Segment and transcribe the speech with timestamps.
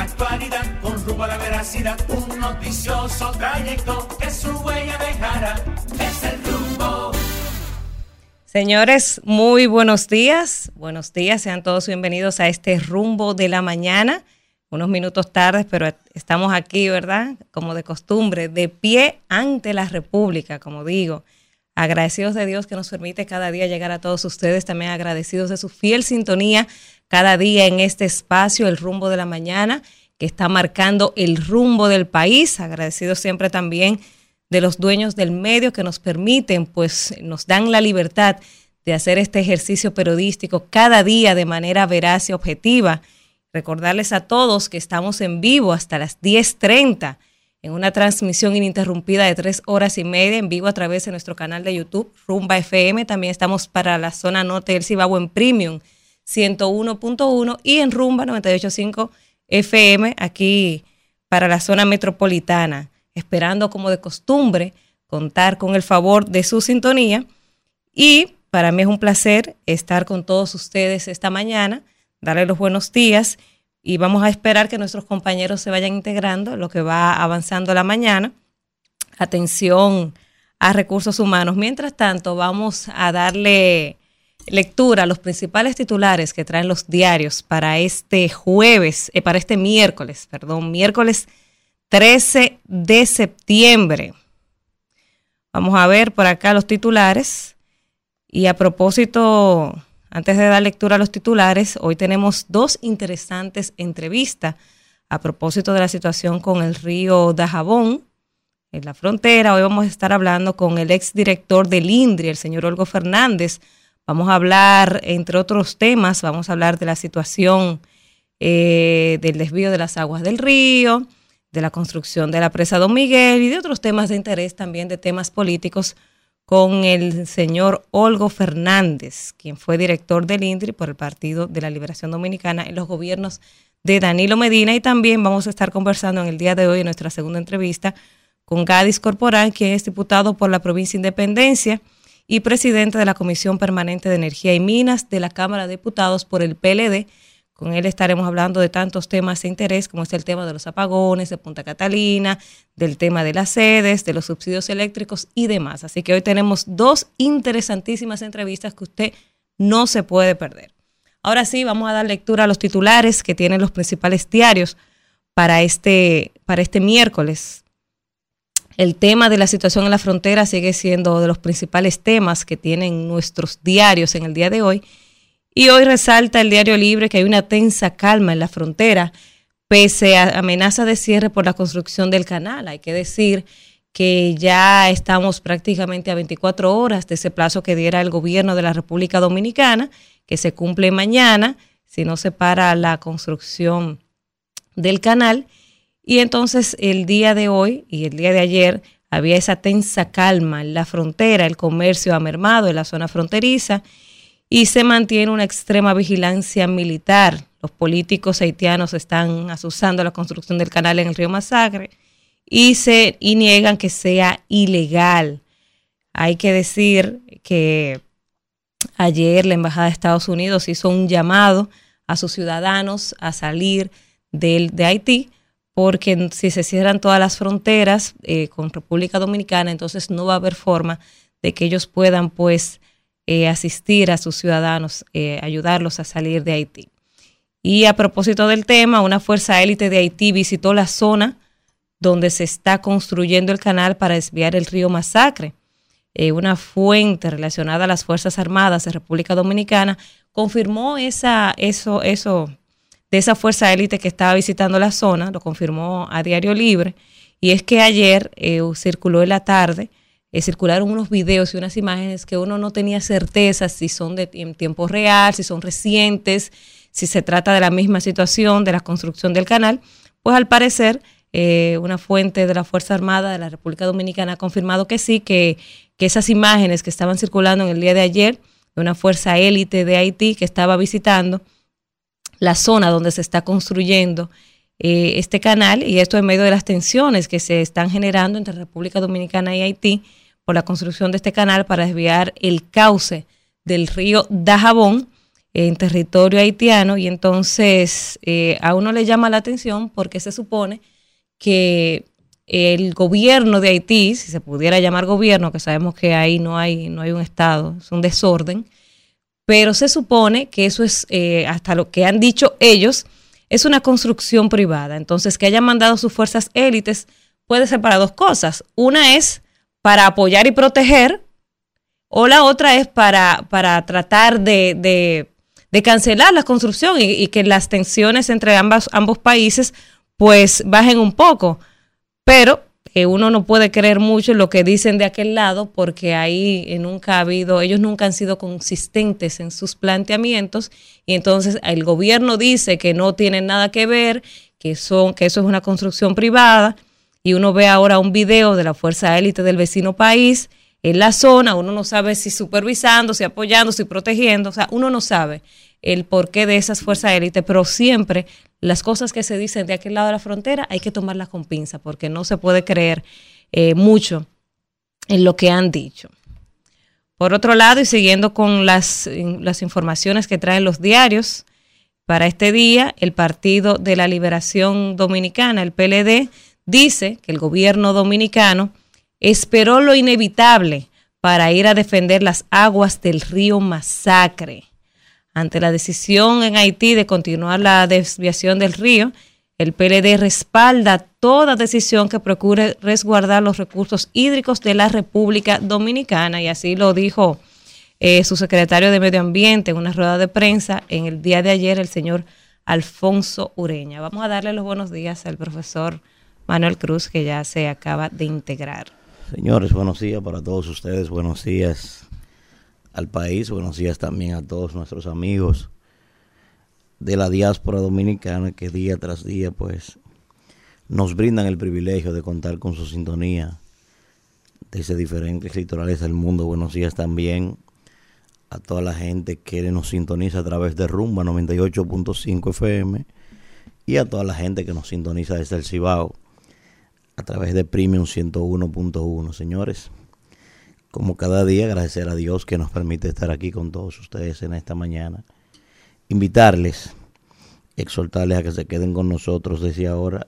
[0.00, 5.54] actualidad con rumbo a la veracidad, un noticioso trayecto que su huella dejará.
[5.98, 7.12] Es el rumbo.
[8.44, 10.72] Señores, muy buenos días.
[10.74, 14.24] Buenos días, sean todos bienvenidos a este rumbo de la mañana.
[14.70, 17.34] Unos minutos tardes, pero estamos aquí, ¿verdad?
[17.50, 21.24] Como de costumbre, de pie ante la República, como digo.
[21.74, 25.56] Agradecidos de Dios que nos permite cada día llegar a todos ustedes, también agradecidos de
[25.56, 26.66] su fiel sintonía
[27.10, 29.82] cada día en este espacio, el rumbo de la mañana,
[30.16, 32.60] que está marcando el rumbo del país.
[32.60, 33.98] Agradecidos siempre también
[34.48, 38.36] de los dueños del medio que nos permiten, pues nos dan la libertad
[38.84, 43.02] de hacer este ejercicio periodístico cada día de manera veraz y objetiva.
[43.52, 47.16] Recordarles a todos que estamos en vivo hasta las 10.30
[47.62, 51.34] en una transmisión ininterrumpida de tres horas y media en vivo a través de nuestro
[51.34, 53.04] canal de YouTube, Rumba FM.
[53.04, 55.80] También estamos para la zona norte del Cibao en Premium
[56.30, 59.10] 101.1 y en Rumba 98.5
[59.48, 60.84] FM aquí
[61.28, 64.74] para la zona metropolitana, esperando como de costumbre
[65.06, 67.24] contar con el favor de su sintonía
[67.92, 71.82] y para mí es un placer estar con todos ustedes esta mañana,
[72.20, 73.38] darles los buenos días
[73.82, 77.84] y vamos a esperar que nuestros compañeros se vayan integrando, lo que va avanzando la
[77.84, 78.32] mañana.
[79.18, 80.14] Atención
[80.58, 81.56] a recursos humanos.
[81.56, 83.96] Mientras tanto, vamos a darle
[84.50, 90.26] lectura los principales titulares que traen los diarios para este jueves, eh, para este miércoles,
[90.30, 91.28] perdón, miércoles
[91.88, 94.14] 13 de septiembre.
[95.52, 97.56] Vamos a ver por acá los titulares.
[98.28, 99.74] Y a propósito,
[100.08, 104.54] antes de dar lectura a los titulares, hoy tenemos dos interesantes entrevistas
[105.08, 108.04] a propósito de la situación con el río Dajabón
[108.70, 109.54] en la frontera.
[109.54, 113.60] Hoy vamos a estar hablando con el exdirector del INDRI, el señor Olgo Fernández,
[114.10, 117.80] Vamos a hablar, entre otros temas, vamos a hablar de la situación
[118.40, 121.06] eh, del desvío de las aguas del río,
[121.52, 124.88] de la construcción de la presa Don Miguel y de otros temas de interés también,
[124.88, 125.94] de temas políticos,
[126.44, 131.70] con el señor Olgo Fernández, quien fue director del INDRI por el Partido de la
[131.70, 133.40] Liberación Dominicana en los gobiernos
[133.84, 134.74] de Danilo Medina.
[134.74, 137.94] Y también vamos a estar conversando en el día de hoy, en nuestra segunda entrevista,
[138.44, 141.80] con Gadis Corporán, quien es diputado por la provincia Independencia
[142.30, 146.24] y presidente de la Comisión Permanente de Energía y Minas de la Cámara de Diputados
[146.24, 147.08] por el PLD.
[147.52, 150.68] Con él estaremos hablando de tantos temas de interés como es el tema de los
[150.68, 152.38] apagones de Punta Catalina,
[152.76, 155.82] del tema de las sedes, de los subsidios eléctricos y demás.
[155.82, 159.12] Así que hoy tenemos dos interesantísimas entrevistas que usted
[159.58, 160.72] no se puede perder.
[161.24, 164.76] Ahora sí, vamos a dar lectura a los titulares que tienen los principales diarios
[165.34, 167.64] para este, para este miércoles
[168.80, 172.56] el tema de la situación en la frontera sigue siendo de los principales temas que
[172.56, 174.82] tienen nuestros diarios en el día de hoy.
[175.54, 179.12] Y hoy resalta el diario Libre que hay una tensa calma en la frontera,
[179.68, 182.68] pese a amenaza de cierre por la construcción del canal.
[182.68, 183.44] Hay que decir
[183.92, 188.62] que ya estamos prácticamente a 24 horas de ese plazo que diera el gobierno de
[188.62, 189.90] la República Dominicana,
[190.24, 194.02] que se cumple mañana, si no se para la construcción
[194.74, 195.48] del canal.
[196.02, 200.60] Y entonces el día de hoy y el día de ayer había esa tensa calma
[200.60, 203.82] en la frontera, el comercio ha mermado en la zona fronteriza
[204.48, 207.44] y se mantiene una extrema vigilancia militar.
[207.60, 211.90] Los políticos haitianos están asusando la construcción del canal en el río Masacre
[212.46, 215.40] y, se, y niegan que sea ilegal.
[216.12, 218.00] Hay que decir que
[218.96, 221.68] ayer la Embajada de Estados Unidos hizo un llamado
[222.06, 223.90] a sus ciudadanos a salir
[224.32, 225.30] de, de Haití
[225.74, 230.36] porque si se cierran todas las fronteras eh, con República Dominicana, entonces no va a
[230.36, 231.00] haber forma
[231.42, 232.80] de que ellos puedan pues
[233.26, 236.88] eh, asistir a sus ciudadanos, eh, ayudarlos a salir de Haití.
[237.62, 241.38] Y a propósito del tema, una fuerza élite de Haití visitó la zona
[241.98, 245.54] donde se está construyendo el canal para desviar el río Masacre.
[246.32, 249.98] una fuente relacionada a las Fuerzas Armadas de República Dominicana
[250.32, 252.50] confirmó esa, eso, eso,
[253.10, 256.94] de esa fuerza élite que estaba visitando la zona, lo confirmó a Diario Libre,
[257.40, 259.90] y es que ayer eh, circuló en la tarde,
[260.32, 264.30] eh, circularon unos videos y unas imágenes que uno no tenía certeza si son de
[264.34, 266.52] en tiempo real, si son recientes,
[266.92, 269.80] si se trata de la misma situación de la construcción del canal,
[270.22, 271.02] pues al parecer
[271.32, 275.20] eh, una fuente de la Fuerza Armada de la República Dominicana ha confirmado que sí,
[275.20, 275.58] que,
[275.96, 278.40] que esas imágenes que estaban circulando en el día de ayer
[278.74, 281.40] de una fuerza élite de Haití que estaba visitando,
[282.40, 284.30] la zona donde se está construyendo
[284.80, 288.54] eh, este canal y esto en medio de las tensiones que se están generando entre
[288.54, 290.02] República Dominicana y Haití
[290.44, 293.26] por la construcción de este canal para desviar el cauce
[293.64, 295.08] del río Dajabón
[295.52, 296.96] en territorio haitiano.
[296.96, 300.80] Y entonces eh, a uno le llama la atención porque se supone
[301.38, 302.04] que
[302.46, 306.88] el gobierno de Haití, si se pudiera llamar gobierno, que sabemos que ahí no hay,
[306.88, 308.66] no hay un Estado, es un desorden,
[309.50, 313.04] pero se supone que eso es, eh, hasta lo que han dicho ellos,
[313.48, 314.96] es una construcción privada.
[314.96, 317.08] Entonces, que hayan mandado sus fuerzas élites
[317.48, 318.62] puede ser para dos cosas.
[318.76, 319.42] Una es
[319.82, 321.24] para apoyar y proteger,
[322.06, 325.26] o la otra es para, para tratar de,
[325.72, 329.74] de, cancelar la construcción y, que las tensiones entre ambas, ambos países
[330.16, 331.58] pues bajen un poco.
[332.22, 332.62] Pero
[332.94, 336.64] eh, uno no puede creer mucho en lo que dicen de aquel lado porque ahí
[336.66, 340.72] eh, nunca ha habido, ellos nunca han sido consistentes en sus planteamientos.
[341.06, 344.22] Y entonces el gobierno dice que no tienen nada que ver,
[344.58, 346.76] que, son, que eso es una construcción privada.
[347.22, 350.48] Y uno ve ahora un video de la fuerza élite del vecino país
[350.82, 354.88] en la zona, uno no sabe si supervisando, si apoyando, si protegiendo, o sea, uno
[354.88, 355.42] no sabe
[355.82, 358.26] el porqué de esas fuerzas élite, pero siempre
[358.60, 361.44] las cosas que se dicen de aquel lado de la frontera hay que tomarlas con
[361.44, 363.02] pinza porque no se puede creer
[363.52, 364.26] eh, mucho
[365.08, 366.10] en lo que han dicho.
[367.16, 369.08] Por otro lado, y siguiendo con las,
[369.40, 371.44] las informaciones que traen los diarios,
[372.06, 376.28] para este día, el Partido de la Liberación Dominicana, el PLD,
[376.66, 378.72] dice que el gobierno dominicano
[379.20, 380.88] esperó lo inevitable
[381.20, 384.64] para ir a defender las aguas del río Masacre.
[385.32, 389.12] Ante la decisión en Haití de continuar la desviación del río,
[389.58, 396.42] el PLD respalda toda decisión que procure resguardar los recursos hídricos de la República Dominicana
[396.42, 397.38] y así lo dijo
[398.00, 401.50] eh, su secretario de Medio Ambiente en una rueda de prensa en el día de
[401.50, 402.24] ayer, el señor
[402.64, 404.00] Alfonso Ureña.
[404.00, 406.00] Vamos a darle los buenos días al profesor
[406.46, 408.86] Manuel Cruz que ya se acaba de integrar.
[409.32, 412.09] Señores, buenos días para todos ustedes, buenos días
[412.92, 415.70] al país, buenos días también a todos nuestros amigos
[416.98, 419.98] de la diáspora dominicana que día tras día pues
[420.88, 423.58] nos brindan el privilegio de contar con su sintonía
[424.70, 426.46] desde diferentes litorales del mundo.
[426.46, 427.56] Buenos días también
[428.50, 433.06] a toda la gente que nos sintoniza a través de Rumba 98.5 FM
[433.86, 436.14] y a toda la gente que nos sintoniza desde el Cibao
[437.16, 439.32] a través de Premium 101.1.
[439.32, 439.90] Señores,
[440.90, 444.54] como cada día, agradecer a Dios que nos permite estar aquí con todos ustedes en
[444.54, 445.24] esta mañana.
[446.08, 446.94] Invitarles,
[447.76, 450.26] exhortarles a que se queden con nosotros desde ahora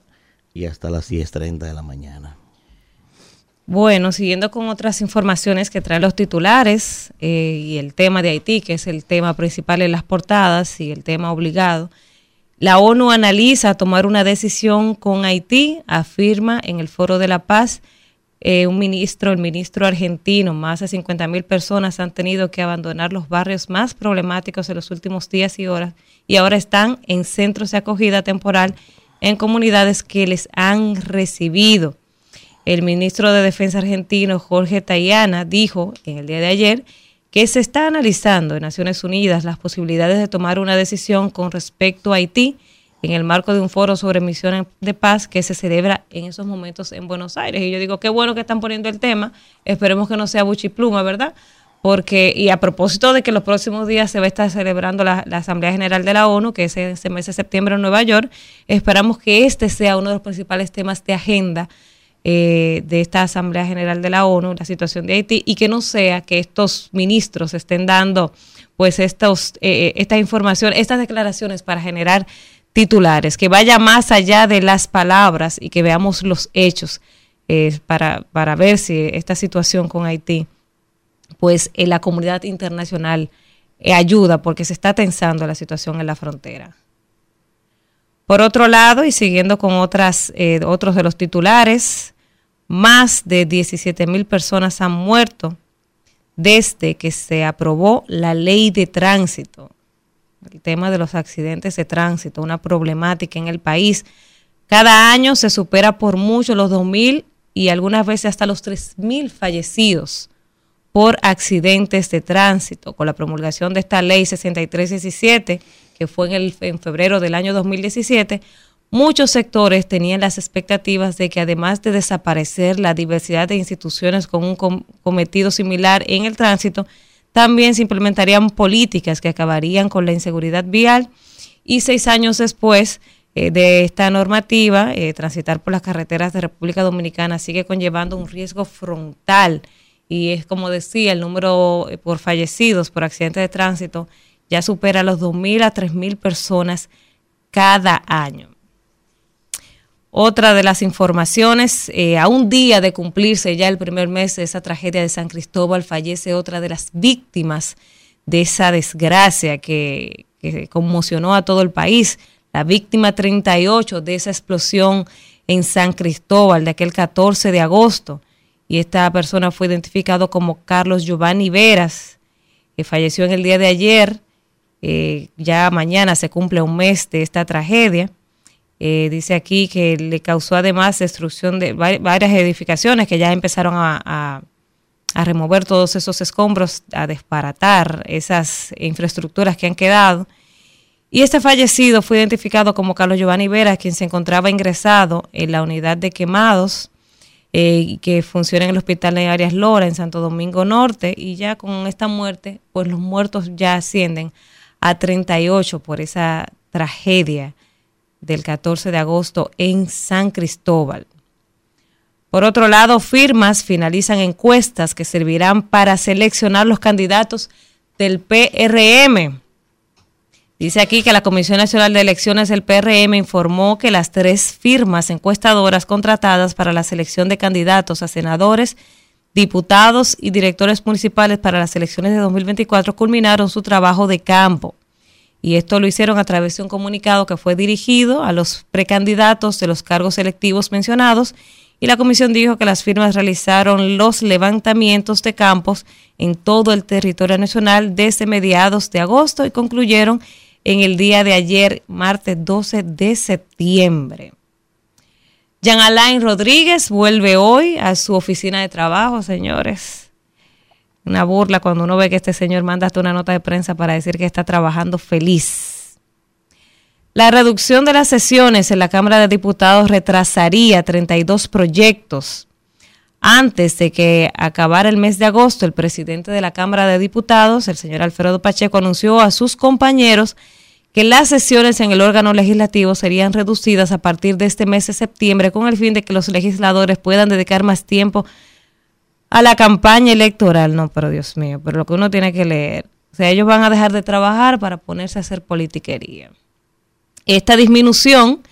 [0.55, 2.37] y hasta las 10.30 de la mañana.
[3.67, 8.61] Bueno, siguiendo con otras informaciones que traen los titulares eh, y el tema de Haití,
[8.61, 11.91] que es el tema principal en las portadas y el tema obligado,
[12.58, 17.82] la ONU analiza tomar una decisión con Haití, afirma en el Foro de la Paz
[18.44, 23.12] eh, un ministro, el ministro argentino, más de 50 mil personas han tenido que abandonar
[23.12, 25.94] los barrios más problemáticos en los últimos días y horas
[26.27, 28.75] y ahora están en centros de acogida temporal
[29.21, 31.94] en comunidades que les han recibido.
[32.65, 36.85] El ministro de Defensa argentino, Jorge Tayana, dijo en el día de ayer
[37.31, 42.12] que se está analizando en Naciones Unidas las posibilidades de tomar una decisión con respecto
[42.12, 42.56] a Haití
[43.03, 46.47] en el marco de un foro sobre misiones de paz que se celebra en esos
[46.47, 47.61] momentos en Buenos Aires.
[47.63, 49.33] Y yo digo, qué bueno que están poniendo el tema,
[49.65, 51.35] esperemos que no sea buchipluma, ¿verdad?
[51.83, 55.25] Porque, y a propósito de que los próximos días se va a estar celebrando la,
[55.33, 58.31] Asamblea General de la ONU, que es ese mes de septiembre en Nueva York,
[58.69, 61.69] esperamos que este sea uno de los principales temas de agenda
[62.23, 65.81] eh, de esta Asamblea General de la ONU, la situación de Haití, y que no
[65.81, 68.32] sea que estos ministros estén dando
[68.77, 72.29] pues estos, eh, eh, esta información, estas declaraciones para generar
[72.72, 77.00] titulares, que vaya más allá de las palabras y que veamos los hechos
[77.48, 80.46] eh, para, para, ver si esta situación con Haití,
[81.38, 83.31] pues la comunidad internacional
[83.79, 86.76] eh, ayuda porque se está tensando la situación en la frontera.
[88.26, 92.14] Por otro lado, y siguiendo con otras, eh, otros de los titulares,
[92.69, 95.56] más de 17 mil personas han muerto
[96.36, 99.70] desde que se aprobó la ley de tránsito
[100.51, 104.05] el tema de los accidentes de tránsito, una problemática en el país.
[104.67, 110.31] Cada año se supera por mucho los 2.000 y algunas veces hasta los 3.000 fallecidos
[110.93, 112.93] por accidentes de tránsito.
[112.94, 115.61] Con la promulgación de esta ley 6317,
[115.99, 118.41] que fue en, el, en febrero del año 2017,
[118.91, 124.44] muchos sectores tenían las expectativas de que además de desaparecer la diversidad de instituciones con
[124.44, 124.56] un
[125.03, 126.87] cometido similar en el tránsito,
[127.32, 131.08] también se implementarían políticas que acabarían con la inseguridad vial
[131.65, 133.01] y seis años después
[133.34, 138.29] eh, de esta normativa, eh, transitar por las carreteras de República Dominicana sigue conllevando un
[138.29, 139.62] riesgo frontal
[140.08, 144.08] y es como decía, el número eh, por fallecidos por accidentes de tránsito
[144.51, 146.91] ya supera los 2.000 a 3.000 personas
[147.51, 148.52] cada año.
[150.15, 154.43] Otra de las informaciones, eh, a un día de cumplirse ya el primer mes de
[154.43, 157.77] esa tragedia de San Cristóbal, fallece otra de las víctimas
[158.27, 162.19] de esa desgracia que, que conmocionó a todo el país,
[162.53, 165.07] la víctima 38 de esa explosión
[165.47, 168.21] en San Cristóbal de aquel 14 de agosto.
[168.69, 172.19] Y esta persona fue identificado como Carlos Giovanni Veras,
[172.77, 174.21] que falleció en el día de ayer.
[174.83, 178.11] Eh, ya mañana se cumple un mes de esta tragedia.
[178.84, 184.43] Eh, dice aquí que le causó además destrucción de varias edificaciones que ya empezaron a,
[185.15, 190.27] remover todos esos escombros, a desparatar esas infraestructuras que han quedado.
[191.12, 195.62] Y este fallecido fue identificado como Carlos Giovanni Vera, quien se encontraba ingresado en la
[195.62, 196.91] unidad de quemados
[197.53, 201.15] eh, que funciona en el hospital de Arias Lora, en Santo Domingo Norte.
[201.17, 204.32] Y ya con esta muerte, pues los muertos ya ascienden
[204.81, 207.55] a 38 por esa tragedia
[208.22, 211.06] del 14 de agosto en San Cristóbal.
[212.31, 217.50] Por otro lado, firmas finalizan encuestas que servirán para seleccionar los candidatos
[217.98, 219.43] del PRM.
[220.58, 225.10] Dice aquí que la Comisión Nacional de Elecciones del PRM informó que las tres firmas
[225.10, 228.76] encuestadoras contratadas para la selección de candidatos a senadores,
[229.34, 234.76] diputados y directores municipales para las elecciones de 2024 culminaron su trabajo de campo
[235.43, 239.58] y esto lo hicieron a través de un comunicado que fue dirigido a los precandidatos
[239.58, 241.34] de los cargos selectivos mencionados
[241.81, 245.84] y la comisión dijo que las firmas realizaron los levantamientos de campos
[246.17, 250.22] en todo el territorio nacional desde mediados de agosto y concluyeron
[250.63, 254.32] en el día de ayer, martes 12 de septiembre.
[255.61, 260.02] Jean Alain Rodríguez vuelve hoy a su oficina de trabajo, señores
[261.05, 263.94] una burla cuando uno ve que este señor manda hasta una nota de prensa para
[263.94, 265.99] decir que está trabajando feliz.
[267.15, 272.49] La reducción de las sesiones en la Cámara de Diputados retrasaría 32 proyectos.
[273.21, 277.69] Antes de que acabara el mes de agosto, el presidente de la Cámara de Diputados,
[277.69, 280.37] el señor Alfredo Pacheco, anunció a sus compañeros
[280.93, 284.93] que las sesiones en el órgano legislativo serían reducidas a partir de este mes de
[284.93, 288.52] septiembre con el fin de que los legisladores puedan dedicar más tiempo a
[289.41, 290.77] la campaña electoral.
[290.77, 292.86] No, pero Dios mío, pero lo que uno tiene que leer.
[293.12, 296.31] O sea, ellos van a dejar de trabajar para ponerse a hacer politiquería.
[297.24, 298.43] Esta disminución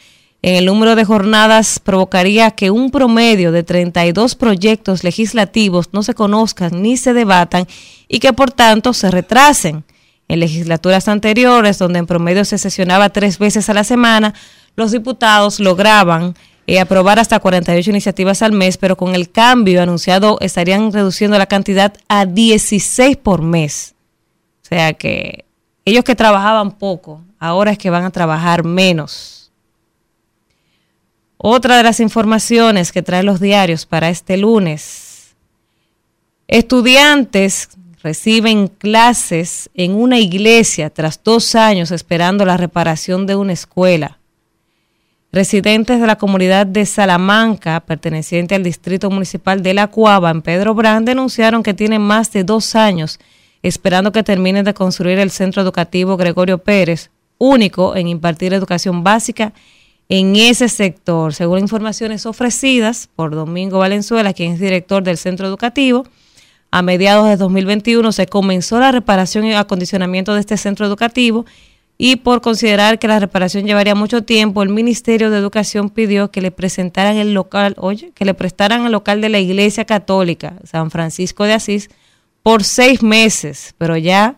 [0.43, 6.15] en el número de jornadas provocaría que un promedio de 32 proyectos legislativos no se
[6.15, 7.67] conozcan ni se debatan
[8.09, 9.85] y que por tanto se retrasen.
[10.29, 14.33] En legislaturas anteriores, donde en promedio se sesionaba tres veces a la semana,
[14.77, 16.37] los diputados lograban
[16.71, 21.47] eh, aprobar hasta 48 iniciativas al mes, pero con el cambio anunciado estarían reduciendo la
[21.47, 23.97] cantidad a 16 por mes.
[24.63, 25.45] O sea que
[25.85, 29.51] ellos que trabajaban poco, ahora es que van a trabajar menos.
[31.39, 35.35] Otra de las informaciones que traen los diarios para este lunes.
[36.47, 44.20] Estudiantes reciben clases en una iglesia tras dos años esperando la reparación de una escuela.
[45.33, 50.75] Residentes de la comunidad de Salamanca, perteneciente al Distrito Municipal de La Cuava, en Pedro
[50.75, 53.21] Brand, denunciaron que tienen más de dos años
[53.63, 59.53] esperando que terminen de construir el Centro Educativo Gregorio Pérez, único en impartir educación básica
[60.09, 61.33] en ese sector.
[61.33, 66.07] Según informaciones ofrecidas por Domingo Valenzuela, quien es director del centro educativo,
[66.73, 71.47] a mediados de 2021 se comenzó la reparación y acondicionamiento de este centro educativo
[72.03, 76.41] y por considerar que la reparación llevaría mucho tiempo, el Ministerio de Educación pidió que
[76.41, 80.91] le presentaran el local, oye, que le prestaran el local de la Iglesia Católica San
[80.91, 81.91] Francisco de Asís
[82.43, 84.37] por seis meses, pero ya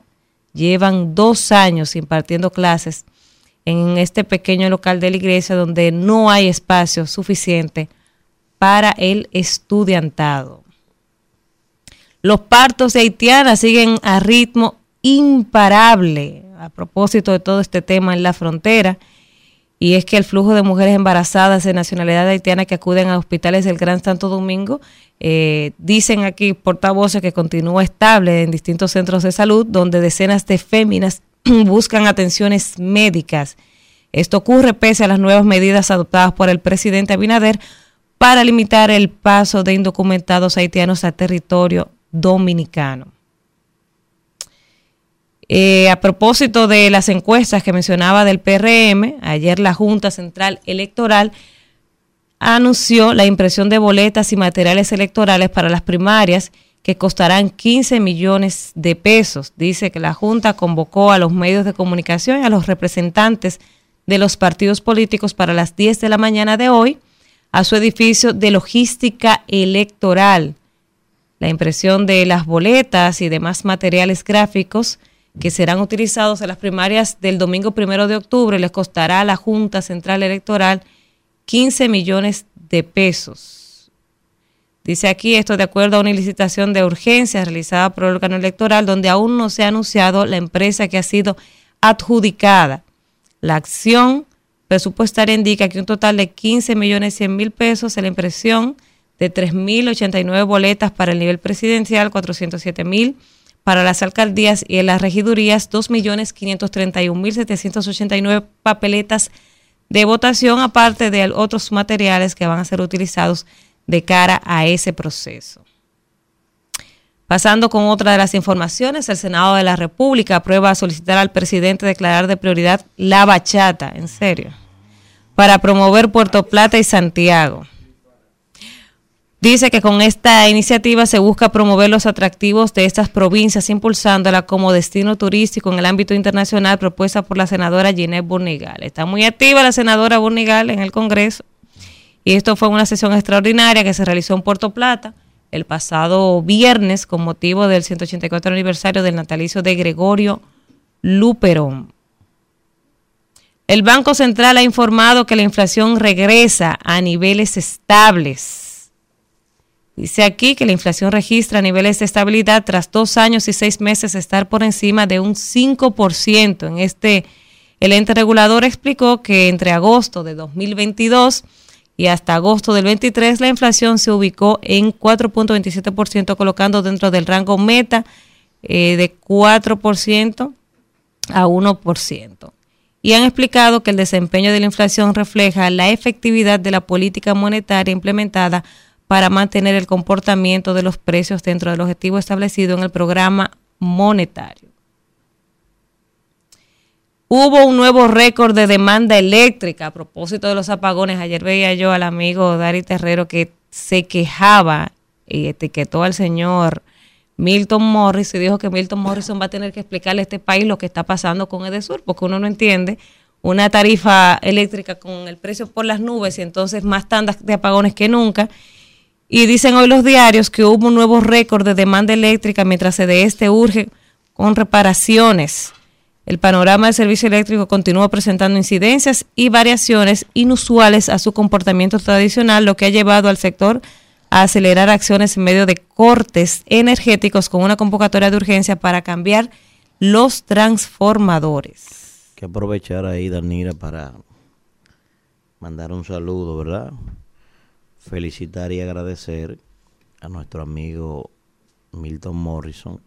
[0.53, 3.05] llevan dos años impartiendo clases
[3.65, 7.89] en este pequeño local de la iglesia donde no hay espacio suficiente
[8.59, 10.65] para el estudiantado.
[12.23, 18.23] Los partos de Haitiana siguen a ritmo imparable a propósito de todo este tema en
[18.23, 18.99] la frontera,
[19.81, 23.65] y es que el flujo de mujeres embarazadas de nacionalidad haitiana que acuden a hospitales
[23.65, 24.81] del Gran Santo Domingo,
[25.19, 30.59] eh, dicen aquí portavoces que continúa estable en distintos centros de salud, donde decenas de
[30.59, 31.23] féminas
[31.67, 33.57] buscan atenciones médicas.
[34.13, 37.59] Esto ocurre pese a las nuevas medidas adoptadas por el presidente Abinader
[38.19, 43.09] para limitar el paso de indocumentados haitianos a territorio dominicano.
[45.55, 51.31] Eh, a propósito de las encuestas que mencionaba del PRM, ayer la Junta Central Electoral
[52.39, 58.73] anunció la impresión de boletas y materiales electorales para las primarias que costarán 15 millones
[58.77, 59.53] de pesos.
[59.55, 63.61] Dice que la Junta convocó a los medios de comunicación y a los representantes
[64.07, 66.97] de los partidos políticos para las 10 de la mañana de hoy
[67.51, 70.55] a su edificio de logística electoral.
[71.41, 74.99] La impresión de las boletas y demás materiales gráficos
[75.39, 79.37] que serán utilizados en las primarias del domingo primero de octubre les costará a la
[79.37, 80.83] Junta Central Electoral
[81.47, 83.91] 15 millones de pesos.
[84.85, 88.85] Dice aquí esto de acuerdo a una licitación de urgencia realizada por el órgano electoral
[88.85, 91.37] donde aún no se ha anunciado la empresa que ha sido
[91.81, 92.83] adjudicada.
[93.41, 94.27] La acción
[94.69, 98.77] presupuestaria indica que un total de 15 millones 100 mil pesos en la impresión
[99.19, 103.17] de 3.089 boletas para el nivel presidencial, 407 mil
[103.65, 109.31] para las alcaldías y en las regidurías 2.531.789 papeletas
[109.89, 113.47] de votación, aparte de otros materiales que van a ser utilizados
[113.87, 115.65] de cara a ese proceso.
[117.27, 121.87] Pasando con otra de las informaciones, el Senado de la República aprueba solicitar al presidente
[121.87, 124.53] declarar de prioridad la bachata, en serio,
[125.35, 127.67] para promover Puerto Plata y Santiago.
[129.43, 134.71] Dice que con esta iniciativa se busca promover los atractivos de estas provincias, impulsándola como
[134.71, 138.85] destino turístico en el ámbito internacional propuesta por la senadora Ginette Burnigal.
[138.85, 141.45] Está muy activa la senadora Burnigal en el Congreso
[142.23, 145.13] y esto fue una sesión extraordinaria que se realizó en Puerto Plata
[145.51, 150.41] el pasado viernes con motivo del 184 aniversario del natalicio de Gregorio
[151.01, 151.93] Luperón.
[153.67, 158.62] El Banco Central ha informado que la inflación regresa a niveles estables
[159.95, 164.15] Dice aquí que la inflación registra niveles de estabilidad tras dos años y seis meses
[164.15, 166.67] estar por encima de un 5%.
[166.67, 167.27] En este,
[167.79, 171.45] el ente regulador explicó que entre agosto de 2022
[171.97, 177.59] y hasta agosto del 23 la inflación se ubicó en 4.27%, colocando dentro del rango
[177.59, 178.07] meta
[178.63, 180.55] eh, de 4%
[181.29, 182.53] a 1%.
[183.03, 187.35] Y han explicado que el desempeño de la inflación refleja la efectividad de la política
[187.35, 188.65] monetaria implementada
[189.13, 194.71] para mantener el comportamiento de los precios dentro del objetivo establecido en el programa monetario.
[197.29, 201.19] Hubo un nuevo récord de demanda eléctrica a propósito de los apagones.
[201.19, 204.93] Ayer veía yo al amigo Dari Terrero que se quejaba
[205.27, 206.83] y etiquetó al señor
[207.37, 210.65] Milton Morris y dijo que Milton Morrison va a tener que explicarle a este país
[210.65, 212.97] lo que está pasando con Edesur, porque uno no entiende
[213.43, 217.93] una tarifa eléctrica con el precio por las nubes y entonces más tandas de apagones
[217.93, 218.49] que nunca
[219.35, 223.07] y dicen hoy los diarios que hubo un nuevo récord de demanda eléctrica mientras se
[223.07, 223.89] de este urge
[224.35, 225.73] con reparaciones.
[226.27, 232.67] El panorama del servicio eléctrico continúa presentando incidencias y variaciones inusuales a su comportamiento tradicional,
[232.67, 233.81] lo que ha llevado al sector
[234.29, 239.49] a acelerar acciones en medio de cortes energéticos con una convocatoria de urgencia para cambiar
[239.99, 242.35] los transformadores.
[242.35, 244.13] Que aprovechar ahí, Danira, para
[245.59, 246.93] mandar un saludo, ¿verdad?
[248.03, 249.59] Felicitar y agradecer
[250.21, 251.31] a nuestro amigo
[251.93, 253.01] Milton Morrison,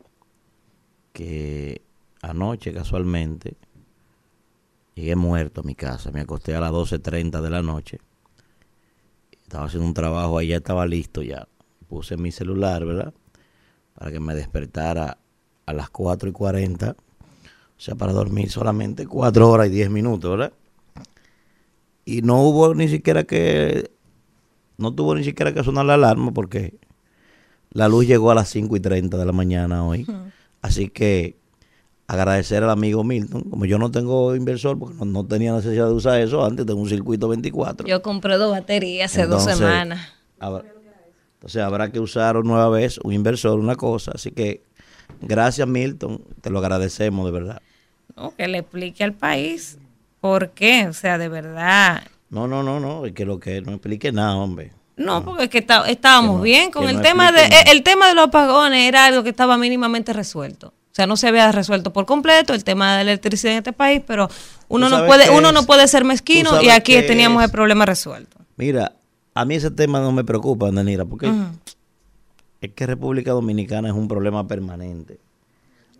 [1.11, 1.81] que
[2.21, 3.57] anoche casualmente
[4.95, 7.99] llegué muerto a mi casa, me acosté a las 12.30 de la noche,
[9.43, 11.47] estaba haciendo un trabajo, ya estaba listo ya,
[11.89, 13.13] puse mi celular, ¿verdad?
[13.95, 15.17] Para que me despertara
[15.65, 16.95] a las 4 y 40, o
[17.77, 20.53] sea, para dormir solamente 4 horas y 10 minutos, ¿verdad?
[22.05, 23.94] Y no hubo ni siquiera que
[24.77, 26.75] no tuvo ni siquiera que sonar la alarma porque
[27.71, 30.07] la luz llegó a las 5 y 30 de la mañana hoy.
[30.61, 31.35] Así que
[32.07, 33.43] agradecer al amigo Milton.
[33.43, 36.89] Como yo no tengo inversor, porque no, tenía necesidad de usar eso antes, tengo un
[36.89, 37.87] circuito 24.
[37.87, 40.13] Yo compré dos baterías hace dos semanas.
[40.39, 44.11] entonces habrá que usar nueva vez un inversor, una cosa.
[44.15, 44.61] Así que
[45.21, 47.61] gracias Milton, te lo agradecemos de verdad.
[48.37, 49.77] que le explique al país
[50.21, 53.73] por qué, o sea, de verdad no, no, no, no, es que lo que no
[53.73, 54.71] explique nada, hombre.
[54.97, 58.87] No, porque es que estábamos bien con el tema de el tema de los apagones
[58.87, 60.67] era algo que estaba mínimamente resuelto.
[60.67, 63.73] O sea, no se había resuelto por completo el tema de la electricidad en este
[63.73, 64.29] país, pero
[64.69, 68.37] uno no puede uno no puede ser mezquino y aquí teníamos el problema resuelto.
[68.55, 68.93] Mira,
[69.33, 71.29] a mí ese tema no me preocupa, Danira, porque
[72.61, 75.19] es que República Dominicana es un problema permanente.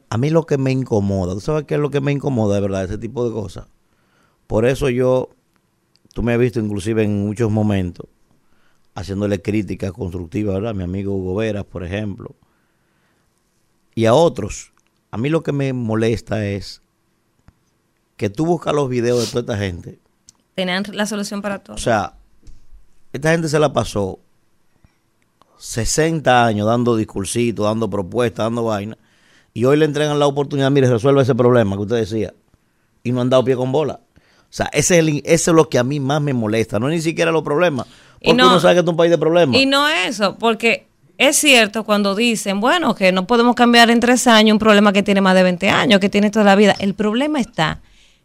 [0.09, 2.61] A mí lo que me incomoda, ¿tú sabes qué es lo que me incomoda de
[2.61, 3.65] verdad, ese tipo de cosas?
[4.47, 5.29] Por eso yo
[6.15, 8.07] Tú me has visto inclusive en muchos momentos
[8.93, 10.71] haciéndole críticas constructivas, ¿verdad?
[10.71, 12.35] A mi amigo Hugo Veras, por ejemplo.
[13.95, 14.71] Y a otros.
[15.11, 16.81] A mí lo que me molesta es
[18.15, 19.99] que tú buscas los videos de toda esta gente.
[20.53, 21.75] Tenían la solución para todo.
[21.75, 22.13] O sea,
[23.11, 24.19] esta gente se la pasó
[25.57, 28.99] 60 años dando discursitos, dando propuestas, dando vainas,
[29.53, 32.33] y hoy le entregan la oportunidad, mire, resuelve ese problema que usted decía,
[33.03, 33.99] y no han dado pie con bola.
[34.49, 36.87] O sea, ese es, el, ese es lo que a mí más me molesta, no
[36.89, 37.87] es ni siquiera los problemas,
[38.21, 39.59] porque no- uno sabe que es un país de problemas.
[39.59, 40.85] Y no eso, porque
[41.17, 45.03] es cierto cuando dicen, bueno, que no podemos cambiar en tres años un problema que
[45.03, 46.75] tiene más de 20 años, que tiene toda la vida.
[46.79, 47.79] El problema está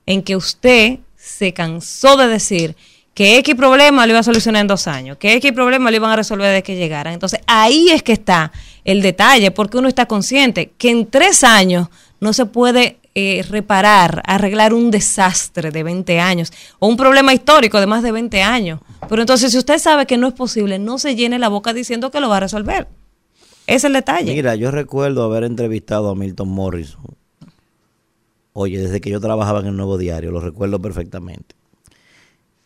[0.07, 2.77] en que usted se cansó de decir
[3.15, 6.11] que X problema lo iba a solucionar en dos años, que X problema lo iban
[6.13, 7.13] a resolver desde que llegaran.
[7.13, 8.51] Entonces ahí es que está
[8.85, 11.89] el detalle, porque uno está consciente que en tres años
[12.21, 17.81] no se puede eh, reparar, arreglar un desastre de 20 años o un problema histórico
[17.81, 18.81] de más de 20 años.
[19.09, 22.11] Pero entonces, si usted sabe que no es posible, no se llene la boca diciendo
[22.11, 22.87] que lo va a resolver.
[23.67, 24.33] Ese es el detalle.
[24.35, 27.05] Mira, yo recuerdo haber entrevistado a Milton Morrison.
[28.53, 31.55] Oye, desde que yo trabajaba en el Nuevo Diario, lo recuerdo perfectamente.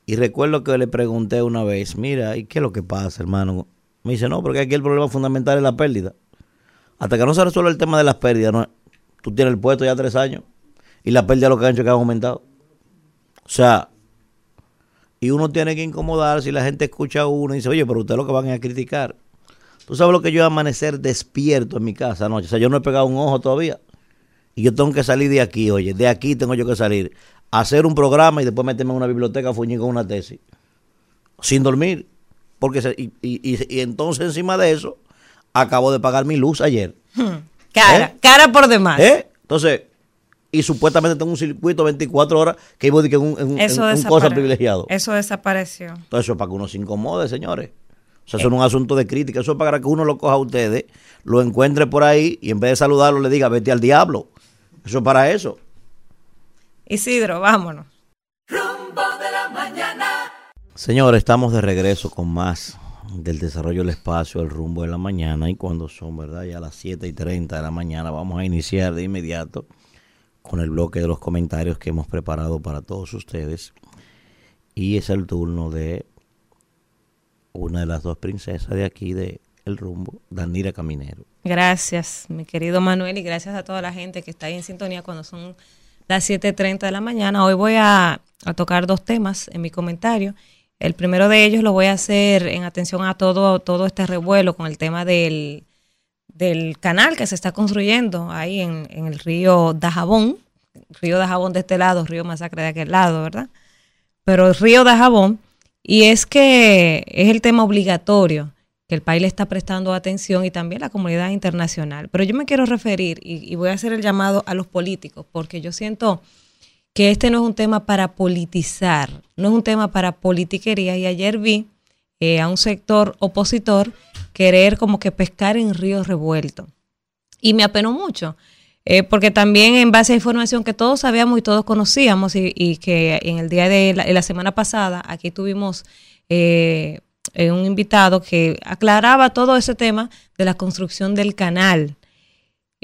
[0.07, 3.67] Y recuerdo que le pregunté una vez, mira, ¿y qué es lo que pasa, hermano?
[4.03, 6.15] Me dice, no, porque aquí el problema fundamental es la pérdida.
[6.99, 8.69] Hasta que no se resuelva el tema de las pérdidas, no,
[9.25, 10.43] tú tienes el puesto ya tres años
[11.03, 12.43] y la pérdida lo que han hecho es que han aumentado.
[13.47, 13.89] O sea,
[15.19, 18.01] y uno tiene que incomodarse y la gente escucha a uno y dice, oye, pero
[18.01, 19.17] ustedes lo que van a criticar.
[19.87, 22.47] Tú sabes lo que yo es amanecer despierto en mi casa anoche.
[22.47, 23.81] O sea, yo no he pegado un ojo todavía.
[24.55, 27.13] Y yo tengo que salir de aquí, oye, de aquí tengo yo que salir.
[27.51, 30.41] Hacer un programa y después meterme en una biblioteca a fuñir con una tesis.
[31.41, 32.07] Sin dormir.
[32.59, 34.97] Porque se- y, y- y- y entonces encima de eso,
[35.53, 36.95] acabo de pagar mi luz ayer.
[37.75, 38.17] Cara, ¿Eh?
[38.23, 39.01] cara por demás.
[39.01, 39.29] ¿Eh?
[39.43, 39.83] Entonces,
[40.53, 43.99] y supuestamente tengo un circuito 24 horas que que en un, en un- Eso en
[43.99, 44.87] un cosa privilegiado.
[44.89, 45.89] Eso desapareció.
[45.89, 47.71] Entonces, eso es para que uno se incomode, señores.
[48.25, 49.41] O sea, eso no es un asunto de crítica.
[49.41, 50.85] Eso es para que uno lo coja a ustedes,
[51.25, 54.29] lo encuentre por ahí y en vez de saludarlo le diga, vete al diablo.
[54.87, 55.59] Eso es para eso.
[56.87, 57.87] Isidro, vámonos.
[58.49, 60.07] Rumbo de la mañana.
[60.75, 62.79] Señores, estamos de regreso con más
[63.13, 65.51] del desarrollo del espacio, el rumbo de la mañana.
[65.51, 66.45] Y cuando son, ¿verdad?
[66.45, 69.67] Ya las 7 y 30 de la mañana, vamos a iniciar de inmediato
[70.43, 73.73] con el bloque de los comentarios que hemos preparado para todos ustedes.
[74.75, 76.07] Y es el turno de
[77.53, 81.25] una de las dos princesas de aquí, de El Rumbo, Danira Caminero.
[81.45, 85.03] Gracias, mi querido Manuel, y gracias a toda la gente que está ahí en sintonía
[85.03, 85.55] cuando son
[86.09, 87.45] las 7.30 de la mañana.
[87.45, 90.35] Hoy voy a, a tocar dos temas en mi comentario.
[90.79, 94.55] El primero de ellos lo voy a hacer en atención a todo, todo este revuelo
[94.57, 95.65] con el tema del,
[96.29, 100.39] del canal que se está construyendo ahí en, en el río Dajabón.
[101.01, 103.49] Río Dajabón de este lado, río Masacre de aquel lado, ¿verdad?
[104.25, 105.39] Pero el río Dajabón,
[105.83, 108.53] y es que es el tema obligatorio
[108.89, 112.09] que el país le está prestando atención y también la comunidad internacional.
[112.09, 115.25] Pero yo me quiero referir y, y voy a hacer el llamado a los políticos,
[115.31, 116.21] porque yo siento
[116.95, 120.97] que este no es un tema para politizar, no es un tema para politiquería.
[120.97, 121.67] Y ayer vi
[122.21, 123.93] eh, a un sector opositor
[124.33, 126.67] querer como que pescar en río revuelto.
[127.41, 128.37] Y me apenó mucho,
[128.87, 132.79] eh, porque también en base a información que todos sabíamos y todos conocíamos, y, y
[132.79, 135.85] que en el día de la, la semana pasada aquí tuvimos
[136.29, 137.01] eh,
[137.33, 141.97] eh, un invitado que aclaraba todo ese tema de la construcción del canal.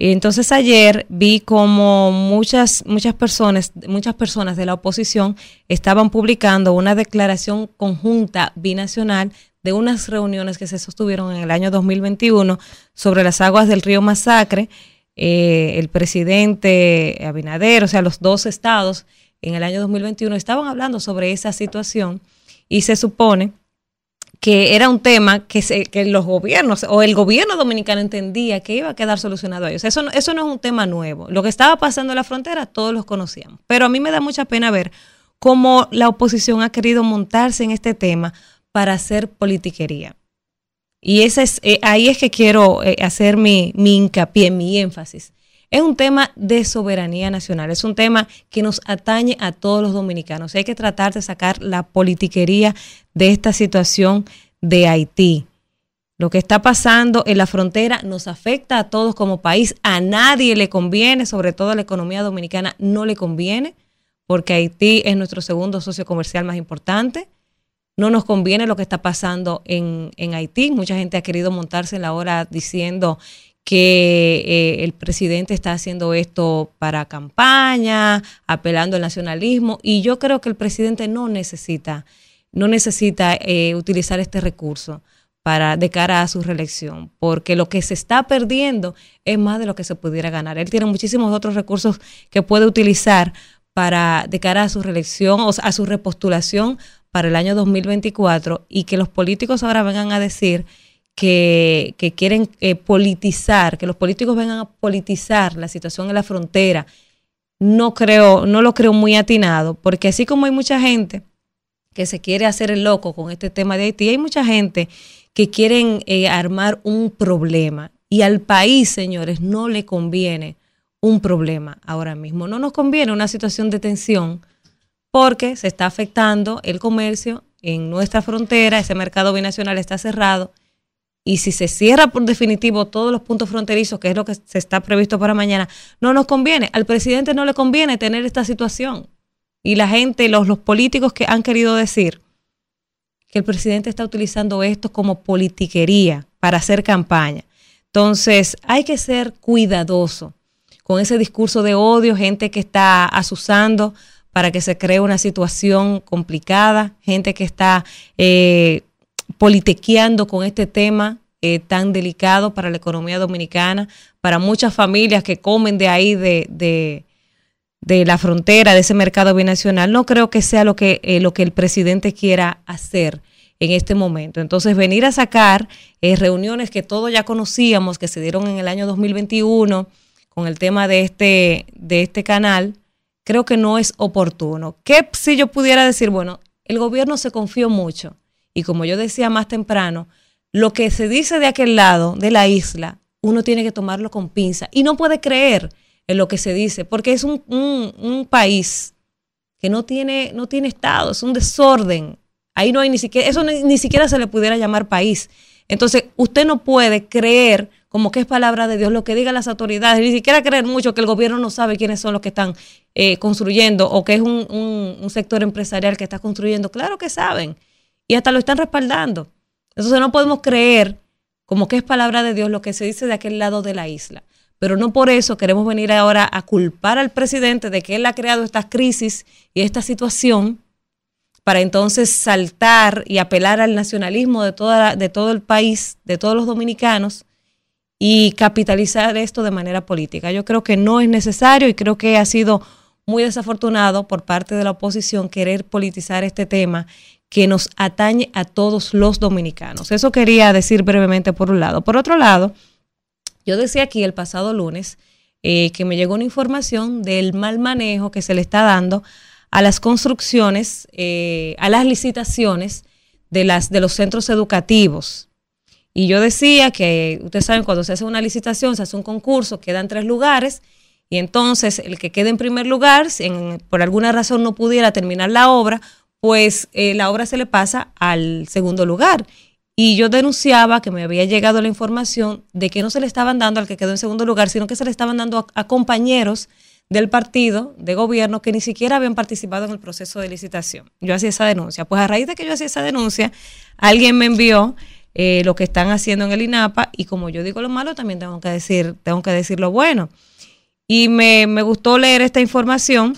[0.02, 5.36] Entonces ayer vi como muchas, muchas personas, muchas personas de la oposición
[5.68, 9.30] estaban publicando una declaración conjunta binacional
[9.62, 12.58] de unas reuniones que se sostuvieron en el año 2021
[12.94, 14.70] sobre las aguas del río Masacre.
[15.16, 19.04] Eh, el presidente Abinader, o sea, los dos estados
[19.42, 22.22] en el año 2021 estaban hablando sobre esa situación
[22.70, 23.52] y se supone
[24.40, 28.74] que era un tema que, se, que los gobiernos o el gobierno dominicano entendía que
[28.74, 29.84] iba a quedar solucionado a ellos.
[29.84, 31.26] Eso no, eso no es un tema nuevo.
[31.28, 33.60] Lo que estaba pasando en la frontera todos los conocíamos.
[33.66, 34.92] Pero a mí me da mucha pena ver
[35.38, 38.32] cómo la oposición ha querido montarse en este tema
[38.72, 40.16] para hacer politiquería.
[41.02, 45.32] Y ese es, eh, ahí es que quiero eh, hacer mi, mi hincapié, mi énfasis.
[45.70, 49.92] Es un tema de soberanía nacional, es un tema que nos atañe a todos los
[49.92, 50.54] dominicanos.
[50.56, 52.74] Hay que tratar de sacar la politiquería
[53.14, 54.24] de esta situación
[54.60, 55.46] de Haití.
[56.18, 59.76] Lo que está pasando en la frontera nos afecta a todos como país.
[59.82, 63.74] A nadie le conviene, sobre todo a la economía dominicana, no le conviene,
[64.26, 67.28] porque Haití es nuestro segundo socio comercial más importante.
[67.96, 70.72] No nos conviene lo que está pasando en, en Haití.
[70.72, 73.18] Mucha gente ha querido montarse en la hora diciendo
[73.64, 80.40] que eh, el presidente está haciendo esto para campaña, apelando al nacionalismo, y yo creo
[80.40, 82.04] que el presidente no necesita,
[82.52, 85.02] no necesita eh, utilizar este recurso
[85.42, 88.94] para de cara a su reelección, porque lo que se está perdiendo
[89.24, 90.58] es más de lo que se pudiera ganar.
[90.58, 93.32] Él tiene muchísimos otros recursos que puede utilizar
[93.72, 96.78] para de cara a su reelección o a su repostulación
[97.10, 100.66] para el año 2024 y que los políticos ahora vengan a decir
[101.20, 106.86] que, quieren eh, politizar, que los políticos vengan a politizar la situación en la frontera,
[107.58, 111.20] no creo, no lo creo muy atinado, porque así como hay mucha gente
[111.92, 114.88] que se quiere hacer el loco con este tema de Haití, hay mucha gente
[115.34, 117.92] que quieren eh, armar un problema.
[118.08, 120.56] Y al país, señores, no le conviene
[121.02, 122.48] un problema ahora mismo.
[122.48, 124.40] No nos conviene una situación de tensión
[125.10, 130.52] porque se está afectando el comercio en nuestra frontera, ese mercado binacional está cerrado.
[131.24, 134.58] Y si se cierra por definitivo todos los puntos fronterizos, que es lo que se
[134.58, 135.68] está previsto para mañana,
[136.00, 136.70] no nos conviene.
[136.72, 139.06] Al presidente no le conviene tener esta situación.
[139.62, 142.20] Y la gente, los, políticos que han querido decir
[143.28, 147.44] que el presidente está utilizando esto como politiquería para hacer campaña.
[147.86, 150.32] Entonces, hay que ser cuidadoso
[150.82, 153.94] con ese discurso de odio, gente que está asusando
[154.32, 157.84] para que se cree una situación complicada, gente que está
[158.16, 158.82] eh,
[159.40, 163.88] politiqueando con este tema eh, tan delicado para la economía dominicana,
[164.20, 166.46] para muchas familias que comen de ahí, de,
[167.80, 169.92] de, la frontera, de ese mercado binacional.
[169.92, 173.22] No creo que sea lo que, eh, lo que el presidente quiera hacer
[173.60, 174.42] en este momento.
[174.42, 175.68] Entonces, venir a sacar
[176.02, 179.88] eh, reuniones que todos ya conocíamos, que se dieron en el año 2021
[180.28, 182.74] con el tema de este, de este canal,
[183.24, 184.76] creo que no es oportuno.
[184.84, 188.19] ¿Qué si yo pudiera decir, bueno, el gobierno se confió mucho
[188.54, 190.08] y como yo decía más temprano,
[190.52, 194.28] lo que se dice de aquel lado de la isla, uno tiene que tomarlo con
[194.28, 195.68] pinza y no puede creer
[196.06, 198.94] en lo que se dice, porque es un, un país
[199.60, 202.18] que no tiene, no tiene Estado, es un desorden.
[202.54, 205.30] Ahí no hay ni siquiera, eso ni, siquiera se le pudiera llamar país.
[205.68, 209.48] Entonces, usted no puede creer como que es palabra de Dios lo que digan las
[209.48, 212.54] autoridades, ni siquiera creer mucho que el gobierno no sabe quiénes son los que están
[212.94, 214.46] eh, construyendo o que es un,
[215.00, 216.70] un, sector empresarial que está construyendo.
[216.70, 217.56] Claro que saben
[218.10, 219.28] y hasta lo están respaldando.
[219.76, 220.98] Entonces no podemos creer
[221.46, 223.86] como que es palabra de Dios lo que se dice de aquel lado de la
[223.86, 224.24] isla.
[224.58, 228.12] Pero no por eso queremos venir ahora a culpar al presidente de que él ha
[228.12, 230.58] creado esta crisis y esta situación
[231.44, 236.34] para entonces saltar y apelar al nacionalismo de, toda, de todo el país, de todos
[236.34, 237.26] los dominicanos,
[237.96, 240.32] y capitalizar esto de manera política.
[240.32, 242.60] Yo creo que no es necesario y creo que ha sido
[243.06, 246.88] muy desafortunado por parte de la oposición querer politizar este tema
[247.30, 249.92] que nos atañe a todos los dominicanos.
[249.92, 251.80] Eso quería decir brevemente por un lado.
[251.82, 252.52] Por otro lado,
[253.46, 254.98] yo decía aquí el pasado lunes
[255.42, 259.04] eh, que me llegó una información del mal manejo que se le está dando
[259.52, 262.84] a las construcciones, eh, a las licitaciones
[263.30, 265.28] de, las, de los centros educativos.
[265.94, 269.60] Y yo decía que, ustedes saben, cuando se hace una licitación, se hace un concurso,
[269.60, 270.62] quedan tres lugares,
[271.08, 273.28] y entonces el que quede en primer lugar, si
[273.68, 275.80] por alguna razón no pudiera terminar la obra,
[276.20, 279.26] pues eh, la obra se le pasa al segundo lugar.
[279.76, 283.38] Y yo denunciaba que me había llegado la información de que no se le estaban
[283.38, 286.48] dando al que quedó en segundo lugar, sino que se le estaban dando a compañeros
[286.90, 290.90] del partido de gobierno que ni siquiera habían participado en el proceso de licitación.
[291.00, 291.84] Yo hacía esa denuncia.
[291.84, 293.32] Pues a raíz de que yo hacía esa denuncia,
[293.78, 294.76] alguien me envió
[295.14, 298.18] eh, lo que están haciendo en el INAPA y como yo digo lo malo, también
[298.18, 300.10] tengo que decir, tengo que decir lo bueno.
[300.88, 303.16] Y me, me gustó leer esta información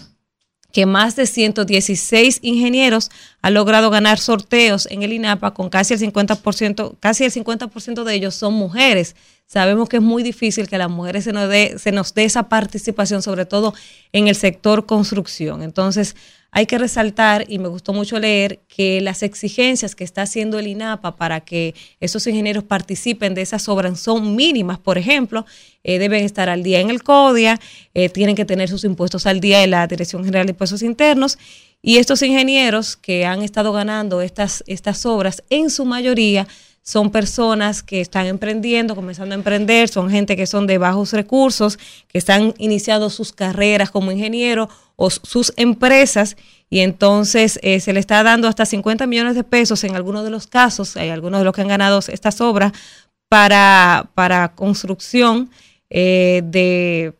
[0.72, 3.10] que más de 116 ingenieros
[3.42, 8.14] han logrado ganar sorteos en el INAPA con casi el 50%, casi el 50% de
[8.14, 9.14] ellos son mujeres.
[9.46, 12.48] Sabemos que es muy difícil que las mujeres se nos dé, se nos dé esa
[12.48, 13.74] participación, sobre todo
[14.12, 15.62] en el sector construcción.
[15.62, 16.16] Entonces,
[16.54, 20.66] hay que resaltar, y me gustó mucho leer, que las exigencias que está haciendo el
[20.66, 24.78] INAPA para que esos ingenieros participen de esas obras son mínimas.
[24.78, 25.46] Por ejemplo,
[25.82, 27.58] eh, deben estar al día en el CODIA,
[27.94, 31.38] eh, tienen que tener sus impuestos al día en la Dirección General de Impuestos Internos.
[31.80, 36.46] Y estos ingenieros que han estado ganando estas, estas obras, en su mayoría,
[36.82, 41.78] son personas que están emprendiendo, comenzando a emprender, son gente que son de bajos recursos,
[42.08, 46.36] que están iniciando sus carreras como ingeniero o sus empresas
[46.68, 50.30] y entonces eh, se le está dando hasta 50 millones de pesos en algunos de
[50.30, 52.72] los casos, hay algunos de los que han ganado estas obras
[53.28, 55.50] para, para construcción
[55.88, 57.14] eh, de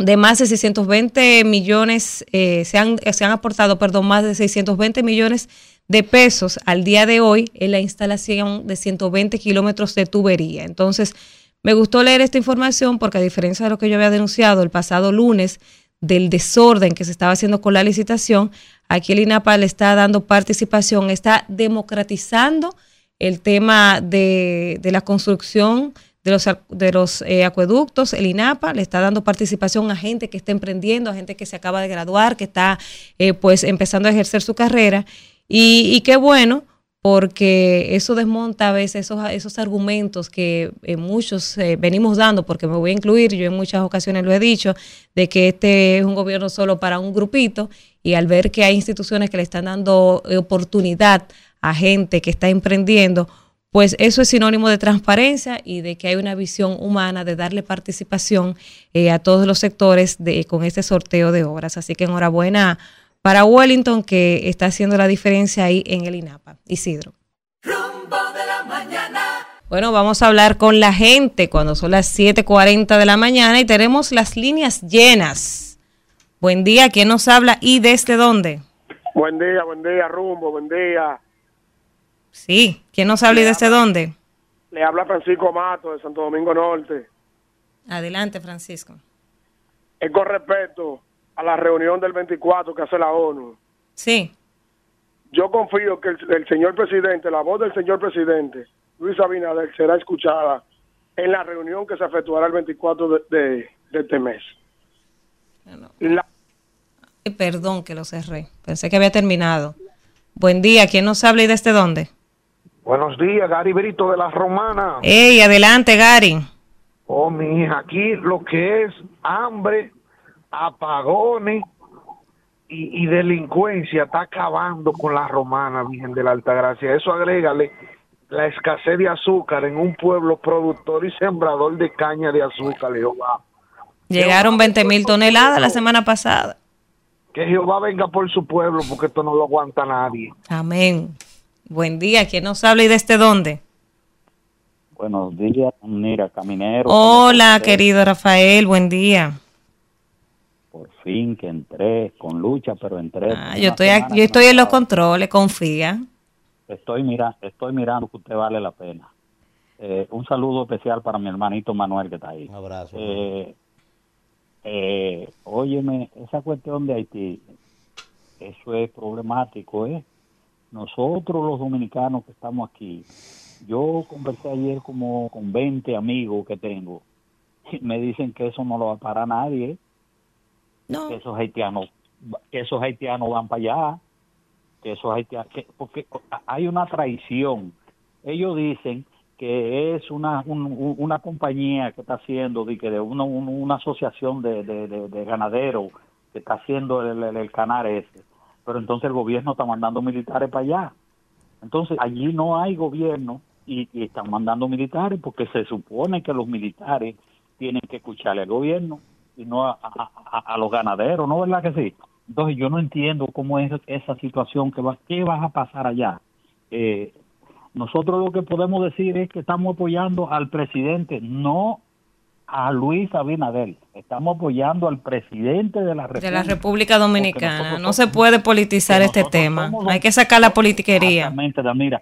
[0.00, 5.02] de más de 620 millones, eh, se, han, se han aportado, perdón, más de 620
[5.02, 5.50] millones
[5.90, 10.62] de pesos al día de hoy en la instalación de 120 kilómetros de tubería.
[10.62, 11.16] Entonces,
[11.64, 14.70] me gustó leer esta información porque a diferencia de lo que yo había denunciado el
[14.70, 15.58] pasado lunes
[16.00, 18.52] del desorden que se estaba haciendo con la licitación,
[18.88, 22.76] aquí el INAPA le está dando participación, está democratizando
[23.18, 29.00] el tema de, la construcción de los, de los eh, acueductos, el INAPA le está
[29.00, 32.44] dando participación a gente que está emprendiendo, a gente que se acaba de graduar, que
[32.44, 32.78] está
[33.18, 35.04] eh, pues empezando a ejercer su carrera
[35.52, 36.62] y, qué bueno,
[37.02, 42.66] porque eso desmonta a veces esos, esos argumentos que eh, muchos eh, venimos dando, porque
[42.68, 44.74] me voy a incluir, yo en muchas ocasiones lo he dicho,
[45.16, 47.68] de que este es un gobierno solo para un grupito
[48.02, 51.26] y al ver que hay instituciones que le están dando oportunidad
[51.60, 53.28] a gente que está emprendiendo,
[53.70, 57.62] pues eso es sinónimo de transparencia y de que hay una visión humana de darle
[57.62, 58.56] participación
[58.94, 61.76] eh, a todos los sectores de, con este sorteo de obras.
[61.76, 62.78] Así que enhorabuena
[63.22, 66.56] para Wellington que está haciendo la diferencia ahí en el INAPA.
[66.66, 67.12] Isidro.
[67.62, 69.46] Rumbo de la mañana.
[69.68, 73.64] Bueno, vamos a hablar con la gente cuando son las 7:40 de la mañana y
[73.64, 75.78] tenemos las líneas llenas.
[76.40, 78.60] Buen día, ¿quién nos habla y desde dónde?
[79.14, 81.20] Buen día, buen día, Rumbo, buen día.
[82.30, 84.14] Sí, ¿quién nos habla y desde dónde?
[84.70, 87.06] Le habla Francisco Mato de Santo Domingo Norte.
[87.88, 88.94] Adelante, Francisco.
[89.98, 91.02] Es con respecto
[91.40, 93.56] a la reunión del 24 que hace la ONU.
[93.94, 94.32] Sí,
[95.32, 98.66] Yo confío que el, el señor presidente, la voz del señor presidente,
[98.98, 100.62] Luis Abinader, será escuchada
[101.16, 104.42] en la reunión que se efectuará el 24 de, de- de este mes.
[106.00, 106.26] La-
[107.24, 108.46] Ay, perdón que lo cerré.
[108.64, 109.74] Pensé que había terminado.
[110.34, 112.08] Buen día, ¿quién nos habla y desde dónde?
[112.82, 114.96] Buenos días, Gary Brito de la Romana.
[115.02, 116.38] Ey, adelante, Gary.
[117.06, 119.92] Oh, mi hija, aquí lo que es hambre,
[120.50, 121.62] apagones
[122.68, 126.94] y, y delincuencia está acabando con la Romana, Virgen de la Altagracia.
[126.94, 127.72] Eso agrégale
[128.30, 133.40] la escasez de azúcar en un pueblo productor y sembrador de caña de azúcar, Jehová.
[134.08, 136.56] Llegaron 20 mil toneladas la semana pasada.
[137.32, 140.32] Que Jehová venga por su pueblo, porque esto no lo aguanta nadie.
[140.48, 141.10] Amén.
[141.68, 143.60] Buen día, ¿quién nos habla y desde dónde?
[144.96, 146.90] Buenos días, mira, caminero.
[146.90, 149.32] Hola, ¿cómo querido Rafael, buen día.
[150.70, 153.32] Por fin que entré con lucha, pero entré.
[153.36, 156.00] Ah, yo estoy, aquí- yo estoy en los controles, confía.
[156.68, 159.08] Estoy, mira, estoy mirando que usted vale la pena.
[159.78, 162.46] Eh, un saludo especial para mi hermanito Manuel que está ahí.
[162.48, 162.96] Un abrazo.
[163.00, 163.54] Eh,
[164.64, 167.40] eh, óyeme, esa cuestión de Haití,
[168.38, 170.04] eso es problemático, ¿eh?
[170.70, 173.04] Nosotros los dominicanos que estamos aquí,
[173.66, 177.02] yo conversé ayer como con 20 amigos que tengo,
[177.72, 179.76] y me dicen que eso no lo va a parar nadie,
[181.08, 181.88] Que esos haitianos,
[182.50, 183.98] que esos haitianos van para allá,
[184.82, 186.06] que esos haitianos, que- porque
[186.46, 187.72] hay una traición.
[188.24, 189.04] Ellos dicen
[189.38, 193.48] que es una un- un- una compañía que está haciendo, de, que de una, un-
[193.48, 195.88] una asociación de, de, de- de ganaderos
[196.32, 197.50] que está haciendo el, el, el
[197.86, 198.22] ese,
[198.64, 200.92] pero entonces el gobierno está mandando militares para allá.
[201.62, 206.46] Entonces allí no hay gobierno y, y están mandando militares porque se supone que los
[206.46, 207.16] militares
[207.58, 209.00] tienen que escucharle al gobierno
[209.40, 209.78] y no a,
[210.44, 211.94] a- los ganaderos, ¿no verdad que sí?
[212.28, 216.20] Entonces yo no entiendo cómo es esa situación, que va, qué va a pasar allá.
[216.70, 217.12] Eh,
[217.74, 221.80] nosotros lo que podemos decir es que estamos apoyando al presidente, no
[222.46, 223.76] a Luis Abinader.
[223.94, 226.26] Estamos apoyando al presidente de la República.
[226.26, 227.78] de la República Dominicana.
[227.78, 229.70] No se puede politizar este tema.
[229.88, 231.22] Hay que sacar la politiquería.
[231.22, 232.00] Exactamente, Damira.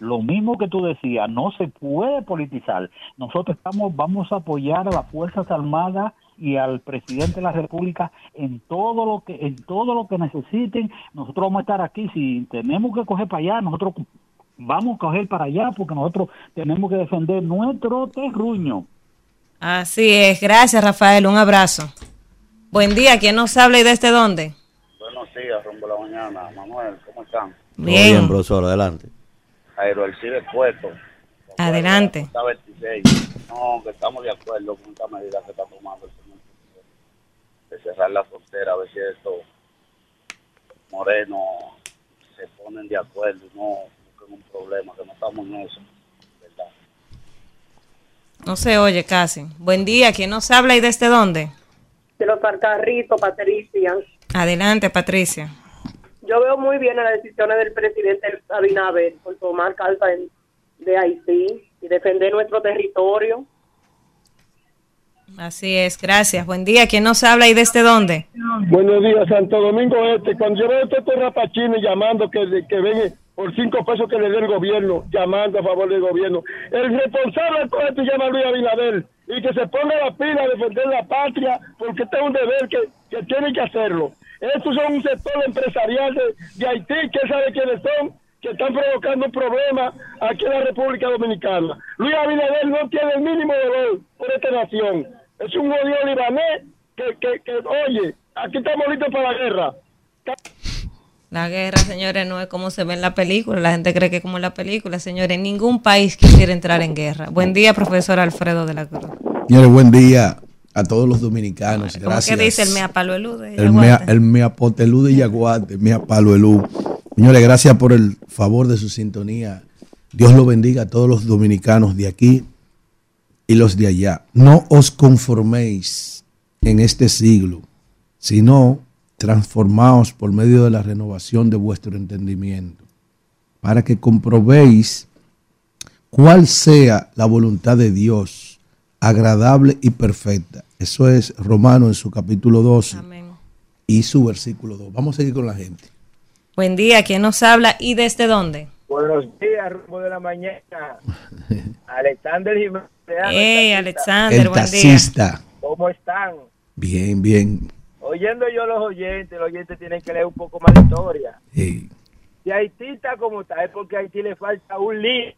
[0.00, 2.90] Lo mismo que tú decías, no se puede politizar.
[3.16, 8.12] Nosotros estamos, vamos a apoyar a las Fuerzas Armadas y al presidente de la República
[8.34, 10.90] en todo lo que, en todo lo que necesiten.
[11.14, 12.08] Nosotros vamos a estar aquí.
[12.14, 13.94] Si tenemos que coger para allá, nosotros
[14.56, 18.86] vamos a coger para allá porque nosotros tenemos que defender nuestro terruño.
[19.60, 20.40] Así es.
[20.40, 21.26] Gracias, Rafael.
[21.26, 21.90] Un abrazo.
[22.70, 23.18] Buen día.
[23.18, 24.54] ¿Quién nos habla y desde dónde?
[24.98, 26.50] Buenos días, rumbo a la mañana.
[26.54, 27.54] Manuel, ¿cómo están?
[27.76, 28.16] Bien.
[28.16, 29.08] bien, profesor, adelante.
[29.76, 30.88] Jairo Alcide Puerto.
[31.58, 32.20] Adelante.
[32.20, 33.48] Está 26.
[33.48, 36.25] No, que estamos de acuerdo con esta medida que está tomando el
[37.92, 39.34] cerrar la frontera, a ver si estos
[40.90, 41.40] morenos
[42.36, 43.78] se ponen de acuerdo y no
[44.18, 45.80] busquen un problema, que no estamos en eso.
[46.42, 46.66] ¿verdad?
[48.44, 49.46] No se oye casi.
[49.58, 50.12] Buen día.
[50.12, 51.50] ¿Quién nos habla y desde dónde?
[52.18, 53.94] de los Alcarritos, Patricia.
[54.34, 55.50] Adelante, Patricia.
[56.22, 60.30] Yo veo muy bien las decisiones del presidente Abinader por tomar carta en-
[60.78, 63.44] de Haití y defender nuestro territorio.
[65.38, 66.00] Así es.
[66.00, 66.46] Gracias.
[66.46, 66.86] Buen día.
[66.86, 68.26] ¿Quién nos habla y desde dónde?
[68.68, 70.36] Buenos días, Santo Domingo Este.
[70.36, 74.30] Cuando yo veo a estos rapachines llamando que, que ven por cinco pesos que le
[74.30, 76.42] dé el gobierno, llamando a favor del gobierno,
[76.72, 80.48] el responsable de esto se llama Luis Abinader y que se ponga la pila a
[80.48, 82.78] defender la patria porque este es un deber que,
[83.10, 84.12] que tiene que hacerlo.
[84.40, 89.32] Estos son un sector empresarial de, Haití que sabe quiénes son, que están provocando un
[89.32, 91.78] problema aquí en la República Dominicana.
[91.98, 95.06] Luis Abinader no tiene el mínimo dolor por esta nación.
[95.38, 96.62] Es un odio libanés
[96.96, 99.74] que, que, que, oye, aquí estamos listos para la guerra.
[101.30, 103.60] La guerra, señores, no es como se ve en la película.
[103.60, 105.38] La gente cree que es como en la película, señores.
[105.38, 107.28] Ningún país quisiera entrar en guerra.
[107.30, 109.10] Buen día, profesor Alfredo de la Cruz.
[109.48, 110.38] Señores, buen día
[110.72, 111.94] a todos los dominicanos.
[111.94, 112.36] ¿Cómo Gracias.
[112.36, 114.12] que dice el mea palo El mea, Yaguate?
[114.12, 116.34] el mea potelú de Yaguate, mea palo.
[117.16, 119.62] Señores, gracias por el favor de su sintonía.
[120.12, 122.44] Dios lo bendiga a todos los dominicanos de aquí
[123.46, 124.24] y los de allá.
[124.32, 126.24] No os conforméis
[126.62, 127.62] en este siglo,
[128.18, 128.80] sino
[129.16, 132.84] transformaos por medio de la renovación de vuestro entendimiento,
[133.60, 135.06] para que comprobéis
[136.10, 138.58] cuál sea la voluntad de Dios,
[139.00, 140.64] agradable y perfecta.
[140.78, 143.26] Eso es Romano en su capítulo 12 Amén.
[143.86, 144.92] y su versículo 2.
[144.92, 145.84] Vamos a seguir con la gente.
[146.54, 148.68] Buen día, ¿quién nos habla y desde dónde?
[148.88, 150.60] Buenos días, rumbo de la mañana.
[151.86, 152.88] Alexander Jiménez.
[153.06, 153.72] Hey.
[153.72, 155.40] Alexander, El buen día.
[155.60, 156.34] ¿Cómo están?
[156.76, 157.60] Bien, bien.
[158.00, 161.40] Oyendo yo a los oyentes, los oyentes tienen que leer un poco más de historia.
[161.52, 161.88] Sí.
[162.44, 165.34] Si Haití está como está, es porque a Haití le falta un líder.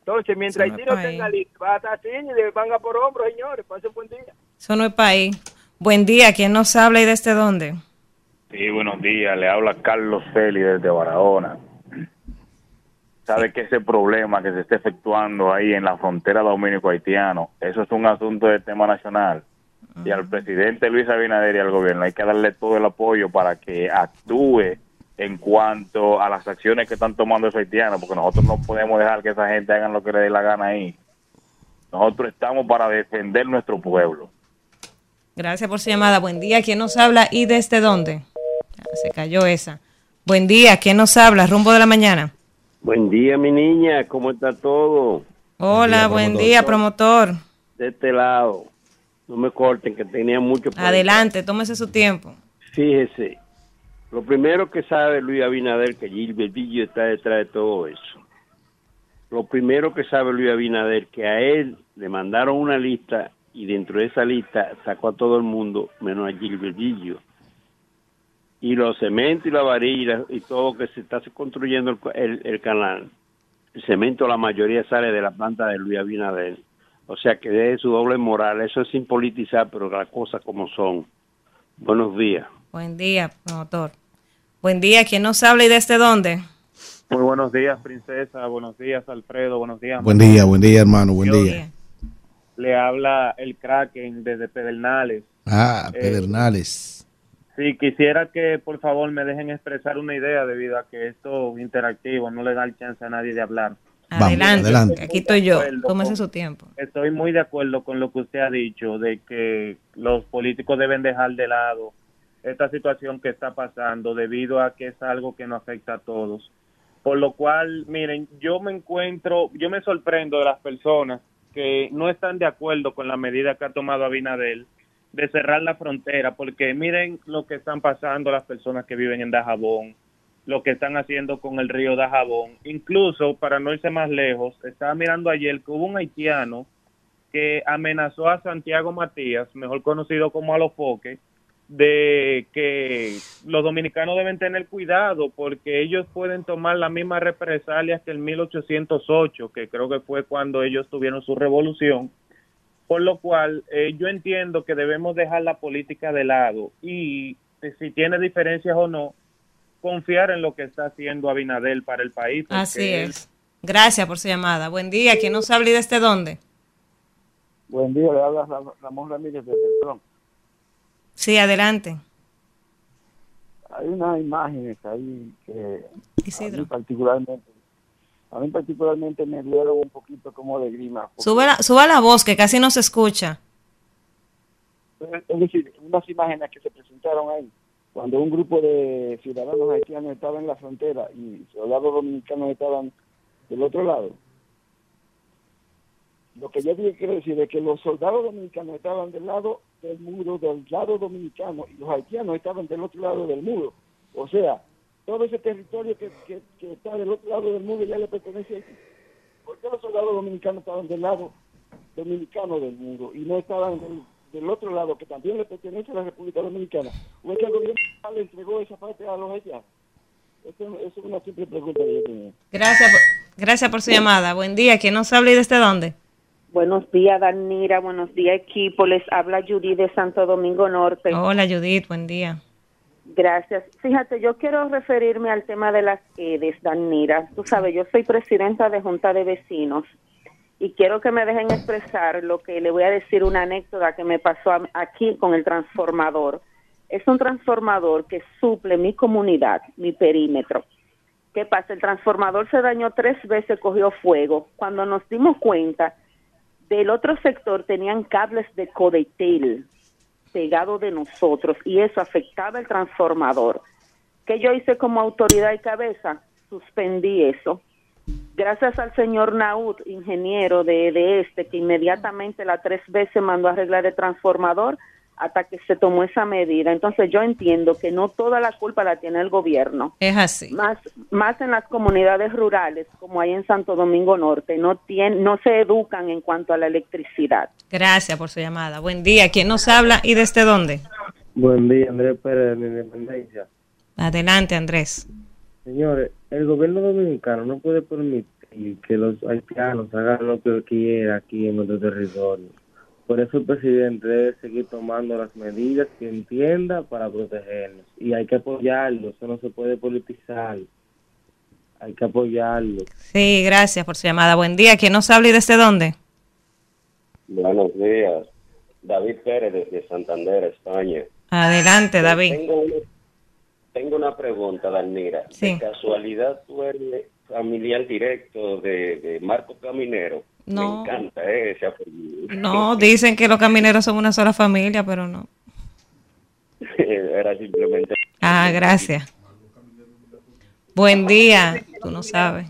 [0.00, 3.24] Entonces, mientras Haití no tenga líder, va a estar así y le manga por hombro,
[3.28, 3.66] señores.
[3.66, 4.32] Pasen buen día.
[4.56, 5.36] Eso no es país.
[5.80, 7.74] Buen día, ¿quién nos habla y desde dónde?
[8.52, 9.36] Sí, buenos días.
[9.36, 11.58] Le habla Carlos Celi desde Barahona.
[13.26, 17.90] Sabe que ese problema que se está efectuando ahí en la frontera dominico-haitiano, eso es
[17.90, 19.42] un asunto de tema nacional.
[20.04, 23.56] Y al presidente Luis Abinader y al gobierno hay que darle todo el apoyo para
[23.56, 24.76] que actúe
[25.18, 29.24] en cuanto a las acciones que están tomando esos haitianos, porque nosotros no podemos dejar
[29.24, 30.94] que esa gente hagan lo que les dé la gana ahí.
[31.90, 34.30] Nosotros estamos para defender nuestro pueblo.
[35.34, 36.20] Gracias por su llamada.
[36.20, 38.22] Buen día, ¿quién nos habla y desde dónde?
[38.78, 39.80] Ah, se cayó esa.
[40.24, 41.48] Buen día, ¿quién nos habla?
[41.48, 42.35] Rumbo de la mañana.
[42.80, 45.24] Buen día, mi niña, ¿cómo está todo?
[45.58, 46.46] Hola, buen promotor.
[46.46, 47.28] día, promotor.
[47.78, 48.64] De este lado,
[49.26, 50.70] no me corten, que tenía mucho.
[50.70, 52.34] por Adelante, tómese su tiempo.
[52.72, 53.38] Fíjese,
[54.12, 58.20] lo primero que sabe Luis Abinader que Gilbertillo está detrás de todo eso.
[59.30, 63.98] Lo primero que sabe Luis Abinader que a él le mandaron una lista y dentro
[63.98, 67.18] de esa lista sacó a todo el mundo menos a Gilbertillo.
[68.60, 72.40] Y los cementos y la varilla y todo lo que se está construyendo el, el-
[72.46, 73.08] el canal,
[73.74, 76.58] el cemento la mayoría sale de la planta de Luis Abinader.
[77.06, 80.66] O sea que de su doble moral, eso es sin politizar, pero las cosas como
[80.68, 81.06] son.
[81.76, 82.46] Buenos días.
[82.72, 83.92] Buen día, promotor.
[84.62, 86.40] Buen día, ¿quién nos habla y desde dónde?
[87.10, 88.46] Muy buenos días, princesa.
[88.46, 89.58] Buenos días, Alfredo.
[89.58, 90.02] Buenos días.
[90.02, 91.70] Buen día, buen día, hermano, buen Yo- día.
[92.56, 95.22] Le habla el Kraken desde Pedernales.
[95.46, 96.95] Ah, Eh, Pedernales.
[97.56, 102.30] Sí, quisiera que por favor me dejen expresar una idea debido a que esto interactivo
[102.30, 103.76] no le da el chance a nadie de hablar.
[104.10, 105.02] Adelante, adelante.
[105.02, 105.60] aquí estoy yo.
[105.82, 106.66] Tómese su tiempo.
[106.76, 111.02] Estoy muy de acuerdo con lo que usted ha dicho de que los políticos deben
[111.02, 111.92] dejar de lado
[112.42, 116.52] esta situación que está pasando debido a que es algo que nos afecta a todos.
[117.02, 121.20] Por lo cual, miren, yo me encuentro, yo me sorprendo de las personas
[121.54, 124.66] que no están de acuerdo con la medida que ha tomado Abinadel
[125.12, 129.30] de cerrar la frontera, porque miren lo que están pasando las personas que viven en
[129.30, 129.94] Dajabón,
[130.46, 132.52] lo que están haciendo con el río Dajabón.
[132.64, 136.66] Incluso, para no irse más lejos, estaba mirando ayer que hubo un haitiano
[137.32, 141.18] que amenazó a Santiago Matías, mejor conocido como Alofoque,
[141.68, 148.12] de que los dominicanos deben tener cuidado porque ellos pueden tomar las mismas represalias que
[148.12, 152.10] el 1808, que creo que fue cuando ellos tuvieron su revolución.
[152.86, 157.74] Por lo cual, eh, yo entiendo que debemos dejar la política de lado y eh,
[157.78, 159.14] si tiene diferencias o no,
[159.80, 162.46] confiar en lo que está haciendo Abinadel para el país.
[162.48, 163.28] Así él- es.
[163.62, 164.68] Gracias por su llamada.
[164.68, 166.38] Buen día, ¿quién nos habla y desde dónde?
[167.68, 170.00] Buen día, le habla Ram- Ramón Ramírez de Beltrán.
[171.14, 171.96] Sí, adelante.
[173.70, 177.50] Hay unas imágenes ahí que a mí particularmente,
[178.36, 181.08] a mí particularmente me dieron un poquito como de grima.
[181.16, 183.40] Sube la, suba la voz, que casi no se escucha.
[185.28, 187.50] Es decir, unas imágenes que se presentaron ahí,
[187.94, 192.92] cuando un grupo de ciudadanos haitianos estaba en la frontera y soldados dominicanos estaban
[193.48, 194.10] del otro lado.
[196.38, 200.36] Lo que yo quiero decir es que los soldados dominicanos estaban del lado del muro,
[200.36, 203.72] del lado dominicano, y los haitianos estaban del otro lado del muro.
[204.14, 204.62] O sea,
[205.06, 208.54] todo ese territorio que, que, que está del otro lado del muro ya le pertenece
[208.54, 208.72] a Haití.
[209.44, 211.32] ¿Por qué los soldados dominicanos estaban del lado
[211.94, 214.02] dominicano del muro y no estaban del,
[214.32, 216.90] del otro lado que también le pertenece a la República Dominicana?
[217.22, 217.74] ¿O es que el gobierno
[218.14, 219.64] le entregó esa parte a los haitianos?
[220.44, 222.32] Eso, eso es una simple pregunta que yo tenía.
[222.52, 224.34] Gracias por, gracias por su llamada.
[224.34, 225.94] Buen día, ¿quién nos habla y desde dónde?
[226.52, 227.80] Buenos días, Danira.
[227.80, 228.86] Buenos días, equipo.
[228.86, 231.14] Les habla Yuri de Santo Domingo Norte.
[231.14, 232.40] Hola, Judith, buen día.
[233.14, 233.64] Gracias.
[233.80, 237.28] Fíjate, yo quiero referirme al tema de las EDES, Danira.
[237.34, 239.84] Tú sabes, yo soy presidenta de Junta de Vecinos
[240.58, 244.04] y quiero que me dejen expresar lo que le voy a decir una anécdota que
[244.04, 246.40] me pasó aquí con el transformador.
[246.88, 250.64] Es un transformador que suple mi comunidad, mi perímetro.
[251.34, 251.74] ¿Qué pasa?
[251.74, 254.48] El transformador se dañó tres veces, cogió fuego.
[254.56, 255.94] Cuando nos dimos cuenta,
[256.68, 259.66] del otro sector tenían cables de Codetel
[260.36, 263.62] pegado de nosotros y eso afectaba el transformador.
[264.26, 266.20] ¿Qué yo hice como autoridad y cabeza?
[266.50, 267.62] Suspendí eso.
[268.34, 273.52] Gracias al señor Naud, ingeniero de, de este, que inmediatamente la tres veces mandó a
[273.52, 274.76] arreglar el transformador
[275.16, 276.72] hasta que se tomó esa medida.
[276.72, 279.96] Entonces yo entiendo que no toda la culpa la tiene el gobierno.
[280.00, 280.52] Es así.
[280.52, 280.78] Más,
[281.10, 285.60] más en las comunidades rurales, como hay en Santo Domingo Norte, no, tienen, no se
[285.60, 287.50] educan en cuanto a la electricidad.
[287.70, 288.80] Gracias por su llamada.
[288.80, 289.30] Buen día.
[289.30, 290.80] ¿Quién nos habla y desde dónde?
[291.34, 293.46] Buen día, Andrés Pérez de la Independencia.
[293.96, 295.08] Adelante, Andrés.
[295.64, 298.26] Señores, el gobierno dominicano no puede permitir
[298.86, 302.48] que los haitianos hagan lo que quiera aquí en nuestro territorio.
[303.06, 307.84] Por eso el presidente debe seguir tomando las medidas que entienda para protegernos.
[307.98, 310.58] Y hay que apoyarlo, eso no se puede politizar.
[311.78, 312.84] Hay que apoyarlo.
[312.96, 314.34] Sí, gracias por su llamada.
[314.34, 314.76] Buen día.
[314.76, 315.94] ¿Quién nos habla y desde dónde?
[317.28, 318.26] Buenos días.
[318.82, 321.04] David Pérez desde Santander, España.
[321.30, 322.32] Adelante, David.
[322.36, 322.74] Tengo una,
[323.72, 325.26] tengo una pregunta, Danira.
[325.30, 325.54] Sí.
[325.54, 330.24] ¿De casualidad tú eres familiar directo de, de Marco Caminero?
[330.46, 330.84] No.
[330.84, 332.28] Me encanta eh, ese apellido.
[332.36, 335.26] No, dicen que los camineros son una sola familia, pero no.
[336.78, 337.94] Era simplemente...
[338.20, 339.12] Ah, gracias.
[340.74, 341.62] Buen día.
[341.82, 342.46] Tú no sabes.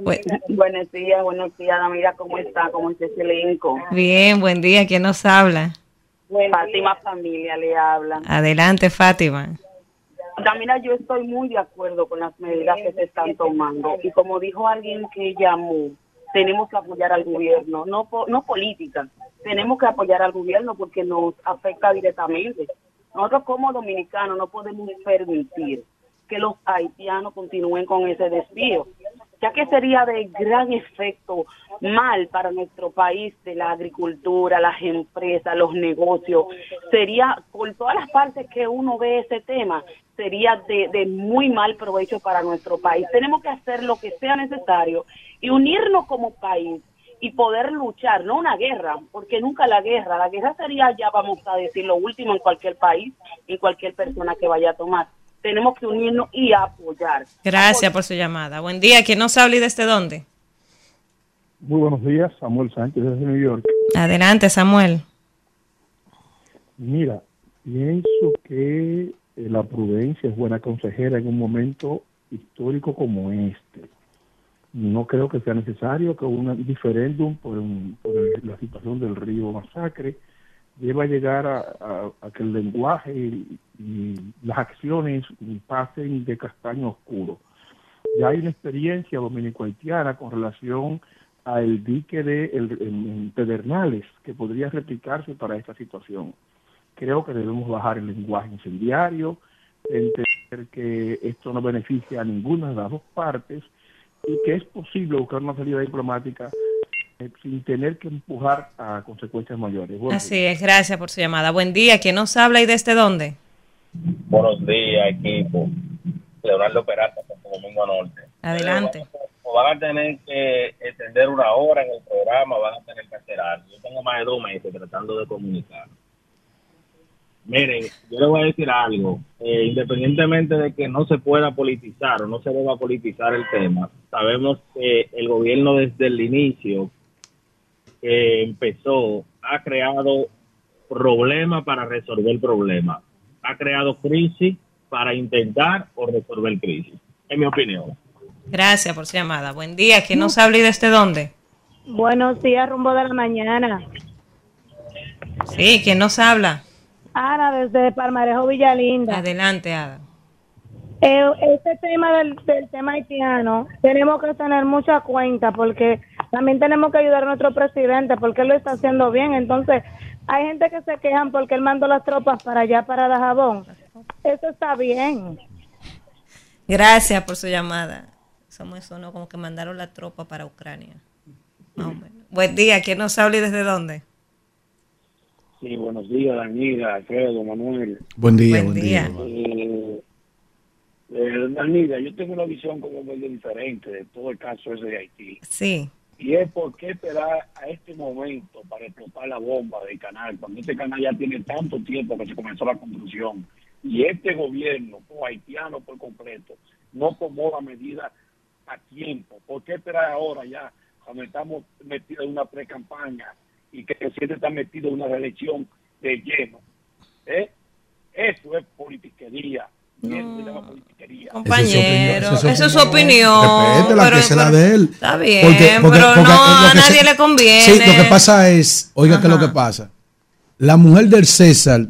[0.00, 2.70] Bu- Buenos días, buenos días, Damira, ¿cómo está?
[2.72, 3.78] ¿Cómo está ese elenco?
[3.92, 4.86] Bien, buen día.
[4.86, 5.72] ¿Quién nos habla?
[6.50, 8.20] Fátima Familia le habla.
[8.26, 9.50] Adelante, Fátima.
[10.44, 13.96] Damira, yo estoy muy de acuerdo con las medidas que se están tomando.
[14.02, 15.90] Y como dijo alguien que llamó,
[16.32, 19.08] tenemos que apoyar al gobierno, no, no política.
[19.42, 22.66] Tenemos que apoyar al gobierno porque nos afecta directamente.
[23.14, 25.84] Nosotros como dominicanos no podemos permitir
[26.28, 28.86] que los haitianos continúen con ese desvío,
[29.40, 31.46] ya que sería de gran efecto
[31.80, 36.46] mal para nuestro país de la agricultura, las empresas, los negocios.
[36.90, 39.84] Sería, por todas las partes que uno ve ese tema,
[40.16, 43.06] sería de, de muy mal provecho para nuestro país.
[43.12, 45.04] Tenemos que hacer lo que sea necesario
[45.40, 46.82] y unirnos como país
[47.20, 51.40] y poder luchar, no una guerra, porque nunca la guerra, la guerra sería ya vamos
[51.46, 53.12] a decir lo último en cualquier país,
[53.46, 55.08] en cualquier persona que vaya a tomar.
[55.42, 57.24] Tenemos que unirnos y apoyar.
[57.44, 58.60] Gracias por su llamada.
[58.60, 59.04] Buen día.
[59.04, 60.24] ¿Quién nos habla y desde dónde?
[61.60, 63.64] Muy buenos días, Samuel Sánchez desde New York.
[63.96, 65.00] Adelante, Samuel.
[66.76, 67.20] Mira,
[67.64, 73.82] pienso que eh, la prudencia es buena consejera en un momento histórico como este.
[74.72, 79.16] No creo que sea necesario que un diferéndum por, un- por el- la situación del
[79.16, 80.16] río Masacre
[80.80, 83.58] lleva llegar a, que el lenguaje y,
[84.42, 85.24] las acciones
[85.68, 87.38] pasen de castaño oscuro.
[88.18, 91.00] Ya hay una experiencia dominico-haitiana con relación
[91.44, 96.34] al dique de Pedernales que podría replicarse para esta situación.
[96.96, 99.36] Creo que debemos bajar el lenguaje incendiario,
[99.88, 103.62] entender que esto no beneficia a ninguna de las dos partes
[104.26, 106.50] y que es posible buscar una salida diplomática
[107.42, 109.98] sin tener que empujar a consecuencias mayores.
[109.98, 111.50] Bueno, Así es, gracias por su llamada.
[111.50, 111.98] Buen día.
[111.98, 113.34] ¿Quién nos habla y desde dónde?
[113.92, 115.68] Buenos días, equipo.
[116.44, 118.22] Leonardo Peralta, Santo Domingo Norte.
[118.42, 119.04] Adelante.
[119.42, 123.16] O van a tener que extender una hora en el programa, van a tener que
[123.16, 123.66] hacer algo.
[123.68, 125.88] Yo tengo más de dos meses tratando de comunicar.
[127.46, 129.18] Miren, yo les voy a decir algo.
[129.40, 133.90] Eh, independientemente de que no se pueda politizar o no se deba politizar el tema,
[134.08, 136.90] sabemos que el gobierno desde el inicio
[138.00, 140.28] que empezó ha creado
[140.88, 143.02] problemas para resolver problemas.
[143.42, 144.56] Ha creado crisis
[144.88, 146.94] para intentar o resolver crisis.
[147.28, 147.96] En mi opinión.
[148.46, 149.52] Gracias por su llamada.
[149.52, 150.02] Buen día.
[150.06, 151.32] ¿Quién nos habla y desde dónde?
[151.86, 153.80] Buenos días, rumbo de la mañana.
[155.46, 156.62] Sí, ¿quién nos habla?
[157.14, 159.18] Ana, desde Palmarejo Villalinda.
[159.18, 160.00] Adelante, Ada.
[161.00, 166.92] Eh, este tema del, del tema haitiano, tenemos que tener mucha cuenta porque también tenemos
[166.92, 169.32] que ayudar a nuestro presidente porque él lo está haciendo bien.
[169.34, 169.82] Entonces,
[170.26, 173.64] hay gente que se quejan porque él mandó las tropas para allá, para Dajabón.
[174.24, 175.38] Eso está bien.
[176.66, 178.08] Gracias por su llamada.
[178.48, 179.12] Somos eso, ¿no?
[179.12, 180.96] Como que mandaron la tropa para Ucrania.
[181.76, 182.28] Más o menos.
[182.30, 182.80] Buen día.
[182.82, 184.02] ¿Quién nos habla y desde dónde?
[185.60, 187.98] Sí, buenos días, Daniela, Alfredo, Manuel.
[188.16, 189.08] Buen día, Buen buen día.
[189.08, 189.98] día.
[191.10, 194.98] Eh, Danida, yo tengo una visión como medio diferente de todo el caso ese de
[194.98, 195.38] Haití.
[195.42, 195.90] Sí.
[196.18, 200.60] Y es por qué esperar a este momento para explotar la bomba del canal, cuando
[200.60, 203.46] este canal ya tiene tanto tiempo que se comenzó la construcción.
[203.84, 206.56] Y este gobierno, o haitiano por completo,
[206.92, 208.12] no tomó la medida
[208.66, 209.40] a tiempo.
[209.46, 210.72] ¿Por qué esperar ahora ya,
[211.04, 213.34] cuando estamos metidos en una pre-campaña
[213.70, 215.68] y que el presidente está metido en una reelección
[216.00, 216.60] de lleno?
[217.26, 217.48] ¿Eh?
[218.12, 219.68] Eso es politiquería.
[221.32, 223.42] Compañero, Esa es su opinión.
[223.76, 224.90] Respétela, pero- que se la de él.
[224.92, 227.62] Está bien, Porque- porque- pero porque no, a nadie se- le conviene.
[227.64, 229.90] Sí, lo que pasa es, oiga, que lo que pasa.
[230.58, 231.86] La mujer del César,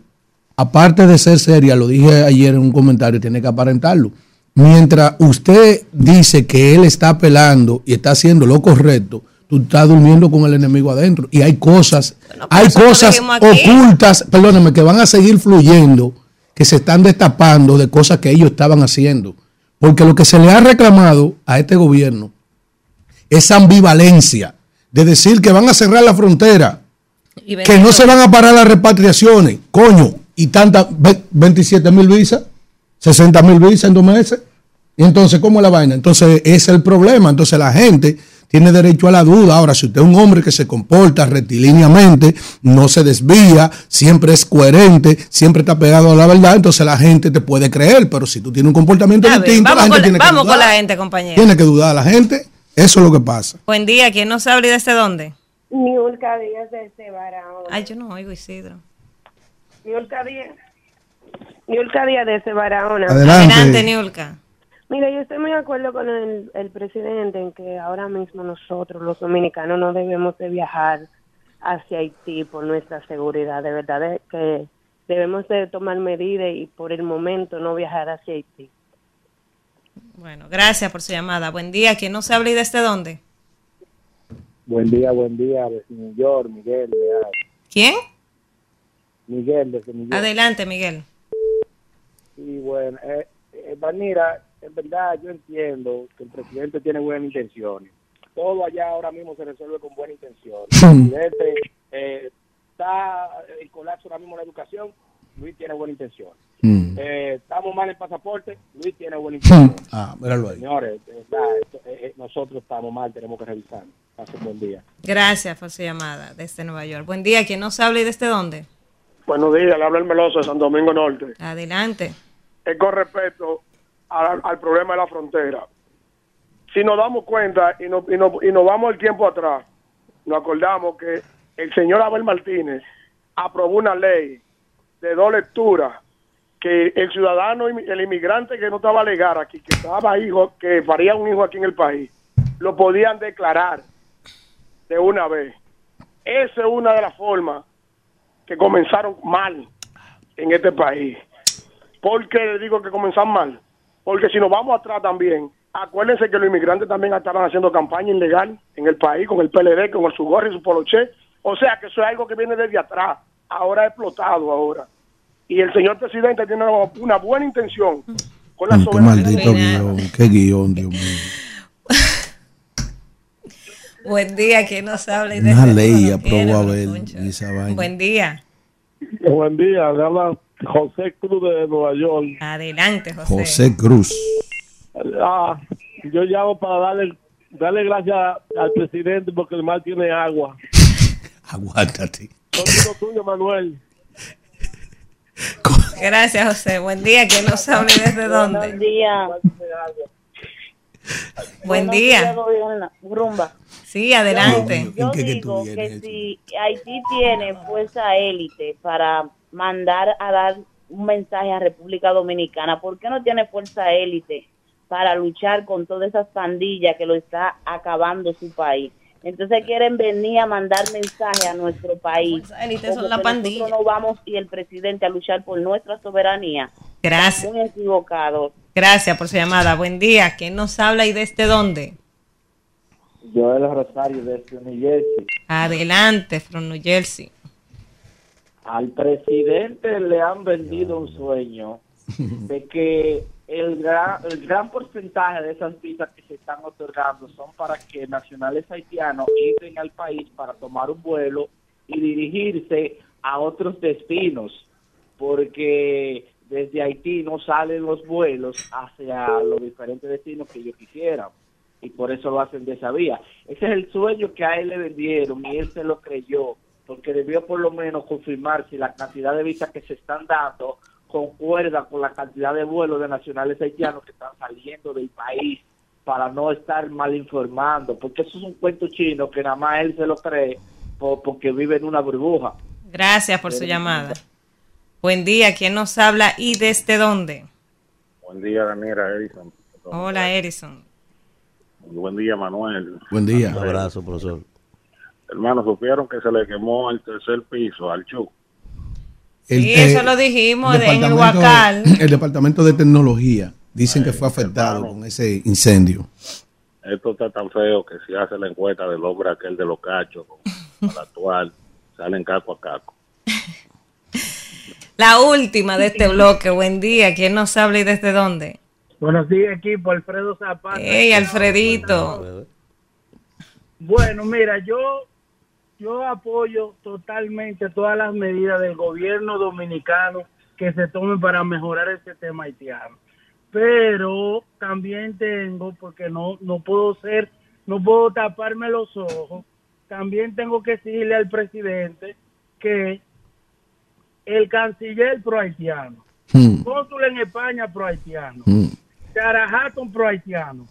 [0.57, 4.11] aparte de ser seria, lo dije ayer en un comentario, tiene que aparentarlo.
[4.55, 10.31] Mientras usted dice que él está apelando y está haciendo lo correcto, tú estás durmiendo
[10.31, 11.29] con el enemigo adentro.
[11.31, 12.17] Y hay cosas,
[12.51, 16.13] hay cosas ocultas, perdóname, que van a seguir fluyendo,
[16.59, 19.37] que se están destapando de cosas que ellos estaban haciendo.
[19.79, 22.33] Porque lo que se le ha reclamado a este gobierno
[23.31, 24.57] esa ambivalencia
[24.91, 26.81] de decir que van a cerrar la frontera,
[27.47, 32.09] Y que no se van a parar las repatriaciones, coño, y tantas, ve- 27 mil
[32.09, 32.43] visas,
[32.99, 34.41] 60 mil visas en dos meses.
[34.97, 35.95] Y entonces, ¿cómo es la vaina?
[35.95, 37.31] Entonces, ese es el problema.
[37.31, 39.57] Entonces, la gente tiene derecho a la duda.
[39.57, 44.44] Ahora, si usted es un hombre que se comporta rectilíneamente, no se desvía, siempre es
[44.44, 48.09] coherente, siempre está pegado a la verdad, entonces la gente te puede creer.
[48.11, 50.24] Pero si tú tienes un comportamiento A ver, distinto, la vamos gente con, tiene la,
[50.24, 50.68] que vamos con dudar.
[50.68, 51.34] la gente, compañero.
[51.36, 52.46] Tiene que dudar la gente.
[52.74, 53.59] Eso es lo que pasa.
[53.66, 55.34] Buen día, ¿quién nos habla y desde dónde?
[55.70, 57.68] Niulca Díaz desde Barahona.
[57.70, 58.76] Ay, yo no oigo Isidro.
[59.84, 60.49] Niulca Díaz.
[61.66, 63.07] Niulca Díaz desde Barahona.
[63.09, 63.53] Adelante.
[63.55, 64.36] Adelante, Niulka.
[64.89, 69.03] Mira, yo estoy muy de acuerdo con el, el presidente en que ahora mismo nosotros,
[69.03, 71.09] los dominicanos, no debemos de viajar
[71.61, 73.62] hacia Haití por nuestra seguridad.
[73.62, 74.66] De verdad es que
[75.07, 78.70] debemos de tomar medidas y por el momento no viajar hacia Haití.
[80.16, 81.51] Bueno, gracias por su llamada.
[81.51, 83.20] Buen día, ¿quién nos habla y desde dónde?
[84.66, 86.91] Buen día, buen día, desde New York, Miguel.
[87.70, 87.95] ¿Quién?
[89.26, 90.14] Miguel, desde New York.
[90.14, 91.03] Adelante, Miguel.
[92.36, 97.91] Y bueno, eh, eh, Vanira, en verdad yo entiendo que el presidente tiene buenas intenciones.
[98.35, 100.69] Todo allá ahora mismo se resuelve con buenas intenciones.
[100.83, 101.55] El presidente
[101.93, 102.31] eh,
[102.71, 103.29] está
[103.61, 104.93] el colapso ahora mismo en la educación,
[105.41, 106.31] Luis tiene buena intención.
[106.63, 109.75] Eh, estamos mal en pasaporte, Luis tiene buena intención.
[109.93, 110.57] Ah, míralo ahí.
[110.57, 113.85] Señores, eh, eh, nosotros estamos mal, tenemos que revisar.
[114.17, 114.83] Pasen buen día.
[115.03, 117.07] Gracias por su llamada desde Nueva York.
[117.07, 118.65] Buen día, ¿quién nos habla y desde dónde?
[119.27, 121.35] Buenos días, le habla el Meloso de San Domingo Norte.
[121.39, 122.13] Adelante.
[122.65, 123.63] Es con respecto
[124.09, 125.67] al, al problema de la frontera.
[126.73, 129.65] Si nos damos cuenta y nos, y, nos, y nos vamos el tiempo atrás,
[130.27, 131.23] nos acordamos que
[131.57, 132.83] el señor Abel Martínez
[133.35, 134.41] aprobó una ley
[135.01, 135.93] de dos lecturas
[136.61, 141.15] que el ciudadano, el inmigrante que no estaba legal aquí, que estaba hijo, que faría
[141.15, 142.11] un hijo aquí en el país,
[142.59, 143.81] lo podían declarar
[144.89, 145.55] de una vez.
[146.25, 147.65] Esa es una de las formas
[148.47, 149.69] que comenzaron mal
[150.37, 151.17] en este país.
[152.01, 153.61] ¿Por qué digo que comenzan mal?
[154.09, 158.59] Porque si nos vamos atrás también, acuérdense que los inmigrantes también estaban haciendo campaña ilegal
[158.75, 161.11] en el país con el PLD, con el su gorro y su poloche.
[161.43, 163.19] O sea que eso es algo que viene desde atrás.
[163.51, 164.87] Ahora ha explotado ahora.
[165.47, 166.65] Y el señor presidente tiene
[167.01, 168.03] una, buena intención
[168.57, 169.15] con la Mm, Qué soberanía.
[169.15, 171.19] maldito guion, qué guion, Dios mío.
[174.07, 176.89] Buen día, ¿quién nos habla y Una ley aprobó a ver
[177.27, 177.75] esa vaina.
[177.75, 178.43] Buen día.
[179.21, 182.27] Buen día, le habla José Cruz de Nueva York.
[182.41, 183.35] Adelante, José.
[183.35, 184.15] José Cruz.
[185.21, 185.61] Ah,
[186.05, 187.17] yo llamo para darle,
[187.51, 188.17] darle gracias
[188.57, 190.57] al presidente porque el mar tiene agua.
[191.51, 192.31] Aguántate.
[192.51, 193.79] Todo tuyo, Manuel.
[196.01, 196.79] Gracias, José.
[196.79, 198.59] Buen día, ¿quién nos habla y desde dónde?
[201.65, 202.21] Buen día.
[202.23, 202.91] días, gobierno.
[203.03, 203.53] Rumba.
[203.85, 204.93] Sí, adelante.
[204.97, 210.57] Yo digo que si Haití tiene fuerza élite para mandar a dar
[210.88, 214.49] un mensaje a República Dominicana, ¿por qué no tiene fuerza élite
[214.88, 218.92] para luchar con todas esas pandillas que lo está acabando su país?
[219.22, 222.44] Entonces quieren venir a mandar mensaje a nuestro país.
[222.62, 223.59] élite son la pandilla.
[223.61, 226.70] Nosotros no vamos y el presidente a luchar por nuestra soberanía.
[227.03, 227.51] Gracias.
[227.51, 228.53] Muy equivocado.
[228.74, 229.74] Gracias por su llamada.
[229.74, 230.36] Buen día.
[230.38, 231.94] ¿Quién nos habla y desde dónde?
[233.34, 235.26] Joel Rosario desde New Jersey.
[235.49, 237.30] Adelante, from New Jersey.
[238.69, 241.81] Al presidente le han vendido un sueño
[242.19, 247.53] de que el gran, el gran porcentaje de esas visas que se están otorgando son
[247.57, 251.49] para que nacionales haitianos entren al país para tomar un vuelo
[251.87, 254.53] y dirigirse a otros destinos,
[255.16, 261.29] porque desde Haití no salen los vuelos hacia los diferentes destinos que ellos quisieran.
[261.81, 263.21] Y por eso lo hacen de esa vía.
[263.47, 266.57] Ese es el sueño que a él le vendieron y él se lo creyó,
[266.89, 270.78] porque debió por lo menos confirmar si la cantidad de visas que se están dando
[271.07, 275.61] concuerda con la cantidad de vuelos de nacionales haitianos que están saliendo del país
[276.05, 279.95] para no estar mal informando, porque eso es un cuento chino que nada más él
[279.97, 280.59] se lo cree
[280.99, 282.55] por- porque vive en una burbuja.
[282.91, 284.14] Gracias por su llamada.
[285.03, 287.45] Buen día, ¿quién nos habla y desde dónde?
[288.22, 289.53] Buen día, Daniela Edison.
[289.84, 290.82] Hola, Erison.
[291.80, 292.99] Buen día, Manuel.
[293.11, 293.51] Buen día.
[293.51, 294.41] Un abrazo, profesor.
[295.31, 298.29] Hermano, supieron que se le quemó el tercer piso al Chu.
[299.49, 301.83] El- Sí, eh, eso lo dijimos el de- en el Huacal.
[302.01, 306.07] El departamento de tecnología dicen que fue afectado con ese incendio.
[306.83, 310.24] Esto está tan feo que si hace la encuesta del hombre aquel de los cachos,
[310.26, 310.39] con
[310.91, 311.53] el actual,
[311.97, 312.95] salen caco a caco.
[314.97, 316.51] La última de este bloque.
[316.51, 318.59] Buen día, ¿quién nos habla y desde dónde?
[318.99, 319.93] Buenos días, equipo.
[319.93, 320.81] Alfredo Zapata.
[320.81, 322.47] Hey, Alfredito.
[323.79, 325.07] Bueno, mira, yo,
[325.79, 330.20] yo apoyo totalmente todas las medidas del gobierno dominicano
[330.57, 332.97] que se tomen para mejorar este tema haitiano.
[333.51, 337.31] Pero también tengo, porque no, no puedo ser,
[337.66, 339.45] no puedo taparme los ojos,
[339.87, 342.16] también tengo que decirle al presidente
[342.59, 343.01] que
[344.26, 346.05] el canciller pro haitiano,
[346.64, 348.45] cónsul en España pro haitiano,
[349.14, 350.66] Carajaton pro haitiano,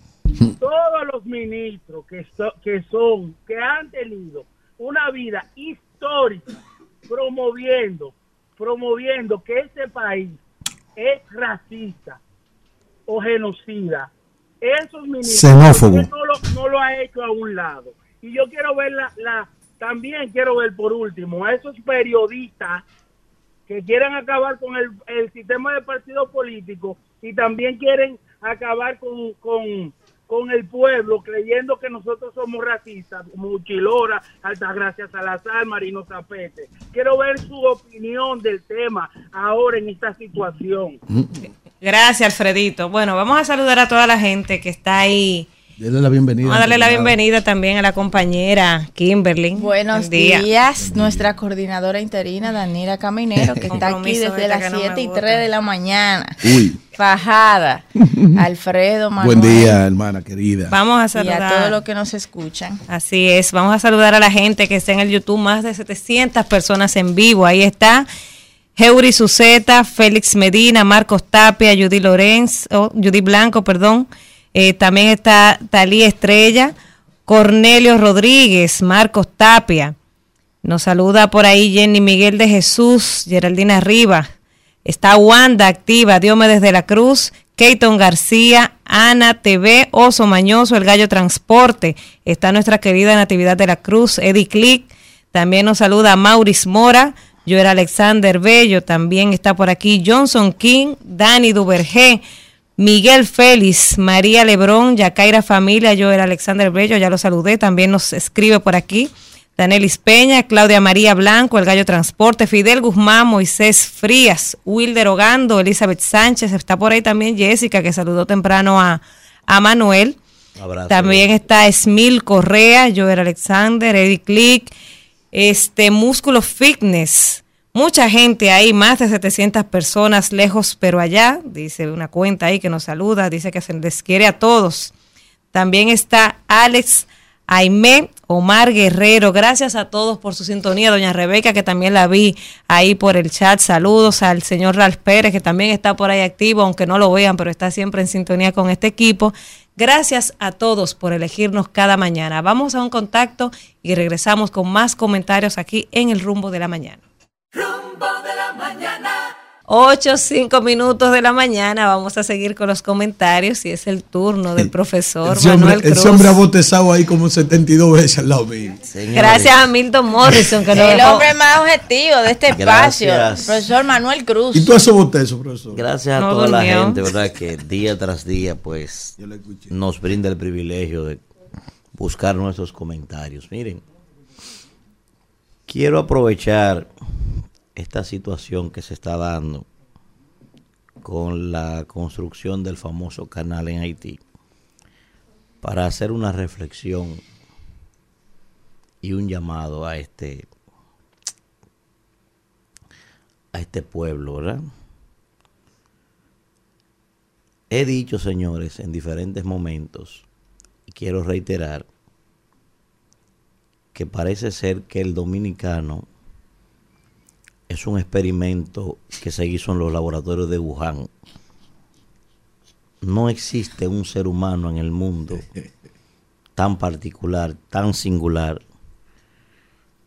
[0.60, 4.45] todos los ministros que, so- que son, que han tenido
[4.78, 6.53] una vida histórica
[7.07, 8.13] promoviendo,
[8.57, 10.32] promoviendo que este país
[10.95, 12.19] es racista
[13.05, 14.11] o genocida,
[14.59, 15.95] esos ministros Xenófobo.
[15.95, 17.93] ¿por qué no lo, no lo ha hecho a un lado.
[18.21, 22.84] Y yo quiero ver la, la, también quiero ver por último a esos periodistas
[23.67, 29.34] que quieren acabar con el, el sistema de partidos políticos y también quieren acabar con,
[29.34, 29.93] con,
[30.28, 36.69] con el pueblo creyendo que nosotros somos racistas, como Uchilora, Altagracia Salazar, Marino Zapete.
[36.91, 40.99] Quiero ver su opinión del tema ahora en esta situación.
[41.80, 42.89] Gracias, Alfredito.
[42.89, 45.47] Bueno, vamos a saludar a toda la gente que está ahí.
[45.78, 46.47] Denle la bienvenida.
[46.47, 49.51] Vamos a darle la bienvenida también a la compañera Kimberly.
[49.51, 50.41] Buenos Buen día.
[50.41, 55.01] días, nuestra coordinadora interina Danira Caminero, que está aquí desde las que no me 7
[55.01, 55.21] y gusta.
[55.21, 56.36] 3 de la mañana.
[56.43, 57.84] Uy, Fajada.
[58.39, 59.38] Alfredo, Manuel.
[59.38, 60.68] buen día, hermana querida.
[60.72, 61.43] Vamos a Y saludar.
[61.43, 62.80] a todos los que nos escuchan.
[62.88, 65.76] Así es, vamos a saludar a la gente que está en el YouTube, más de
[65.76, 67.45] 700 personas en vivo.
[67.45, 68.08] Ahí está
[68.76, 74.08] Heuri Suceta, Félix Medina, Marcos Tapia, Judy Lorenz, oh, Judy Blanco, perdón.
[74.56, 76.74] Eh, también está Talía Estrella,
[77.26, 79.93] Cornelio Rodríguez, Marcos Tapia.
[80.64, 84.30] Nos saluda por ahí Jenny Miguel de Jesús, Geraldina Rivas.
[84.88, 91.10] Está Wanda activa, Diomedes de la Cruz, Keiton García, Ana TV, Oso Mañoso, El Gallo
[91.10, 91.98] Transporte.
[92.24, 94.86] Está nuestra querida Natividad de la Cruz, Eddie Click.
[95.34, 97.16] También nos saluda Maurice Mora,
[97.46, 98.82] Joel Alexander Bello.
[98.82, 102.22] También está por aquí Johnson King, Dani Duvergé,
[102.78, 107.58] Miguel Félix, María Lebrón, Yacaira Familia, Joel Alexander Bello, ya lo saludé.
[107.58, 109.10] También nos escribe por aquí.
[109.58, 115.99] Danelis Peña, Claudia María Blanco, El Gallo Transporte, Fidel Guzmán, Moisés Frías, Wilder Ogando, Elizabeth
[115.99, 119.01] Sánchez, está por ahí también Jessica, que saludó temprano a,
[119.47, 120.18] a Manuel.
[120.62, 120.88] Abrazo.
[120.89, 124.72] También está Esmil Correa, Joel Alexander, Eddie Click,
[125.32, 127.43] este Músculo Fitness.
[127.74, 132.70] Mucha gente ahí, más de 700 personas lejos pero allá, dice una cuenta ahí que
[132.70, 134.93] nos saluda, dice que se les quiere a todos.
[135.51, 137.08] También está Alex
[137.47, 142.36] Aimé, Omar Guerrero, gracias a todos por su sintonía, doña Rebeca, que también la vi
[142.67, 146.61] ahí por el chat, saludos al señor Ralph Pérez, que también está por ahí activo,
[146.61, 149.34] aunque no lo vean, pero está siempre en sintonía con este equipo.
[149.78, 152.41] Gracias a todos por elegirnos cada mañana.
[152.41, 153.49] Vamos a un contacto
[153.82, 157.07] y regresamos con más comentarios aquí en el rumbo de la mañana.
[159.70, 161.88] 8, 5 minutos de la mañana.
[161.88, 165.82] Vamos a seguir con los comentarios y es el turno del profesor Ese hombre, Manuel
[165.84, 165.97] Cruz.
[165.97, 168.74] ese hombre ha botezado ahí como 72 veces al lado mío.
[169.13, 173.11] Gracias a Milton Morrison que nos El dejó- hombre más objetivo de este espacio,
[173.45, 174.55] profesor Manuel Cruz.
[174.55, 175.76] ¿Y tú esos botezos, profesor?
[175.76, 177.30] Gracias a No toda la gente, ¿verdad?
[177.34, 179.18] Que día tras día, pues,
[179.70, 181.20] nos brinda el privilegio de
[181.91, 183.51] buscar nuestros comentarios.
[183.51, 183.82] Miren,
[185.65, 186.88] quiero aprovechar
[187.78, 189.67] esta situación que se está dando
[191.03, 194.19] con la construcción del famoso canal en Haití
[195.61, 197.21] para hacer una reflexión
[198.99, 200.47] y un llamado a este
[203.53, 204.61] a este pueblo, ¿verdad?
[207.69, 210.25] He dicho, señores, en diferentes momentos,
[210.88, 211.86] y quiero reiterar,
[213.93, 216.07] que parece ser que el dominicano
[217.70, 221.09] es un experimento que se hizo en los laboratorios de Wuhan.
[223.01, 225.38] No existe un ser humano en el mundo
[226.55, 228.61] tan particular, tan singular,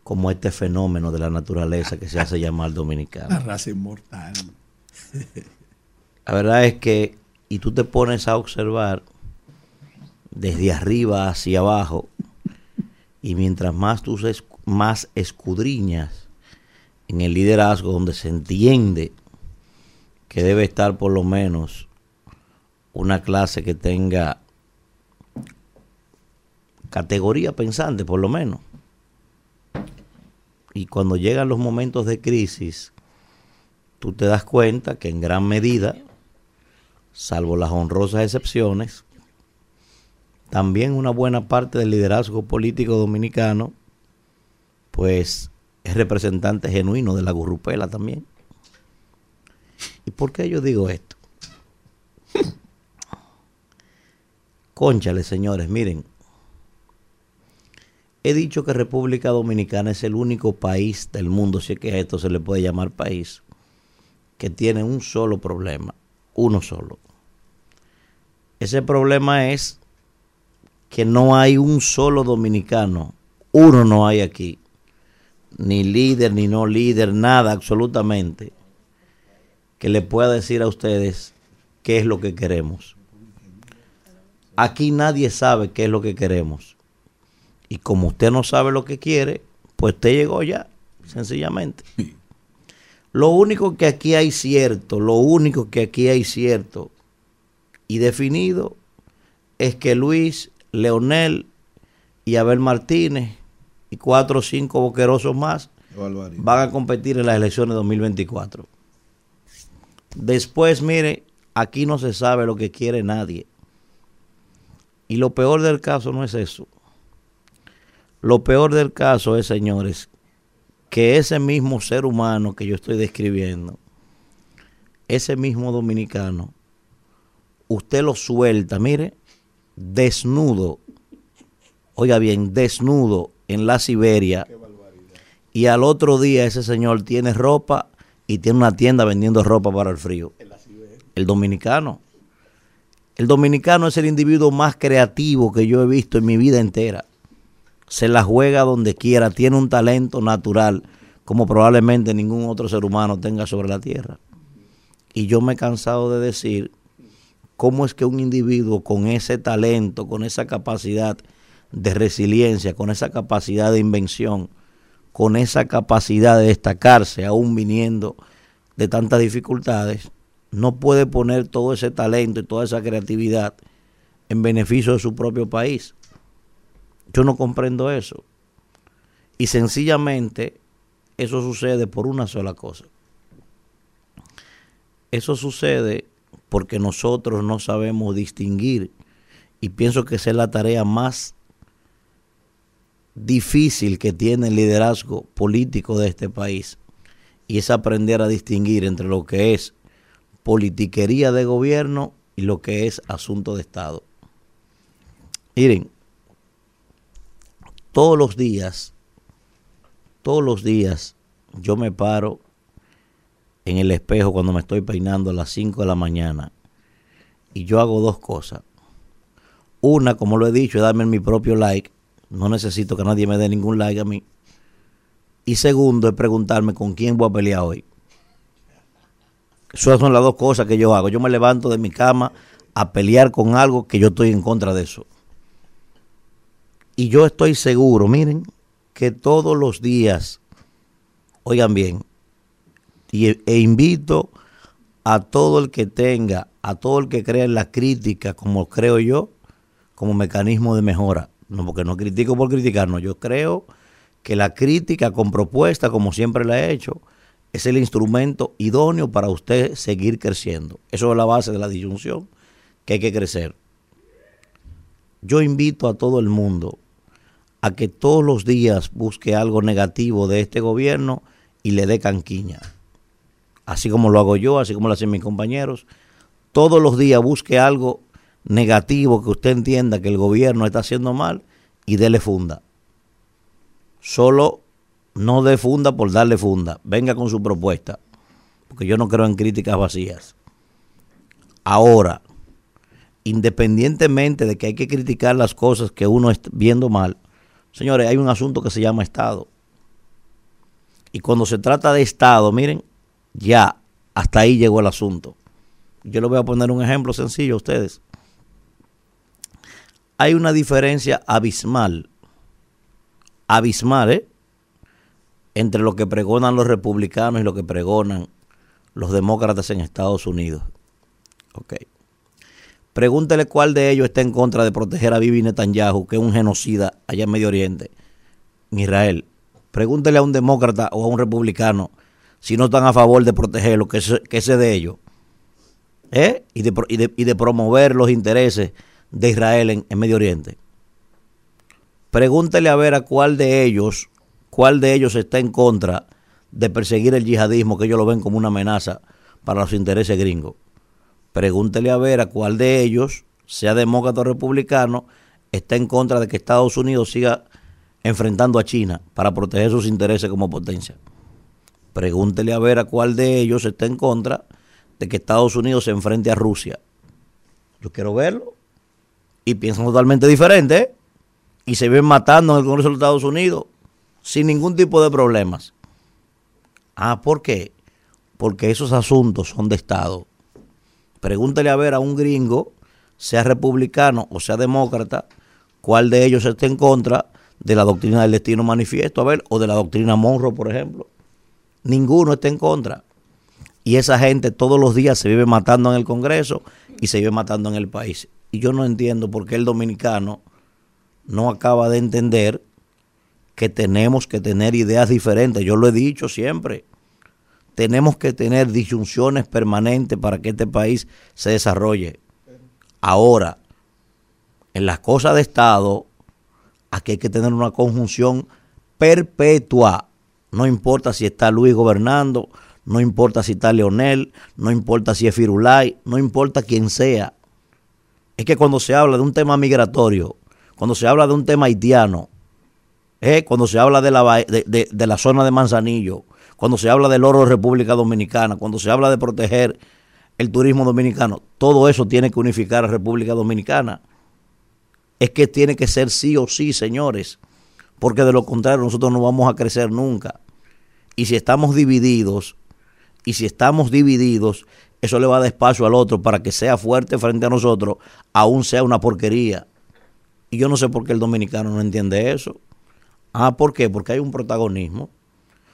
[0.03, 3.39] como este fenómeno de la naturaleza que se hace llamar La dominicano.
[3.39, 4.33] raza inmortal.
[6.25, 9.03] La verdad es que, y tú te pones a observar
[10.31, 12.09] desde arriba hacia abajo,
[13.21, 14.19] y mientras más tú
[14.65, 16.20] más escudriñas
[17.11, 19.11] en el liderazgo donde se entiende
[20.29, 21.89] que debe estar por lo menos
[22.93, 24.39] una clase que tenga
[26.89, 28.61] categoría pensante, por lo menos.
[30.73, 32.93] Y cuando llegan los momentos de crisis,
[33.99, 35.97] tú te das cuenta que en gran medida,
[37.11, 39.03] salvo las honrosas excepciones,
[40.49, 43.73] también una buena parte del liderazgo político dominicano,
[44.91, 45.50] pues
[45.83, 48.25] es representante genuino de la gurrupela también.
[50.05, 51.15] ¿Y por qué yo digo esto?
[54.73, 56.05] Conchale, señores, miren.
[58.23, 61.97] He dicho que República Dominicana es el único país del mundo, si es que a
[61.97, 63.41] esto se le puede llamar país,
[64.37, 65.95] que tiene un solo problema,
[66.35, 66.99] uno solo.
[68.59, 69.79] Ese problema es
[70.89, 73.15] que no hay un solo dominicano,
[73.51, 74.59] uno no hay aquí,
[75.57, 78.51] ni líder, ni no líder, nada absolutamente,
[79.79, 81.33] que le pueda decir a ustedes
[81.83, 82.95] qué es lo que queremos.
[84.55, 86.75] Aquí nadie sabe qué es lo que queremos.
[87.69, 89.41] Y como usted no sabe lo que quiere,
[89.75, 90.67] pues usted llegó ya,
[91.05, 91.83] sencillamente.
[93.13, 96.91] Lo único que aquí hay cierto, lo único que aquí hay cierto
[97.87, 98.77] y definido
[99.57, 101.45] es que Luis, Leonel
[102.23, 103.40] y Abel Martínez
[103.91, 105.69] y cuatro o cinco boquerosos más
[106.37, 108.65] van a competir en las elecciones 2024.
[110.15, 111.23] Después, mire,
[111.53, 113.45] aquí no se sabe lo que quiere nadie.
[115.09, 116.67] Y lo peor del caso no es eso.
[118.21, 120.09] Lo peor del caso es, señores,
[120.89, 123.77] que ese mismo ser humano que yo estoy describiendo,
[125.09, 126.53] ese mismo dominicano,
[127.67, 129.15] usted lo suelta, mire,
[129.75, 130.79] desnudo,
[131.95, 134.47] oiga bien, desnudo en la Siberia,
[135.53, 137.87] y al otro día ese señor tiene ropa
[138.27, 140.33] y tiene una tienda vendiendo ropa para el frío.
[141.15, 141.99] El dominicano.
[143.17, 147.05] El dominicano es el individuo más creativo que yo he visto en mi vida entera.
[147.87, 150.83] Se la juega donde quiera, tiene un talento natural
[151.25, 154.19] como probablemente ningún otro ser humano tenga sobre la tierra.
[155.13, 156.71] Y yo me he cansado de decir
[157.57, 161.17] cómo es que un individuo con ese talento, con esa capacidad
[161.71, 164.49] de resiliencia, con esa capacidad de invención,
[165.13, 168.15] con esa capacidad de destacarse, aún viniendo
[168.75, 170.11] de tantas dificultades,
[170.51, 173.55] no puede poner todo ese talento y toda esa creatividad
[174.29, 175.95] en beneficio de su propio país.
[177.13, 178.23] Yo no comprendo eso.
[179.37, 180.59] Y sencillamente
[181.17, 182.85] eso sucede por una sola cosa.
[185.11, 186.05] Eso sucede
[186.49, 188.91] porque nosotros no sabemos distinguir
[189.59, 191.35] y pienso que esa es la tarea más
[193.15, 196.77] difícil que tiene el liderazgo político de este país
[197.47, 199.73] y es aprender a distinguir entre lo que es
[200.43, 204.03] politiquería de gobierno y lo que es asunto de Estado.
[205.55, 205.89] Miren,
[207.91, 208.93] todos los días,
[210.21, 211.15] todos los días
[211.59, 212.39] yo me paro
[213.65, 216.51] en el espejo cuando me estoy peinando a las 5 de la mañana
[217.53, 218.61] y yo hago dos cosas.
[219.81, 221.91] Una, como lo he dicho, es darme mi propio like.
[222.31, 224.23] No necesito que nadie me dé ningún like a mí.
[225.45, 227.83] Y segundo, es preguntarme con quién voy a pelear hoy.
[229.73, 231.09] Esas son las dos cosas que yo hago.
[231.09, 232.31] Yo me levanto de mi cama
[232.73, 235.05] a pelear con algo que yo estoy en contra de eso.
[236.95, 238.43] Y yo estoy seguro, miren,
[238.93, 240.39] que todos los días,
[241.43, 242.03] oigan bien,
[243.11, 244.29] y, e invito
[245.03, 248.99] a todo el que tenga, a todo el que crea en la crítica, como creo
[248.99, 249.29] yo,
[249.95, 251.30] como mecanismo de mejora.
[251.51, 253.65] No, porque no critico por criticar, no, yo creo
[254.23, 257.01] que la crítica con propuesta, como siempre la he hecho,
[257.51, 260.79] es el instrumento idóneo para usted seguir creciendo.
[260.91, 262.29] Eso es la base de la disyunción,
[262.85, 263.53] que hay que crecer.
[265.21, 266.79] Yo invito a todo el mundo
[267.59, 271.21] a que todos los días busque algo negativo de este gobierno
[271.63, 272.61] y le dé canquiña.
[273.65, 275.85] Así como lo hago yo, así como lo hacen mis compañeros,
[276.53, 277.99] todos los días busque algo
[278.43, 281.43] negativo que usted entienda que el gobierno está haciendo mal
[281.85, 282.61] y dele funda.
[283.99, 284.61] Solo
[285.13, 286.79] no dé funda por darle funda.
[286.83, 287.99] Venga con su propuesta.
[288.67, 290.35] Porque yo no creo en críticas vacías.
[291.63, 292.21] Ahora,
[293.23, 297.17] independientemente de que hay que criticar las cosas que uno está viendo mal,
[297.71, 299.47] señores, hay un asunto que se llama Estado.
[301.11, 302.83] Y cuando se trata de Estado, miren,
[303.33, 303.75] ya
[304.13, 305.35] hasta ahí llegó el asunto.
[306.03, 308.01] Yo les voy a poner un ejemplo sencillo a ustedes.
[310.21, 312.07] Hay una diferencia abismal,
[313.47, 314.27] abismal, ¿eh?
[315.55, 318.27] Entre lo que pregonan los republicanos y lo que pregonan
[318.93, 320.61] los demócratas en Estados Unidos.
[321.55, 321.73] Ok.
[322.93, 326.33] Pregúntele cuál de ellos está en contra de proteger a Bibi Netanyahu, que es un
[326.33, 327.89] genocida allá en Medio Oriente,
[328.69, 329.25] en Israel.
[329.71, 331.89] Pregúntele a un demócrata o a un republicano
[332.39, 334.97] si no están a favor de protegerlo, que ese, que ese de ellos.
[336.11, 336.43] ¿Eh?
[336.53, 338.73] Y, de, y, de, y, de, promover los intereses
[339.11, 340.57] de Israel en, en, Medio Oriente.
[342.09, 344.09] Pregúntele a ver a cuál de ellos,
[344.49, 346.07] cuál de ellos está en contra
[346.51, 349.01] de perseguir el yihadismo, que ellos lo ven como una amenaza
[349.43, 350.55] para los intereses gringos.
[351.33, 355.05] Pregúntele a ver a cuál de ellos, sea demócrata o republicano,
[355.51, 357.45] está en contra de que Estados Unidos siga
[358.03, 360.95] enfrentando a China para proteger sus intereses como potencia.
[361.93, 364.45] Pregúntele a ver a cuál de ellos está en contra
[364.99, 366.79] de que Estados Unidos se enfrente a Rusia.
[367.81, 368.53] Yo quiero verlo.
[369.45, 370.93] Y piensan totalmente diferente.
[371.65, 373.65] Y se ven matando en el Congreso de los Estados Unidos
[374.21, 375.73] sin ningún tipo de problemas.
[376.95, 377.71] Ah, ¿por qué?
[378.37, 380.27] Porque esos asuntos son de Estado.
[381.19, 382.71] Pregúntele a ver a un gringo,
[383.17, 385.27] sea republicano o sea demócrata,
[385.81, 387.27] cuál de ellos está en contra
[387.59, 391.07] de la doctrina del destino manifiesto, a ver, o de la doctrina Monroe, por ejemplo.
[391.83, 393.03] Ninguno está en contra.
[393.83, 396.61] Y esa gente todos los días se vive matando en el Congreso
[396.99, 398.27] y se vive matando en el país.
[398.51, 400.41] Y yo no entiendo por qué el dominicano
[401.25, 402.61] no acaba de entender
[403.55, 405.63] que tenemos que tener ideas diferentes.
[405.63, 406.85] Yo lo he dicho siempre.
[407.75, 412.19] Tenemos que tener disyunciones permanentes para que este país se desarrolle.
[412.99, 413.57] Ahora,
[414.73, 416.05] en las cosas de Estado,
[416.91, 418.47] aquí hay que tener una conjunción
[418.97, 420.09] perpetua.
[420.51, 422.49] No importa si está Luis gobernando,
[422.85, 427.33] no importa si está Leonel, no importa si es Firulay, no importa quién sea.
[428.41, 430.35] Es que cuando se habla de un tema migratorio,
[430.75, 432.27] cuando se habla de un tema haitiano,
[433.19, 436.25] eh, cuando se habla de la, de, la zona de Manzanillo,
[436.55, 439.77] cuando se habla del oro de República Dominicana, cuando se habla de proteger
[440.39, 444.01] el turismo dominicano, todo eso tiene que unificar a República Dominicana.
[445.19, 447.37] Es que tiene que ser sí o sí, señores,
[447.99, 450.39] porque de lo contrario nosotros no vamos a crecer nunca.
[451.15, 452.55] Y si estamos divididos,
[453.23, 454.65] y si estamos divididos,
[455.01, 457.97] eso le va a dar espacio al otro para que sea fuerte frente a nosotros,
[458.33, 459.67] aún sea una porquería.
[460.51, 462.59] Y yo no sé por qué el dominicano no entiende eso.
[463.33, 463.89] Ah, ¿por qué?
[463.89, 465.09] Porque hay un protagonismo.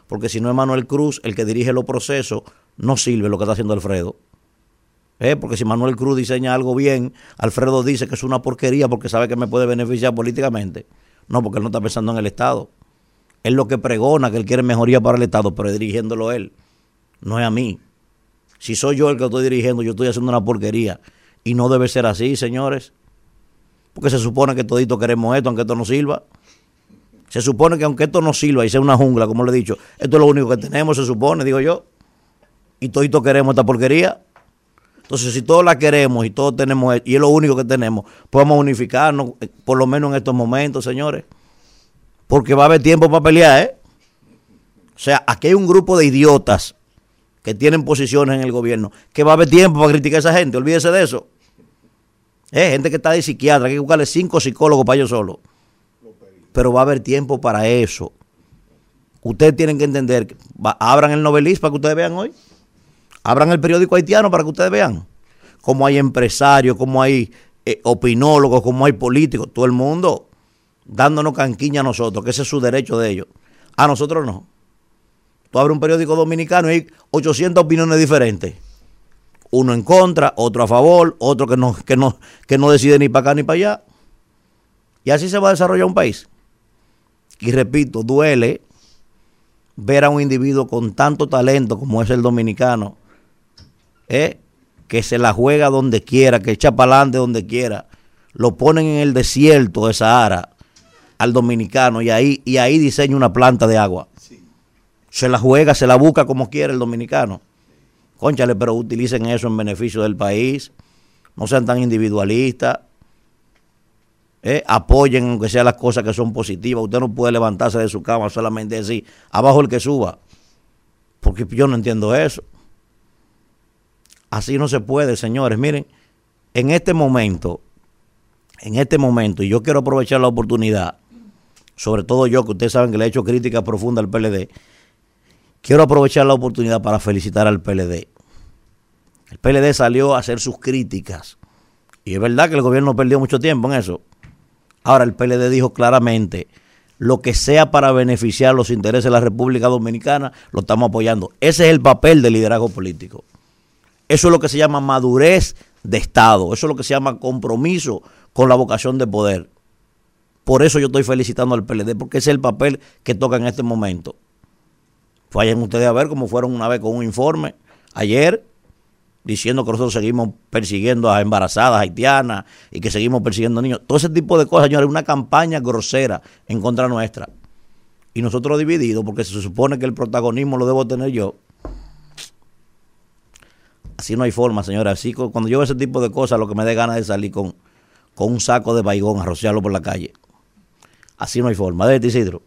[0.07, 2.43] Porque si no es Manuel Cruz el que dirige los procesos,
[2.78, 4.15] no sirve lo que está haciendo Alfredo.
[5.19, 5.36] ¿Eh?
[5.36, 9.28] Porque si Manuel Cruz diseña algo bien, Alfredo dice que es una porquería porque sabe
[9.28, 10.86] que me puede beneficiar políticamente.
[11.28, 12.69] No, porque él no está pensando en el Estado.
[13.43, 16.53] Él lo que pregona que él quiere mejoría para el Estado, pero es dirigiéndolo él.
[17.19, 17.80] No es a mí.
[18.60, 20.99] Si soy yo el que estoy dirigiendo, yo estoy haciendo una porquería.
[21.43, 22.93] Y no debe ser así, señores.
[23.93, 26.24] Porque se supone que todito queremos esto, aunque esto no sirva.
[27.30, 29.78] Se supone que aunque esto no sirva y sea una jungla, como le he dicho,
[29.97, 31.86] esto es lo único que tenemos, se supone, digo yo.
[32.80, 34.22] Y todito queremos esta porquería.
[35.01, 38.60] Entonces, si todos la queremos y todos tenemos, y es lo único que tenemos, podemos
[38.60, 39.32] unificarnos,
[39.64, 41.24] por lo menos en estos momentos, señores.
[42.28, 43.78] Porque va a haber tiempo para pelear, ¿eh?
[44.95, 46.76] O sea, aquí hay un grupo de idiotas
[47.47, 50.33] que tienen posiciones en el gobierno, que va a haber tiempo para criticar a esa
[50.33, 51.27] gente, olvídese de eso.
[52.51, 55.37] Eh, gente que está de psiquiatra, hay que buscarle cinco psicólogos para ellos solos.
[56.51, 58.11] Pero va a haber tiempo para eso.
[59.21, 62.33] Ustedes tienen que entender, abran el novelista para que ustedes vean hoy.
[63.23, 65.07] Abran el periódico haitiano para que ustedes vean
[65.61, 67.31] cómo hay empresarios, cómo hay
[67.65, 70.27] eh, opinólogos, cómo hay políticos, todo el mundo
[70.83, 73.27] dándonos canquiña a nosotros, que ese es su derecho de ellos.
[73.77, 74.47] A nosotros no.
[75.58, 78.53] Tú abres un periódico dominicano y hay 800 opiniones diferentes.
[79.49, 83.10] Uno en contra, otro a favor, otro que no, que no, que no decide ni
[83.10, 83.84] para acá ni para allá.
[85.03, 86.30] Y así se va a desarrollar un país.
[87.39, 88.62] Y repito, duele
[89.76, 92.95] ver a un individuo con tanto talento como es el dominicano,
[94.10, 94.38] ¿eh?
[94.88, 97.88] que se la juega donde quiera, que echa para adelante donde quiera.
[98.34, 100.49] Lo ponen en el desierto de Sahara
[101.18, 104.08] al dominicano y ahí, y ahí diseña una planta de agua.
[105.18, 107.41] Se la juega, se la busca como quiere el dominicano.
[108.20, 110.72] Conchale, pero utilicen eso en beneficio del país.
[111.36, 112.82] No sean tan individualistas.
[114.43, 116.84] Eh, apoyen aunque sean las cosas que son positivas.
[116.84, 120.20] Usted no puede levantarse de su cama solamente decir, abajo el que suba.
[121.20, 122.43] Porque yo no entiendo eso.
[124.30, 125.57] Así no se puede, señores.
[125.57, 125.88] Miren,
[126.53, 127.59] en este momento,
[128.61, 130.99] en este momento, y yo quiero aprovechar la oportunidad,
[131.76, 134.49] sobre todo yo, que ustedes saben que le he hecho crítica profunda al PLD,
[135.68, 138.07] quiero aprovechar la oportunidad para felicitar al PLD.
[139.30, 141.38] El PLD salió a hacer sus críticas.
[142.05, 143.99] Y es verdad que el gobierno perdió mucho tiempo en eso.
[144.86, 146.47] Ahora el PLD dijo claramente,
[146.99, 151.34] lo que sea para beneficiar los intereses de la República Dominicana, lo estamos apoyando.
[151.41, 153.26] Ese es el papel del liderazgo político.
[154.07, 156.53] Eso es lo que se llama madurez de Estado.
[156.53, 159.49] Eso es lo que se llama compromiso con la vocación de poder.
[160.45, 163.47] Por eso yo estoy felicitando al PLD, porque ese es el papel que toca en
[163.47, 164.15] este momento.
[165.38, 167.53] Vayan ustedes a ver cómo fueron una vez con un informe
[167.93, 168.43] ayer
[169.23, 173.81] diciendo que nosotros seguimos persiguiendo a embarazadas haitianas y que seguimos persiguiendo niños.
[173.85, 177.29] Todo ese tipo de cosas, señores, una campaña grosera en contra nuestra.
[178.15, 181.35] Y nosotros divididos, porque se supone que el protagonismo lo debo tener yo.
[183.95, 184.89] Así no hay forma, señora.
[184.89, 187.29] Así cuando yo veo ese tipo de cosas, lo que me dé ganas de salir
[187.29, 187.53] con,
[188.15, 190.13] con un saco de baigón a rociarlo por la calle.
[191.15, 191.85] Así no hay forma.
[191.85, 192.41] De Isidro.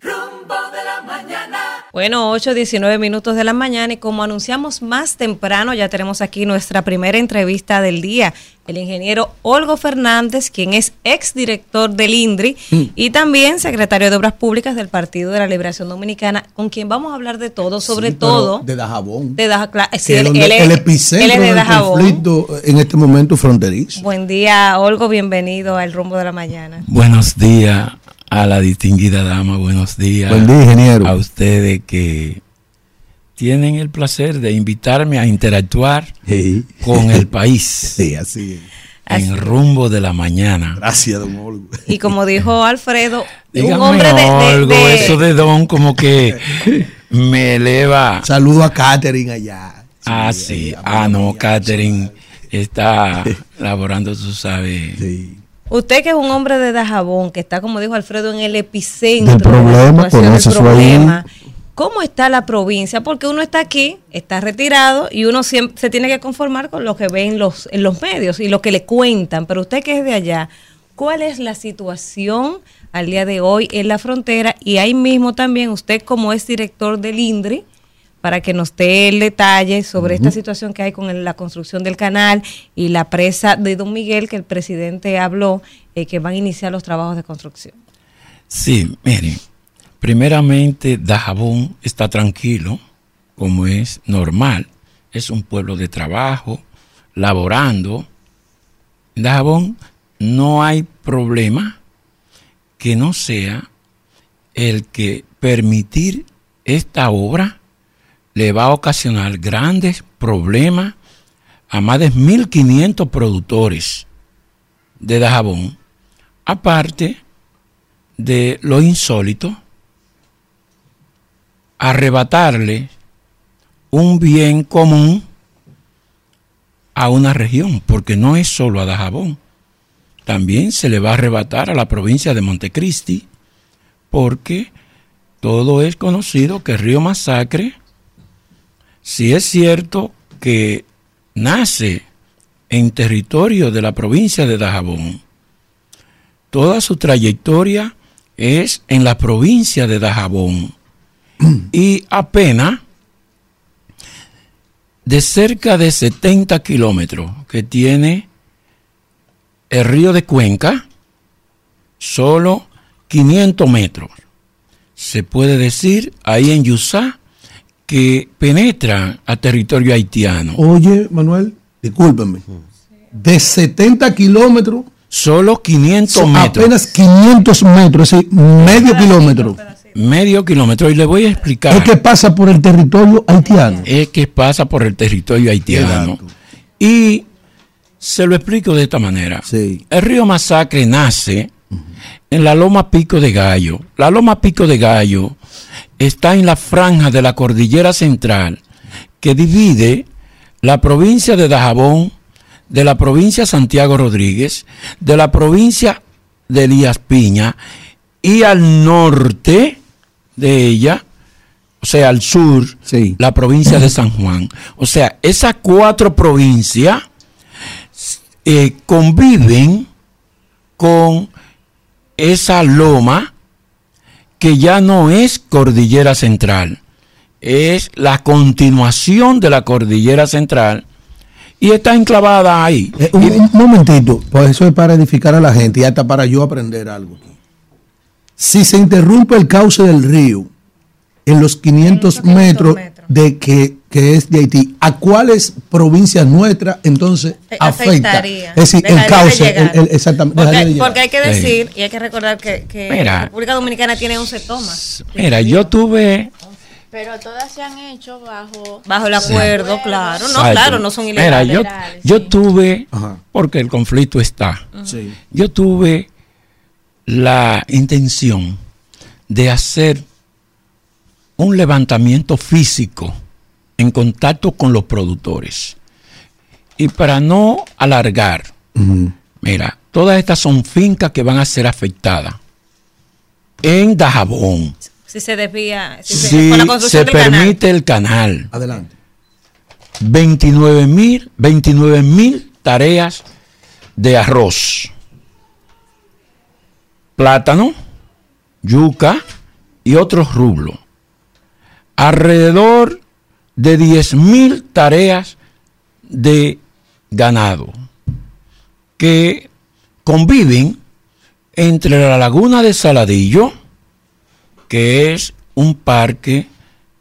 [1.93, 6.47] Bueno, 8, 19 minutos de la mañana y como anunciamos más temprano, ya tenemos aquí
[6.47, 8.32] nuestra primera entrevista del día.
[8.71, 12.57] El ingeniero Olgo Fernández, quien es exdirector del INDRI
[12.95, 17.12] y también secretario de Obras Públicas del Partido de la Liberación Dominicana, con quien vamos
[17.12, 19.37] a hablar de todo, sobre Sí, todo De Dajabón.
[19.37, 22.01] de Daja- cla- sí, el él epicentro es de del Dajabón.
[22.01, 24.01] conflicto en este momento fronterizo.
[24.03, 26.83] Buen día, Olgo, bienvenido al rumbo de la mañana.
[26.87, 27.91] Buenos días
[28.31, 30.31] a la distinguida dama, buenos días.
[30.31, 31.07] Buen día, ingeniero.
[31.09, 32.41] A ustedes que
[33.41, 36.12] tienen el placer de invitarme a interactuar
[36.84, 37.64] con el país.
[37.64, 38.61] Sí, así
[39.07, 40.74] En rumbo de la mañana.
[40.76, 41.64] Gracias, don Olgo.
[41.86, 43.24] Y como dijo Alfredo,
[43.55, 46.36] un hombre de, de- algo, de- eso de don como que
[47.09, 48.20] me eleva.
[48.26, 49.84] Saludo a Catherine allá.
[50.05, 50.74] Ah, sí.
[50.84, 52.11] Ah, no, Catherine
[52.51, 53.24] está
[53.59, 54.99] laborando, tú sabes.
[55.70, 59.32] Usted que es un hombre de Dajabón, que está, como dijo Alfredo, en el epicentro
[59.32, 60.51] Del problema, de la situación, del su
[61.12, 61.24] ahí.
[61.75, 63.03] ¿Cómo está la provincia?
[63.03, 66.97] Porque uno está aquí, está retirado y uno siempre se tiene que conformar con lo
[66.97, 69.47] que ve en los, en los medios y lo que le cuentan.
[69.47, 70.49] Pero usted que es de allá,
[70.95, 72.59] ¿cuál es la situación
[72.93, 74.57] al día de hoy en la frontera?
[74.61, 77.64] Y ahí mismo también usted como es director del INDRI,
[78.21, 81.97] para que nos dé el detalle sobre esta situación que hay con la construcción del
[81.97, 82.43] canal
[82.75, 85.62] y la presa de Don Miguel, que el presidente habló,
[85.95, 87.75] eh, que van a iniciar los trabajos de construcción.
[88.47, 89.39] Sí, miren,
[90.01, 92.80] primeramente Dajabón está tranquilo,
[93.36, 94.66] como es normal.
[95.12, 96.61] Es un pueblo de trabajo,
[97.14, 98.07] laborando.
[99.14, 99.76] En Dajabón
[100.18, 101.78] no hay problema
[102.78, 103.70] que no sea
[104.55, 106.26] el que permitir
[106.64, 107.61] esta obra
[108.34, 110.94] le va a ocasionar grandes problemas
[111.68, 114.07] a más de 1.500 productores
[114.98, 115.78] de Dajabón,
[116.44, 117.18] aparte
[118.16, 119.57] de lo insólito,
[121.81, 122.91] arrebatarle
[123.89, 125.24] un bien común
[126.95, 129.39] a una región, porque no es solo a Dajabón,
[130.26, 133.26] también se le va a arrebatar a la provincia de Montecristi,
[134.11, 134.70] porque
[135.40, 137.73] todo es conocido que Río Masacre,
[139.01, 140.85] si es cierto que
[141.35, 142.02] nace
[142.69, 145.23] en territorio de la provincia de Dajabón,
[146.51, 147.97] toda su trayectoria
[148.36, 150.74] es en la provincia de Dajabón
[151.73, 152.81] y apenas
[155.05, 158.29] de cerca de 70 kilómetros que tiene
[159.69, 160.87] el río de Cuenca,
[161.99, 162.67] solo
[163.09, 164.11] 500 metros.
[164.95, 167.19] Se puede decir ahí en Yusá
[167.87, 170.55] que penetra a territorio haitiano.
[170.57, 172.41] Oye, Manuel, discúlpeme.
[173.11, 174.85] De 70 kilómetros.
[175.09, 176.65] Solo 500 son metros.
[176.65, 179.57] Apenas 500 metros, es decir, medio kilómetro.
[179.95, 180.91] Medio kilómetro.
[180.91, 181.77] Y le voy a explicar.
[181.77, 183.83] Es que pasa por el territorio haitiano.
[183.85, 186.19] es que pasa por el territorio haitiano.
[186.79, 187.25] Y
[187.99, 189.43] se lo explico de esta manera.
[189.53, 191.51] El río Masacre nace
[192.31, 193.81] en la Loma Pico de Gallo.
[193.97, 195.37] La Loma Pico de Gallo
[195.99, 198.61] está en la franja de la cordillera central
[199.21, 200.07] que divide
[200.62, 202.12] la provincia de Dajabón
[202.71, 204.65] de la provincia Santiago Rodríguez,
[205.01, 206.03] de la provincia
[206.49, 207.57] de Elías Piña
[208.23, 209.80] y al norte
[210.41, 211.05] de ella
[211.83, 212.65] o sea, al sur,
[213.19, 214.49] la provincia de San Juan.
[214.77, 217.03] O sea, esas cuatro provincias
[218.45, 219.87] eh, conviven
[220.77, 221.31] con
[222.17, 223.33] esa loma
[224.39, 226.81] que ya no es cordillera central,
[227.41, 230.85] es la continuación de la cordillera central
[231.59, 232.93] y está enclavada ahí.
[232.99, 236.27] Eh, un, un momentito, pues eso es para edificar a la gente y hasta para
[236.27, 237.19] yo aprender algo.
[238.43, 240.47] Si se interrumpe el cauce del río
[241.27, 242.75] en los 500 metros
[243.07, 247.91] de que, que es de Haití, ¿a cuáles provincias nuestras entonces Eh, afecta?
[247.91, 248.49] afectaría.
[248.53, 249.71] Es decir, el de cauce, llegar.
[249.75, 253.05] el- el- exactamente, de Porque, hay que decir y hay que recordar que, que Mira.
[253.12, 255.05] la República Dominicana tiene 11 tomas.
[255.15, 256.31] Mira, yo tuve
[256.91, 258.81] Pero todas se han hecho bajo...
[258.87, 260.25] Bajo el acuerdo, claro.
[260.29, 260.51] No, Exacto.
[260.53, 261.55] claro, no son Mira, ilegales.
[262.03, 262.89] yo, yo tuve,
[263.33, 265.12] porque el conflicto está, Sí.
[265.31, 266.09] yo tuve
[267.11, 268.57] la intención
[269.28, 270.05] de hacer
[271.37, 273.12] un levantamiento físico
[273.78, 275.77] en contacto con los productores.
[276.77, 278.45] Y para no alargar,
[279.41, 282.35] mira, todas estas son fincas que van a ser afectadas
[283.62, 284.77] en Dajabón.
[285.05, 287.31] Si se desvía, si se, Si con la se construcción del canal.
[287.41, 288.49] permite el canal.
[288.53, 288.97] Adelante.
[290.01, 293.24] 29 mil 29 mil tareas
[293.97, 294.93] de arroz,
[297.20, 297.74] plátano,
[298.62, 299.22] yuca
[299.84, 300.78] y otros rublos.
[301.94, 303.02] Alrededor
[303.56, 305.36] de 10 mil tareas
[306.02, 306.59] de
[307.10, 307.74] ganado
[308.97, 309.51] que
[310.02, 310.78] conviven
[311.52, 313.52] entre la laguna de Saladillo,
[314.66, 316.47] que es un parque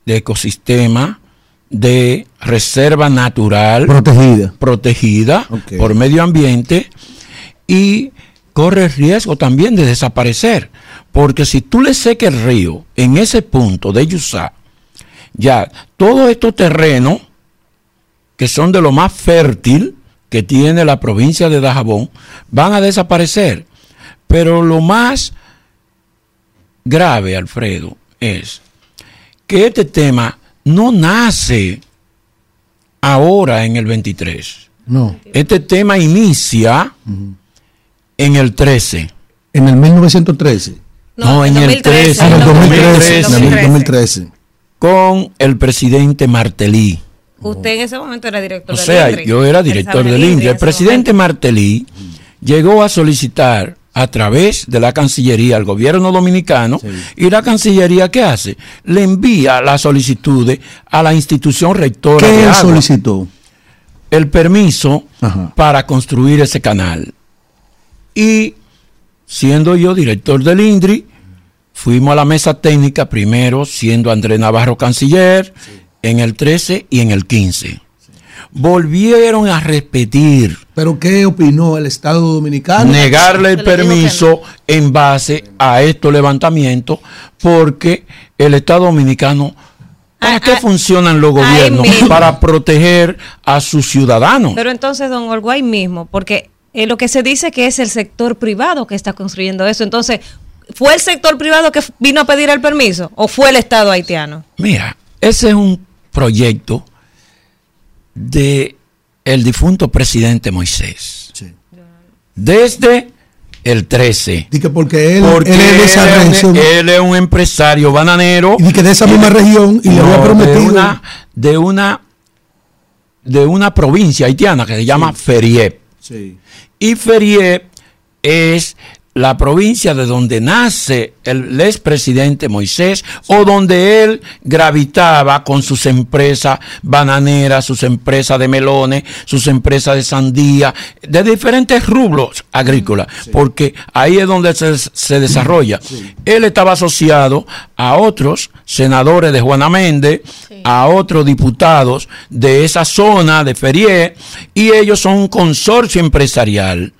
[0.05, 1.21] de ecosistema
[1.69, 4.53] de reserva natural Protegida.
[4.59, 5.47] protegida
[5.77, 6.89] por medio ambiente
[7.67, 8.11] y
[8.59, 10.69] corre riesgo también de desaparecer.
[11.13, 14.51] Porque si tú le seques el río en ese punto de Yusá,
[15.31, 17.21] ya todos estos terrenos
[18.35, 19.95] que son de lo más fértil
[20.27, 22.09] que tiene la provincia de Dajabón
[22.51, 23.65] van a desaparecer.
[24.27, 25.31] Pero lo más
[26.83, 28.61] grave, Alfredo, es
[29.47, 31.79] que este tema no nace
[32.99, 34.69] ahora en el 23.
[34.87, 35.17] No.
[35.31, 36.93] Este tema inicia
[38.19, 39.09] en el 13.
[39.53, 40.75] En el 1913.
[41.15, 42.21] No, en el 13.
[42.21, 43.19] Ah, en el 2013.
[43.37, 44.27] En el 2013.
[44.77, 46.99] Con el presidente Martelly.
[47.41, 49.25] Usted en ese momento era director O del sea, INDRI.
[49.25, 51.87] yo era director del en El presidente Martelly
[52.41, 56.79] llegó a solicitar a través de la Cancillería al gobierno dominicano
[57.15, 58.57] y la Cancillería ¿qué hace?
[58.83, 63.27] Le envía las solicitudes a la institución rectora ¿Qué de solicitó?
[64.11, 65.05] el permiso
[65.55, 67.13] para construir ese canal.
[68.13, 68.55] Y
[69.25, 71.05] siendo yo director del INDRI,
[71.73, 75.53] fuimos a la mesa técnica primero, siendo Andrés Navarro canciller,
[76.01, 77.81] en el 13 y en el 15.
[78.51, 80.57] Volvieron a repetir.
[80.73, 82.91] ¿Pero qué opinó el Estado Dominicano?
[82.91, 86.99] Negarle el permiso en base a estos levantamientos,
[87.39, 88.05] porque
[88.37, 89.53] el Estado Dominicano,
[90.17, 91.87] ¿para qué funcionan los gobiernos?
[92.07, 94.53] Para proteger a sus ciudadanos.
[94.55, 97.89] Pero entonces, don Olgo, ahí mismo, porque eh, lo que se dice que es el
[97.89, 99.83] sector privado que está construyendo eso.
[99.83, 100.19] Entonces,
[100.75, 104.43] ¿fue el sector privado que vino a pedir el permiso o fue el Estado haitiano?
[104.57, 106.85] Mira, ese es un proyecto
[108.13, 108.75] de
[109.25, 111.31] el difunto presidente Moisés.
[112.35, 113.09] Desde
[113.63, 114.47] el 13.
[114.49, 116.73] Dice porque él, Porque él es de esa él, es un, región.
[116.77, 118.55] él es un empresario bananero.
[118.59, 120.55] Y que de esa misma región y le había No, prometido.
[120.61, 121.01] De una,
[121.35, 122.01] de una,
[123.23, 125.79] de una provincia haitiana que se llama Feriep.
[126.79, 127.63] Y Feriep
[128.21, 128.75] es
[129.19, 136.57] la provincia de donde nace el expresidente Moisés o donde él gravitaba con sus empresas
[136.81, 144.19] bananeras, sus empresas de melones, sus empresas de sandía, de diferentes rubros agrícolas, porque ahí
[144.19, 145.81] es donde se, se desarrolla.
[146.23, 150.21] Él estaba asociado a otros senadores de Juana Méndez,
[150.63, 154.15] a otros diputados de esa zona de Ferie,
[154.53, 156.93] y ellos son un consorcio empresarial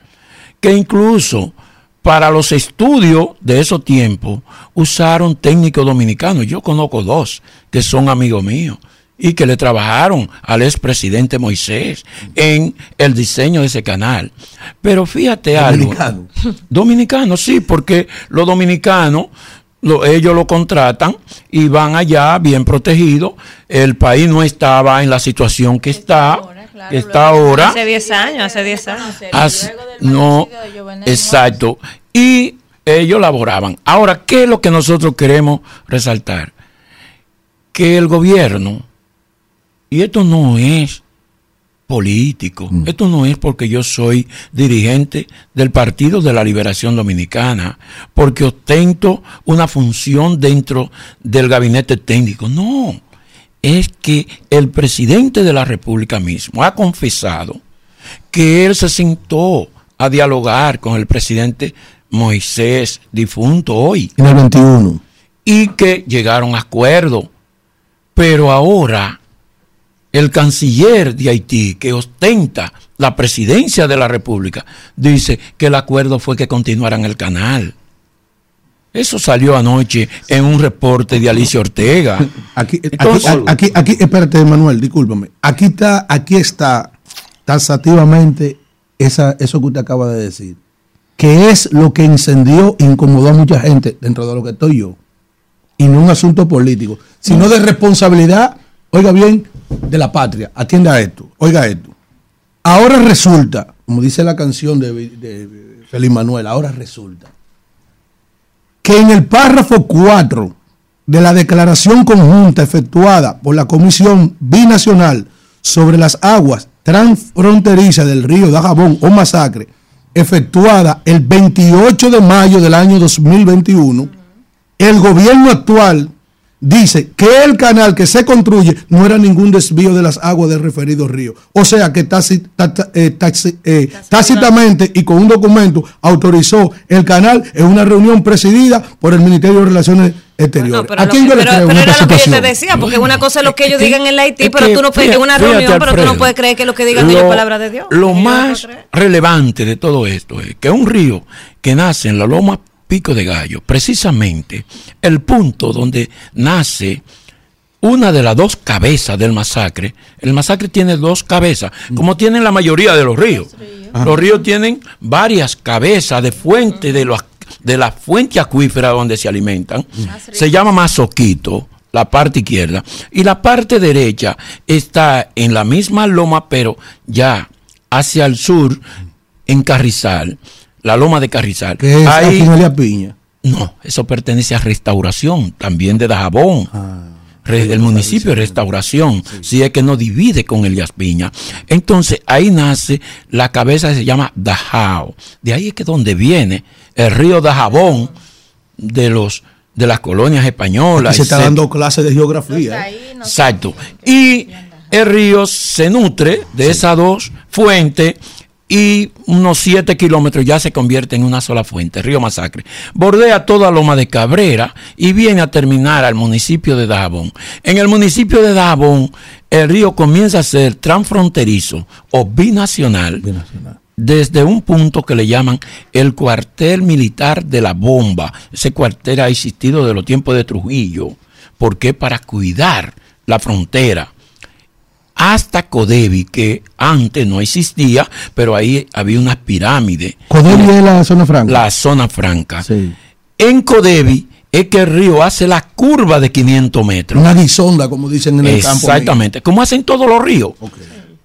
[0.59, 1.53] que incluso
[2.01, 4.41] para los estudios de esos tiempos
[4.73, 6.45] usaron técnicos dominicanos.
[6.47, 8.77] Yo conozco dos que son amigos míos
[9.19, 12.05] y que le trabajaron al expresidente Moisés
[12.35, 14.31] en el diseño de ese canal.
[14.81, 15.93] Pero fíjate algo.
[15.93, 16.27] Dominicano.
[16.69, 19.27] Dominicano, sí, porque los dominicanos,
[19.81, 21.15] lo- ellos lo contratan
[21.51, 23.34] y van allá bien protegidos.
[23.68, 26.39] El país no estaba en la situación que está,
[26.91, 27.69] está ahora.
[27.69, 29.15] Hace 10 años, hace 10 años.
[29.31, 30.47] As- no,
[31.06, 31.77] exacto.
[32.14, 33.77] Y ellos laboraban.
[33.85, 36.53] Ahora, ¿qué es lo que nosotros queremos resaltar?
[37.72, 38.81] que el gobierno,
[39.89, 41.01] y esto no es
[41.90, 45.26] político, esto no es porque yo soy dirigente
[45.56, 47.80] del Partido de la Liberación Dominicana,
[48.14, 50.91] porque ostento una función dentro
[51.24, 53.02] del gabinete técnico, no,
[53.64, 57.60] es que el presidente de la República mismo ha confesado
[58.30, 59.68] que él se sentó
[59.98, 61.74] a dialogar con el presidente
[62.11, 64.11] Moisés difunto hoy.
[64.16, 64.99] En el 21.
[65.44, 67.32] Y que llegaron a acuerdo.
[68.14, 69.18] Pero ahora
[70.11, 74.65] el canciller de Haití, que ostenta la presidencia de la República,
[74.95, 77.76] dice que el acuerdo fue que continuaran el canal.
[78.91, 82.18] Eso salió anoche en un reporte de Alicia Ortega.
[82.56, 85.30] Aquí, aquí, aquí, aquí, espérate, Manuel, discúlpame.
[85.41, 86.91] Aquí está, aquí está
[87.45, 88.57] taxativamente
[88.98, 90.56] esa, eso que usted acaba de decir.
[91.15, 94.95] Que es lo que incendió, incomodó a mucha gente dentro de lo que estoy yo.
[95.77, 98.57] Y no un asunto político, sino de responsabilidad,
[98.90, 100.51] oiga bien, de la patria.
[100.55, 101.89] Atienda esto, oiga esto.
[102.63, 107.27] Ahora resulta, como dice la canción de, de Feliz Manuel, ahora resulta
[108.81, 110.55] que en el párrafo 4
[111.05, 115.27] de la declaración conjunta efectuada por la Comisión Binacional
[115.61, 119.67] sobre las aguas transfronterizas del río Dajabón o Masacre,
[120.13, 124.09] efectuada el 28 de mayo del año 2021,
[124.77, 126.09] el gobierno actual
[126.60, 130.61] dice que el canal que se construye no era ningún desvío de las aguas del
[130.61, 131.34] referido río.
[131.53, 133.18] O sea que eh,
[133.64, 139.19] eh, tácitamente y con un documento autorizó el canal en una reunión presidida por el
[139.19, 140.86] Ministerio de Relaciones Exteriores.
[140.88, 143.19] pero, ¿A quién yo le creo pero era lo que yo te decía, porque una
[143.19, 145.38] cosa es lo que ellos digan en la Haití, pero tú no puedes, en una
[145.38, 147.88] reunión, pero tú no puedes creer que lo que digan ellos es palabra de Dios.
[147.90, 151.26] Lo más relevante de todo esto es que un río
[151.61, 154.66] que nace en la loma Pico de Gallo, precisamente
[154.99, 157.03] el punto donde nace
[157.82, 159.94] una de las dos cabezas del masacre.
[160.18, 163.49] El masacre tiene dos cabezas, como tienen la mayoría de los ríos.
[163.94, 167.24] Los ríos tienen varias cabezas de fuente de, los,
[167.60, 169.86] de la fuente acuífera donde se alimentan.
[170.32, 172.84] Se llama Mazoquito, la parte izquierda.
[173.11, 174.36] Y la parte derecha
[174.66, 176.76] está en la misma loma, pero
[177.06, 177.52] ya
[177.91, 178.80] hacia el sur,
[179.45, 180.40] en Carrizal
[180.81, 181.77] la loma de Carrizal.
[181.77, 183.15] ¿Qué es Ahí, Piña?
[183.43, 186.68] No, eso pertenece a restauración, también de Dajabón.
[186.73, 187.06] Ah,
[187.45, 191.31] el municipio de restauración, si es que no divide con Elías Piña.
[191.68, 193.01] Entonces ahí nace
[193.31, 195.15] la cabeza que se llama Dajao.
[195.41, 198.11] De ahí es que donde viene el río Dajabón
[198.77, 199.43] de los
[199.76, 201.15] de las colonias españolas.
[201.15, 202.89] se está dando clases de geografía.
[202.89, 203.14] ¿eh?
[203.15, 203.73] Exacto.
[204.06, 204.49] Y
[204.91, 208.15] el río se nutre de esas dos fuentes
[208.69, 212.63] y unos 7 kilómetros ya se convierte en una sola fuente, Río Masacre.
[212.93, 217.33] Bordea toda Loma de Cabrera y viene a terminar al municipio de Dajabón.
[217.63, 219.11] En el municipio de Dajabón,
[219.49, 223.79] el río comienza a ser transfronterizo o binacional, binacional.
[223.95, 225.59] desde un punto que le llaman
[225.91, 228.31] el cuartel militar de la bomba.
[228.53, 231.15] Ese cuartel ha existido de los tiempos de Trujillo.
[231.57, 231.95] ¿Por qué?
[231.95, 232.93] Para cuidar
[233.25, 234.13] la frontera
[235.19, 240.15] hasta Codevi, que antes no existía, pero ahí había unas pirámides.
[240.29, 241.51] ¿Codevi es la zona franca?
[241.51, 242.63] La zona franca.
[243.37, 247.21] En Codevi es que el río hace la curva de 500 metros.
[247.21, 248.77] Una guisonda, como dicen en el campo.
[248.77, 250.53] Exactamente, como hacen todos los ríos.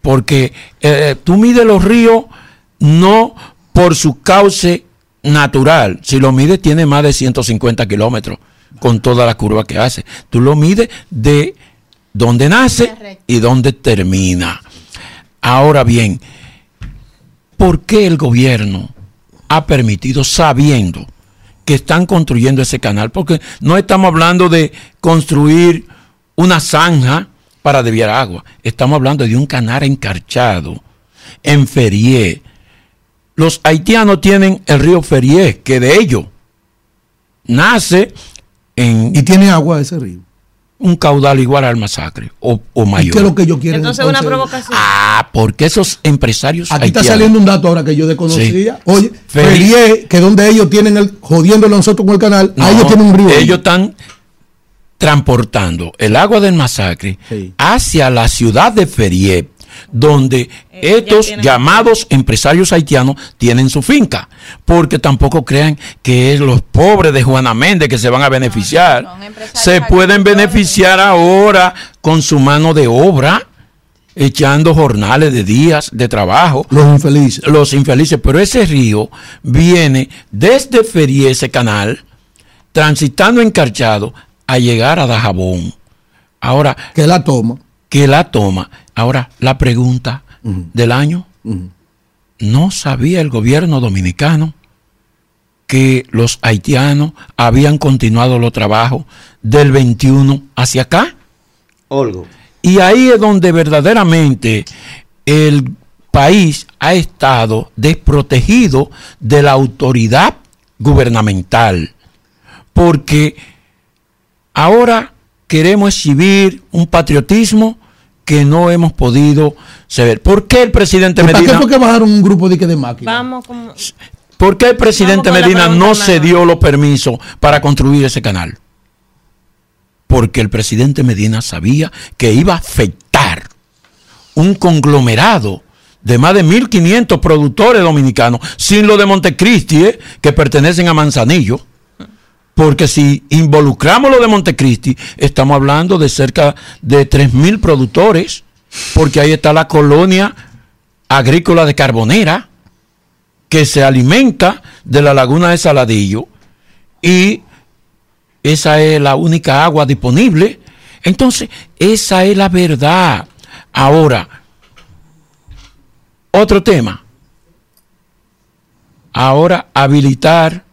[0.03, 2.25] Porque eh, tú mides los ríos
[2.81, 3.37] no
[3.73, 4.85] por su cauce
[5.23, 6.01] natural.
[6.03, 8.39] Si lo mides, tiene más de 150 kilómetros
[8.81, 10.05] con toda la curva que hace.
[10.31, 11.55] Tú lo mides de
[12.15, 14.63] dónde nace y dónde termina.
[15.43, 16.21] Ahora bien,
[17.59, 18.89] ¿por qué el gobierno
[19.49, 21.07] ha permitido, sabiendo
[21.67, 23.11] que están construyendo ese canal?
[23.11, 25.87] Porque no estamos hablando de construir
[26.37, 27.29] una zanja
[27.61, 30.83] para desviar agua, estamos hablando de un canal encarchado
[31.43, 32.43] en Ferie.
[33.37, 36.27] Los haitianos tienen el río Ferie, que de ellos
[37.47, 38.13] nace
[38.77, 39.13] en...
[39.15, 40.21] ¿Y tiene agua ese río?
[40.79, 43.13] Un caudal igual al masacre o, mayor.
[43.13, 43.77] ¿Qué es lo que yo quiero?
[43.77, 44.77] Entonces, una provocación.
[44.77, 46.71] Ah, porque esos empresarios.
[46.73, 48.81] Aquí está saliendo un dato ahora que yo desconocía.
[48.85, 53.15] Oye, Ferie, que donde ellos tienen el jodiéndolo nosotros con el canal, ellos tienen un
[53.15, 53.31] río.
[53.31, 53.95] Ellos están
[54.99, 57.19] transportando el agua del masacre
[57.59, 59.51] hacia la ciudad de Ferie
[59.93, 64.29] donde eh, estos llamados empresarios haitianos tienen su finca,
[64.65, 69.07] porque tampoco crean que es los pobres de Juana Méndez que se van a beneficiar.
[69.53, 73.47] se pueden beneficiar ahora con su mano de obra,
[74.17, 76.67] echando jornales de días de trabajo.
[76.71, 77.47] Los infelices.
[77.47, 79.11] Los infelices, pero ese río
[79.43, 82.05] viene desde Ferie, ese canal,
[82.73, 84.15] transitando encarchado
[84.47, 85.75] a llegar a Dajabón
[86.45, 86.77] Ahora.
[86.95, 87.57] Que la toma.
[87.89, 88.71] Que la toma.
[88.95, 91.27] Ahora, la pregunta del año.
[92.39, 94.55] ¿No sabía el gobierno dominicano
[95.67, 99.05] que los haitianos habían continuado los trabajos
[99.43, 101.15] del 21 hacia acá?
[101.89, 102.27] Olgo.
[102.61, 104.65] Y ahí es donde verdaderamente
[105.27, 105.73] el
[106.11, 108.91] país ha estado desprotegido
[109.21, 110.37] de la autoridad
[110.79, 111.95] gubernamental.
[112.73, 113.37] Porque
[114.53, 115.13] ahora
[115.47, 117.79] queremos exhibir un patriotismo
[118.25, 119.55] que no hemos podido
[119.87, 120.23] saber.
[120.23, 121.53] ¿Por qué el presidente ¿Para Medina...
[121.53, 123.15] qué fue que bajaron un grupo de, que de máquinas?
[123.15, 123.75] Vamos como...
[124.37, 128.59] ¿Por qué el presidente con Medina no se dio los permisos para construir ese canal?
[130.07, 133.49] Porque el presidente Medina sabía que iba a afectar
[134.35, 135.63] un conglomerado
[136.03, 139.99] de más de 1.500 productores dominicanos, sin lo de Montecristi, ¿eh?
[140.21, 141.61] que pertenecen a Manzanillo.
[142.55, 148.45] Porque si involucramos lo de Montecristi, estamos hablando de cerca de 3.000 productores,
[148.95, 150.35] porque ahí está la colonia
[151.09, 152.49] agrícola de Carbonera,
[153.49, 156.29] que se alimenta de la laguna de Saladillo,
[157.03, 157.43] y
[158.43, 160.61] esa es la única agua disponible.
[161.03, 161.49] Entonces,
[161.79, 163.27] esa es la verdad.
[163.73, 164.29] Ahora,
[166.31, 167.05] otro tema.
[169.13, 170.64] Ahora, habilitar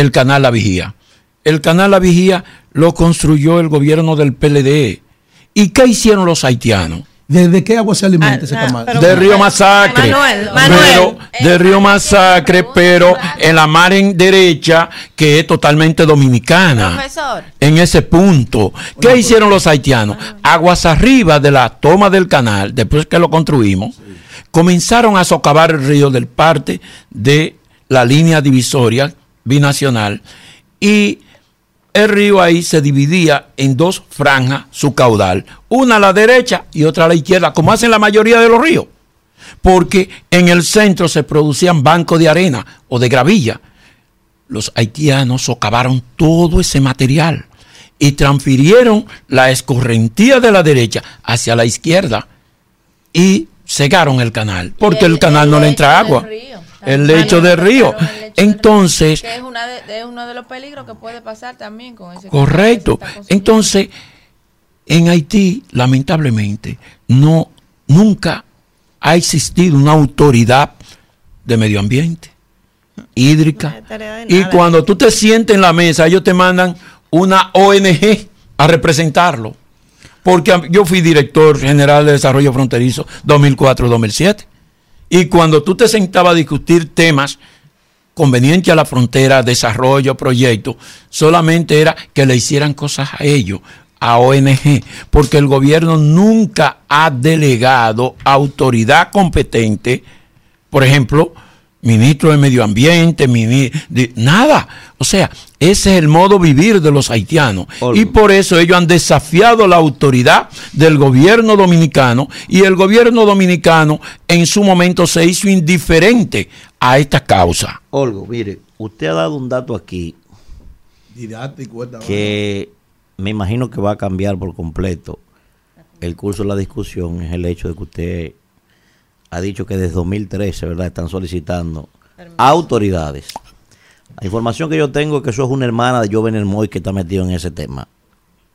[0.00, 0.94] el canal La Vigía.
[1.42, 5.00] El canal La Vigía lo construyó el gobierno del PLD.
[5.54, 7.04] ¿Y qué hicieron los haitianos?
[7.28, 8.86] ¿Desde qué agua se alimenta ese canal?
[9.00, 10.12] de Río Masacre.
[10.12, 16.92] Manuel, Pero, de Río Masacre, pero en la mar en derecha, que es totalmente dominicana.
[16.92, 17.44] Profesor.
[17.58, 18.72] En ese punto.
[19.00, 20.18] ¿Qué hicieron los haitianos?
[20.42, 23.96] Aguas arriba de la toma del canal, después que lo construimos,
[24.52, 27.56] comenzaron a socavar el río del parte de
[27.88, 29.12] la línea divisoria
[29.46, 30.20] binacional
[30.78, 31.20] y
[31.94, 36.84] el río ahí se dividía en dos franjas su caudal, una a la derecha y
[36.84, 38.84] otra a la izquierda, como hacen la mayoría de los ríos,
[39.62, 43.60] porque en el centro se producían bancos de arena o de gravilla.
[44.48, 47.46] Los haitianos socavaron todo ese material
[47.98, 52.28] y transfirieron la escorrentía de la derecha hacia la izquierda
[53.12, 56.26] y cegaron el canal, porque el, canal no le entra agua.
[56.30, 56.55] El
[56.86, 57.94] lecho del río.
[58.36, 62.16] Entonces, Que es, una de, es uno de los peligros que puede pasar también con
[62.16, 62.98] ese Correcto.
[63.28, 63.88] Entonces,
[64.86, 67.50] en Haití, lamentablemente, no
[67.88, 68.44] nunca
[69.00, 70.72] ha existido una autoridad
[71.44, 72.30] de medio ambiente,
[73.14, 73.82] hídrica.
[74.28, 76.76] Y cuando tú te sientes en la mesa, ellos te mandan
[77.10, 79.54] una ONG a representarlo.
[80.22, 84.44] Porque yo fui director general de desarrollo fronterizo 2004-2007.
[85.08, 87.38] Y cuando tú te sentabas a discutir temas
[88.14, 90.76] convenientes a la frontera, desarrollo, proyectos,
[91.10, 93.60] solamente era que le hicieran cosas a ellos,
[94.00, 100.02] a ONG, porque el gobierno nunca ha delegado autoridad competente,
[100.70, 101.34] por ejemplo,
[101.86, 104.68] ministro de Medio Ambiente, mini- de- nada.
[104.98, 105.30] O sea,
[105.60, 107.66] ese es el modo vivir de los haitianos.
[107.94, 114.00] Y por eso ellos han desafiado la autoridad del gobierno dominicano y el gobierno dominicano
[114.28, 116.48] en su momento se hizo indiferente
[116.80, 117.80] a esta causa.
[117.90, 120.14] Olgo, mire, usted ha dado un dato aquí
[121.14, 122.68] Didáctico esta que
[123.16, 125.18] me imagino que va a cambiar por completo
[126.02, 128.32] el curso de la discusión, es el hecho de que usted
[129.36, 131.90] ha dicho que desde 2013, ¿verdad?, están solicitando
[132.38, 133.34] autoridades.
[134.18, 136.78] La información que yo tengo es que eso es una hermana de Joven Moy que
[136.78, 137.86] está metido en ese tema.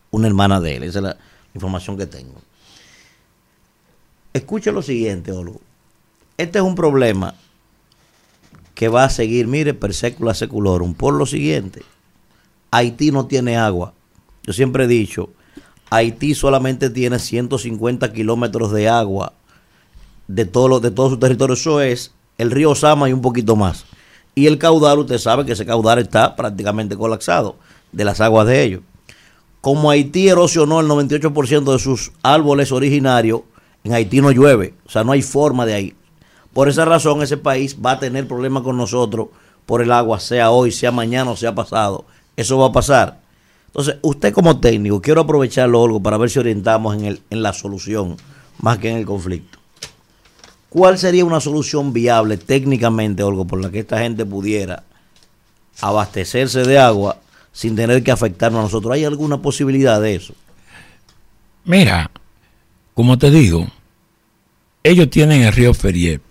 [0.10, 1.18] Una hermana de él, esa es la
[1.54, 2.34] información que tengo.
[4.34, 5.62] Escuche lo siguiente, Olgo.
[6.36, 7.36] Este es un problema
[8.74, 11.84] que va a seguir, mire, per secula seculorum, por lo siguiente.
[12.72, 13.94] Haití no tiene agua.
[14.42, 15.30] Yo siempre he dicho,
[15.92, 19.34] Haití solamente tiene 150 kilómetros de agua
[20.36, 21.54] de todo, lo- de todo su territorio.
[21.54, 23.86] Eso es el río Sama y un poquito más.
[24.36, 27.56] Y el caudal, usted sabe que ese caudal está prácticamente colapsado
[27.92, 28.82] de las aguas de ellos.
[29.60, 33.42] Como Haití erosionó el 98% de sus árboles originarios,
[33.84, 34.74] en Haití no llueve.
[34.86, 35.94] O sea, no hay forma de ahí.
[36.54, 39.28] Por esa razón, ese país va a tener problemas con nosotros
[39.66, 42.06] por el agua, sea hoy, sea mañana o sea pasado.
[42.36, 43.20] Eso va a pasar.
[43.68, 47.54] Entonces, usted como técnico, quiero aprovecharlo algo para ver si orientamos en, el, en la
[47.54, 48.18] solución
[48.60, 49.60] más que en el conflicto.
[50.72, 54.84] ¿Cuál sería una solución viable técnicamente, Olgo, por la que esta gente pudiera
[55.82, 57.18] abastecerse de agua
[57.52, 58.94] sin tener que afectarnos a nosotros?
[58.94, 60.34] ¿Hay alguna posibilidad de eso?
[61.66, 62.10] Mira,
[62.94, 63.68] como te digo,
[64.84, 66.22] ellos tienen el río Ferrier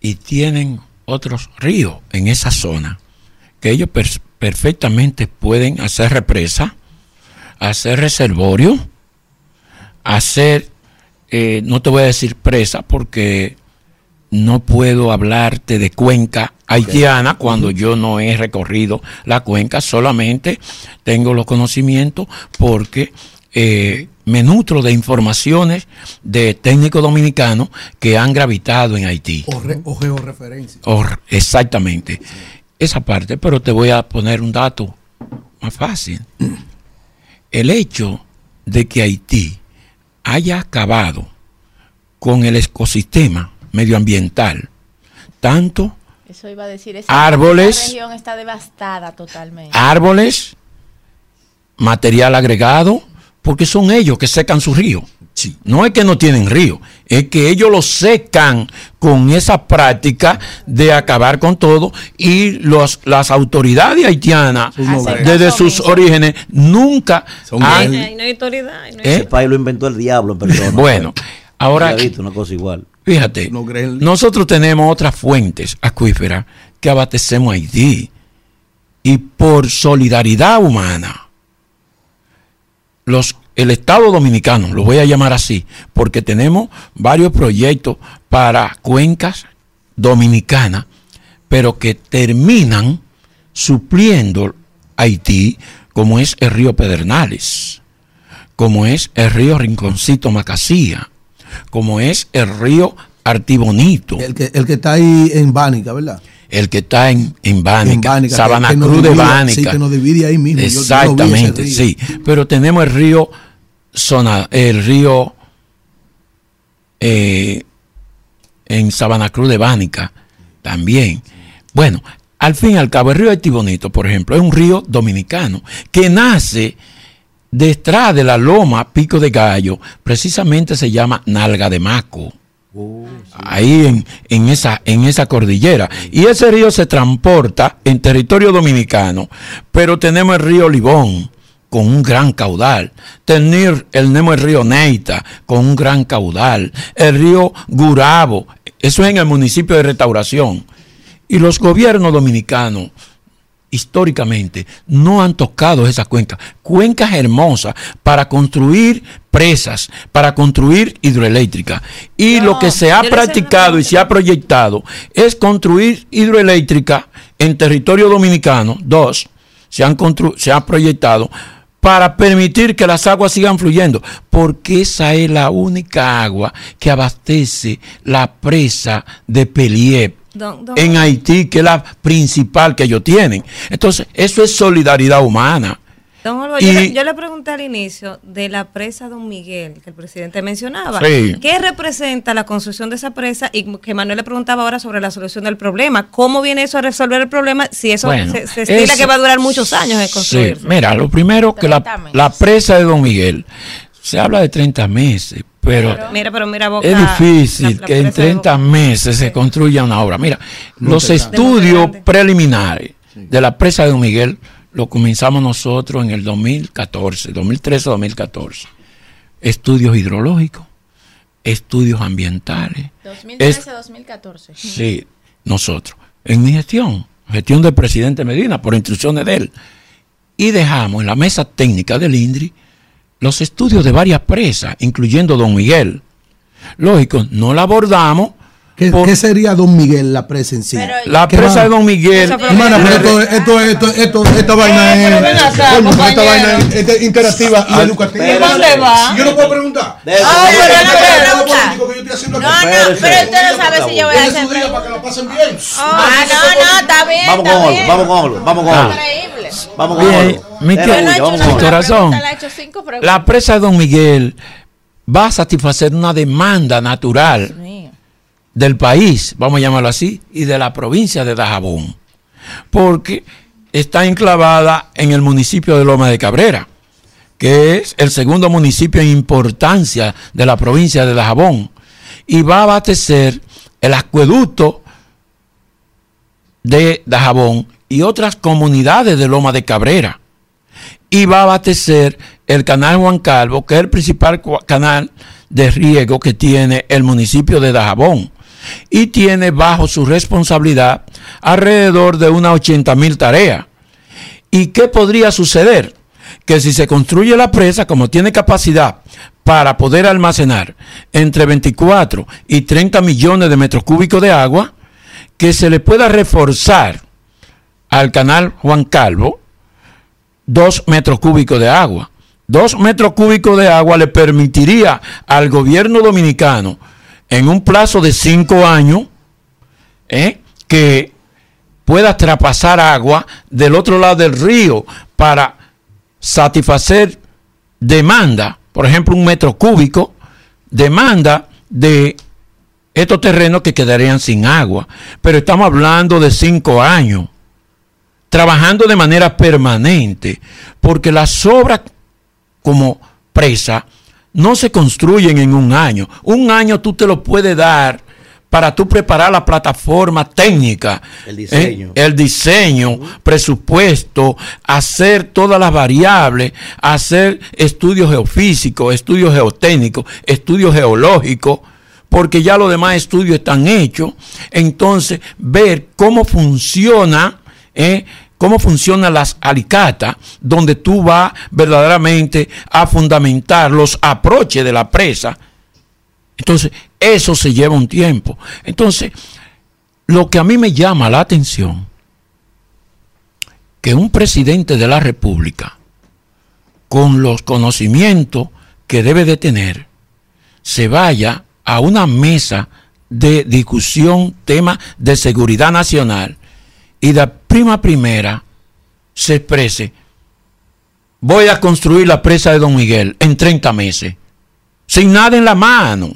[0.00, 2.98] y tienen otros ríos en esa zona
[3.60, 6.74] que ellos per- perfectamente pueden hacer represa,
[7.60, 8.78] hacer reservorio
[10.02, 10.68] hacer,
[11.30, 13.56] eh, no te voy a decir presa porque
[14.30, 20.60] no puedo hablarte de cuenca haitiana cuando yo no he recorrido la cuenca, solamente
[21.02, 22.28] tengo los conocimientos
[22.58, 23.12] porque
[23.52, 25.88] eh, me nutro de informaciones
[26.22, 29.44] de técnicos dominicanos que han gravitado en Haití.
[29.48, 30.80] O, re- o georreferencia.
[30.84, 32.20] O- exactamente.
[32.78, 34.94] Esa parte, pero te voy a poner un dato
[35.60, 36.20] más fácil.
[37.50, 38.24] El hecho
[38.64, 39.58] de que Haití
[40.22, 41.28] haya acabado
[42.20, 44.68] con el ecosistema medioambiental,
[45.40, 45.96] tanto
[46.28, 46.96] Eso iba a decir.
[46.96, 47.76] Esa, Árboles.
[47.78, 49.76] esa región está devastada totalmente.
[49.76, 50.56] árboles,
[51.76, 53.02] material agregado,
[53.42, 55.02] porque son ellos que secan su río.
[55.64, 58.68] No es que no tienen río, es que ellos lo secan
[58.98, 64.74] con esa práctica de acabar con todo y los, las autoridades haitianas,
[65.24, 67.58] desde sus orígenes, nunca han...
[67.58, 67.66] no
[67.98, 68.82] hay- no hay autoridad.
[68.82, 69.14] ahí no hay- ¿Eh?
[69.14, 70.36] Ese país lo inventó el diablo.
[70.74, 71.14] Bueno,
[71.58, 72.84] ahora- visto una cosa igual.
[73.10, 76.46] Fíjate, nosotros tenemos otras fuentes acuíferas
[76.78, 78.08] que abastecemos a Haití
[79.02, 81.28] y por solidaridad humana,
[83.06, 87.96] los, el Estado Dominicano, lo voy a llamar así, porque tenemos varios proyectos
[88.28, 89.46] para cuencas
[89.96, 90.86] dominicanas,
[91.48, 93.00] pero que terminan
[93.52, 94.54] supliendo
[94.96, 95.58] Haití,
[95.92, 97.82] como es el río Pedernales,
[98.54, 101.10] como es el río Rinconcito Macasía,
[101.70, 102.94] como es el río
[103.24, 106.20] Artibonito, El que, el que está ahí en Bánica, ¿verdad?
[106.48, 109.54] el que está en, en Bánica, En Bánica, Sabana que- que nos Cruz de Bánica.
[109.54, 110.60] sí, que nos divide ahí mismo.
[110.62, 111.96] Yo- yo Exactamente, sí.
[112.24, 113.30] Pero tenemos el río
[113.94, 115.34] Zona, el río
[117.00, 117.62] eh,
[118.66, 120.12] en Sabana Cruz de Bánica
[120.62, 121.22] también.
[121.72, 122.02] Bueno,
[122.38, 126.08] al fin y al cabo, el río Artibonito, por ejemplo, es un río dominicano que
[126.10, 126.76] nace
[127.50, 132.32] detrás de la loma Pico de Gallo, precisamente se llama Nalga de Maco
[133.34, 135.88] ahí en, en esa, en esa cordillera.
[136.10, 139.28] Y ese río se transporta en territorio dominicano,
[139.72, 141.30] pero tenemos el río Libón
[141.68, 142.92] con un gran caudal,
[143.24, 148.48] tener, el, tenemos el río Neita con un gran caudal, el río Gurabo,
[148.80, 150.64] eso es en el municipio de Restauración.
[151.28, 152.90] Y los gobiernos dominicanos
[153.70, 156.38] históricamente no han tocado esas cuencas.
[156.62, 161.82] Cuencas hermosas para construir presas, para construir hidroeléctricas.
[162.16, 164.82] Y lo que se ha practicado y se ha proyectado
[165.14, 168.76] es construir hidroeléctrica en territorio dominicano.
[168.82, 169.28] Dos,
[169.68, 171.30] se han, constru- se ha proyectado
[171.80, 177.80] para permitir que las aguas sigan fluyendo, porque esa es la única agua que abastece
[178.04, 183.44] la presa de Peliep Don- don- en Haití, que es la principal que ellos tienen.
[183.68, 185.80] Entonces, eso es solidaridad humana.
[186.22, 189.80] Don Olvo, Y- yo, le, yo le pregunté al inicio de la presa Don Miguel,
[189.82, 191.00] que el presidente mencionaba.
[191.00, 191.34] Sí.
[191.40, 193.48] ¿Qué representa la construcción de esa presa?
[193.54, 196.10] Y que Manuel le preguntaba ahora sobre la solución del problema.
[196.10, 199.06] ¿Cómo viene eso a resolver el problema si eso Bueno, se, se estila eso- que
[199.06, 200.68] va a durar muchos años en Sí, construirse?
[200.68, 201.82] mira, lo primero que la,
[202.12, 203.46] la presa de Don Miguel,
[204.02, 207.96] se habla de 30 meses, pero mira, pero mira, Boca, es difícil la- la que
[207.98, 210.16] en presa de 30 meses se construya una obra.
[210.18, 210.38] Mira,
[210.78, 214.38] los estudios preliminares de la presa de Don Miguel
[214.72, 218.68] lo comenzamos nosotros en el 2014, 2013-2014.
[219.40, 220.64] Estudios hidrológicos,
[221.44, 222.90] estudios ambientales.
[223.38, 224.52] es- 2013-2014.
[224.54, 225.06] Sí,
[225.44, 225.96] nosotros.
[226.24, 229.52] En mi gestión, gestión del presidente Medina, por instrucciones de él.
[230.36, 232.52] Y dejamos en la mesa técnica del INDRI
[233.20, 236.02] los estudios de varias presas, incluyendo Don Miguel.
[236.78, 238.30] Lógico, no la abordamos.
[238.80, 240.78] ¿Qué, qué sería Don Miguel la presa en sí?
[241.04, 241.62] La ¿Qué presa más?
[241.64, 242.30] de Don Miguel.
[242.32, 245.22] Hermana, pero esto, esto, esto, esto, esta vaina pero es.
[245.22, 248.26] ven acá, coño, esta vaina es, interactiva y Ah, educativa.
[248.26, 249.14] ¿y dónde va?
[249.18, 249.96] Yo no puedo preguntar.
[250.24, 254.24] Ah, pero no Este haciendo No, no, pero usted no sabe si yo voy a
[254.24, 255.58] hacer su día para que la pasen bien.
[255.78, 257.26] Ah, no, no, está bien.
[257.26, 257.86] Vamos con bien.
[257.86, 258.92] vamos con Olvo, vamos con Olvo.
[258.92, 259.50] Increíble.
[259.76, 261.32] Vamos con Olvo.
[261.36, 262.14] mi, corazón.
[263.02, 264.34] La presa de Don Miguel
[265.14, 267.54] va a satisfacer una demanda natural
[268.60, 271.96] del país, vamos a llamarlo así, y de la provincia de Dajabón,
[272.68, 273.24] porque
[273.72, 276.68] está enclavada en el municipio de Loma de Cabrera,
[277.38, 281.70] que es el segundo municipio en importancia de la provincia de Dajabón,
[282.26, 283.40] y va a abastecer
[283.80, 284.82] el acueducto
[286.62, 290.20] de Dajabón y otras comunidades de Loma de Cabrera
[291.08, 295.10] y va a abastecer el canal Juan Calvo, que es el principal canal
[295.48, 298.30] de riego que tiene el municipio de Dajabón.
[298.90, 301.02] Y tiene bajo su responsabilidad
[301.40, 303.66] alrededor de unas 80 mil tareas.
[304.50, 305.94] ¿Y qué podría suceder?
[306.44, 308.96] Que si se construye la presa, como tiene capacidad
[309.44, 310.74] para poder almacenar
[311.12, 314.74] entre 24 y 30 millones de metros cúbicos de agua,
[315.36, 317.00] que se le pueda reforzar
[317.88, 319.40] al canal Juan Calvo
[320.46, 322.10] dos metros cúbicos de agua.
[322.46, 326.78] Dos metros cúbicos de agua le permitiría al gobierno dominicano
[327.30, 329.04] en un plazo de cinco años
[330.08, 330.40] ¿eh?
[330.66, 331.12] que
[331.84, 334.84] pueda traspasar agua del otro lado del río
[335.16, 335.56] para
[336.18, 337.18] satisfacer
[337.78, 340.14] demanda, por ejemplo, un metro cúbico,
[340.70, 342.16] demanda de
[342.92, 344.86] estos terrenos que quedarían sin agua.
[345.22, 347.28] Pero estamos hablando de cinco años,
[348.28, 350.40] trabajando de manera permanente,
[350.80, 351.80] porque las obras
[352.62, 353.00] como
[353.32, 353.86] presa
[354.32, 356.08] no se construyen en un año.
[356.22, 358.02] Un año tú te lo puedes dar
[358.50, 361.92] para tú preparar la plataforma técnica, El diseño.
[361.94, 362.04] ¿eh?
[362.04, 366.52] el diseño, presupuesto, hacer todas las variables,
[366.82, 371.60] hacer estudios geofísicos, estudios geotécnicos, estudios geológicos,
[372.08, 374.14] porque ya los demás estudios están hechos.
[374.50, 377.38] Entonces, ver cómo funciona,
[377.72, 378.04] ¿eh?
[378.40, 385.36] Cómo funcionan las alicatas, donde tú vas verdaderamente a fundamentar los aproches de la presa.
[386.38, 388.38] Entonces, eso se lleva un tiempo.
[388.64, 389.12] Entonces,
[390.06, 391.86] lo que a mí me llama la atención,
[393.82, 395.76] que un presidente de la República,
[396.88, 398.48] con los conocimientos
[398.86, 399.86] que debe de tener,
[400.62, 402.70] se vaya a una mesa
[403.10, 406.38] de discusión, tema de seguridad nacional,
[407.02, 408.42] y de prima primera
[409.12, 409.92] se exprese,
[411.20, 414.14] voy a construir la presa de Don Miguel en 30 meses,
[414.86, 416.10] sin nada en la mano,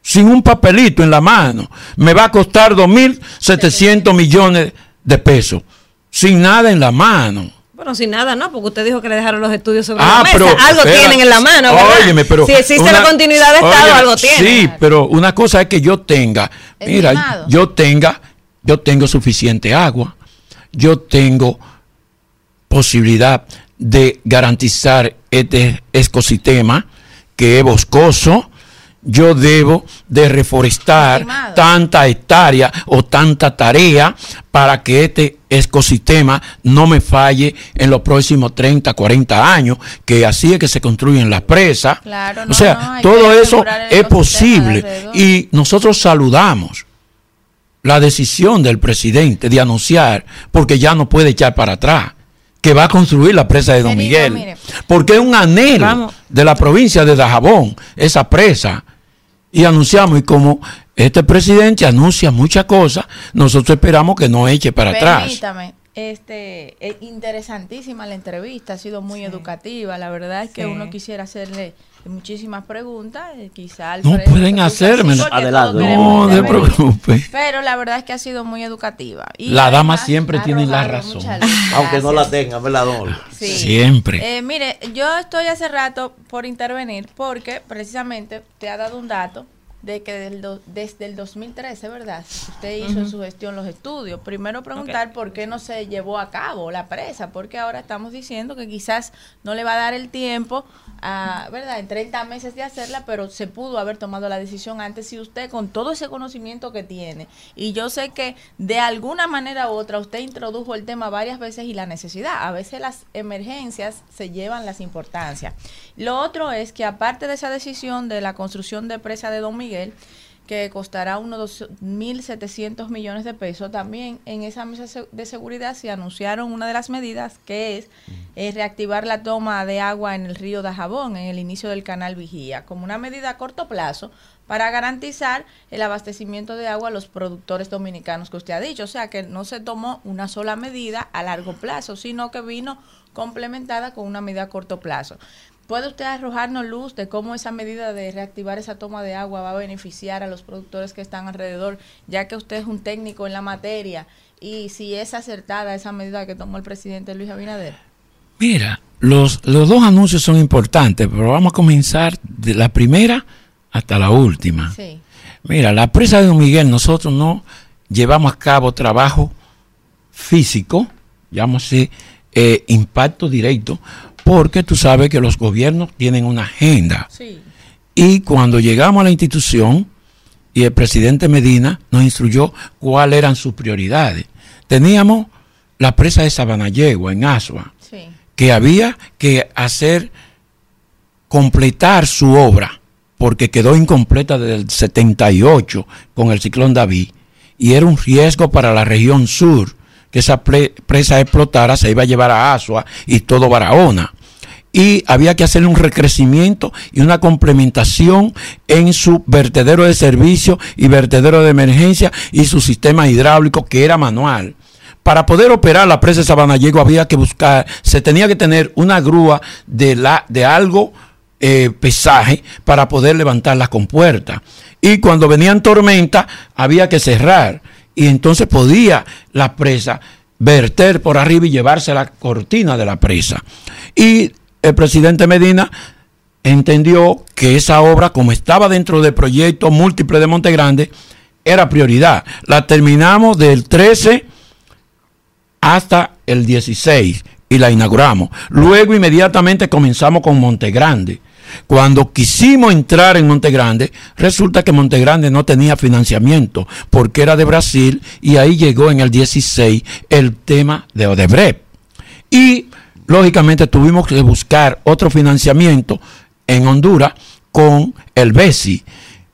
[0.00, 1.68] sin un papelito en la mano.
[1.96, 4.72] Me va a costar 2.700 millones
[5.04, 5.62] de pesos,
[6.08, 7.50] sin nada en la mano.
[7.74, 10.22] Bueno, sin nada, no, porque usted dijo que le dejaron los estudios sobre Ah, la
[10.24, 10.32] mesa.
[10.38, 11.96] pero, algo espera, tienen en la mano, ¿verdad?
[12.04, 14.38] Óyeme, pero si existe una- la continuidad de Estado, óyeme, algo tienen.
[14.46, 16.50] Sí, pero una cosa es que yo tenga,
[16.86, 18.20] mira, yo tenga,
[18.62, 20.16] yo tengo suficiente agua,
[20.72, 21.58] yo tengo
[22.68, 23.44] posibilidad
[23.78, 26.86] de garantizar este ecosistema
[27.34, 28.50] que es boscoso,
[29.02, 31.54] yo debo de reforestar Estimado.
[31.54, 34.14] tanta hectárea o tanta tarea
[34.50, 40.52] para que este ecosistema no me falle en los próximos 30, 40 años, que así
[40.52, 42.00] es que se construyen las presas.
[42.00, 46.84] Claro, o sea, no, todo eso es posible y nosotros saludamos
[47.82, 52.12] la decisión del presidente de anunciar, porque ya no puede echar para atrás,
[52.60, 54.32] que va a construir la presa de Don Miguel.
[54.32, 54.56] mire.
[54.86, 56.14] Porque es un anhelo Vamos.
[56.28, 58.84] de la provincia de Dajabón, esa presa.
[59.52, 60.60] Y anunciamos, y como
[60.94, 65.40] este presidente anuncia muchas cosas, nosotros esperamos que no eche para atrás.
[65.94, 69.98] Este, es interesantísima la entrevista, ha sido muy educativa.
[69.98, 70.68] La verdad es que Sí.
[70.68, 75.14] uno quisiera hacerle muchísimas preguntas, eh, quizá No pueden hacerme.
[75.30, 75.82] Adelante.
[75.82, 76.72] No, no se intervenir.
[76.74, 77.22] preocupe.
[77.32, 79.26] Pero la verdad es que ha sido muy educativa.
[79.36, 81.22] Y La dama siempre tiene la razón.
[81.74, 82.86] Aunque no la tenga, ¿verdad?
[83.32, 83.48] Sí.
[83.48, 84.38] Siempre.
[84.38, 89.44] Eh, mire, yo estoy hace rato por intervenir porque precisamente te ha dado un dato
[89.82, 92.24] de que del do- desde el 2013, ¿verdad?
[92.28, 94.20] Usted hizo en su gestión los estudios.
[94.20, 98.56] Primero preguntar por qué no se llevó a cabo la presa, porque ahora estamos diciendo
[98.56, 99.12] que quizás
[99.42, 100.64] no le va a dar el tiempo,
[101.02, 101.78] a, ¿verdad?
[101.78, 105.48] En 30 meses de hacerla, pero se pudo haber tomado la decisión antes si usted
[105.50, 107.26] con todo ese conocimiento que tiene.
[107.56, 111.64] Y yo sé que de alguna manera u otra usted introdujo el tema varias veces
[111.64, 112.46] y la necesidad.
[112.46, 115.54] A veces las emergencias se llevan las importancias.
[115.96, 119.56] Lo otro es que aparte de esa decisión de la construcción de presa de Don
[119.70, 119.92] Miguel,
[120.48, 123.70] que costará unos 2.700 millones de pesos.
[123.70, 127.88] También en esa mesa de seguridad se anunciaron una de las medidas que es
[128.34, 132.16] eh, reactivar la toma de agua en el río Dajabón en el inicio del canal
[132.16, 134.10] Vigía, como una medida a corto plazo
[134.48, 138.82] para garantizar el abastecimiento de agua a los productores dominicanos que usted ha dicho.
[138.82, 142.76] O sea, que no se tomó una sola medida a largo plazo, sino que vino
[143.12, 145.18] complementada con una medida a corto plazo.
[145.70, 149.52] ¿Puede usted arrojarnos luz de cómo esa medida de reactivar esa toma de agua va
[149.52, 151.78] a beneficiar a los productores que están alrededor,
[152.08, 154.08] ya que usted es un técnico en la materia?
[154.40, 157.76] Y si es acertada esa medida que tomó el presidente Luis Abinader.
[158.40, 163.24] Mira, los, los dos anuncios son importantes, pero vamos a comenzar de la primera
[163.70, 164.72] hasta la última.
[164.72, 164.98] Sí.
[165.44, 167.44] Mira, la presa de Don Miguel, nosotros no
[167.88, 169.30] llevamos a cabo trabajo
[170.10, 170.88] físico,
[171.30, 171.92] llámase
[172.32, 173.80] eh, impacto directo,
[174.24, 177.08] porque tú sabes que los gobiernos tienen una agenda.
[177.10, 177.40] Sí.
[177.94, 179.86] Y cuando llegamos a la institución,
[180.52, 184.24] y el presidente Medina nos instruyó cuáles eran sus prioridades.
[184.66, 185.26] Teníamos
[185.78, 188.08] la presa de Sabanayegua en Asua, Sí.
[188.36, 190.10] que había que hacer
[191.28, 192.80] completar su obra,
[193.18, 197.10] porque quedó incompleta desde el 78 con el ciclón David,
[197.58, 199.74] y era un riesgo para la región sur
[200.10, 204.12] que esa presa explotara, se iba a llevar a Asua y todo Barahona.
[204.72, 208.32] Y había que hacer un recrecimiento y una complementación
[208.68, 213.98] en su vertedero de servicio y vertedero de emergencia y su sistema hidráulico que era
[213.98, 214.54] manual.
[215.02, 219.00] Para poder operar la presa de Sabanallego había que buscar, se tenía que tener una
[219.00, 220.92] grúa de, la, de algo
[221.40, 224.40] eh, pesaje para poder levantar las compuertas.
[224.80, 227.62] Y cuando venían tormentas había que cerrar
[227.94, 230.00] y entonces podía la presa
[230.38, 233.42] verter por arriba y llevarse la cortina de la presa.
[233.94, 235.70] Y el presidente Medina
[236.42, 240.90] entendió que esa obra, como estaba dentro del proyecto múltiple de Monte Grande,
[241.44, 242.24] era prioridad.
[242.46, 244.26] La terminamos del 13
[245.60, 248.30] hasta el 16 y la inauguramos.
[248.48, 251.20] Luego inmediatamente comenzamos con Monte Grande.
[251.66, 257.36] Cuando quisimos entrar en Monte Grande, resulta que Monte Grande no tenía financiamiento porque era
[257.36, 261.60] de Brasil y ahí llegó en el 16 el tema de Odebrecht.
[262.30, 262.66] Y
[263.06, 266.00] lógicamente tuvimos que buscar otro financiamiento
[266.46, 267.14] en Honduras
[267.52, 268.84] con el BESI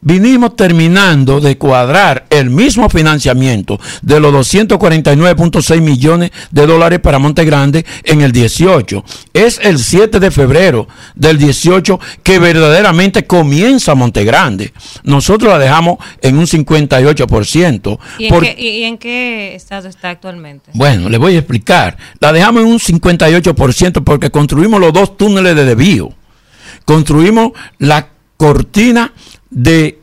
[0.06, 7.44] vinimos terminando de cuadrar el mismo financiamiento de los 249.6 millones de dólares para Monte
[7.44, 9.04] Grande en el 18.
[9.34, 14.72] Es el 7 de febrero del 18 que verdaderamente comienza Monte Grande.
[15.02, 17.98] Nosotros la dejamos en un 58%.
[18.18, 20.70] ¿Y en, qué, ¿Y en qué estado está actualmente?
[20.74, 21.96] Bueno, le voy a explicar.
[22.20, 26.12] La dejamos en un 58% porque construimos los dos túneles de desvío.
[26.84, 29.12] Construimos la cortina
[29.56, 29.98] de,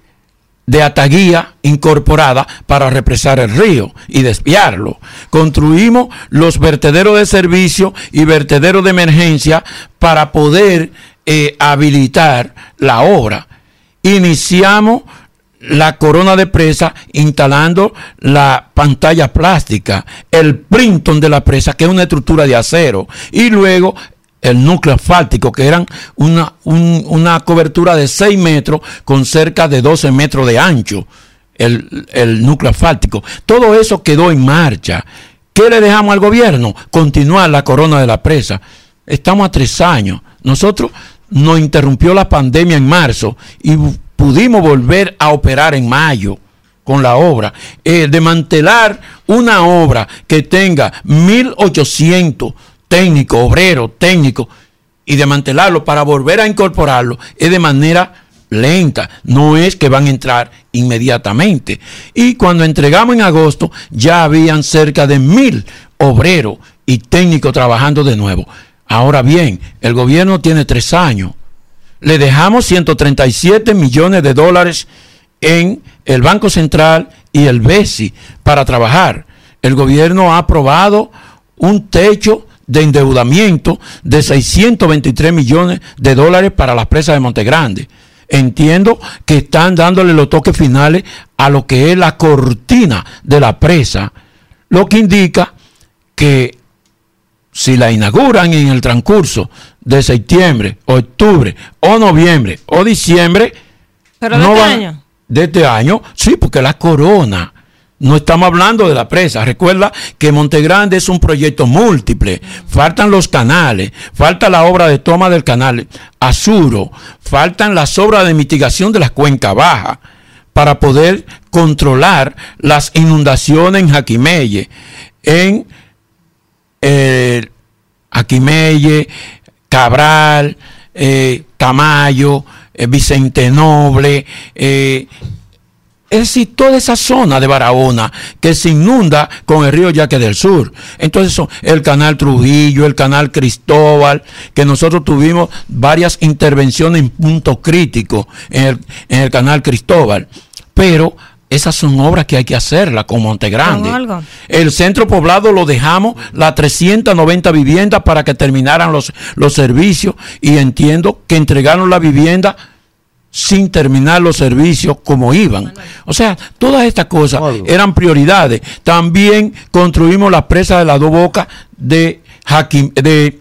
[0.65, 4.99] de ataguía incorporada para represar el río y desviarlo.
[5.29, 9.63] Construimos los vertederos de servicio y vertederos de emergencia
[9.99, 10.91] para poder
[11.25, 13.47] eh, habilitar la obra.
[14.01, 15.03] Iniciamos
[15.59, 21.89] la corona de presa instalando la pantalla plástica, el printon de la presa, que es
[21.89, 23.95] una estructura de acero, y luego
[24.43, 30.11] el núcleo asfáltico, que eran una, una cobertura de 6 metros con cerca de 12
[30.11, 31.07] metros de ancho,
[31.55, 33.23] el, el núcleo asfáltico.
[33.45, 35.03] Todo eso quedó en marcha.
[35.53, 36.75] ¿Qué le dejamos al gobierno?
[36.91, 38.59] Continuar la corona de la presa.
[39.05, 40.21] Estamos a tres años.
[40.43, 40.91] Nosotros
[41.29, 43.77] nos interrumpió la pandemia en marzo y
[44.15, 46.37] pudimos volver a operar en mayo
[46.83, 47.53] con la obra.
[47.83, 52.53] Eh, desmantelar una obra que tenga 1.800
[52.93, 54.47] técnico, obrero, técnico,
[55.03, 58.13] y desmantelarlo para volver a incorporarlo es de manera
[58.51, 61.79] lenta, no es que van a entrar inmediatamente.
[62.13, 65.65] Y cuando entregamos en agosto ya habían cerca de mil
[65.97, 68.47] obreros y técnicos trabajando de nuevo.
[68.85, 71.31] Ahora bien, el gobierno tiene tres años.
[71.99, 74.87] Le dejamos 137 millones de dólares
[75.41, 78.13] en el Banco Central y el BESI
[78.43, 79.25] para trabajar.
[79.63, 81.11] El gobierno ha aprobado
[81.57, 87.87] un techo de endeudamiento de 623 millones de dólares para las presas de Montegrande.
[88.27, 91.03] Entiendo que están dándole los toques finales
[91.37, 94.11] a lo que es la cortina de la presa,
[94.69, 95.53] lo que indica
[96.15, 96.57] que
[97.51, 99.49] si la inauguran en el transcurso
[99.81, 103.53] de septiembre, octubre o noviembre o diciembre,
[104.17, 105.03] ¿Pero de este año?
[105.27, 107.53] De este año, sí, porque la corona
[108.03, 109.45] no estamos hablando de la presa.
[109.45, 112.41] Recuerda que Montegrande es un proyecto múltiple.
[112.67, 115.87] Faltan los canales, falta la obra de toma del canal
[116.19, 119.99] Azuro, faltan las obras de mitigación de las cuencas bajas
[120.51, 124.69] para poder controlar las inundaciones en Jaquimelle,
[125.23, 125.65] en
[126.81, 127.49] eh,
[129.69, 130.57] Cabral,
[130.93, 132.43] eh, Tamayo,
[132.73, 134.25] eh, Vicente Noble,
[134.55, 135.07] eh,
[136.13, 140.35] es decir, toda esa zona de Barahona que se inunda con el río Yaque del
[140.35, 140.71] Sur.
[140.99, 144.21] Entonces, el canal Trujillo, el canal Cristóbal,
[144.53, 148.79] que nosotros tuvimos varias intervenciones en punto crítico en el,
[149.09, 150.27] en el canal Cristóbal.
[150.75, 151.15] Pero
[151.49, 153.89] esas son obras que hay que hacerlas con Montegrande.
[154.47, 160.57] El centro poblado lo dejamos, las 390 viviendas para que terminaran los, los servicios y
[160.57, 162.55] entiendo que entregaron la vivienda
[163.35, 165.73] sin terminar los servicios como iban.
[166.05, 168.61] O sea, todas estas cosas eran prioridades.
[168.83, 172.21] También construimos la presa de las dos bocas de,
[172.93, 173.39] de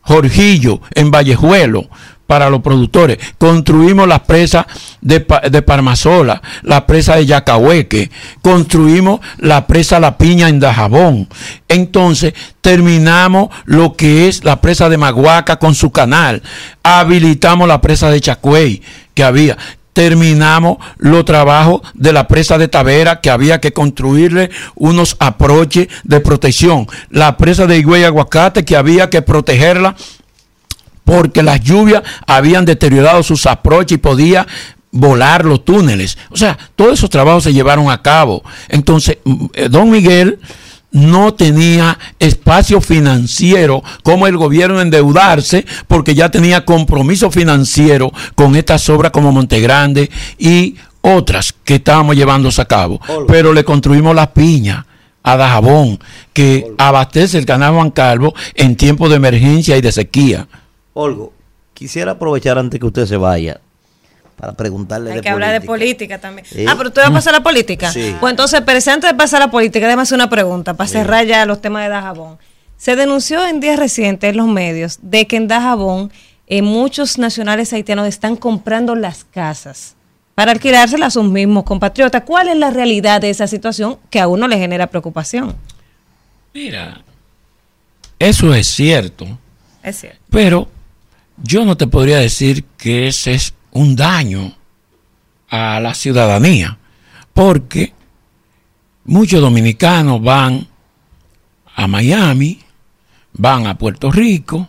[0.00, 1.88] Jorgillo en Vallejuelo
[2.26, 3.18] para los productores.
[3.38, 4.66] Construimos las presas
[5.00, 8.10] de, de Parmasola, la presa de Yacahueque,
[8.42, 11.28] construimos la presa La Piña en Dajabón.
[11.68, 16.42] Entonces, terminamos lo que es la presa de Maguaca con su canal.
[16.82, 18.82] Habilitamos la presa de Chacuey
[19.14, 19.56] que había.
[19.92, 26.20] Terminamos los trabajos de la presa de Tavera que había que construirle unos aproches de
[26.20, 26.86] protección.
[27.08, 29.96] La presa de Higüey Aguacate que había que protegerla
[31.06, 34.44] porque las lluvias habían deteriorado sus aproches y podía
[34.90, 36.18] volar los túneles.
[36.30, 38.42] O sea, todos esos trabajos se llevaron a cabo.
[38.68, 40.40] Entonces, mm, eh, don Miguel
[40.90, 48.88] no tenía espacio financiero como el gobierno endeudarse porque ya tenía compromiso financiero con estas
[48.88, 53.00] obras como Montegrande y otras que estábamos llevándose a cabo.
[53.28, 54.84] Pero le construimos las piñas
[55.22, 56.00] a Dajabón
[56.32, 60.48] que abastece el canal Juan Calvo en tiempos de emergencia y de sequía.
[60.98, 61.32] Olgo,
[61.74, 63.60] quisiera aprovechar antes que usted se vaya
[64.36, 66.18] para preguntarle Hay de que hablar de política.
[66.18, 66.46] también.
[66.66, 67.92] Ah, pero tú vas a pasar a la política.
[67.92, 68.16] Sí.
[68.18, 71.26] Pues entonces, pero antes de pasar a la política, déjame hacer una pregunta para cerrar
[71.26, 72.38] ya los temas de Dajabón.
[72.78, 76.10] Se denunció en días recientes en los medios de que en Dajabón
[76.46, 79.96] eh, muchos nacionales haitianos están comprando las casas
[80.34, 82.22] para alquilárselas a sus mismos compatriotas.
[82.24, 85.56] ¿Cuál es la realidad de esa situación que a uno le genera preocupación?
[86.54, 87.02] Mira,
[88.18, 89.26] eso es cierto,
[89.82, 90.18] Es cierto.
[90.30, 90.68] pero
[91.42, 94.54] yo no te podría decir que ese es un daño
[95.48, 96.78] a la ciudadanía,
[97.32, 97.92] porque
[99.04, 100.66] muchos dominicanos van
[101.74, 102.60] a Miami,
[103.34, 104.68] van a Puerto Rico,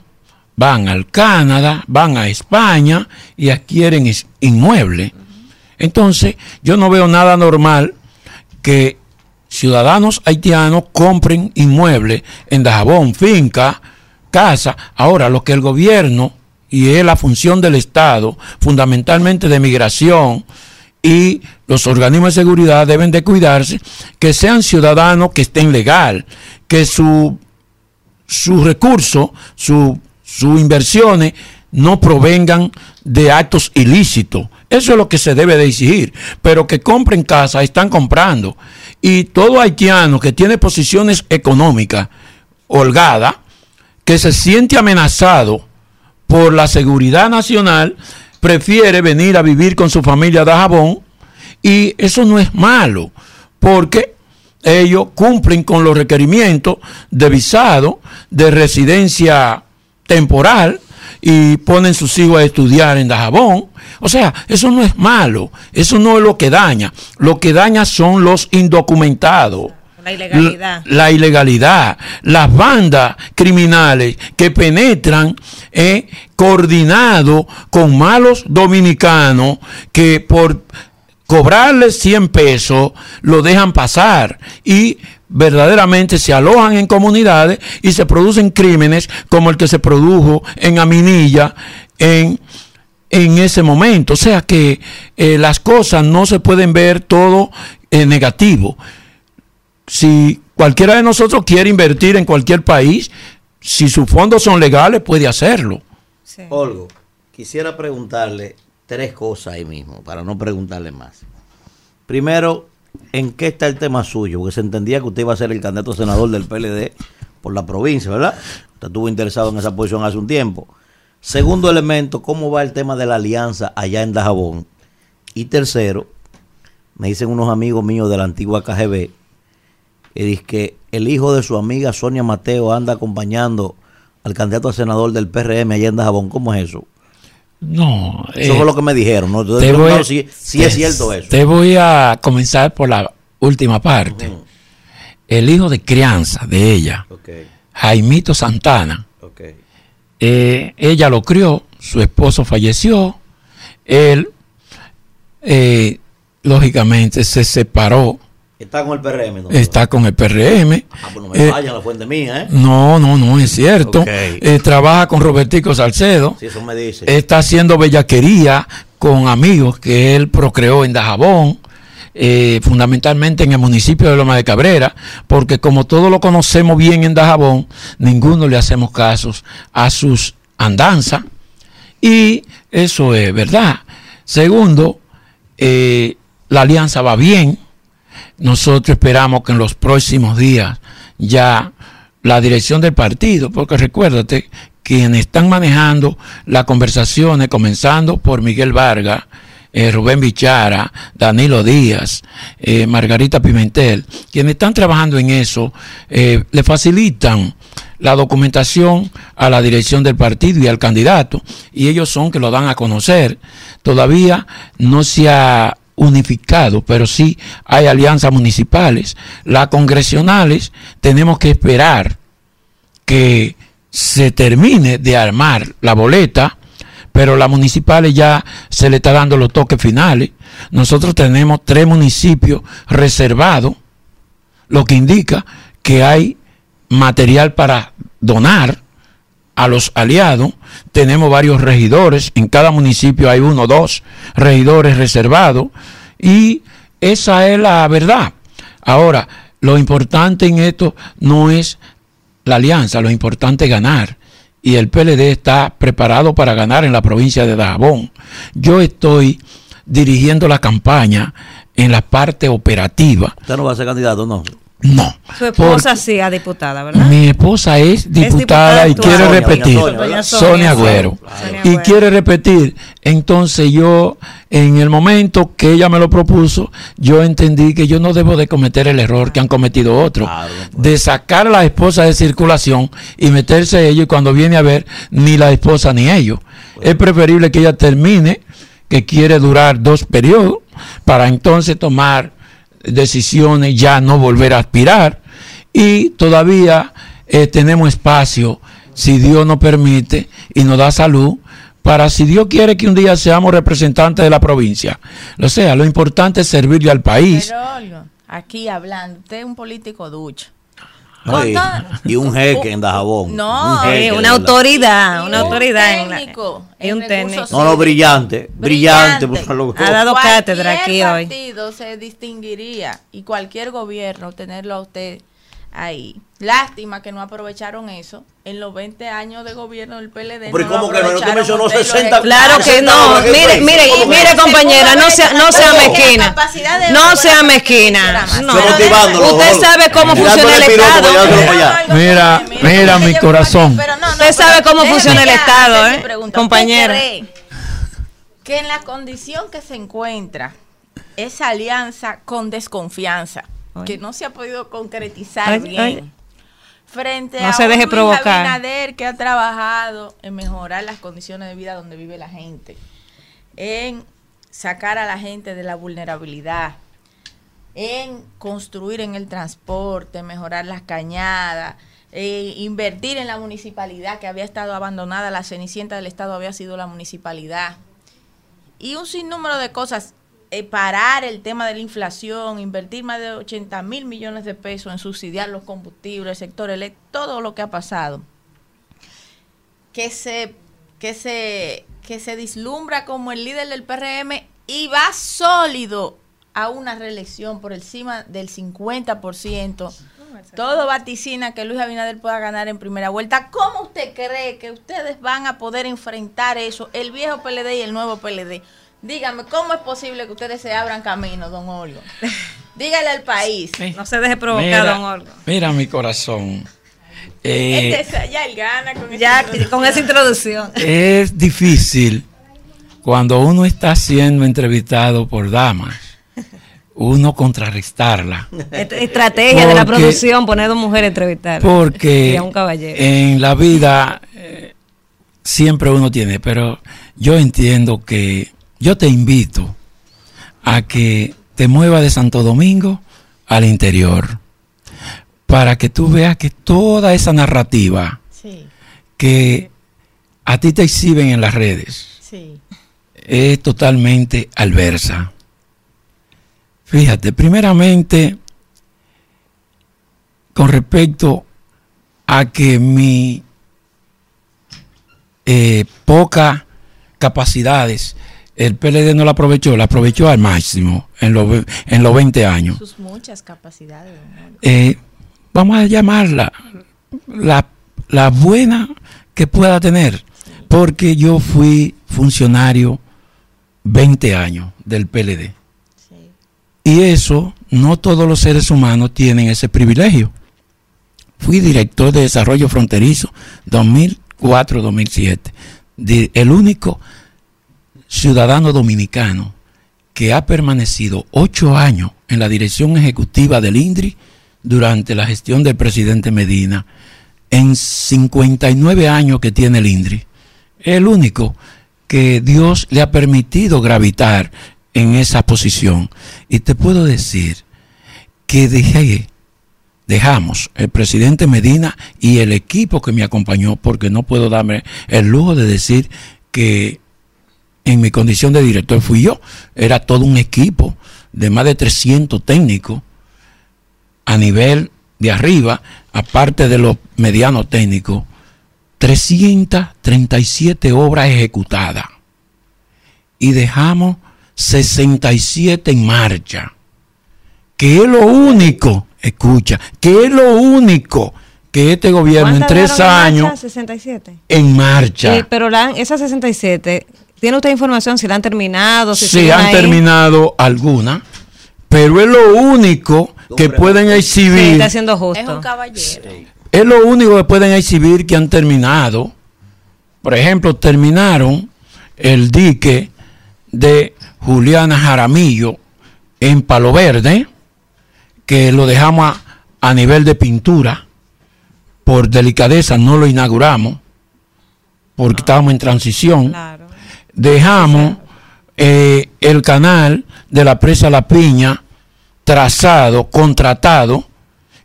[0.56, 3.08] van al Canadá, van a España
[3.38, 4.12] y adquieren
[4.42, 5.14] inmuebles.
[5.78, 7.94] Entonces, yo no veo nada normal
[8.62, 8.98] que
[9.48, 13.82] ciudadanos haitianos compren inmuebles en Dajabón, finca,
[14.32, 14.76] casa.
[14.96, 16.34] Ahora, lo que el gobierno
[16.70, 20.46] y es la función del Estado, fundamentalmente de migración
[21.02, 23.80] y los organismos de seguridad deben de cuidarse
[24.20, 26.26] que sean ciudadanos que estén legal,
[26.68, 27.38] que su
[29.56, 31.34] su- sus inversiones
[31.72, 32.72] no provengan
[33.04, 34.48] de actos ilícitos.
[34.70, 36.14] Eso es lo que se debe de exigir.
[36.42, 38.58] Pero que compren casa, están comprando.
[39.02, 42.10] Y todo haitiano que tiene posiciones económicas
[42.68, 43.36] holgadas,
[44.04, 45.67] que se siente amenazado
[46.28, 47.96] por la seguridad nacional,
[48.40, 51.00] prefiere venir a vivir con su familia de Jabón.
[51.64, 53.12] Y eso no es malo,
[53.60, 54.16] porque
[54.64, 56.78] ellos cumplen con los requerimientos
[57.10, 58.00] de visado,
[58.30, 59.64] de residencia
[60.06, 60.80] temporal
[61.22, 63.66] y ponen sus hijos a estudiar en Dajabón.
[64.00, 66.94] O sea, eso no es malo, eso no es lo que daña.
[67.18, 69.72] Lo que daña son los indocumentados.
[70.86, 71.98] La ilegalidad.
[72.24, 75.36] La, las bandas criminales que penetran
[75.72, 79.60] eh, coordinado con malos dominicanos
[79.92, 80.64] que por
[81.26, 84.98] cobrarles 100 pesos lo dejan pasar y
[85.30, 90.80] verdaderamente se alojan en comunidades y se producen crímenes como el que se produjo en
[90.80, 91.54] Aminilla
[92.00, 92.40] en
[93.10, 94.14] en ese momento.
[94.14, 94.80] O sea que
[95.16, 97.52] eh, las cosas no se pueden ver todo
[97.92, 98.78] eh, negativo.
[99.88, 103.10] Si cualquiera de nosotros quiere invertir en cualquier país,
[103.62, 105.82] si sus fondos son legales, puede hacerlo.
[106.50, 106.88] Olgo,
[107.32, 108.56] quisiera preguntarle
[108.86, 111.22] tres cosas ahí mismo, para no preguntarle más.
[112.06, 112.68] Primero,
[113.12, 114.40] ¿en qué está el tema suyo?
[114.40, 116.92] Porque se entendía que usted iba a ser el candidato a senador del PLD
[117.42, 118.38] por la provincia, ¿verdad?
[118.74, 120.68] Usted estuvo interesado en esa posición hace un tiempo.
[121.22, 124.68] Segundo elemento, ¿cómo va el tema de la alianza allá en Dajabón?
[125.34, 126.08] Y tercero,
[126.96, 129.10] me dicen unos amigos míos de la antigua KGB,
[130.20, 133.76] y dice que el hijo de su amiga Sonia Mateo anda acompañando
[134.24, 136.30] al candidato a senador del PRM allá en Dajabón.
[136.30, 136.86] ¿Cómo es eso?
[137.60, 138.26] No.
[138.36, 139.32] Eso eh, fue lo que me dijeron.
[139.32, 139.44] ¿no?
[139.44, 141.30] Voy- si, si te- es cierto eso.
[141.30, 144.32] Te voy a comenzar por la última parte.
[145.28, 147.06] El hijo de crianza de ella,
[147.74, 149.06] Jaimito Santana,
[150.20, 153.18] eh, ella lo crió, su esposo falleció,
[153.86, 154.30] él
[155.42, 156.00] eh,
[156.44, 158.20] lógicamente se separó,
[158.60, 159.38] Está con el PRM.
[159.38, 159.62] entonces.
[159.62, 160.84] está con el PRM.
[160.92, 162.48] Ah, pues no me eh, vayan, la fuente mía, ¿eh?
[162.50, 164.04] No, no, no es cierto.
[164.08, 166.36] Eh, trabaja con Robertico Salcedo.
[166.40, 167.06] Sí, eso me dice.
[167.08, 168.68] Está haciendo bellaquería
[168.98, 171.60] con amigos que él procreó en Dajabón,
[172.16, 174.96] eh, fundamentalmente en el municipio de Loma de Cabrera,
[175.28, 177.68] porque como todos lo conocemos bien en Dajabón,
[178.00, 181.22] ninguno le hacemos casos a sus andanzas.
[182.02, 183.82] Y eso es verdad.
[184.26, 185.00] Segundo,
[185.60, 186.18] eh,
[186.50, 187.60] la alianza va bien.
[188.38, 190.80] Nosotros esperamos que en los próximos días
[191.18, 191.72] ya
[192.24, 194.50] la dirección del partido, porque recuérdate
[194.84, 199.24] quienes están manejando las conversaciones, comenzando por Miguel Vargas,
[199.74, 202.24] eh, Rubén Bichara, Danilo Díaz,
[202.60, 205.74] eh, Margarita Pimentel, quienes están trabajando en eso,
[206.10, 207.54] eh, le facilitan
[208.00, 212.50] la documentación a la dirección del partido y al candidato, y ellos son que lo
[212.50, 213.40] dan a conocer.
[213.82, 219.18] Todavía no se ha unificado, pero sí hay alianzas municipales.
[219.44, 220.72] Las congresionales
[221.02, 222.18] tenemos que esperar
[223.04, 223.58] que
[223.90, 226.58] se termine de armar la boleta
[227.18, 230.30] pero las municipales ya se le está dando los toques finales.
[230.70, 233.74] Nosotros tenemos tres municipios reservados,
[234.68, 235.44] lo que indica
[235.82, 236.38] que hay
[236.90, 238.84] material para donar
[239.58, 240.54] a los aliados.
[240.94, 244.04] Tenemos varios regidores, en cada municipio hay uno o dos
[244.36, 245.68] regidores reservados
[246.20, 246.62] y
[247.02, 248.34] esa es la verdad.
[248.82, 249.28] Ahora,
[249.60, 251.80] lo importante en esto no es
[252.46, 254.18] la alianza, lo importante es ganar
[254.62, 258.12] y el PLD está preparado para ganar en la provincia de Dajabón.
[258.54, 259.40] Yo estoy
[259.88, 261.34] dirigiendo la campaña
[261.76, 263.34] en la parte operativa.
[263.42, 264.44] ¿Usted no va a ser candidato, no?
[264.80, 265.12] No.
[265.38, 267.08] Su esposa sí a diputada, ¿verdad?
[267.08, 269.80] Mi esposa es diputada, diputada y quiere Sonia, repetir.
[269.80, 271.18] Sonia, Sonia, Agüero.
[271.64, 272.76] Y quiere repetir.
[273.02, 274.18] Entonces yo,
[274.52, 278.48] en el momento que ella me lo propuso, yo entendí que yo no debo de
[278.48, 280.30] cometer el error que han cometido otros.
[280.78, 284.86] de sacar a la esposa de circulación y meterse ellos y cuando viene a ver,
[285.10, 286.40] ni la esposa ni ellos.
[286.82, 288.42] Es preferible que ella termine,
[288.90, 290.60] que quiere durar dos periodos,
[291.04, 292.37] para entonces tomar
[292.84, 295.22] decisiones, ya no volver a aspirar.
[295.74, 296.94] Y todavía
[297.28, 298.60] eh, tenemos espacio,
[298.94, 301.38] si Dios nos permite y nos da salud,
[301.82, 305.00] para si Dios quiere que un día seamos representantes de la provincia.
[305.42, 307.48] O sea, lo importante es servirle al país.
[307.80, 310.48] Pero, aquí hablando, usted es un político ducho.
[311.26, 311.56] Ay,
[312.06, 313.36] y un jeque en Dajabón.
[313.36, 317.46] No, Un jeque, una autoridad, una un autoridad en la, técnico y un técnico.
[317.52, 318.50] No, no, brillante.
[318.56, 319.28] Brillante.
[319.28, 319.76] por favor.
[319.78, 321.26] Ha dado cátedra aquí Cualquier hoy.
[321.26, 325.22] partido se distinguiría y cualquier gobierno tenerlo a usted
[325.72, 326.20] ahí.
[326.40, 330.52] Lástima que no aprovecharon eso en los 20 años de gobierno del PLD.
[330.52, 331.12] Pero ¿y no lo cómo que no?
[331.14, 332.22] ¿No te mencionó usted y los 60?
[332.22, 333.22] Claro que no.
[333.22, 336.36] Mire, mire, ¿Cómo que mire, compañera, no sea, no sea mezquina.
[336.92, 338.28] No sea mezquina.
[338.44, 338.54] No.
[338.54, 341.10] Usted sabe cómo funciona el Estado.
[341.90, 343.80] Mira, mira mi corazón.
[344.12, 346.00] Usted sabe cómo funciona el Estado, ¿eh?
[346.04, 346.28] pregunta.
[346.28, 346.94] ¿Usted Compañera.
[348.44, 350.54] que en la condición que se encuentra
[351.16, 353.44] esa alianza con desconfianza,
[353.86, 356.12] que no se ha podido concretizar Ay, bien, ay.
[356.86, 358.46] frente No a se un deje Luis provocar.
[358.46, 362.78] Abinader que ha trabajado en mejorar las condiciones de vida donde vive la gente,
[363.56, 364.04] en
[364.50, 366.76] sacar a la gente de la vulnerabilidad,
[367.76, 371.76] en construir en el transporte, mejorar las cañadas,
[372.12, 376.78] eh, invertir en la municipalidad que había estado abandonada, la cenicienta del Estado había sido
[376.78, 377.78] la municipalidad.
[378.80, 380.14] Y un sinnúmero de cosas,
[380.50, 384.94] eh, parar el tema de la inflación, invertir más de 80 mil millones de pesos
[384.94, 388.22] en subsidiar los combustibles, el sector eléctrico, todo lo que ha pasado.
[389.92, 390.56] Que se,
[391.00, 396.18] que se, que se vislumbra como el líder del PRM y va sólido
[396.54, 399.94] a una reelección por encima del 50%.
[400.56, 403.50] Todo vaticina que Luis Abinader pueda ganar en primera vuelta.
[403.52, 407.94] ¿Cómo usted cree que ustedes van a poder enfrentar eso, el viejo PLD y el
[407.94, 408.62] nuevo PLD?
[409.02, 412.02] Dígame, ¿cómo es posible que ustedes se abran camino, don Olgo?
[412.76, 413.72] Dígale al país.
[413.96, 415.32] No se deje provocar, Mira, don Olga.
[415.46, 416.64] mira mi corazón.
[417.44, 420.72] Eh, Este es- ya él gana con Ya, esa con esa introducción.
[420.76, 422.24] es difícil
[423.02, 425.96] cuando uno está siendo entrevistado por damas,
[426.94, 428.50] uno contrarrestarla.
[428.72, 431.62] Est- Estrategia de la producción, poner dos mujeres a entrevistar.
[431.62, 432.96] Porque Y a un caballero.
[433.00, 434.74] en la vida eh,
[435.44, 436.80] siempre uno tiene, pero
[437.16, 439.76] yo entiendo que yo te invito
[440.64, 443.02] a que te muevas de Santo Domingo
[443.48, 444.40] al interior
[445.46, 448.68] para que tú veas que toda esa narrativa Sí,
[449.16, 449.72] que
[450.46, 452.60] a ti te exhiben en las redes sí.
[453.16, 455.32] es totalmente adversa.
[456.84, 458.38] Fíjate, primeramente,
[460.54, 461.46] con respecto
[462.26, 463.44] a que mi
[465.46, 466.66] eh, poca
[467.18, 468.17] capacidades,
[468.58, 472.78] el PLD no la aprovechó, la aprovechó al máximo en los, en los 20 años.
[472.78, 474.14] Sus muchas capacidades.
[474.62, 474.98] Eh,
[475.54, 476.52] vamos a llamarla
[477.28, 477.68] la,
[478.10, 478.90] la buena
[479.34, 480.24] que pueda tener,
[480.68, 483.00] porque yo fui funcionario
[483.84, 485.54] 20 años del PLD.
[486.84, 490.32] Y eso, no todos los seres humanos tienen ese privilegio.
[491.38, 493.32] Fui director de desarrollo fronterizo
[493.70, 495.40] 2004-2007.
[495.98, 497.00] Di- El único
[498.08, 499.54] ciudadano dominicano
[500.14, 504.16] que ha permanecido ocho años en la dirección ejecutiva del INDRI
[504.64, 506.86] durante la gestión del presidente Medina,
[507.50, 510.24] en 59 años que tiene el INDRI.
[510.80, 511.56] El único
[512.08, 514.52] que Dios le ha permitido gravitar
[514.94, 516.10] en esa posición.
[516.50, 517.58] Y te puedo decir
[518.48, 519.28] que dejé,
[520.08, 525.28] dejamos el presidente Medina y el equipo que me acompañó, porque no puedo darme el
[525.28, 526.10] lujo de decir
[526.52, 527.00] que
[527.88, 529.40] en mi condición de director fui yo.
[529.76, 530.96] Era todo un equipo
[531.32, 533.02] de más de 300 técnicos
[534.26, 535.82] a nivel de arriba,
[536.12, 538.24] aparte de los medianos técnicos,
[538.98, 542.06] 337 obras ejecutadas.
[543.40, 544.18] Y dejamos
[544.56, 546.74] 67 en marcha.
[547.78, 551.34] Que es lo único, escucha, que es lo único
[551.72, 553.62] que este gobierno en ¿Cuántas tres dejaron en años marcha?
[553.62, 554.38] 67.
[554.50, 555.38] en marcha.
[555.38, 557.06] Eh, pero la, esas 67,
[557.40, 559.16] ¿tiene usted información si la han terminado?
[559.16, 559.72] Si siguen han ahí?
[559.74, 561.22] terminado algunas,
[561.90, 564.74] pero es lo único que pueden Sí, exhibir.
[564.74, 565.42] está siendo justo.
[565.42, 566.30] Es un caballero.
[566.72, 569.32] Es lo único que pueden exhibir que han terminado.
[570.22, 571.70] Por ejemplo, terminaron
[572.18, 573.10] el dique
[573.72, 575.78] de Juliana Jaramillo
[576.40, 577.48] en Palo Verde,
[578.46, 579.42] que lo dejamos a,
[579.90, 581.06] a nivel de pintura.
[582.04, 583.98] Por delicadeza no lo inauguramos,
[585.16, 586.54] porque estábamos en transición.
[587.38, 588.18] Dejamos
[588.76, 591.84] eh, el canal de la presa La Piña
[592.44, 594.26] trazado, contratado,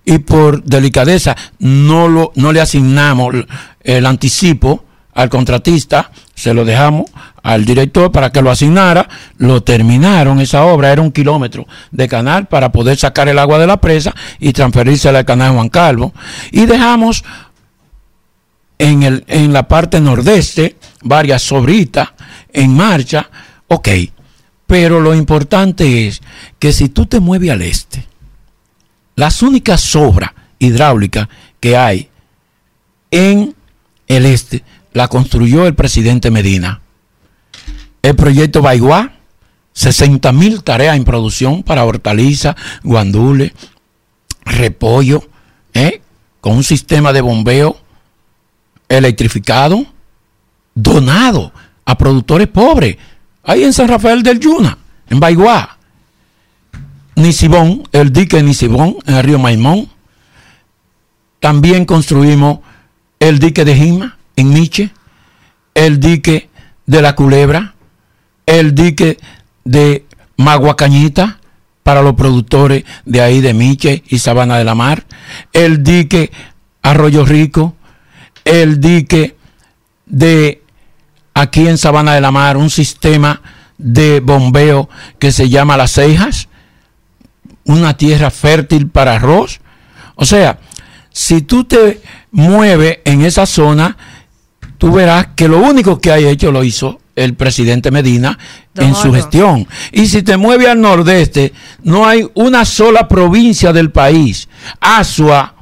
[0.05, 3.35] y por delicadeza no, lo, no le asignamos
[3.83, 4.85] el- anticipo
[5.15, 7.05] al contratista, se lo dejamos
[7.43, 9.09] al director para que lo asignara,
[9.39, 13.66] lo terminaron esa obra, era un kilómetro de canal para poder sacar el agua de
[13.66, 16.12] la presa y transferirse al canal Juan Calvo.
[16.51, 17.24] Y dejamos
[18.78, 22.11] en, el, en la parte nordeste varias sobritas
[22.53, 23.31] en marcha,
[23.69, 23.89] ok,
[24.66, 26.20] pero lo importante es
[26.59, 28.07] que si tú te mueves al este,
[29.16, 31.28] las únicas obras hidráulicas
[31.61, 32.09] que hay
[33.11, 33.55] en
[34.07, 36.81] el este la construyó el presidente Medina.
[38.03, 39.12] El proyecto Baiguá,
[39.73, 43.53] 60 mil tareas en producción para hortalizas, guandules,
[44.44, 45.28] repollo,
[45.73, 46.03] ¿eh?
[46.40, 47.78] con un sistema de bombeo
[48.98, 49.86] electrificado,
[50.74, 51.52] donado
[51.85, 52.97] a productores pobres,
[53.43, 54.78] ahí en San Rafael del Yuna,
[55.09, 55.78] en Baiguá.
[57.14, 59.89] Nisibón, el dique Nisibón en el río Maimón.
[61.40, 62.60] También construimos
[63.20, 64.90] el dique de Jima en Miche,
[65.74, 66.48] el dique
[66.86, 67.74] de la Culebra,
[68.47, 69.19] el dique
[69.64, 70.06] de
[70.36, 71.39] Maguacañita
[71.82, 75.05] para los productores de ahí de Miche y Sabana de la Mar,
[75.52, 76.31] el dique
[76.82, 77.77] Arroyo Rico,
[78.44, 79.36] el dique
[80.06, 80.62] de
[81.35, 83.40] aquí en Sabana de la Mar, un sistema
[83.78, 84.89] de bombeo
[85.19, 86.48] que se llama Las Cejas,
[87.64, 89.60] una tierra fértil para arroz.
[90.14, 90.59] O sea,
[91.10, 92.01] si tú te
[92.31, 93.97] mueves en esa zona,
[94.78, 98.39] tú verás que lo único que hay hecho lo hizo el presidente Medina
[98.74, 99.69] Don en su gestión.
[99.93, 101.52] Y si te mueves al nordeste,
[101.82, 104.48] no hay una sola provincia del país.
[104.81, 105.55] Asua,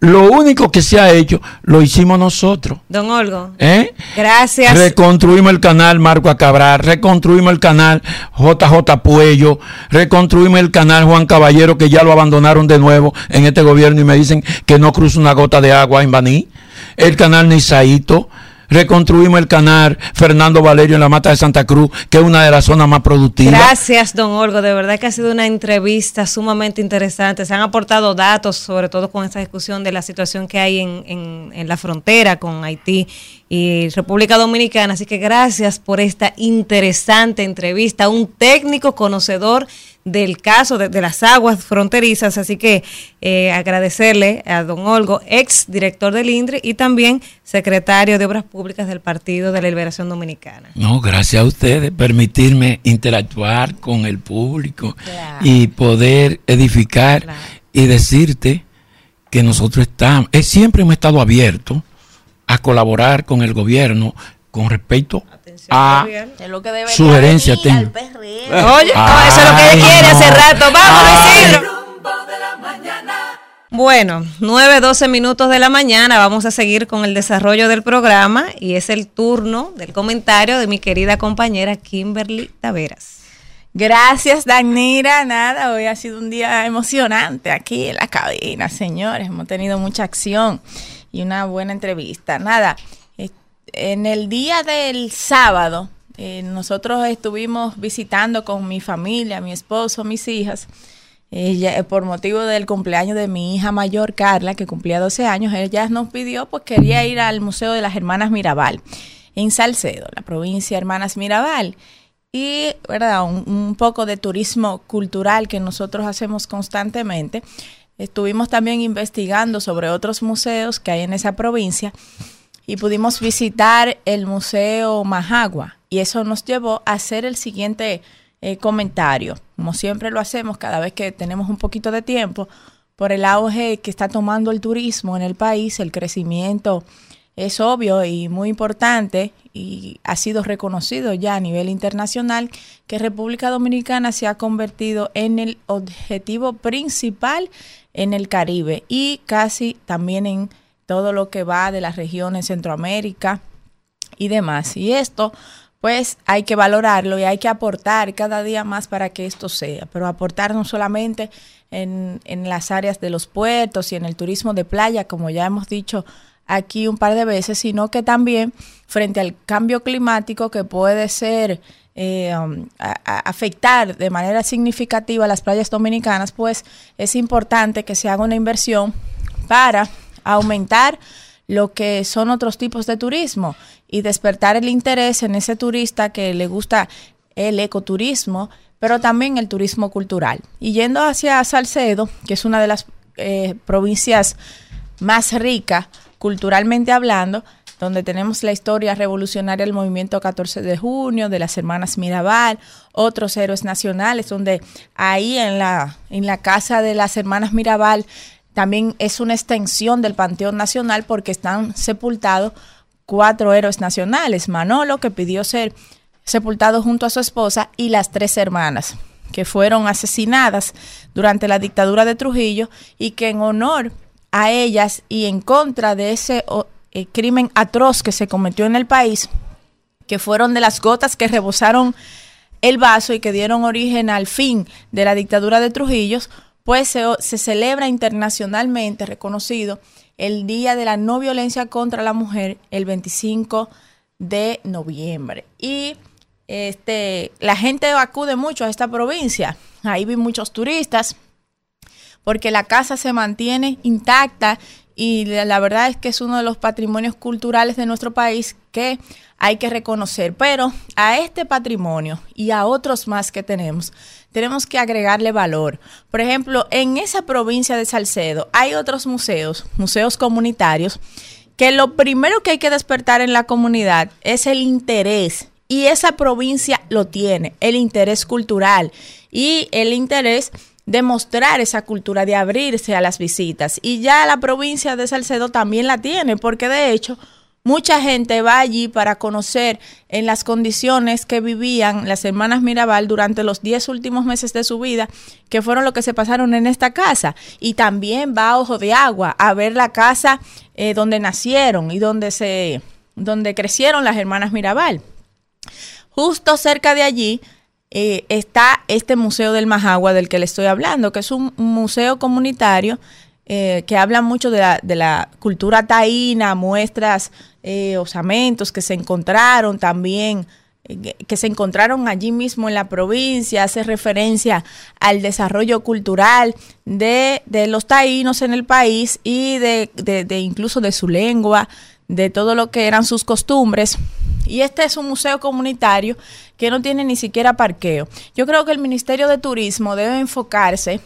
[0.00, 2.78] lo único que se ha hecho, lo hicimos nosotros.
[2.88, 3.94] Don Olgo, ¿Eh?
[4.16, 4.78] gracias.
[4.78, 8.02] Reconstruimos el canal Marco Acabrar, reconstruimos el canal
[8.36, 9.58] JJ Puello,
[9.90, 14.04] reconstruimos el canal Juan Caballero, que ya lo abandonaron de nuevo en este gobierno y
[14.04, 16.48] me dicen que no cruza una gota de agua en Baní.
[16.96, 18.28] El canal Nisaito,
[18.68, 22.50] reconstruimos el canal Fernando Valerio en la Mata de Santa Cruz, que es una de
[22.50, 23.52] las zonas más productivas.
[23.54, 24.62] Gracias, don Olgo.
[24.62, 27.44] De verdad que ha sido una entrevista sumamente interesante.
[27.46, 31.02] Se han aportado datos, sobre todo con esta discusión de la situación que hay en,
[31.06, 33.06] en- en la frontera con Haití
[33.48, 34.94] y República Dominicana.
[34.94, 38.08] Así que gracias por esta interesante entrevista.
[38.08, 39.66] Un técnico conocedor
[40.12, 42.38] del caso de, de las aguas fronterizas.
[42.38, 42.82] Así que
[43.20, 48.86] eh, agradecerle a don Olgo, ex director del INDRE y también secretario de Obras Públicas
[48.86, 50.70] del Partido de la Liberación Dominicana.
[50.74, 54.96] No, gracias a ustedes, permitirme interactuar con el público
[55.40, 57.26] y poder edificar
[57.72, 58.64] y decirte
[59.30, 61.82] que nosotros estamos, eh, siempre hemos estado abiertos
[62.46, 64.14] a colaborar con el gobierno
[64.50, 65.24] con respecto
[65.68, 66.06] a
[66.38, 68.16] Es lo que al técnicas.
[68.16, 70.72] Oye, no, eso es lo que ella quiere hace rato.
[70.72, 71.78] Vamos, Isidro.
[73.70, 76.16] Bueno, 9, 12 minutos de la mañana.
[76.16, 80.66] Vamos a seguir con el desarrollo del programa y es el turno del comentario de
[80.66, 83.18] mi querida compañera Kimberly Taveras.
[83.74, 85.26] Gracias, Danira.
[85.26, 89.28] Nada, hoy ha sido un día emocionante aquí en la cabina, señores.
[89.28, 90.62] Hemos tenido mucha acción
[91.12, 92.38] y una buena entrevista.
[92.38, 92.74] Nada,
[93.78, 100.26] en el día del sábado, eh, nosotros estuvimos visitando con mi familia, mi esposo, mis
[100.26, 100.66] hijas.
[101.30, 105.52] Ella, eh, por motivo del cumpleaños de mi hija mayor, Carla, que cumplía 12 años,
[105.54, 108.80] ella nos pidió, pues quería ir al Museo de las Hermanas Mirabal,
[109.36, 111.76] en Salcedo, la provincia de Hermanas Mirabal.
[112.32, 113.22] Y, ¿verdad?
[113.22, 117.42] Un, un poco de turismo cultural que nosotros hacemos constantemente.
[117.96, 121.92] Estuvimos también investigando sobre otros museos que hay en esa provincia
[122.68, 125.78] y pudimos visitar el Museo Majagua.
[125.88, 128.02] Y eso nos llevó a hacer el siguiente
[128.42, 132.46] eh, comentario, como siempre lo hacemos cada vez que tenemos un poquito de tiempo,
[132.94, 136.84] por el auge que está tomando el turismo en el país, el crecimiento
[137.36, 142.50] es obvio y muy importante y ha sido reconocido ya a nivel internacional
[142.86, 147.48] que República Dominicana se ha convertido en el objetivo principal
[147.94, 150.50] en el Caribe y casi también en
[150.88, 153.42] todo lo que va de las regiones Centroamérica
[154.16, 154.74] y demás.
[154.74, 155.34] Y esto,
[155.82, 159.86] pues hay que valorarlo y hay que aportar cada día más para que esto sea,
[159.92, 161.28] pero aportar no solamente
[161.70, 165.44] en, en las áreas de los puertos y en el turismo de playa, como ya
[165.44, 166.06] hemos dicho
[166.46, 168.54] aquí un par de veces, sino que también
[168.86, 171.60] frente al cambio climático que puede ser
[171.96, 172.94] eh, um, a,
[173.28, 176.64] afectar de manera significativa las playas dominicanas, pues
[176.96, 178.94] es importante que se haga una inversión
[179.48, 179.90] para
[180.34, 180.98] aumentar
[181.46, 183.56] lo que son otros tipos de turismo
[183.88, 186.88] y despertar el interés en ese turista que le gusta
[187.34, 190.40] el ecoturismo, pero también el turismo cultural.
[190.60, 192.86] Y yendo hacia Salcedo, que es una de las
[193.16, 194.36] eh, provincias
[195.00, 195.86] más ricas
[196.18, 197.44] culturalmente hablando,
[197.80, 202.58] donde tenemos la historia revolucionaria del movimiento 14 de junio, de las hermanas Mirabal,
[202.92, 204.60] otros héroes nacionales, donde
[204.96, 208.04] ahí en la, en la casa de las hermanas Mirabal
[208.58, 212.54] también es una extensión del Panteón Nacional porque están sepultados
[213.06, 214.48] cuatro héroes nacionales.
[214.48, 215.72] Manolo, que pidió ser
[216.24, 218.96] sepultado junto a su esposa, y las tres hermanas,
[219.30, 220.74] que fueron asesinadas
[221.14, 222.68] durante la dictadura de Trujillo
[222.98, 223.92] y que en honor
[224.32, 226.44] a ellas y en contra de ese
[226.90, 229.30] eh, crimen atroz que se cometió en el país,
[230.08, 231.94] que fueron de las gotas que rebosaron
[232.60, 236.18] el vaso y que dieron origen al fin de la dictadura de Trujillo,
[236.68, 239.80] pues se, celebra internacionalmente reconocido
[240.18, 243.70] el Día de la No Violencia contra la Mujer el 25
[244.18, 245.46] de noviembre.
[245.56, 245.96] Y
[246.46, 249.56] este, la gente acude mucho a esta provincia.
[249.82, 251.16] Ahí vi muchos turistas
[252.22, 254.58] porque la casa se mantiene intacta
[254.94, 258.98] y la verdad es que es uno de los patrimonios culturales de nuestro país que
[259.38, 260.34] hay que reconocer.
[260.34, 263.94] Pero a este patrimonio y a otros más que tenemos,
[264.32, 265.80] tenemos que agregarle valor.
[266.10, 271.00] Por ejemplo, en esa provincia de Salcedo hay otros museos, museos comunitarios,
[271.56, 275.48] que lo primero que hay que despertar en la comunidad es el interés.
[275.66, 278.90] Y esa provincia lo tiene, el interés cultural
[279.30, 280.50] y el interés
[280.86, 283.78] de mostrar esa cultura, de abrirse a las visitas.
[283.82, 287.18] Y ya la provincia de Salcedo también la tiene, porque de hecho
[287.68, 289.78] Mucha gente va allí para conocer
[290.08, 294.80] en las condiciones que vivían las hermanas Mirabal durante los 10 últimos meses de su
[294.80, 295.06] vida,
[295.50, 297.36] que fueron lo que se pasaron en esta casa.
[297.60, 300.40] Y también va a Ojo de Agua a ver la casa
[300.76, 302.80] eh, donde nacieron y donde, se,
[303.16, 305.02] donde crecieron las hermanas Mirabal.
[306.08, 307.42] Justo cerca de allí
[307.90, 312.18] eh, está este Museo del Majagua del que le estoy hablando, que es un museo
[312.18, 312.98] comunitario
[313.50, 318.92] eh, que habla mucho de la, de la cultura taína, muestras eh, osamentos que se
[318.92, 320.46] encontraron también,
[320.84, 324.64] eh, que se encontraron allí mismo en la provincia, hace referencia
[325.00, 326.54] al desarrollo cultural
[326.84, 331.70] de, los taínos en el país y de, de incluso de su lengua,
[332.06, 333.96] de todo lo que eran sus costumbres.
[334.46, 336.18] Y este es un museo comunitario
[336.58, 338.08] que no tiene ni siquiera parqueo.
[338.34, 341.00] Yo creo que el Ministerio de Turismo debe enfocarse,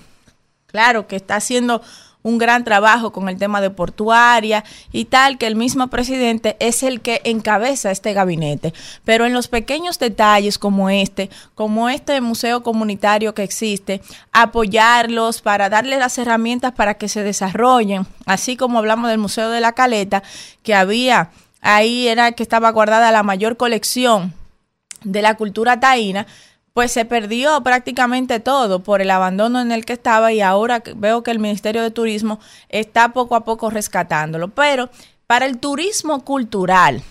[0.66, 1.82] claro que está haciendo
[2.22, 6.82] un gran trabajo con el tema de portuaria y tal, que el mismo presidente es
[6.82, 8.72] el que encabeza este gabinete.
[9.04, 14.00] Pero en los pequeños detalles como este, como este museo comunitario que existe,
[14.32, 19.60] apoyarlos para darles las herramientas para que se desarrollen, así como hablamos del Museo de
[19.60, 20.22] la Caleta,
[20.62, 21.30] que había
[21.60, 24.34] ahí era que estaba guardada la mayor colección
[25.04, 26.26] de la cultura taína,
[26.74, 31.22] pues se perdió prácticamente todo por el abandono en el que estaba y ahora veo
[31.22, 34.48] que el Ministerio de Turismo está poco a poco rescatándolo.
[34.48, 34.88] Pero
[35.26, 37.02] para el turismo cultural,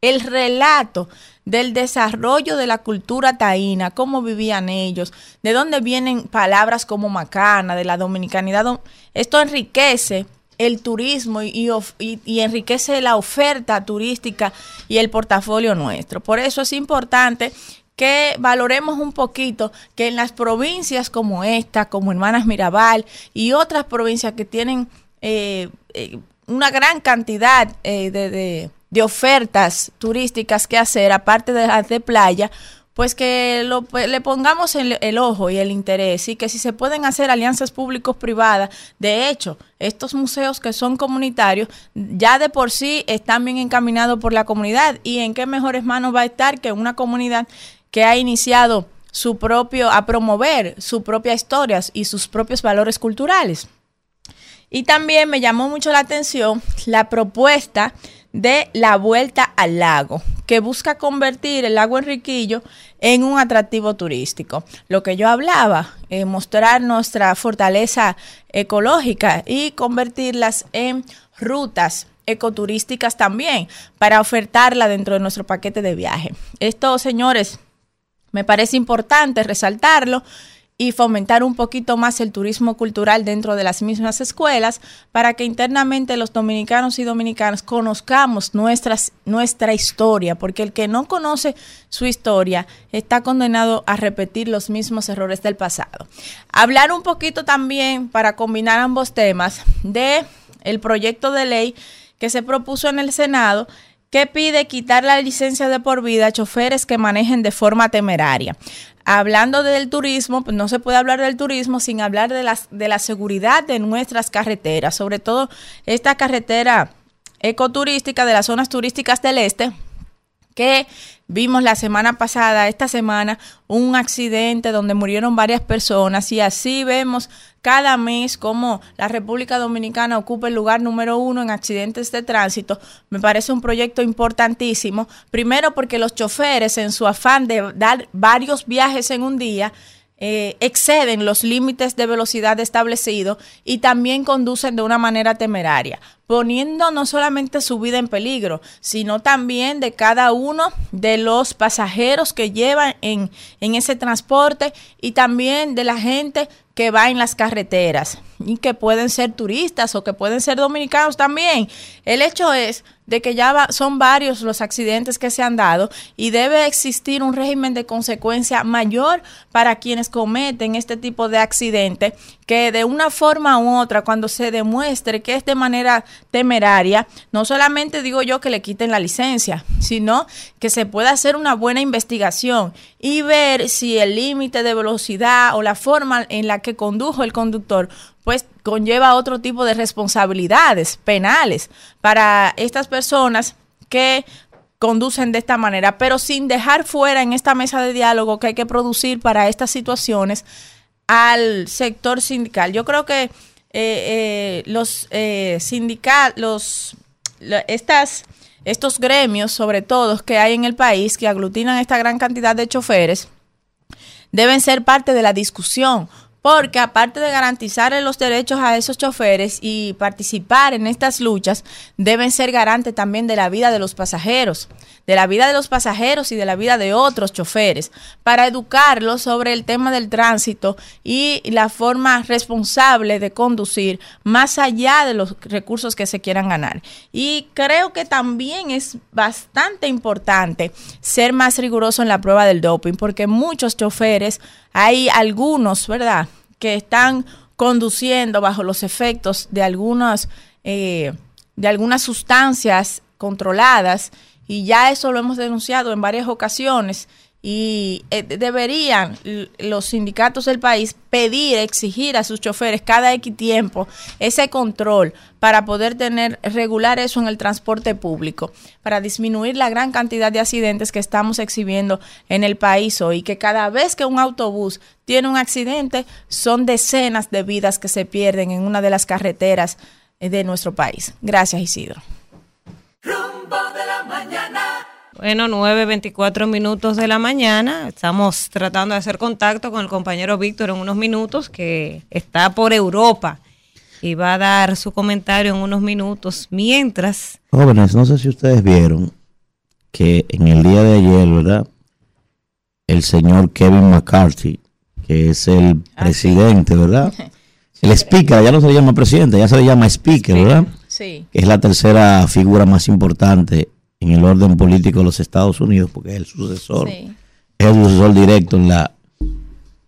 [0.00, 1.08] el relato
[1.44, 5.12] del desarrollo de la cultura taína, cómo vivían ellos,
[5.42, 8.80] de dónde vienen palabras como macana, de la dominicanidad,
[9.14, 10.26] esto enriquece
[10.58, 11.68] el turismo y,
[11.98, 14.52] y enriquece la oferta turística
[14.86, 16.20] y el portafolio nuestro.
[16.20, 17.52] Por eso es importante
[17.96, 23.04] que valoremos un poquito que en las provincias como esta, como Hermanas Mirabal
[23.34, 24.88] y otras provincias que tienen
[25.20, 28.70] eh, eh, una gran cantidad eh, de, de-
[29.02, 32.50] ofertas turísticas que hacer, aparte de las de playa,
[32.94, 36.58] pues que lo- pues, le pongamos el, el ojo y el interés y que si
[36.58, 42.70] se pueden hacer alianzas públicos-privadas, de hecho, estos museos que son comunitarios ya de por
[42.70, 46.60] sí están bien encaminados por la comunidad y en qué mejores manos va a estar
[46.60, 47.46] que una comunidad
[47.92, 53.68] que ha iniciado su propio, a promover su propia historia y sus propios valores culturales.
[54.70, 57.92] Y también me llamó mucho la atención la propuesta
[58.32, 62.62] de la vuelta al lago, que busca convertir el lago Enriquillo
[62.98, 64.64] en un atractivo turístico.
[64.88, 68.16] Lo que yo hablaba, eh, mostrar nuestra fortaleza
[68.48, 71.04] ecológica y convertirlas en
[71.38, 76.32] rutas ecoturísticas también para ofertarla dentro de nuestro paquete de viaje.
[76.60, 77.58] Esto, señores,
[78.32, 80.22] me parece importante resaltarlo
[80.78, 84.80] y fomentar un poquito más el turismo cultural dentro de las mismas escuelas
[85.12, 91.54] para que internamente los dominicanos y dominicanas conozcamos nuestra historia, porque el que no conoce
[91.88, 96.08] su historia está condenado a repetir los mismos errores del pasado.
[96.52, 100.24] Hablar un poquito también para combinar ambos temas de
[100.64, 101.74] el proyecto de ley
[102.18, 103.68] que se propuso en el Senado
[104.12, 108.54] que pide quitar la licencia de por vida a choferes que manejen de forma temeraria.
[109.06, 112.98] Hablando del turismo, pues no se puede hablar del turismo sin hablar de, de la
[112.98, 115.48] seguridad de nuestras carreteras, sobre todo
[115.86, 116.92] esta carretera
[117.40, 119.72] ecoturística de las zonas turísticas del este,
[120.54, 120.86] que
[121.26, 127.30] vimos la semana pasada, esta semana, un accidente donde murieron varias personas y así vemos
[127.62, 132.80] cada mes cómo la República Dominicana ocupa el lugar número uno en accidentes de tránsito.
[133.08, 138.66] Me parece un proyecto importantísimo, primero porque los choferes en su afán de dar varios
[138.66, 139.72] viajes en un día,
[140.18, 146.00] eh, exceden los límites de velocidad establecidos y también conducen de una manera temeraria,
[146.32, 152.32] poniendo no solamente su vida en peligro, sino también de cada uno de los pasajeros
[152.32, 153.30] que llevan en,
[153.60, 158.72] en ese transporte y también de la gente que va en las carreteras y que
[158.72, 161.68] pueden ser turistas o que pueden ser dominicanos también.
[162.06, 166.30] El hecho es de que ya son varios los accidentes que se han dado y
[166.30, 172.14] debe existir un régimen de consecuencia mayor para quienes cometen este tipo de accidente
[172.46, 177.44] que de una forma u otra cuando se demuestre que es de manera temeraria, no
[177.44, 180.26] solamente digo yo que le quiten la licencia, sino
[180.58, 185.62] que se pueda hacer una buena investigación y ver si el límite de velocidad o
[185.62, 187.88] la forma en la que condujo el conductor
[188.24, 191.70] pues conlleva otro tipo de responsabilidades penales
[192.00, 193.56] para estas personas
[193.88, 194.24] que
[194.78, 198.54] conducen de esta manera, pero sin dejar fuera en esta mesa de diálogo que hay
[198.54, 200.44] que producir para estas situaciones
[201.06, 202.72] al sector sindical.
[202.72, 203.30] Yo creo que eh,
[203.74, 205.58] eh, los eh,
[207.40, 208.24] la- estas
[208.64, 212.68] estos gremios, sobre todo que hay en el país, que aglutinan esta gran cantidad de
[212.68, 213.28] choferes,
[214.30, 216.08] deben ser parte de la discusión,
[216.42, 221.64] porque aparte de garantizar los derechos a esos choferes y participar en estas luchas,
[221.96, 224.68] deben ser garantes también de la vida de los pasajeros,
[225.06, 227.92] de la vida de los pasajeros y de la vida de otros choferes,
[228.24, 235.04] para educarlos sobre el tema del tránsito y la forma responsable de conducir más allá
[235.04, 236.82] de los recursos que se quieran ganar.
[237.12, 242.94] Y creo que también es bastante importante ser más riguroso en la prueba del doping,
[242.94, 244.40] porque muchos choferes,
[244.72, 246.26] hay algunos, ¿verdad?,
[246.62, 247.26] que están
[247.56, 250.28] conduciendo bajo los efectos de algunas,
[250.62, 251.12] eh,
[251.56, 254.12] de algunas sustancias controladas
[254.46, 257.08] y ya eso lo hemos denunciado en varias ocasiones
[257.44, 259.18] y eh, deberían
[259.58, 263.88] los sindicatos del país pedir, exigir a sus choferes cada X tiempo
[264.20, 268.52] ese control para poder tener regular eso en el transporte público,
[268.82, 271.98] para disminuir la gran cantidad de accidentes que estamos exhibiendo
[272.28, 277.32] en el país hoy, que cada vez que un autobús tiene un accidente son decenas
[277.32, 279.78] de vidas que se pierden en una de las carreteras
[280.20, 281.14] eh, de nuestro país.
[281.22, 282.00] Gracias, Isidro.
[285.22, 287.86] Bueno, 9.24 minutos de la mañana.
[287.86, 292.72] Estamos tratando de hacer contacto con el compañero Víctor en unos minutos, que está por
[292.72, 293.38] Europa
[294.00, 296.48] y va a dar su comentario en unos minutos.
[296.50, 299.12] Mientras, Jóvenes, no sé si ustedes vieron
[299.92, 301.68] que en el día de ayer, ¿verdad?
[302.88, 304.58] El señor Kevin McCarthy,
[305.06, 307.14] que es el presidente, ¿verdad?
[307.80, 310.66] el speaker, ya no se le llama presidente, ya se le llama speaker, ¿verdad?
[310.88, 311.26] Sí.
[311.32, 313.68] Que es la tercera figura más importante
[314.02, 317.14] en el orden político de los Estados Unidos, porque es el sucesor, Sí.
[317.58, 318.90] es el sucesor directo en la,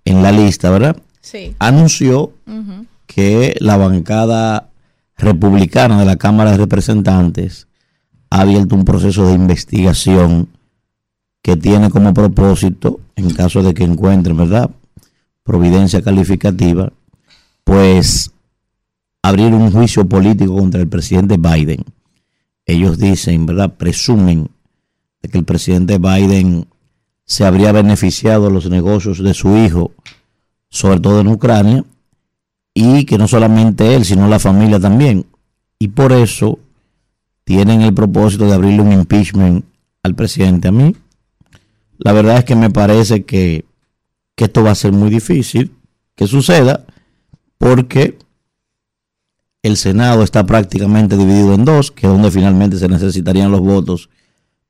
[0.04, 0.96] en la lista, ¿verdad?
[1.20, 1.54] Sí.
[1.58, 2.32] Anunció
[3.06, 4.68] que la bancada
[5.16, 7.66] republicana de la Cámara de Representantes
[8.30, 10.48] ha abierto un proceso de investigación
[11.42, 14.70] que tiene como propósito, en caso de que encuentren, ¿verdad?
[15.42, 16.92] Providencia calificativa,
[17.64, 18.30] pues
[19.22, 21.84] abrir un juicio político contra el presidente Biden.
[22.66, 23.74] Ellos dicen, ¿verdad?
[23.74, 24.48] Presumen
[25.22, 26.66] de que el presidente Biden
[27.24, 29.92] se habría beneficiado los negocios de su hijo,
[30.68, 31.84] sobre todo en Ucrania,
[32.74, 35.26] y que no solamente él, sino la familia también.
[35.78, 36.58] Y por eso
[37.44, 39.64] tienen el propósito de abrirle un impeachment
[40.02, 40.68] al presidente.
[40.68, 40.94] A mí,
[41.98, 43.64] la verdad es que me parece que,
[44.34, 45.72] que esto va a ser muy difícil
[46.16, 46.84] que suceda,
[47.58, 48.18] porque
[49.64, 54.10] el Senado está prácticamente dividido en dos, que es donde finalmente se necesitarían los votos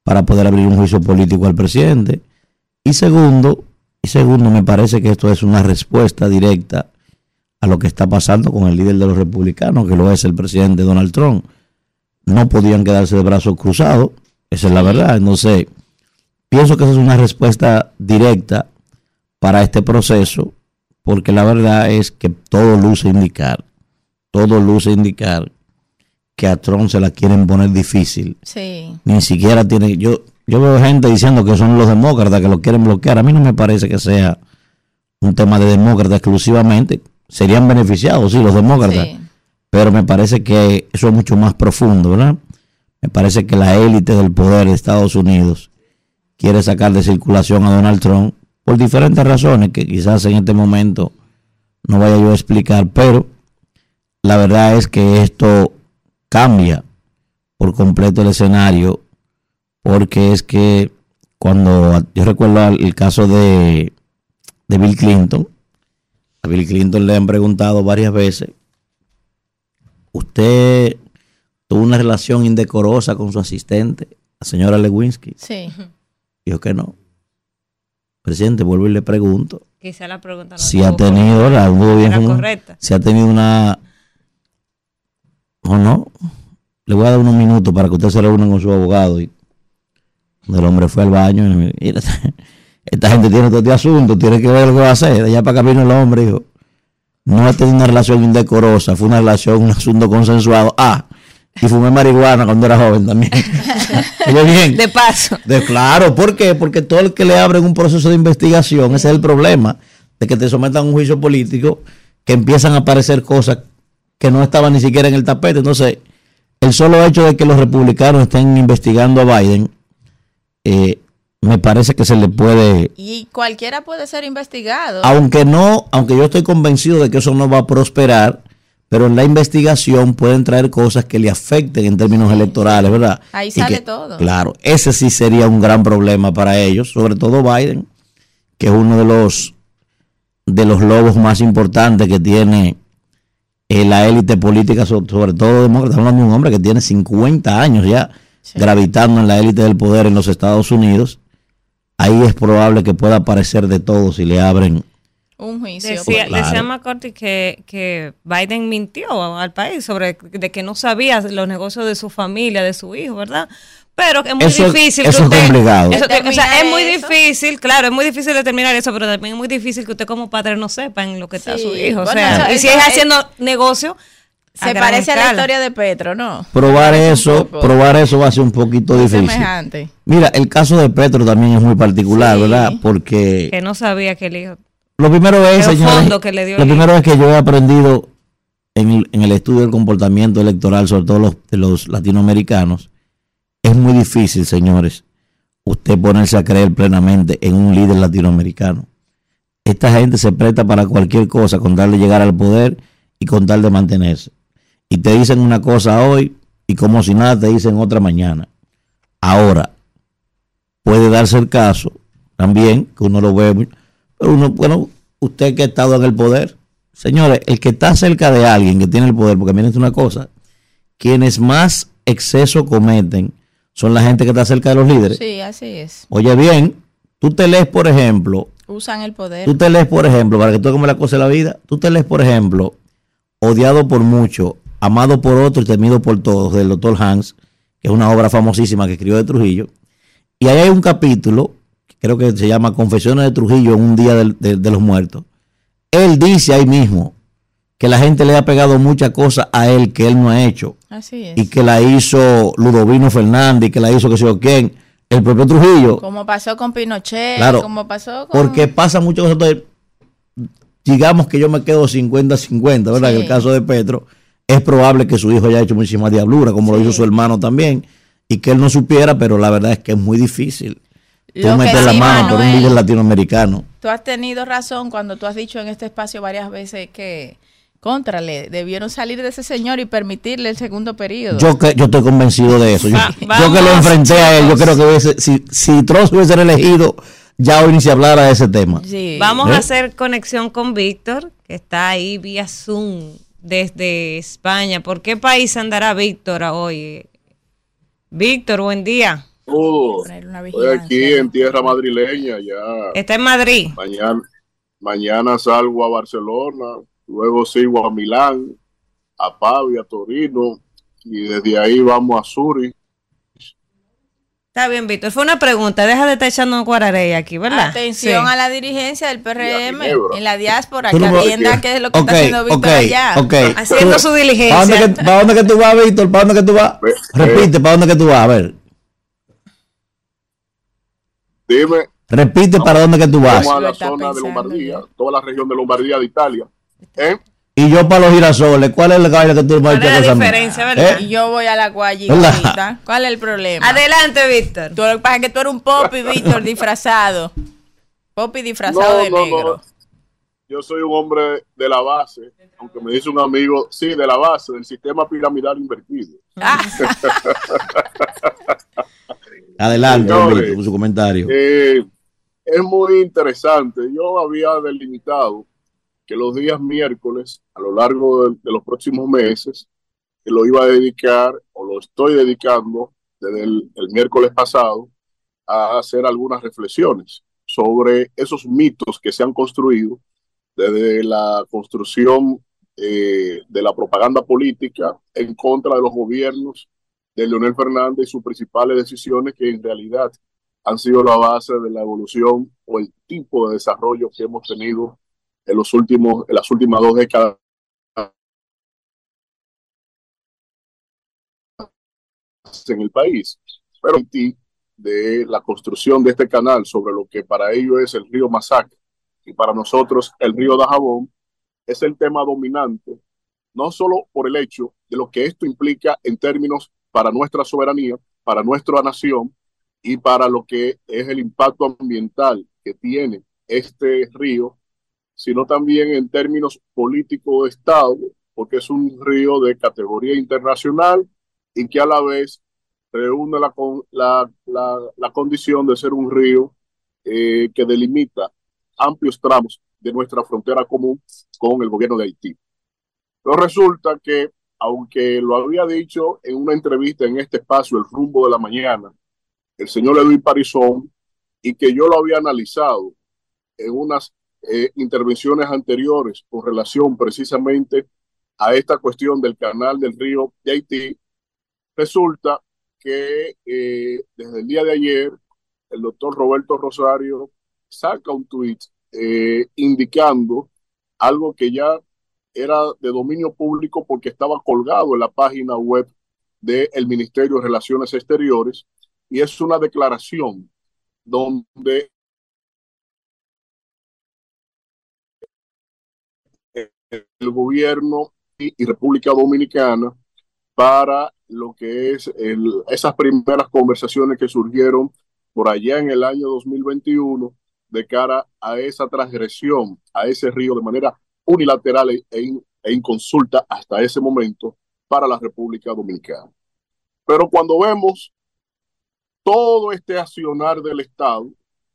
[0.05, 2.21] para poder abrir un juicio político al presidente.
[2.85, 3.65] Y segundo,
[4.01, 6.87] y segundo, me parece que esto es una respuesta directa
[7.61, 10.35] a lo que está pasando con el líder de los republicanos, que lo es el
[10.35, 11.45] presidente Donald Trump.
[12.25, 14.11] No podían quedarse de brazos cruzados,
[14.49, 15.17] esa es la verdad.
[15.17, 15.67] Entonces,
[16.49, 18.69] pienso que esa es una respuesta directa
[19.41, 20.55] para este proceso,
[21.03, 23.65] porque la verdad es que todo luce indicar,
[24.35, 25.53] todo luce indicar
[26.35, 28.37] que a Trump se la quieren poner difícil.
[28.43, 28.93] Sí.
[29.05, 32.83] Ni siquiera tiene, yo, yo veo gente diciendo que son los demócratas que lo quieren
[32.83, 33.17] bloquear.
[33.17, 34.39] A mí no me parece que sea
[35.21, 37.01] un tema de demócratas exclusivamente.
[37.29, 39.05] Serían beneficiados, sí, los demócratas.
[39.05, 39.19] Sí.
[39.71, 42.35] Pero me parece que eso es mucho más profundo, ¿verdad?
[43.03, 45.71] Me parece que la élite del poder de Estados Unidos
[46.37, 48.35] quiere sacar de circulación a Donald Trump
[48.65, 51.13] por diferentes razones que quizás en este momento
[51.87, 53.29] no vaya yo a explicar, pero
[54.25, 55.75] la verdad es que esto
[56.31, 56.83] cambia
[57.59, 59.03] por completo el escenario
[59.83, 60.91] porque es que
[61.39, 63.93] cuando yo recuerdo el caso de,
[64.67, 65.47] de Bill Clinton,
[66.41, 68.49] a Bill Clinton le han preguntado varias veces,
[70.13, 70.97] ¿usted
[71.67, 74.09] tuvo una relación indecorosa con su asistente,
[74.41, 75.35] la señora Lewinsky?
[75.37, 75.69] Sí.
[76.47, 76.95] Dijo que no.
[78.23, 82.79] Presidente, vuelvo y le pregunto Quizá la pregunta no si ha tenido la bien, correcta.
[82.81, 83.79] si ha tenido una
[85.65, 86.07] o no
[86.87, 89.31] le voy a dar unos minutos para que usted se reúna con su abogado y
[90.49, 92.01] el hombre fue al baño y mira,
[92.85, 95.31] esta gente tiene todo este asunto tiene que ver lo que va a hacer de
[95.31, 96.43] allá para acá vino el hombre dijo
[97.25, 101.07] no ha tenido una relación indecorosa fue una relación un asunto consensuado ah
[101.61, 103.33] y fumé marihuana cuando era joven también
[104.27, 105.39] Oye, bien De paso.
[105.45, 106.55] de, claro, ¿por qué?
[106.55, 109.77] Porque todo el que le abren un proceso de investigación, ese es el problema,
[110.19, 111.81] de que te sometan a un juicio político,
[112.25, 113.59] que empiezan a aparecer cosas
[114.19, 115.59] que no estaban ni siquiera en el tapete.
[115.59, 115.99] Entonces,
[116.61, 119.71] el solo hecho de que los republicanos estén investigando a Biden,
[120.65, 120.99] eh,
[121.43, 125.03] me parece que se le puede, Y cualquiera puede ser investigado.
[125.05, 128.43] aunque no, aunque yo estoy convencido de que eso no va a prosperar,
[128.89, 133.21] pero en la investigación pueden traer cosas que le afecten en términos electorales, ¿verdad?
[133.33, 134.17] Ahí Y sale que- todo.
[134.17, 137.87] Claro, ese sí sería un gran problema para ellos, sobre todo Biden,
[138.57, 139.53] que es uno de los
[140.47, 142.77] de los lobos más importantes que tiene
[143.69, 145.91] eh, la élite política, so- sobre todo demócrata.
[145.93, 148.11] Estamos hablando de un hombre que tiene 50 años ya
[148.55, 151.19] gravitando en la élite del poder en los Estados Unidos.
[151.97, 154.85] Ahí es probable que pueda aparecer de todo si le abren
[155.39, 155.91] Un juicio.
[155.91, 156.45] Decía, Claro.
[156.45, 161.87] decía McCarthy que, que Biden mintió al país sobre de que no sabía los negocios
[161.87, 163.49] de su familia, de su hijo, ¿verdad?
[163.97, 165.07] Pero es muy Eso- difícil.
[165.07, 165.93] eso que es usted- complicado.
[165.93, 167.07] eso- o sea, es muy eso.
[167.09, 170.29] difícil, claro, es muy difícil determinar eso, pero también es muy difícil que usted como
[170.31, 171.63] padre no sepa en lo que está Sí.
[171.63, 172.01] su hijo.
[172.01, 173.97] O sea, eso- y si eso es es- haciendo negocio,
[174.55, 176.47] Se parece a la historia de Petro, ¿no?
[176.53, 179.29] probar eso, poco probar eso va a ser un poquito difícil.
[179.29, 179.91] Semejante.
[180.05, 182.73] Mira, el caso de Petro también es muy particular, ¿verdad?
[182.81, 184.57] Porque que no sabía que el hijo.
[184.99, 187.37] lo primero es, El señores, fondo que le dio lo primero es que yo he
[187.37, 188.09] aprendido
[188.77, 192.91] en el, en el estudio del comportamiento electoral, sobre todo los, de los latinoamericanos,
[193.65, 195.05] es muy difícil, señores,
[195.65, 198.85] usted ponerse a creer plenamente en un líder latinoamericano.
[199.65, 202.77] Esta gente se presta para cualquier cosa con tal de llegar al poder
[203.19, 204.31] y con tal de mantenerse.
[204.91, 206.37] Y te dicen una cosa hoy
[206.67, 208.47] y como si nada te dicen otra mañana.
[209.23, 209.71] Ahora,
[210.83, 211.91] puede darse el caso
[212.37, 213.67] también, que uno lo ve,
[214.19, 216.59] pero uno, bueno, usted que ha estado en el poder,
[216.93, 220.29] señores, el que está cerca de alguien que tiene el poder, porque miren una cosa,
[220.99, 223.33] quienes más exceso cometen
[223.75, 225.19] son la gente que está cerca de los líderes.
[225.19, 226.07] Sí, así es.
[226.09, 226.77] Oye bien,
[227.19, 229.45] tú te lees, por ejemplo, Usan el poder.
[229.45, 231.77] tú te lees, por ejemplo, para que tú como la cosa de la vida, tú
[231.79, 232.75] te lees, por ejemplo,
[233.41, 237.35] odiado por muchos, amado por otros y temido por todos, del doctor Hans,
[237.81, 239.67] que es una obra famosísima que escribió de Trujillo.
[240.39, 241.53] Y ahí hay un capítulo,
[241.99, 245.25] creo que se llama Confesiones de Trujillo en un día de, de los muertos.
[245.91, 247.15] Él dice ahí mismo
[247.77, 250.77] que la gente le ha pegado muchas cosas a él que él no ha hecho
[250.97, 251.39] Así es.
[251.39, 254.73] y que la hizo Ludovino Fernández y que la hizo que sé yo quién,
[255.11, 255.99] el propio Trujillo.
[255.99, 258.41] Como pasó con Pinochet, Claro, como pasó con...
[258.41, 259.63] Porque pasa mucho con nosotros.
[260.85, 263.11] Digamos que yo me quedo 50-50, ¿verdad?
[263.11, 263.29] En el Sí.
[263.29, 264.07] caso de Petro,
[264.47, 267.87] es probable que su hijo haya hecho muchísima diablura, como lo hizo su hermano también,
[268.29, 270.81] y que él no supiera, pero la verdad es que es muy difícil.
[271.35, 273.65] Tú Lo que meter la sí, mano por un Manuel, líder latinoamericano.
[273.81, 277.39] Tú has tenido razón cuando tú has dicho en este espacio varias veces que,
[277.85, 281.39] contrale, debieron salir de ese señor y permitirle el segundo periodo.
[281.39, 282.89] Yo que yo estoy convencido de eso.
[282.89, 285.83] Yo, Va- yo que lo vamos, enfrenté a él, yo creo que hubiese- si, si
[285.85, 286.97] Trump hubiese elegido,
[287.37, 288.81] ya hoy ni se hablara de ese tema.
[289.19, 289.53] Vamos ¿Eh?
[289.55, 294.81] a hacer conexión con Víctor, que está ahí vía Zoom desde España.
[294.83, 297.05] ¿Por qué país andará Víctor hoy?
[298.11, 299.27] Víctor, buen día.
[299.45, 300.09] Saludos.
[300.47, 302.93] Estoy aquí en tierra madrileña ya.
[302.95, 303.69] Está en Madrid.
[303.77, 304.23] Mañana,
[304.81, 308.47] mañana salgo a Barcelona, luego sigo a Milán,
[309.19, 310.61] a Pavia, a Torino
[311.05, 312.75] y desde ahí vamos a Zurich.
[314.49, 315.11] Está bien, Víctor.
[315.11, 315.85] Fue una pregunta.
[315.85, 317.71] Deja de estar echando guararey aquí, ¿verdad?
[317.71, 318.33] Atención Sí.
[318.33, 319.83] a la dirigencia del PRM
[320.17, 323.15] en la diáspora, que atienda qué es lo que está haciendo Víctor allá.
[323.57, 324.59] Haciendo su ¿Para diligencia.
[324.61, 326.11] dónde, que, para dónde que tú vas, Víctor?
[326.13, 326.79] ¿Para dónde que tú vas?
[327.15, 328.17] Repite, ¿para dónde que tú vas?
[328.19, 328.55] A ver,
[331.49, 333.45] Dime, repite para dónde que tú vas.
[333.45, 336.47] vamos a la zona de Lombardía, toda la región de Lombardía de Italia.
[336.97, 337.17] ¿Eh?
[337.57, 340.13] Y yo para los girasoles, ¿cuál es la vaina que tú me ¿Cuál es la
[340.13, 340.99] a diferencia, verdad?
[340.99, 341.05] ¿Eh?
[341.05, 342.81] Y yo voy a la guayita ¿Verdad?
[342.85, 343.69] ¿Cuál es el problema?
[343.69, 344.73] Adelante, Víctor.
[344.75, 347.31] Tú, lo que pasa es que tú eres un popi, Víctor, disfrazado.
[348.13, 349.61] Popi disfrazado de negro.
[350.49, 354.17] Yo soy un hombre de la base, aunque me dice un amigo, sí, de la
[354.17, 356.19] base, del sistema piramidal invertido.
[359.59, 361.29] Adelante, don Señores, Víctor, con su comentario.
[361.31, 361.85] Eh,
[362.45, 363.81] es muy interesante.
[363.95, 365.47] Yo había delimitado
[366.07, 369.69] que los días miércoles, a lo largo de, los próximos meses,
[370.25, 374.89] lo iba a dedicar, o lo estoy dedicando desde el, el miércoles pasado,
[375.47, 380.01] a hacer algunas reflexiones sobre esos mitos que se han construido
[380.57, 382.43] desde la construcción
[382.77, 386.69] eh, de la propaganda política en contra de los gobiernos
[387.15, 390.11] de Leonel Fernández y sus principales decisiones que en realidad
[390.65, 394.99] han sido la base de la evolución o el tipo de desarrollo que hemos tenido
[395.47, 397.37] en los últimos en las últimas dos décadas.
[402.69, 403.39] En el país
[403.83, 404.37] pero en ti
[404.77, 408.79] de la construcción de este canal sobre lo que para ellos es el río Masacre
[409.25, 411.13] y para nosotros el río Dajabón
[411.67, 412.99] es el tema dominante
[413.55, 417.97] no solo por el hecho de lo que esto implica en términos para nuestra soberanía,
[418.25, 419.35] para nuestra nación
[419.83, 424.59] y para lo que es el impacto ambiental que tiene este río,
[425.15, 427.97] sino también en términos políticos de Estado,
[428.35, 431.09] porque es un río de categoría internacional
[431.55, 432.43] y que a la vez
[432.93, 433.53] reúne la,
[433.93, 436.55] la, la, la condición de ser un río
[437.05, 438.31] eh, que delimita
[438.79, 441.01] amplios tramos de nuestra frontera común
[441.39, 442.37] con el gobierno de Haití.
[443.23, 448.25] Pero resulta que, aunque lo había dicho en una entrevista en este espacio, El Rumbo
[448.25, 448.93] de la Mañana,
[449.59, 450.91] el señor Edwin Parizón,
[451.43, 452.93] y que yo lo había analizado
[453.59, 454.13] en unas
[454.51, 457.89] eh, intervenciones anteriores con relación precisamente
[458.39, 460.99] a esta cuestión del canal del río de Haití,
[461.77, 462.41] resulta
[462.79, 465.13] que eh, desde el día de ayer
[465.71, 467.31] el doctor Roberto Rosario
[467.69, 468.61] saca un tuit
[468.93, 470.51] eh, indicando
[470.99, 471.81] algo que ya
[472.35, 475.89] era de dominio público porque estaba colgado en la página web
[476.41, 478.67] del Ministerio de Relaciones Exteriores
[479.09, 480.51] y es una declaración
[481.05, 481.91] donde
[487.19, 489.93] el gobierno y, República Dominicana
[490.55, 494.91] para lo que es el- esas primeras conversaciones que surgieron
[495.33, 497.35] por allá en el año 2021
[497.69, 502.73] de cara a esa transgresión a ese río de manera unilateral e, e in- e
[502.73, 504.57] inconsulta hasta ese momento
[504.89, 506.31] para la República Dominicana.
[507.07, 508.13] Pero cuando vemos
[509.23, 511.31] todo este accionar del Estado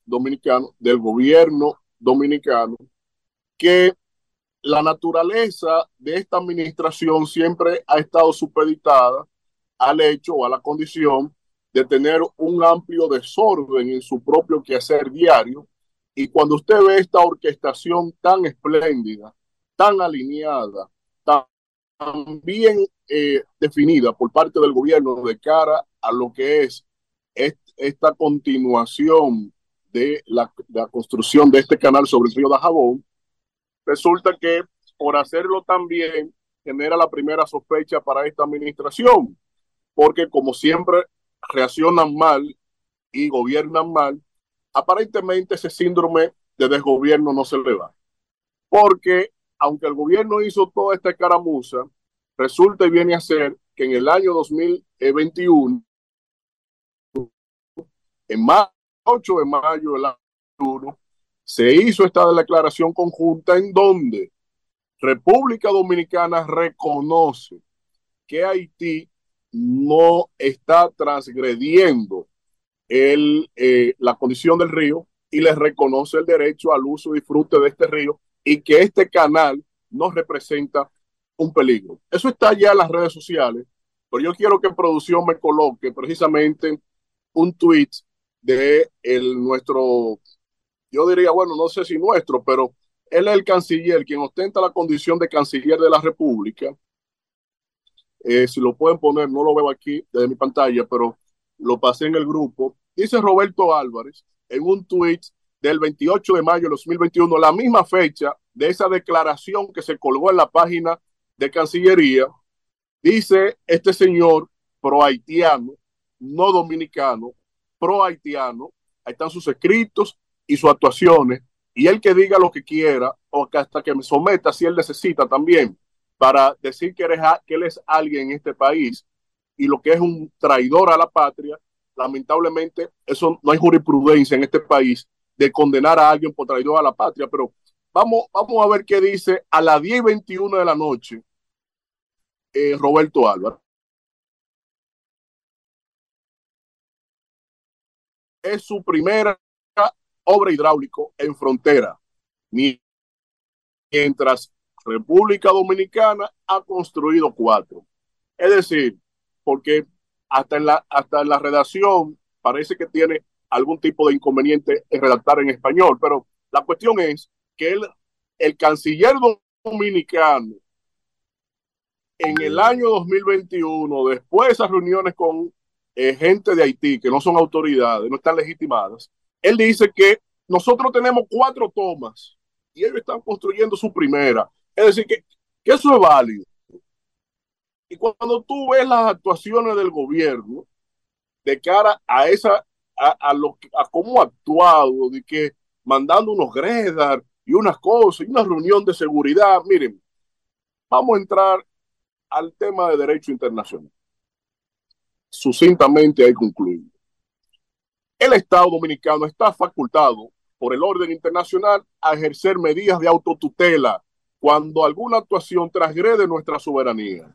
[0.06, 2.76] dominicano, del gobierno dominicano,
[3.58, 3.94] que
[4.62, 9.26] la naturaleza de esta administración siempre ha estado supeditada
[9.78, 11.34] al hecho o a la condición
[11.72, 15.68] de tener un amplio desorden en su propio quehacer diario.
[16.16, 19.34] Y cuando usted ve esta orquestación tan espléndida,
[19.76, 20.90] tan alineada,
[21.24, 21.46] tan,
[21.98, 26.86] también eh, definida por parte del gobierno de cara a lo que es
[27.76, 29.54] esta continuación
[29.92, 33.04] de la, la, construcción de este canal sobre el río Dajabón,
[33.90, 34.62] resulta que
[34.98, 36.32] por hacerlo también
[36.64, 39.36] genera la primera sospecha para esta administración,
[39.96, 41.06] porque como siempre
[41.52, 42.56] reaccionan mal
[43.12, 44.22] y gobiernan mal,
[44.74, 47.92] aparentemente ese síndrome de desgobierno no se le va.
[48.68, 51.84] Porque aunque el gobierno hizo toda esta caramuza,
[52.38, 55.84] resulta y viene a ser que en el año 2021,
[58.28, 58.70] en mayo,
[59.04, 60.18] 8 de mayo del año
[60.60, 61.00] 2021,
[61.50, 64.32] se hizo esta declaración conjunta en donde
[65.00, 67.60] República Dominicana reconoce
[68.28, 69.10] que Haití
[69.52, 72.28] no está transgrediendo
[72.88, 77.60] el, eh, la condición del río y les reconoce el derecho al uso y disfrute
[77.60, 80.88] de este río y que este canal no representa
[81.36, 82.00] un peligro.
[82.12, 83.66] Eso está ya en las redes sociales,
[84.12, 86.80] pero yo quiero que producción me coloque precisamente
[87.34, 87.90] un tweet
[88.40, 90.20] de el, nuestro,
[90.92, 92.74] yo diría, bueno, no sé si nuestro, pero
[93.10, 96.76] él es el canciller, quien ostenta la condición de canciller de la República.
[98.22, 101.18] Eh, si lo pueden poner, no lo veo aquí desde mi pantalla, pero
[101.58, 102.76] lo pasé en el grupo.
[102.96, 105.22] Dice Roberto Álvarez en un tweet
[105.62, 110.30] del 28 de mayo de 2021, la misma fecha de esa declaración que se colgó
[110.32, 111.00] en la página
[111.38, 112.28] de Cancillería,
[113.02, 114.50] dice este señor
[114.82, 115.74] pro haitiano,
[116.20, 117.34] no dominicano,
[117.78, 118.72] pro haitiano,
[119.06, 120.19] ahí están sus escritos
[120.50, 121.44] y sus actuaciones,
[121.76, 124.76] y él que diga lo que quiera, o que hasta que me someta si él
[124.76, 125.78] necesita también,
[126.18, 127.06] para decir que,
[127.46, 129.06] que él es alguien en este país
[129.56, 131.56] y lo que es un traidor a la patria,
[131.96, 135.08] lamentablemente eso no hay jurisprudencia en este país
[135.38, 137.54] de condenar a alguien por traidor a la patria, pero
[137.94, 141.22] vamos, vamos a ver qué dice a las 10 y 21 de la noche
[142.54, 143.60] eh, Roberto Álvarez.
[148.42, 149.40] Es su primera
[150.32, 152.00] obra hidráulico en frontera,
[153.92, 154.52] mientras
[154.86, 157.86] República Dominicana ha construido cuatro.
[158.38, 158.98] Es decir,
[159.44, 159.86] porque
[160.30, 165.02] hasta en la, hasta en la redacción parece que tiene algún tipo de inconveniente en
[165.02, 167.82] redactar en español, pero la cuestión es que el,
[168.38, 169.16] el canciller
[169.64, 170.56] dominicano
[172.20, 175.52] en el año 2021, después de esas reuniones con
[175.96, 179.10] eh, gente de Haití que no son autoridades, no están legitimadas,
[179.42, 182.38] él dice que nosotros tenemos cuatro tomas
[182.74, 184.50] y ellos están construyendo su primera.
[184.76, 185.24] Es decir, que,
[185.64, 186.44] eso es válido.
[187.88, 190.66] Y cuando tú ves las actuaciones del gobierno
[191.44, 192.66] de cara a esa
[193.00, 195.52] a, lo, a cómo ha actuado, de que
[195.84, 199.60] mandando unos gredar y unas cosas y una reunión de seguridad.
[199.66, 200.02] Miren,
[200.90, 201.66] vamos a entrar
[202.30, 203.92] al tema de derecho internacional.
[205.30, 206.82] Sucintamente hay concluir.
[208.20, 214.04] El Estado dominicano está facultado por el orden internacional a ejercer medidas de autotutela
[214.40, 217.34] cuando alguna actuación transgrede nuestra soberanía,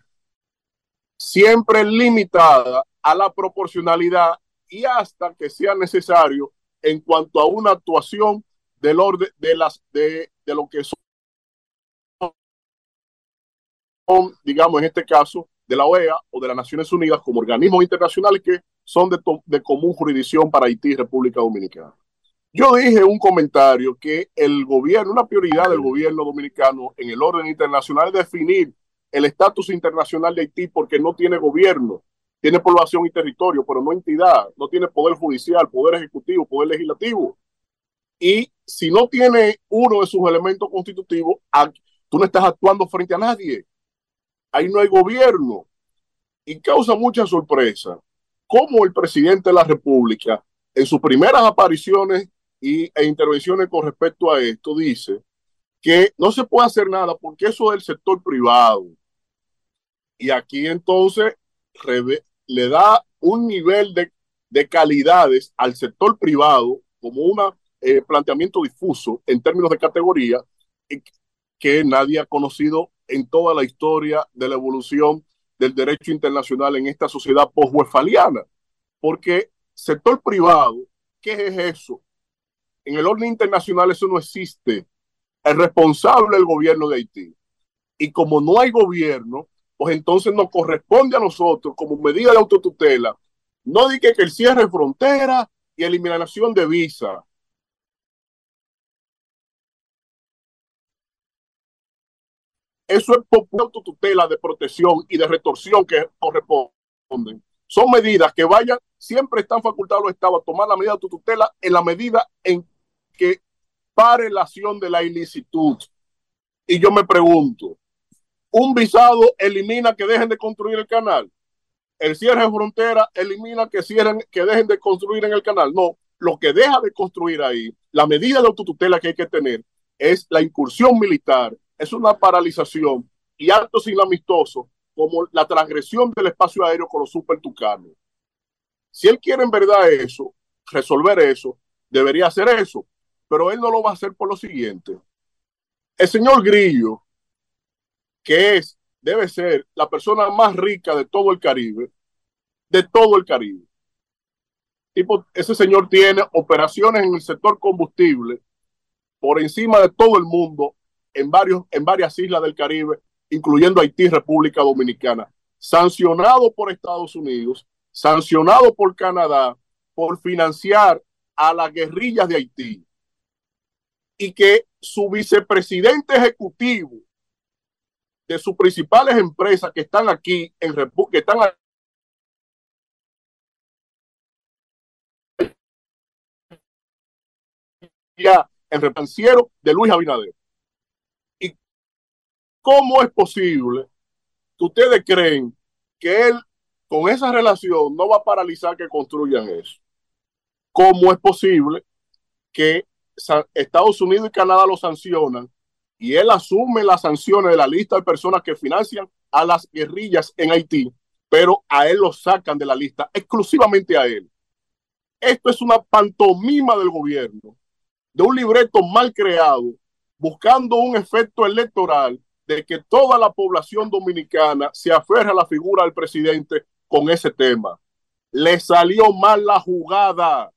[1.16, 4.34] siempre limitada a la proporcionalidad
[4.68, 8.44] y hasta que sea necesario en cuanto a una actuación
[8.76, 11.00] del orden de las de, de lo que son,
[14.42, 18.42] digamos en este caso, de la OEA o de las Naciones Unidas como organismos internacionales
[18.42, 21.94] que son de, de común jurisdicción para Haití y República Dominicana.
[22.52, 27.46] Yo dije un comentario que el gobierno, una prioridad del gobierno dominicano en el orden
[27.46, 28.72] internacional es definir
[29.10, 32.02] el estatus internacional de Haití porque no tiene gobierno
[32.44, 37.38] tiene población y territorio, pero no entidad, no tiene poder judicial, poder ejecutivo, poder legislativo.
[38.18, 41.36] Y si no tiene uno de sus elementos constitutivos,
[42.06, 43.64] tú no estás actuando frente a nadie.
[44.52, 45.66] Ahí no hay gobierno.
[46.44, 47.98] Y causa mucha sorpresa
[48.55, 52.28] cómo el presidente de la República, en sus primeras apariciones
[52.60, 55.20] y, e intervenciones con respecto a esto, dice
[55.81, 58.86] que no se puede hacer nada porque eso es el sector privado.
[60.16, 61.34] Y aquí entonces
[62.47, 64.12] le da un nivel de,
[64.50, 67.41] de calidades al sector privado como un
[67.81, 70.39] eh, planteamiento difuso en términos de categoría
[71.58, 75.24] que nadie ha conocido en toda la historia de la evolución
[75.65, 78.43] del derecho internacional en esta sociedad post-westfaliana.
[79.01, 80.76] Porque sector privado,
[81.20, 82.01] ¿qué es eso?
[82.84, 84.86] En el orden internacional eso no existe.
[85.43, 87.34] El responsable del gobierno de Haití.
[87.99, 93.17] Y como no hay gobierno, pues entonces nos corresponde a nosotros como medida de autotutela,
[93.65, 97.25] no di que, el cierre de frontera y eliminación de visa.
[102.94, 107.42] Eso es por autotutela de protección y de retorsión que corresponden.
[107.66, 111.52] Son medidas que vayan, siempre están facultados los estados a tomar la medida de autotutela
[111.60, 112.64] en la medida en
[113.12, 113.40] que
[113.94, 115.76] pare la acción de la ilicitud.
[116.66, 117.76] Y yo me pregunto,
[118.50, 121.31] ¿un visado elimina que dejen de construir el canal?
[121.98, 125.73] ¿El cierre de frontera elimina que cierren, que dejen de construir en el canal?
[125.73, 129.64] No, lo que deja de construir ahí, la medida de autotutela que hay que tener
[129.98, 136.64] es la incursión militar, es una paralización y actos inamistosos como la transgresión del espacio
[136.64, 137.92] aéreo con los super tucanos.
[138.90, 140.34] Si él quiere en verdad eso,
[140.70, 142.86] resolver eso, debería hacer eso,
[143.28, 144.98] pero él no lo va a hacer por lo siguiente.
[145.98, 147.02] El señor Grillo,
[148.22, 151.90] que es, debe ser la persona más rica de todo el Caribe,
[152.68, 153.64] de todo el Caribe.
[154.92, 158.40] Tipo, ese señor tiene operaciones en el sector combustible
[159.18, 160.76] por encima de todo el mundo
[161.15, 167.67] en, varios, en varias islas del Caribe, incluyendo Haití, República Dominicana, sancionado por Estados Unidos,
[167.91, 169.57] sancionado por Canadá
[169.94, 171.02] por financiar
[171.36, 172.86] a las guerrillas de Haití
[174.18, 177.01] y que su vicepresidente ejecutivo
[178.28, 181.39] de sus principales empresas que están aquí en que están
[188.17, 190.34] ya en repanciero de Luis Abinader.
[192.65, 193.86] ¿Y cómo es posible
[194.57, 195.55] que ustedes creen
[195.99, 196.41] que él
[196.89, 199.81] con esa relación no va a paralizar que construyan eso?
[200.73, 201.84] ¿Cómo es posible
[202.52, 202.86] que
[203.52, 205.51] Estados Unidos y Canadá lo sancionan
[205.99, 210.33] y él asume las sanciones de la lista de personas que financian a las guerrillas
[210.36, 210.91] en Haití,
[211.28, 214.31] pero a él lo sacan de la lista, exclusivamente a él?
[215.20, 217.57] Esto es una pantomima del gobierno
[218.12, 219.75] de un libreto mal creado,
[220.18, 225.84] buscando un efecto electoral de que toda la población dominicana se aferra a la figura
[225.84, 227.78] del presidente con ese tema.
[228.31, 230.50] Le salió mal la jugada.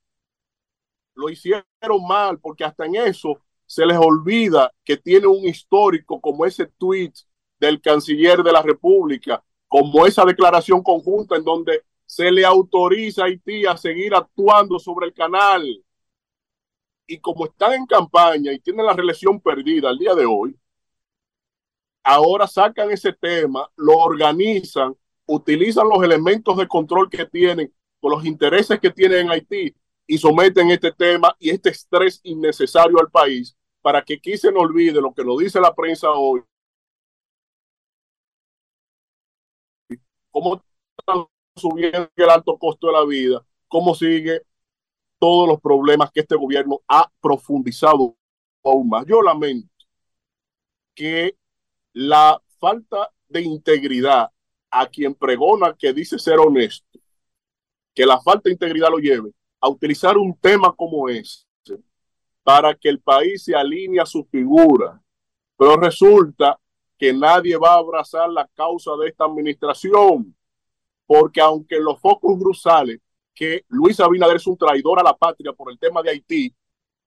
[1.15, 1.65] Lo hicieron
[2.07, 7.13] mal porque hasta en eso se les olvida que tiene un histórico como ese tweet
[7.59, 13.25] del canciller de la República, como esa declaración conjunta en donde se le autoriza a
[13.25, 15.65] Haití a seguir actuando sobre el canal
[17.07, 20.57] y como están en campaña y tienen la reelección perdida al día de hoy,
[22.07, 24.95] ahora sacan ese tema, lo organizan,
[25.25, 29.75] utilizan los elementos de control que tienen con los intereses que tienen en Haití
[30.07, 34.61] y someten este tema y este estrés innecesario al país para que aquí se no
[34.61, 36.41] olvide lo que lo dice la prensa hoy.
[40.31, 40.63] Cómo
[40.97, 41.25] están
[41.57, 44.43] subiendo el alto costo de la vida, cómo sigue
[45.19, 48.15] todos los problemas que este gobierno ha profundizado
[48.63, 49.05] aún más.
[49.05, 49.67] Yo lamento
[50.95, 51.35] que
[51.99, 54.29] la falta de integridad
[54.69, 56.99] a quien pregona que dice ser honesto,
[57.95, 61.47] que la falta de integridad lo lleve a utilizar un tema como este
[62.43, 65.01] para que el país se alinee a su figura.
[65.57, 66.59] Pero resulta
[66.99, 70.35] que nadie va a abrazar la causa de esta administración,
[71.07, 72.99] porque aunque los focos brusales
[73.33, 76.55] que Luis Abinader es un traidor a la patria por el tema de Haití,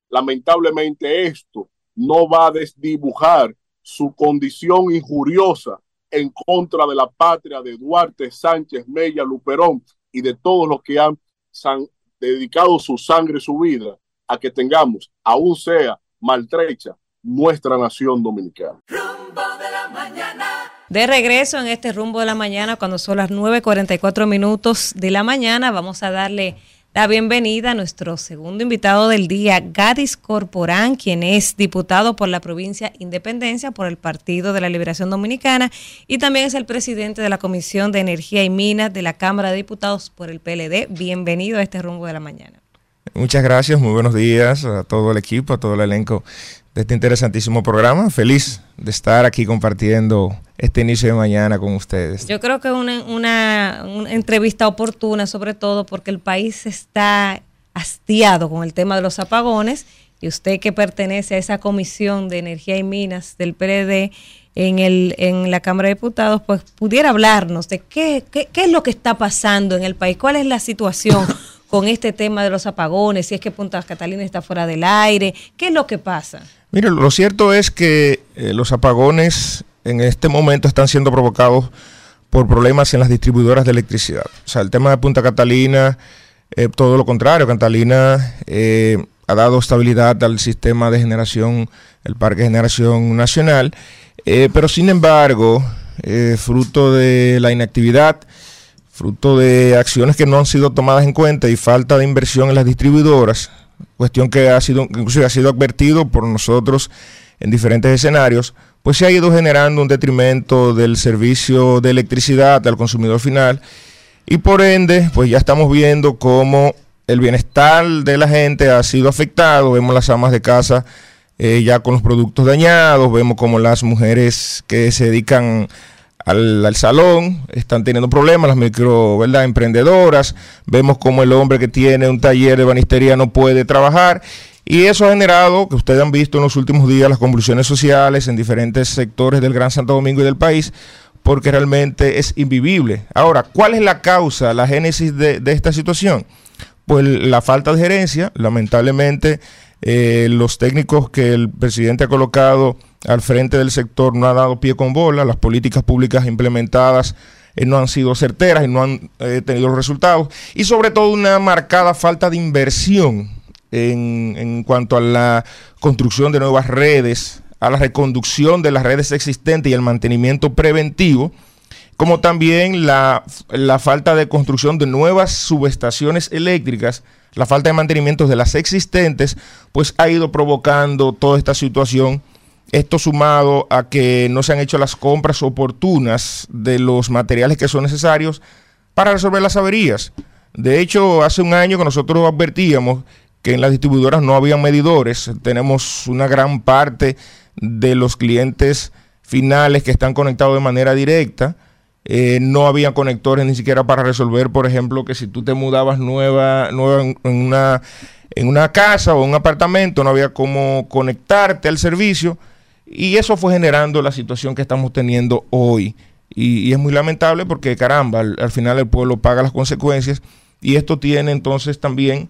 [0.09, 5.79] lamentablemente esto no va a desdibujar su condición injuriosa
[6.11, 10.99] en contra de la patria de Duarte, Sánchez, Mella, Luperón y de todos los que
[10.99, 11.19] han
[12.19, 18.81] dedicado su sangre y su vida a que tengamos, aún sea maltrecha, nuestra nación dominicana.
[20.89, 25.23] De regreso en este rumbo de la mañana, cuando son las 9.44 minutos de la
[25.23, 26.57] mañana, vamos a darle
[26.93, 32.41] la bienvenida a nuestro segundo invitado del día, Gadis Corporán, quien es diputado por la
[32.41, 35.71] provincia Independencia por el Partido de la Liberación Dominicana
[36.09, 39.51] y también es el presidente de la Comisión de Energía y Minas de la Cámara
[39.51, 40.89] de Diputados por el PLD.
[40.89, 42.61] Bienvenido a este rumbo de la mañana.
[43.15, 46.25] Muchas gracias, muy buenos días a todo el equipo, a todo el elenco
[46.75, 48.11] de este interesantísimo programa.
[48.11, 52.27] Feliz de estar aquí compartiendo este inicio de mañana con ustedes.
[52.27, 57.43] Yo creo que una, una, una entrevista oportuna, sobre todo porque el país está
[57.75, 59.87] hastiado con el tema de los apagones
[60.21, 64.13] y usted que pertenece a esa comisión de energía y minas del PLD
[64.55, 68.71] en, el, en la Cámara de Diputados, pues pudiera hablarnos de qué, qué, qué es
[68.71, 71.27] lo que está pasando en el país, cuál es la situación
[71.71, 75.35] con este tema de los apagones, si es que Punta Catalina está fuera del aire,
[75.57, 76.43] ¿qué es lo que pasa?
[76.73, 81.71] Mire, lo cierto es que eh, los apagones en este momento están siendo provocados
[82.29, 84.25] por problemas en las distribuidoras de electricidad.
[84.27, 85.99] O sea, el tema de Punta Catalina,
[86.57, 91.71] eh, todo lo contrario, Catalina eh, ha dado estabilidad al sistema de generación,
[92.05, 93.73] el parque de generación nacional,
[94.27, 95.65] eh, pero sin embargo,
[96.03, 98.21] eh, fruto de la inactividad,
[99.01, 102.55] fruto de acciones que no han sido tomadas en cuenta y falta de inversión en
[102.55, 103.51] las distribuidoras,
[103.97, 106.91] cuestión que ha sido, inclusive ha sido advertido por nosotros
[107.39, 112.77] en diferentes escenarios, pues se ha ido generando un detrimento del servicio de electricidad al
[112.77, 113.63] consumidor final
[114.27, 116.75] y por ende, pues ya estamos viendo cómo
[117.07, 120.85] el bienestar de la gente ha sido afectado, vemos las amas de casa
[121.39, 125.69] eh, ya con los productos dañados, vemos como las mujeres que se dedican
[126.31, 129.45] al, al, salón, están teniendo problemas, las micro, ¿verdad?
[129.45, 130.35] Emprendedoras,
[130.67, 134.23] vemos como el hombre que tiene un taller de banistería no puede trabajar
[134.65, 138.29] y eso ha generado, que ustedes han visto en los últimos días, las convulsiones sociales
[138.29, 140.73] en diferentes sectores del Gran Santo Domingo y del país,
[141.23, 143.03] porque realmente es invivible.
[143.15, 146.25] Ahora, ¿cuál es la causa, la génesis de, de esta situación?
[146.87, 149.41] Pues la falta de gerencia, lamentablemente
[149.83, 152.77] eh, los técnicos que el presidente ha colocado
[153.07, 157.15] al frente del sector no han dado pie con bola, las políticas públicas implementadas
[157.57, 161.39] eh, no han sido certeras y no han eh, tenido resultados, y sobre todo una
[161.39, 163.31] marcada falta de inversión
[163.71, 165.45] en, en cuanto a la
[165.81, 171.33] construcción de nuevas redes, a la reconducción de las redes existentes y el mantenimiento preventivo,
[172.01, 177.03] como también la, la, falta de construcción de nuevas subestaciones eléctricas,
[177.35, 179.37] la falta de mantenimiento de las existentes,
[179.71, 182.23] pues ha ido provocando toda esta situación.
[182.73, 187.69] Esto sumado a que no se han hecho las compras oportunas de los materiales que
[187.69, 188.43] son necesarios
[188.95, 190.13] para resolver las averías.
[190.55, 193.05] De hecho, hace un año que nosotros advertíamos
[193.43, 195.31] que en las distribuidoras no había medidores.
[195.43, 197.17] Tenemos una gran parte
[197.57, 198.93] de los clientes
[199.23, 201.57] finales que están conectados de manera directa.
[202.05, 205.99] Eh, no había conectores ni siquiera para resolver, por ejemplo, que si tú te mudabas
[205.99, 207.83] nueva, nueva en, una,
[208.35, 212.39] en una casa o un apartamento, no había cómo conectarte al servicio.
[212.93, 215.95] Y eso fue generando la situación que estamos teniendo hoy.
[216.29, 220.21] Y, es muy lamentable porque, caramba, al, al final el pueblo paga las consecuencias.
[220.61, 222.29] Y esto tiene entonces también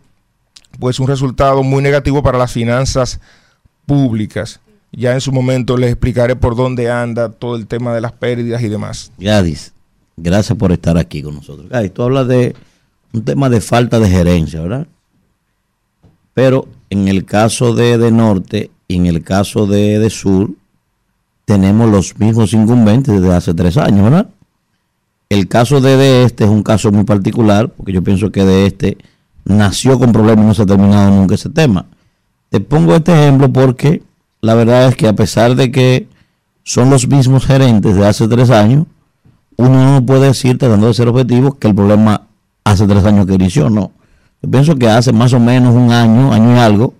[0.79, 3.21] pues un resultado muy negativo para las finanzas
[3.87, 4.61] públicas.
[4.93, 8.63] Ya en su momento les explicaré por dónde anda todo el tema de las pérdidas
[8.63, 9.11] y demás.
[9.19, 9.73] Gadis,
[10.17, 11.69] gracias por estar aquí con nosotros.
[11.69, 12.55] Gadis, tú hablas de
[13.13, 14.87] un tema de falta de gerencia, ¿verdad?
[16.35, 20.51] Pero en el caso de, de Norte en el caso de, de Sur,
[21.45, 24.29] tenemos los mismos incumbentes desde hace tres años, ¿verdad?
[25.29, 28.67] El caso de, de este es un caso muy particular, porque yo pienso que de
[28.67, 28.99] este
[29.45, 31.87] nació con problemas y no se ha terminado nunca ese tema.
[32.51, 34.03] Te pongo este ejemplo porque
[34.41, 36.09] la verdad es que a pesar de que
[36.65, 38.87] son los mismos gerentes de hace tres años,
[39.57, 42.23] uno no puede decir, tratando de ser objetivo, que el problema
[42.65, 43.93] hace tres años que inició, no.
[44.43, 46.95] Yo pienso que hace más o menos un año, año y algo,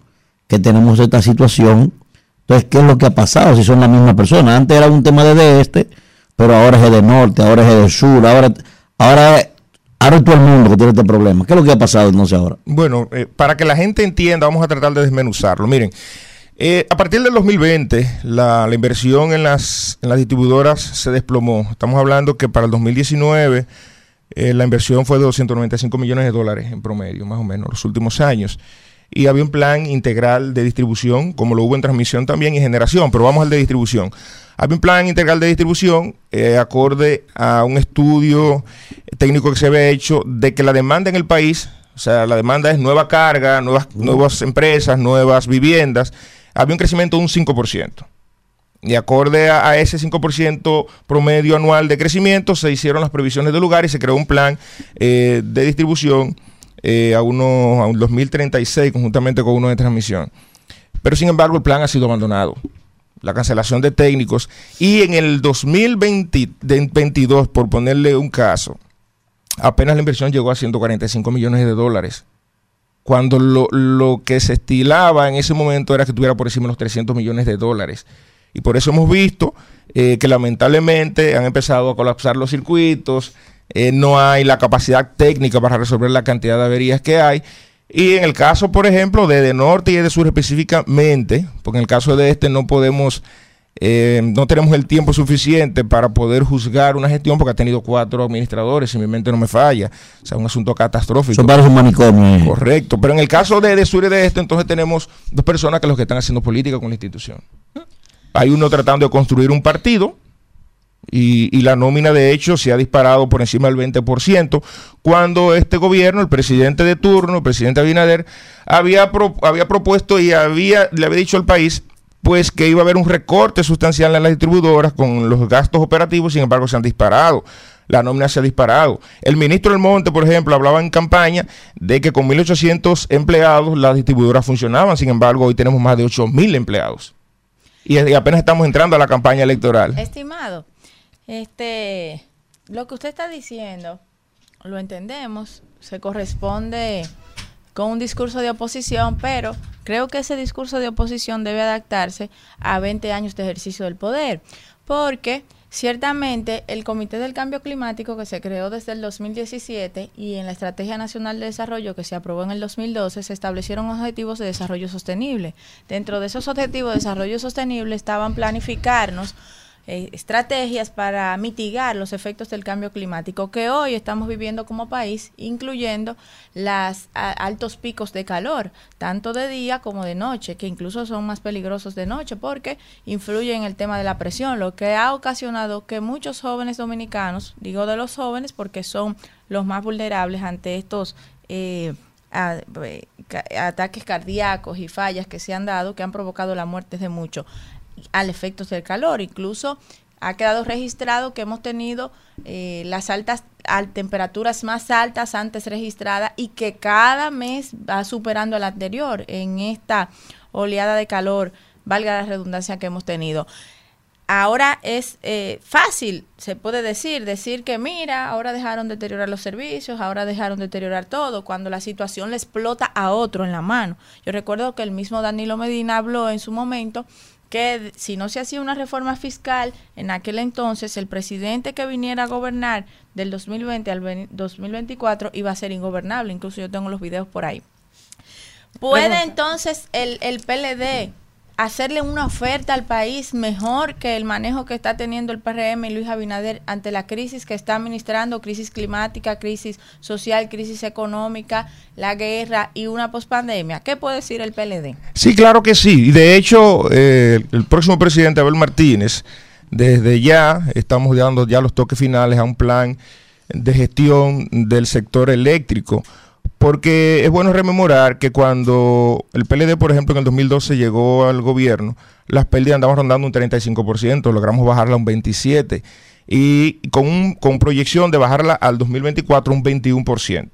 [0.51, 1.95] que tenemos esta situación.
[2.41, 3.57] Entonces, ¿qué es lo que ha pasado?
[3.57, 4.57] Si son la misma persona.
[4.57, 5.89] Antes era un tema de, este,
[6.35, 8.53] pero ahora es de norte, ahora es de sur, ahora,
[8.99, 9.51] ahora
[10.03, 11.45] Ahora todo el mundo que tiene este problema.
[11.45, 12.57] ¿Qué es lo que ha pasado sé ahora?
[12.65, 15.67] Bueno, eh, para que la gente entienda, vamos a tratar de desmenuzarlo.
[15.67, 15.91] Miren,
[16.57, 21.69] eh, a partir del 2020, la, la inversión en las, en las, distribuidoras se desplomó.
[21.71, 23.67] Estamos hablando que para el 2019
[24.35, 27.85] eh, la inversión fue de 295 millones de dólares en promedio, más o menos, los
[27.85, 28.59] últimos años.
[29.11, 33.11] Y había un plan integral de distribución, como lo hubo en transmisión también y generación,
[33.11, 34.11] pero vamos al de distribución.
[34.57, 38.63] Había un plan integral de distribución eh, acorde a un estudio
[39.17, 42.37] técnico que se había hecho de que la demanda en el país, o sea, la
[42.37, 46.13] demanda es nueva carga, nuevas, nuevas empresas, nuevas viviendas,
[46.55, 48.07] había un crecimiento de un 5%.
[48.83, 53.63] Y acorde a, a, ese 5% promedio anual de crecimiento, se hicieron las previsiones del
[53.63, 54.59] lugar y se creó un plan
[54.97, 56.37] eh, de distribución
[56.83, 60.31] eh, a, uno, a un 2036 conjuntamente con uno de transmisión.
[61.03, 62.57] Pero sin embargo el plan ha sido abandonado
[63.23, 68.79] la cancelación de técnicos, y en el 2022, por ponerle un caso,
[69.59, 72.25] apenas la inversión llegó a 145 millones de dólares,
[73.03, 76.69] cuando lo, lo, que se estilaba en ese momento era que tuviera por encima de
[76.69, 78.07] los 300 millones de dólares.
[78.53, 79.55] Y por eso hemos visto
[79.95, 83.35] eh, que lamentablemente han empezado a colapsar los circuitos,
[83.75, 87.43] eh, no hay la capacidad técnica para resolver la cantidad de averías que hay
[87.93, 91.83] y en el caso, por ejemplo, de, de Norte y de Sur específicamente, porque en
[91.83, 93.25] el caso de este no podemos,
[93.81, 98.23] eh, no tenemos el tiempo suficiente para poder juzgar una gestión porque ha tenido cuatro
[98.23, 99.91] administradores, si mi mente no me falla.
[100.23, 101.35] O sea, un asunto catastrófico.
[101.35, 102.47] Son varios manicomios.
[102.47, 103.01] Correcto.
[103.01, 105.89] Pero en el caso de, de Sur y de este, entonces tenemos dos personas que
[105.89, 107.39] los que están haciendo política con la institución.
[108.35, 110.17] Hay uno tratando de construir un partido
[111.13, 114.63] Y, la nómina de hecho se ha disparado por encima del 20%,
[115.03, 118.27] cuando este gobierno, el presidente de turno, el presidente Abinader,
[118.67, 121.83] había, pro- había propuesto y había, le había dicho al país
[122.23, 126.35] pues que iba a haber un recorte sustancial en las distribuidoras con los gastos operativos,
[126.35, 127.45] sin embargo se han disparado.
[127.89, 129.01] La nómina se ha disparado.
[129.23, 131.47] El ministro del Monte, por ejemplo, hablaba en campaña
[131.77, 136.55] de que con 1.800 empleados las distribuidoras funcionaban, sin embargo hoy tenemos más de 8.000
[136.55, 137.15] empleados.
[137.85, 139.99] Y apenas estamos entrando a la campaña electoral.
[139.99, 140.67] Estimado,
[141.27, 142.25] este,
[142.69, 144.01] lo que usted está diciendo,
[144.65, 147.07] lo entendemos, se corresponde
[147.75, 152.79] con un discurso de oposición, pero creo que ese discurso de oposición debe adaptarse a
[152.81, 154.41] 20 años de ejercicio del poder,
[154.85, 160.47] porque ciertamente el Comité del Cambio Climático que se creó desde el 2017 y en
[160.47, 164.47] la Estrategia Nacional de Desarrollo que se aprobó en el 2012 se establecieron objetivos de
[164.47, 165.55] desarrollo sostenible.
[165.89, 169.37] Dentro de esos objetivos de desarrollo sostenible estaban planificarnos
[169.93, 175.33] eh, estrategias para mitigar los efectos del cambio climático que hoy estamos viviendo como país,
[175.37, 176.17] incluyendo
[176.55, 181.41] los altos picos de calor, tanto de día como de noche, que incluso son más
[181.41, 185.87] peligrosos de noche porque influyen en el tema de la presión, lo que ha ocasionado
[185.87, 189.17] que muchos jóvenes dominicanos, digo de los jóvenes porque son
[189.49, 191.17] los más vulnerables ante estos...
[191.49, 191.95] eh,
[192.33, 193.09] eh,
[193.59, 197.45] ataques cardíacos y fallas que se han dado que han provocado la muerte de muchos
[198.13, 199.21] al efecto del calor.
[199.21, 199.79] Incluso
[200.21, 202.13] ha quedado registrado que hemos tenido
[202.45, 208.57] eh, las altas al- temperaturas más altas antes registradas y que cada mes va superando
[208.57, 210.11] al anterior en esta
[210.53, 211.53] oleada de calor,
[211.85, 213.47] valga la redundancia que hemos tenido.
[214.33, 220.01] Ahora es eh, fácil, se puede decir, decir que mira, ahora dejaron deteriorar los servicios,
[220.01, 223.97] ahora dejaron deteriorar todo, cuando la situación le explota a otro en la mano.
[224.25, 227.07] Yo recuerdo que el mismo Danilo Medina habló en su momento
[227.51, 232.23] que si no se hacía una reforma fiscal en aquel entonces, el presidente que viniera
[232.23, 236.33] a gobernar del 2020 al ve- 2024 iba a ser ingobernable.
[236.33, 237.63] Incluso yo tengo los videos por ahí.
[238.79, 241.13] ¿Puede entonces el, el PLD
[241.65, 245.91] hacerle una oferta al país mejor que el manejo que está teniendo el PRM y
[245.91, 252.15] Luis Abinader ante la crisis que está administrando, crisis climática, crisis social, crisis económica, la
[252.15, 253.81] guerra y una pospandemia?
[253.81, 254.97] ¿Qué puede decir el PLD?
[255.15, 256.07] Sí, claro que sí.
[256.09, 259.23] Y de hecho, eh, el próximo presidente, Abel Martínez,
[259.71, 262.97] desde ya estamos dando ya los toques finales a un plan
[263.49, 266.03] de gestión del sector eléctrico.
[266.59, 271.41] Porque es bueno rememorar que cuando el PLD, por ejemplo, en el 2012 llegó al
[271.41, 271.97] gobierno,
[272.27, 275.83] las pérdidas andaban rondando un 35%, logramos bajarla a un 27%,
[276.27, 280.51] y con, un- con proyección de bajarla al 2024 un 21%.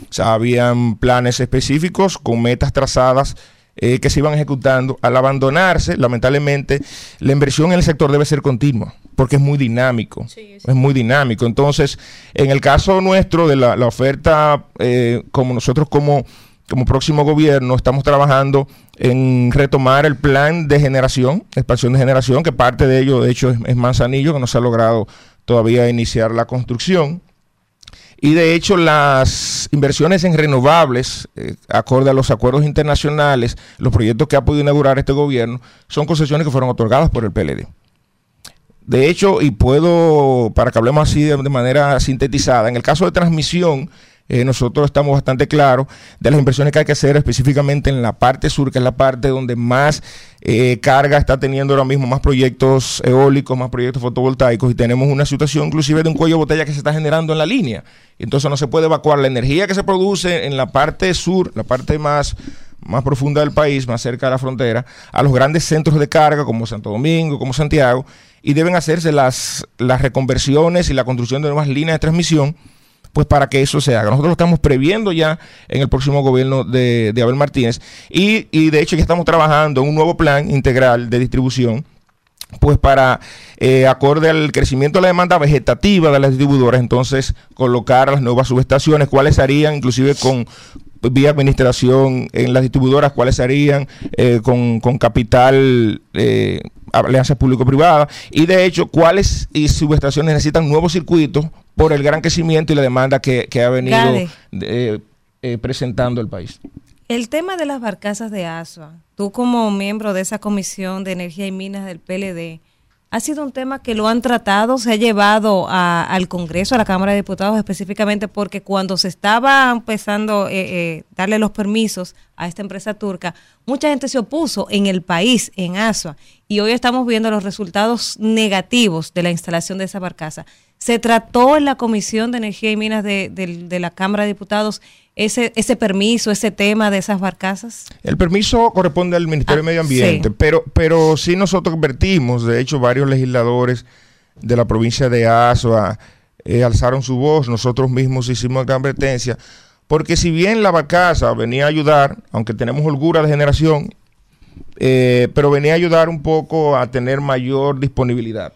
[0.00, 3.36] O sea, habían planes específicos con metas trazadas
[3.76, 4.96] eh, que se iban ejecutando.
[5.02, 6.80] Al abandonarse, lamentablemente,
[7.18, 10.24] la inversión en el sector debe ser continua, porque es muy dinámico.
[10.36, 11.44] Es muy dinámico.
[11.44, 11.98] Entonces,
[12.34, 16.24] en el caso nuestro de la, la oferta, eh, como nosotros como,
[16.70, 22.52] como próximo gobierno, estamos trabajando en retomar el plan de generación, expansión de generación, que
[22.52, 25.08] parte de ello, de hecho, es, es Manzanillo, que no se ha logrado
[25.44, 27.20] todavía iniciar la construcción.
[28.20, 34.28] Y de hecho las inversiones en renovables, eh, acorde a los acuerdos internacionales, los proyectos
[34.28, 37.66] que ha podido inaugurar este gobierno, son concesiones que fueron otorgadas por el PLD.
[38.88, 43.12] De hecho, y puedo, para que hablemos así de, manera sintetizada, en el caso de
[43.12, 43.90] transmisión,
[44.30, 45.86] eh, nosotros estamos bastante claros
[46.20, 48.96] de las inversiones que hay que hacer específicamente en la parte sur, que es la
[48.96, 50.02] parte donde más
[50.40, 55.26] eh, carga está teniendo ahora mismo, más proyectos eólicos, más proyectos fotovoltaicos, y tenemos una
[55.26, 57.84] situación inclusive de un cuello de botella que se está generando en la línea.
[58.18, 61.62] Entonces no se puede evacuar la energía que se produce en la parte sur, la
[61.62, 62.36] parte más
[62.80, 66.44] más profunda del país, más cerca de la frontera, a los grandes centros de carga
[66.44, 68.06] como Santo Domingo, como Santiago,
[68.42, 72.56] y deben hacerse las, las reconversiones y la construcción de nuevas líneas de transmisión,
[73.12, 74.10] pues para que eso se haga.
[74.10, 78.70] Nosotros lo estamos previendo ya en el próximo gobierno de, de Abel Martínez, y, y
[78.70, 81.84] de hecho ya estamos trabajando en un nuevo plan integral de distribución
[82.60, 83.20] pues para,
[83.58, 88.48] eh, acorde al crecimiento de la demanda vegetativa de las distribuidoras, entonces colocar las nuevas
[88.48, 90.46] subestaciones, cuáles harían, inclusive con
[91.12, 93.86] vía administración en las distribuidoras, cuáles harían
[94.16, 96.60] eh, con, con capital, eh,
[97.06, 102.72] alianzas público-privada, y de hecho, cuáles y subestaciones necesitan nuevos circuitos por el gran crecimiento
[102.72, 104.98] y la demanda que, que ha venido eh,
[105.42, 106.60] eh, presentando el país.
[107.08, 111.46] El tema de las barcazas de ASUA, tú como miembro de esa comisión de energía
[111.46, 112.60] y minas del PLD,
[113.10, 116.78] ha sido un tema que lo han tratado, se ha llevado a- al Congreso, a
[116.78, 120.50] la Cámara de Diputados específicamente, porque cuando se estaba empezando a
[121.16, 125.76] darle los permisos a esta empresa turca, mucha gente se opuso en el país, en
[125.78, 126.16] Asua,
[126.48, 130.44] y hoy estamos viendo los resultados negativos de la instalación de esa barcaza.
[130.78, 134.28] Se trató en la Comisión de Energía y Minas de, de- de la Cámara de
[134.28, 134.80] Diputados
[135.16, 137.86] ese, ese permiso, ese tema de esas barcazas.
[138.04, 140.34] El permiso corresponde al Ministerio Ah, de Medio Ambiente, sí.
[140.38, 143.84] pero, pero sí nosotros advertimos, de hecho varios legisladores
[144.40, 145.98] de la provincia de Azua
[146.44, 149.36] eh, alzaron su voz, nosotros mismos hicimos gran advertencia,
[149.88, 153.90] porque si bien la barcaza venía a ayudar, aunque tenemos holgura de generación,
[154.78, 158.52] eh, pero venía a ayudar un poco a tener mayor disponibilidad.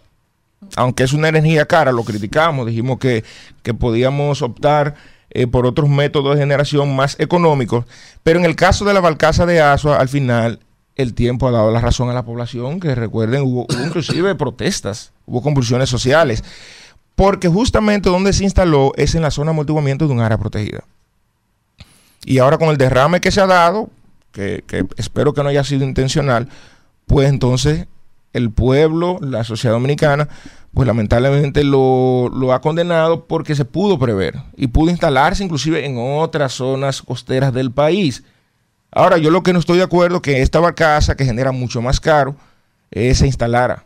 [0.77, 3.25] Aunque es una energía cara, lo criticamos, dijimos que,
[3.63, 4.95] que podíamos optar
[5.31, 7.87] eh, por otros métodos de generación más económicos,
[8.23, 10.61] pero en el caso de la barcaza de Asua, al final
[10.95, 15.13] el tiempo ha dado la razón a la población, que recuerden, hubo, hubo inclusive protestas,
[15.27, 16.45] hubo convulsiones sociales,
[17.15, 20.85] porque justamente donde se instaló es en la zona de amortiguamiento de un área protegida.
[22.25, 23.91] Y ahora con el derrame que se ha dado,
[24.33, 26.49] que, que espero que no haya sido intencional,
[27.07, 27.87] pues entonces
[28.33, 30.29] el pueblo, la sociedad dominicana,
[30.75, 35.97] pues lamentablemente lo, lo ha condenado porque se pudo prever y pudo instalarse inclusive en
[35.99, 38.23] otras zonas costeras del país.
[38.91, 41.81] Ahora, yo lo que no estoy de acuerdo es que esta barcaza, que genera mucho
[41.81, 42.37] más caro,
[42.91, 43.85] eh, se instalara.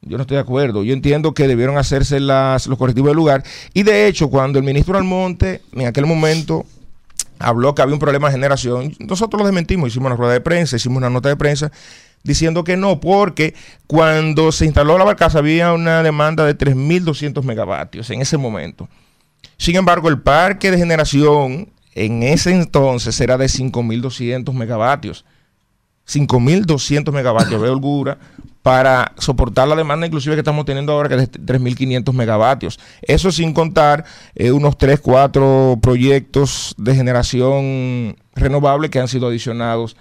[0.00, 0.82] Yo no estoy de acuerdo.
[0.82, 3.44] Yo entiendo que debieron hacerse las, los correctivos del lugar.
[3.72, 6.66] Y de hecho, cuando el ministro Almonte, en aquel momento,
[7.38, 10.76] habló que había un problema de generación, nosotros lo desmentimos, hicimos una rueda de prensa,
[10.76, 11.70] hicimos una nota de prensa
[12.22, 13.54] diciendo que no, porque
[13.86, 18.88] cuando se instaló la barcaza había una demanda de 3.200 megavatios en ese momento.
[19.56, 25.24] Sin embargo, el parque de generación en ese entonces era de 5.200 megavatios.
[26.08, 28.18] 5.200 megavatios de holgura
[28.62, 32.78] para soportar la demanda inclusive que estamos teniendo ahora que es de 3.500 megavatios.
[33.02, 39.96] Eso sin contar eh, unos 3, 4 proyectos de generación renovable que han sido adicionados,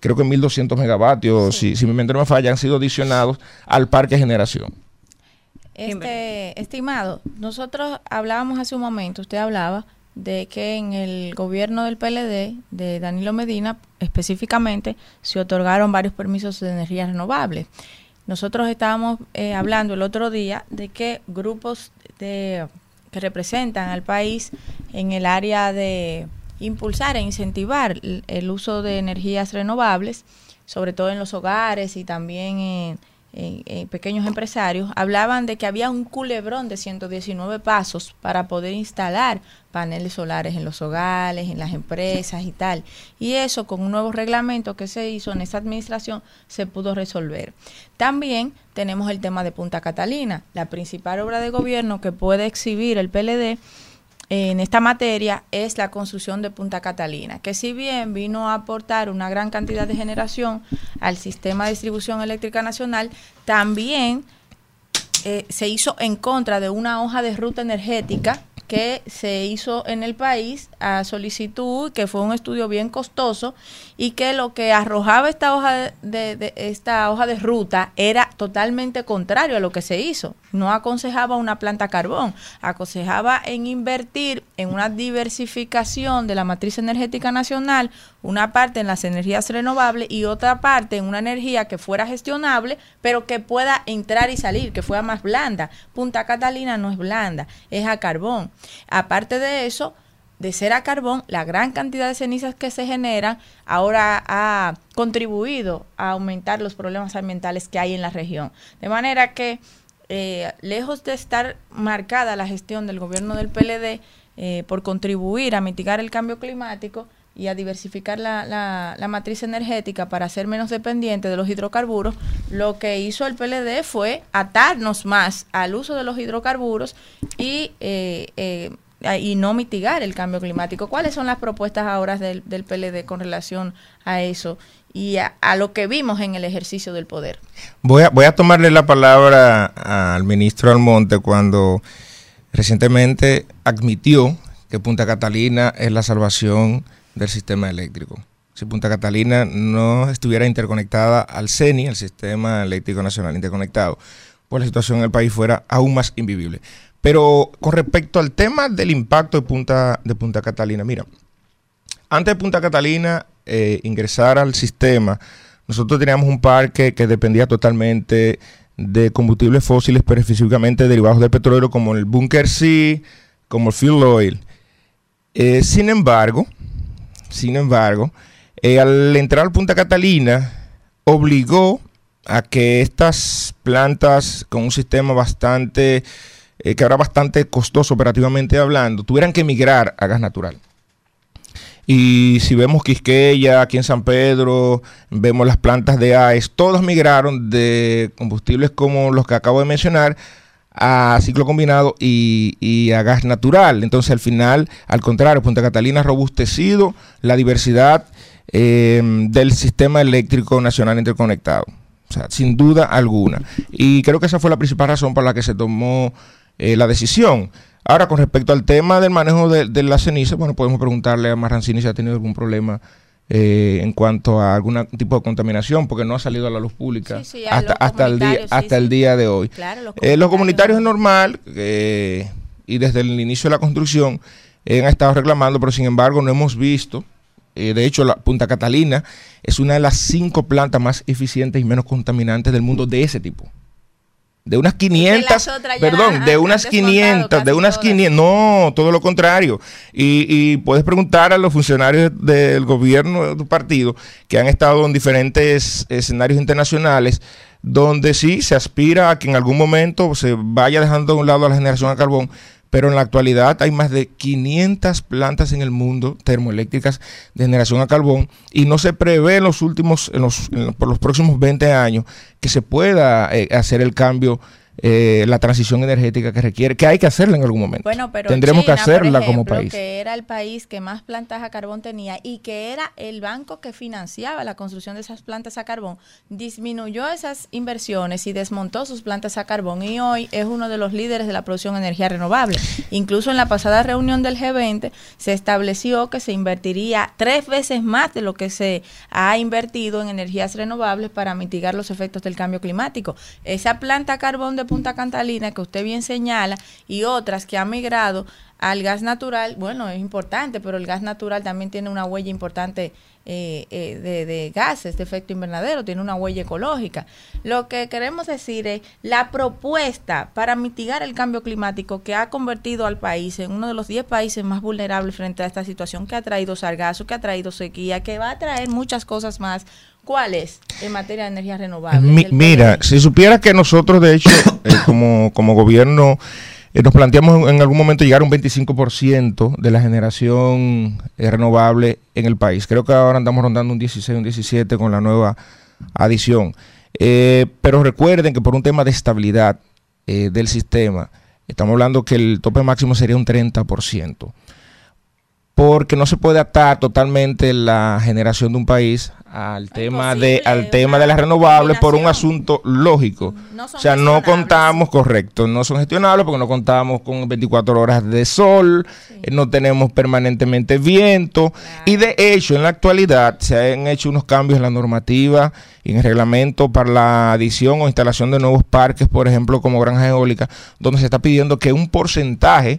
[0.00, 3.88] creo que 1.200 megavatios, si, si mi mente no me falla, han sido adicionados al
[3.88, 4.74] parque de generación.
[5.74, 9.84] Este, estimado, nosotros hablábamos hace un momento, usted hablaba
[10.14, 16.58] de que en el gobierno del PLD, de Danilo Medina, específicamente, se otorgaron varios permisos
[16.60, 17.66] de energía renovable.
[18.26, 22.66] Nosotros estábamos eh, hablando el otro día de que grupos de,
[23.10, 24.52] que representan al país
[24.94, 26.26] en el área de
[26.60, 30.24] impulsar e incentivar el, uso de energías renovables,
[30.64, 32.98] sobre todo en los hogares y también en
[33.88, 39.40] pequeños empresarios, hablaban de que había un culebrón de 119 pasos para poder instalar
[39.76, 42.82] paneles solares en los hogares, en las empresas y tal.
[43.18, 47.52] Y eso con un nuevo reglamento que se hizo en esa administración se pudo resolver.
[47.98, 52.96] También tenemos el tema de Punta Catalina, la principal obra de gobierno que puede exhibir
[52.96, 53.58] el PLD
[54.28, 59.08] en esta materia es la construcción de Punta Catalina, que si bien vino a aportar
[59.08, 60.62] una gran cantidad de generación
[61.00, 63.10] al sistema de distribución eléctrica nacional,
[63.44, 64.24] también
[65.24, 70.02] eh, se hizo en contra de una hoja de ruta energética que se hizo en
[70.02, 73.54] el país a solicitud, que fue un estudio bien costoso
[73.96, 79.56] y que lo que arrojaba esta hoja de, esta hoja de ruta era totalmente contrario
[79.56, 80.34] a lo que se hizo.
[80.52, 87.30] No aconsejaba una planta carbón, aconsejaba en invertir en una diversificación de la matriz energética
[87.30, 87.90] nacional,
[88.22, 92.78] una parte en las energías renovables y otra parte en una energía que fuera gestionable,
[93.00, 95.70] pero que pueda entrar y salir, que fuera más blanda.
[95.94, 98.50] Punta Catalina no es blanda, es a carbón.
[98.88, 99.94] Aparte de eso,
[100.38, 105.86] de ser a carbón, la gran cantidad de cenizas que se generan ahora ha contribuido
[105.96, 108.52] a aumentar los problemas ambientales que hay en la región.
[108.80, 109.60] De manera que,
[110.08, 114.00] eh, lejos de estar marcada la gestión del gobierno del PLD
[114.36, 118.46] eh, por contribuir a mitigar el cambio climático, y a diversificar la,
[118.98, 122.14] la, matriz energética para ser menos dependiente de los hidrocarburos,
[122.50, 126.96] lo que hizo el PLD fue atarnos más al uso de los hidrocarburos
[127.36, 128.70] y, eh, eh,
[129.20, 130.86] y no mitigar el cambio climático.
[130.86, 133.74] ¿Cuáles son las propuestas ahora del, del PLD con relación
[134.04, 134.56] a eso
[134.94, 137.38] y a, a lo que vimos en el ejercicio del poder?
[137.82, 141.82] Voy a, voy a tomarle la palabra al ministro Almonte cuando
[142.54, 144.38] recientemente admitió
[144.70, 146.84] que Punta Catalina es la salvación
[147.16, 148.22] del sistema eléctrico.
[148.54, 153.98] Si Punta Catalina no estuviera interconectada al CENI, el Sistema Eléctrico Nacional Interconectado,
[154.48, 156.60] pues la situación en el país fuera aún más invivible.
[157.00, 161.04] Pero con respecto al tema del impacto de Punta, de Punta Catalina, mira,
[162.08, 165.20] antes de Punta Catalina eh, ingresar al sistema,
[165.66, 168.38] nosotros teníamos un parque que dependía totalmente
[168.76, 173.02] de combustibles fósiles, pero específicamente derivados del petróleo, como el Bunker C,
[173.48, 174.40] como el fuel oil.
[175.34, 176.46] Eh, sin embargo,
[177.28, 178.12] sin embargo,
[178.62, 180.52] eh, al entrar al Punta Catalina,
[181.04, 181.80] obligó
[182.26, 186.02] a que estas plantas con un sistema bastante,
[186.58, 190.58] eh, que era bastante costoso operativamente hablando, tuvieran que migrar a gas natural.
[191.86, 197.48] Y si vemos Quisqueya, aquí en San Pedro, vemos las plantas de AES, todas migraron
[197.48, 200.16] de combustibles como los que acabo de mencionar
[200.76, 203.82] a ciclo combinado y, y a gas natural.
[203.82, 208.04] Entonces, al final, al contrario, Punta Catalina ha robustecido la diversidad
[208.52, 211.64] eh, del sistema eléctrico nacional interconectado.
[212.08, 213.42] O sea, sin duda alguna.
[213.70, 216.12] Y creo que esa fue la principal razón por la que se tomó
[216.58, 217.50] eh, la decisión.
[217.84, 221.36] Ahora, con respecto al tema del manejo de, de la ceniza, bueno, podemos preguntarle a
[221.36, 222.80] Marrancini si ha tenido algún problema
[223.28, 226.72] eh, en cuanto a algún tipo de contaminación, porque no ha salido a la luz
[226.72, 229.48] pública Sí, sí, a hasta, hasta el día, sí, hasta el día de hoy.
[229.48, 232.30] Claro, los Eh, los comunitarios es normal eh,
[232.66, 234.20] y desde el inicio de la construcción
[234.64, 237.04] eh, han estado reclamando, pero sin embargo no hemos visto.
[237.56, 239.02] eh, de hecho, la Punta Catalina
[239.42, 243.18] es una de las cinco plantas más eficientes y menos contaminantes del mundo de ese
[243.18, 243.50] tipo.
[244.46, 247.90] De unas 500, las otras ya perdón, de unas desmontado 500, de unas todas.
[247.90, 249.60] 500, no, todo lo contrario.
[249.92, 253.96] Y, y puedes preguntar a los funcionarios del gobierno de tu partido
[254.28, 257.20] que han estado en diferentes escenarios internacionales
[257.62, 261.48] donde sí se aspira a que en algún momento se vaya dejando de un lado
[261.48, 262.30] la generación a carbón,
[262.70, 267.00] pero en la actualidad hay más de 500 plantas en el mundo termoeléctricas
[267.34, 270.74] de generación a carbón y no se prevé en los últimos, en los, en los-
[270.74, 272.04] por los próximos 20 años
[272.40, 274.40] que se pueda eh, hacer el cambio,
[274.78, 277.82] eh, la transición energética que requiere, que hay que hacerla en algún momento.
[277.84, 279.72] Bueno, pero Tendremos China, que hacerla por como país.
[279.72, 283.60] que era el país que más plantas a carbón tenía y que era el banco
[283.60, 285.98] que financiaba la construcción de esas plantas a carbón,
[286.28, 290.92] disminuyó esas inversiones y desmontó sus plantas a carbón y hoy es uno de los
[290.92, 292.58] líderes de la producción de energía renovable.
[292.90, 298.12] Incluso en la pasada reunión del G20 se estableció que se invertiría tres veces más
[298.12, 302.60] de lo que se ha invertido en energías renovables para mitigar los efectos del cambio
[302.60, 303.16] climático.
[303.44, 306.56] Esa planta a carbón de Punta Catalina que usted bien señala
[306.88, 308.26] y otras que han migrado
[308.58, 312.92] al gas natural, bueno, es importante, pero el gas natural también tiene una huella importante
[313.26, 317.06] eh, eh, de, de gases de efecto invernadero, tiene una huella ecológica.
[317.42, 322.86] Lo que queremos decir es la propuesta para mitigar el cambio climático que ha convertido
[322.86, 326.14] al país en uno de los 10 países más vulnerables frente a esta situación que
[326.16, 329.66] ha traído sargazo, que ha traído sequía, que va a traer muchas cosas más.
[330.04, 332.00] ¿Cuál es en materia de energía renovable?
[332.00, 334.30] Mi- El mira, si supiera que nosotros, de hecho,
[334.64, 336.16] eh, como, como gobierno,
[336.76, 341.98] eh, nos planteamos en algún momento llegar a un 25% de la generación eh, renovable
[342.14, 342.66] en el país.
[342.66, 345.38] Creo que ahora andamos rondando un 16, un 17 con la nueva
[345.94, 346.54] adición.
[346.98, 349.58] Eh, pero recuerden que por un tema de estabilidad
[350.06, 351.08] eh, del sistema,
[351.48, 354.32] estamos hablando que el tope máximo sería un 30%
[355.56, 360.68] porque no se puede atar totalmente la generación de un país al tema de al
[360.68, 363.34] tema de las renovables por un asunto lógico.
[363.58, 368.26] o sea, no contamos, correcto, no son gestionables porque no contamos con 24 horas de
[368.26, 368.86] sol,
[369.22, 371.54] eh, no tenemos permanentemente viento.
[371.86, 375.92] Y de hecho en la actualidad se han hecho unos cambios en la normativa y
[375.92, 380.08] en el reglamento para la adición o instalación de nuevos parques, por ejemplo, como granjas
[380.08, 382.78] eólicas, donde se está pidiendo que un porcentaje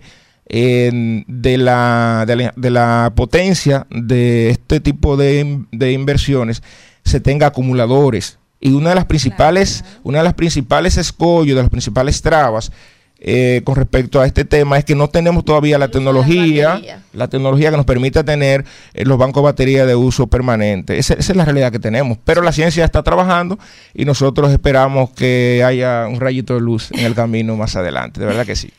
[0.49, 6.63] eh, de, la, de, la, de la potencia de este tipo de, de inversiones
[7.03, 8.39] se tenga acumuladores.
[8.59, 12.71] Y una de las principales, una de las principales escollos, de las principales trabas
[13.19, 16.79] eh, con respecto a este tema es que no tenemos todavía la tecnología,
[17.13, 20.97] la tecnología que nos permita tener eh, los bancos de batería de uso permanente.
[20.99, 22.19] Esa, esa es la realidad que tenemos.
[22.23, 23.57] Pero la ciencia está trabajando
[23.93, 28.19] y nosotros esperamos que haya un rayito de luz en el camino más adelante.
[28.19, 28.71] De verdad que sí.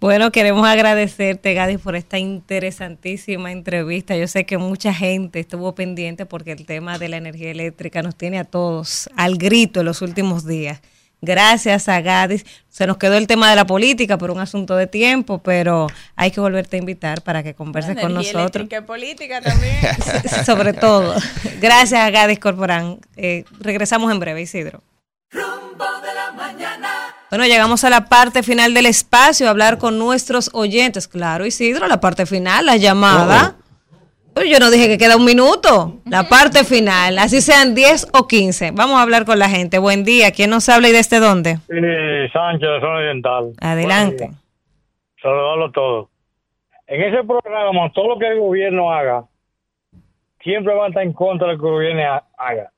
[0.00, 4.16] Bueno, queremos agradecerte, Gadis, por esta interesantísima entrevista.
[4.16, 8.16] Yo sé que mucha gente estuvo pendiente porque el tema de la energía eléctrica nos
[8.16, 10.80] tiene a todos al grito en los últimos días.
[11.20, 12.46] Gracias a Gadis.
[12.70, 16.30] Se nos quedó el tema de la política por un asunto de tiempo, pero hay
[16.30, 18.68] que volverte a invitar para que converses con nosotros.
[18.70, 19.76] y política también.
[20.46, 21.14] Sobre todo.
[21.60, 23.00] Gracias a Gadis Corporán.
[23.16, 24.82] Eh, regresamos en breve, Isidro.
[27.30, 31.06] Bueno, llegamos a la parte final del espacio, a hablar con nuestros oyentes.
[31.06, 33.56] Claro, Isidro, la parte final, la llamada.
[34.34, 35.98] Pero yo no dije que queda un minuto.
[36.06, 38.72] La parte final, así sean 10 o 15.
[38.72, 39.78] Vamos a hablar con la gente.
[39.78, 40.30] Buen día.
[40.32, 41.56] ¿Quién nos habla y desde dónde?
[41.68, 43.52] Sí, Sánchez de Zona Oriental.
[43.60, 44.30] Adelante.
[45.22, 46.08] Saludarlo a todos.
[46.86, 49.24] En ese programa, todo lo que el gobierno haga,
[50.42, 52.72] siempre va a estar en contra de lo que el gobierno ha- haga.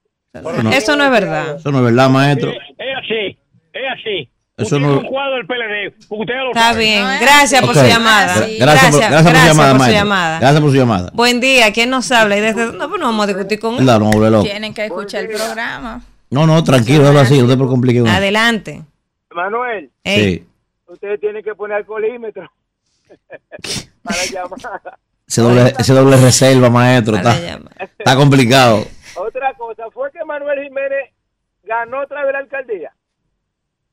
[0.75, 1.57] Eso no es verdad.
[1.57, 2.51] Eso no es verdad, maestro.
[2.51, 2.59] Es
[2.99, 3.39] así.
[3.73, 4.29] Es así.
[4.63, 5.95] Eso Usted no- es un cuadro del PLD.
[6.09, 6.79] porque Usted lo Está sabe.
[6.85, 7.05] bien.
[7.21, 8.35] Gracias por su llamada.
[8.37, 9.93] Gra- Gracias, por, gracias por su llamada, por su maestro.
[10.05, 10.39] llamada.
[10.41, 11.11] Gracias por su llamada.
[11.15, 11.73] Buen día.
[11.73, 12.37] ¿Quién nos habla?
[12.37, 13.85] Y desde no, pues no vamos a discutir con él.
[13.85, 14.43] No.
[14.43, 16.03] Tienen que escuchar el programa.
[16.31, 18.11] No, no, tranquilo, habla así, no te complique uno.
[18.11, 18.83] Adelante.
[19.35, 20.47] Manuel, Sí.
[20.87, 22.51] ustedes tienen que poner alcoholímetro
[24.03, 24.81] para llamar.
[25.27, 27.35] Ese doble, ese doble reserva, maestro, está,
[27.99, 28.85] está complicado.
[29.17, 31.11] Otra cosa, fue que Manuel Jiménez
[31.65, 32.93] ganó otra vez la alcaldía.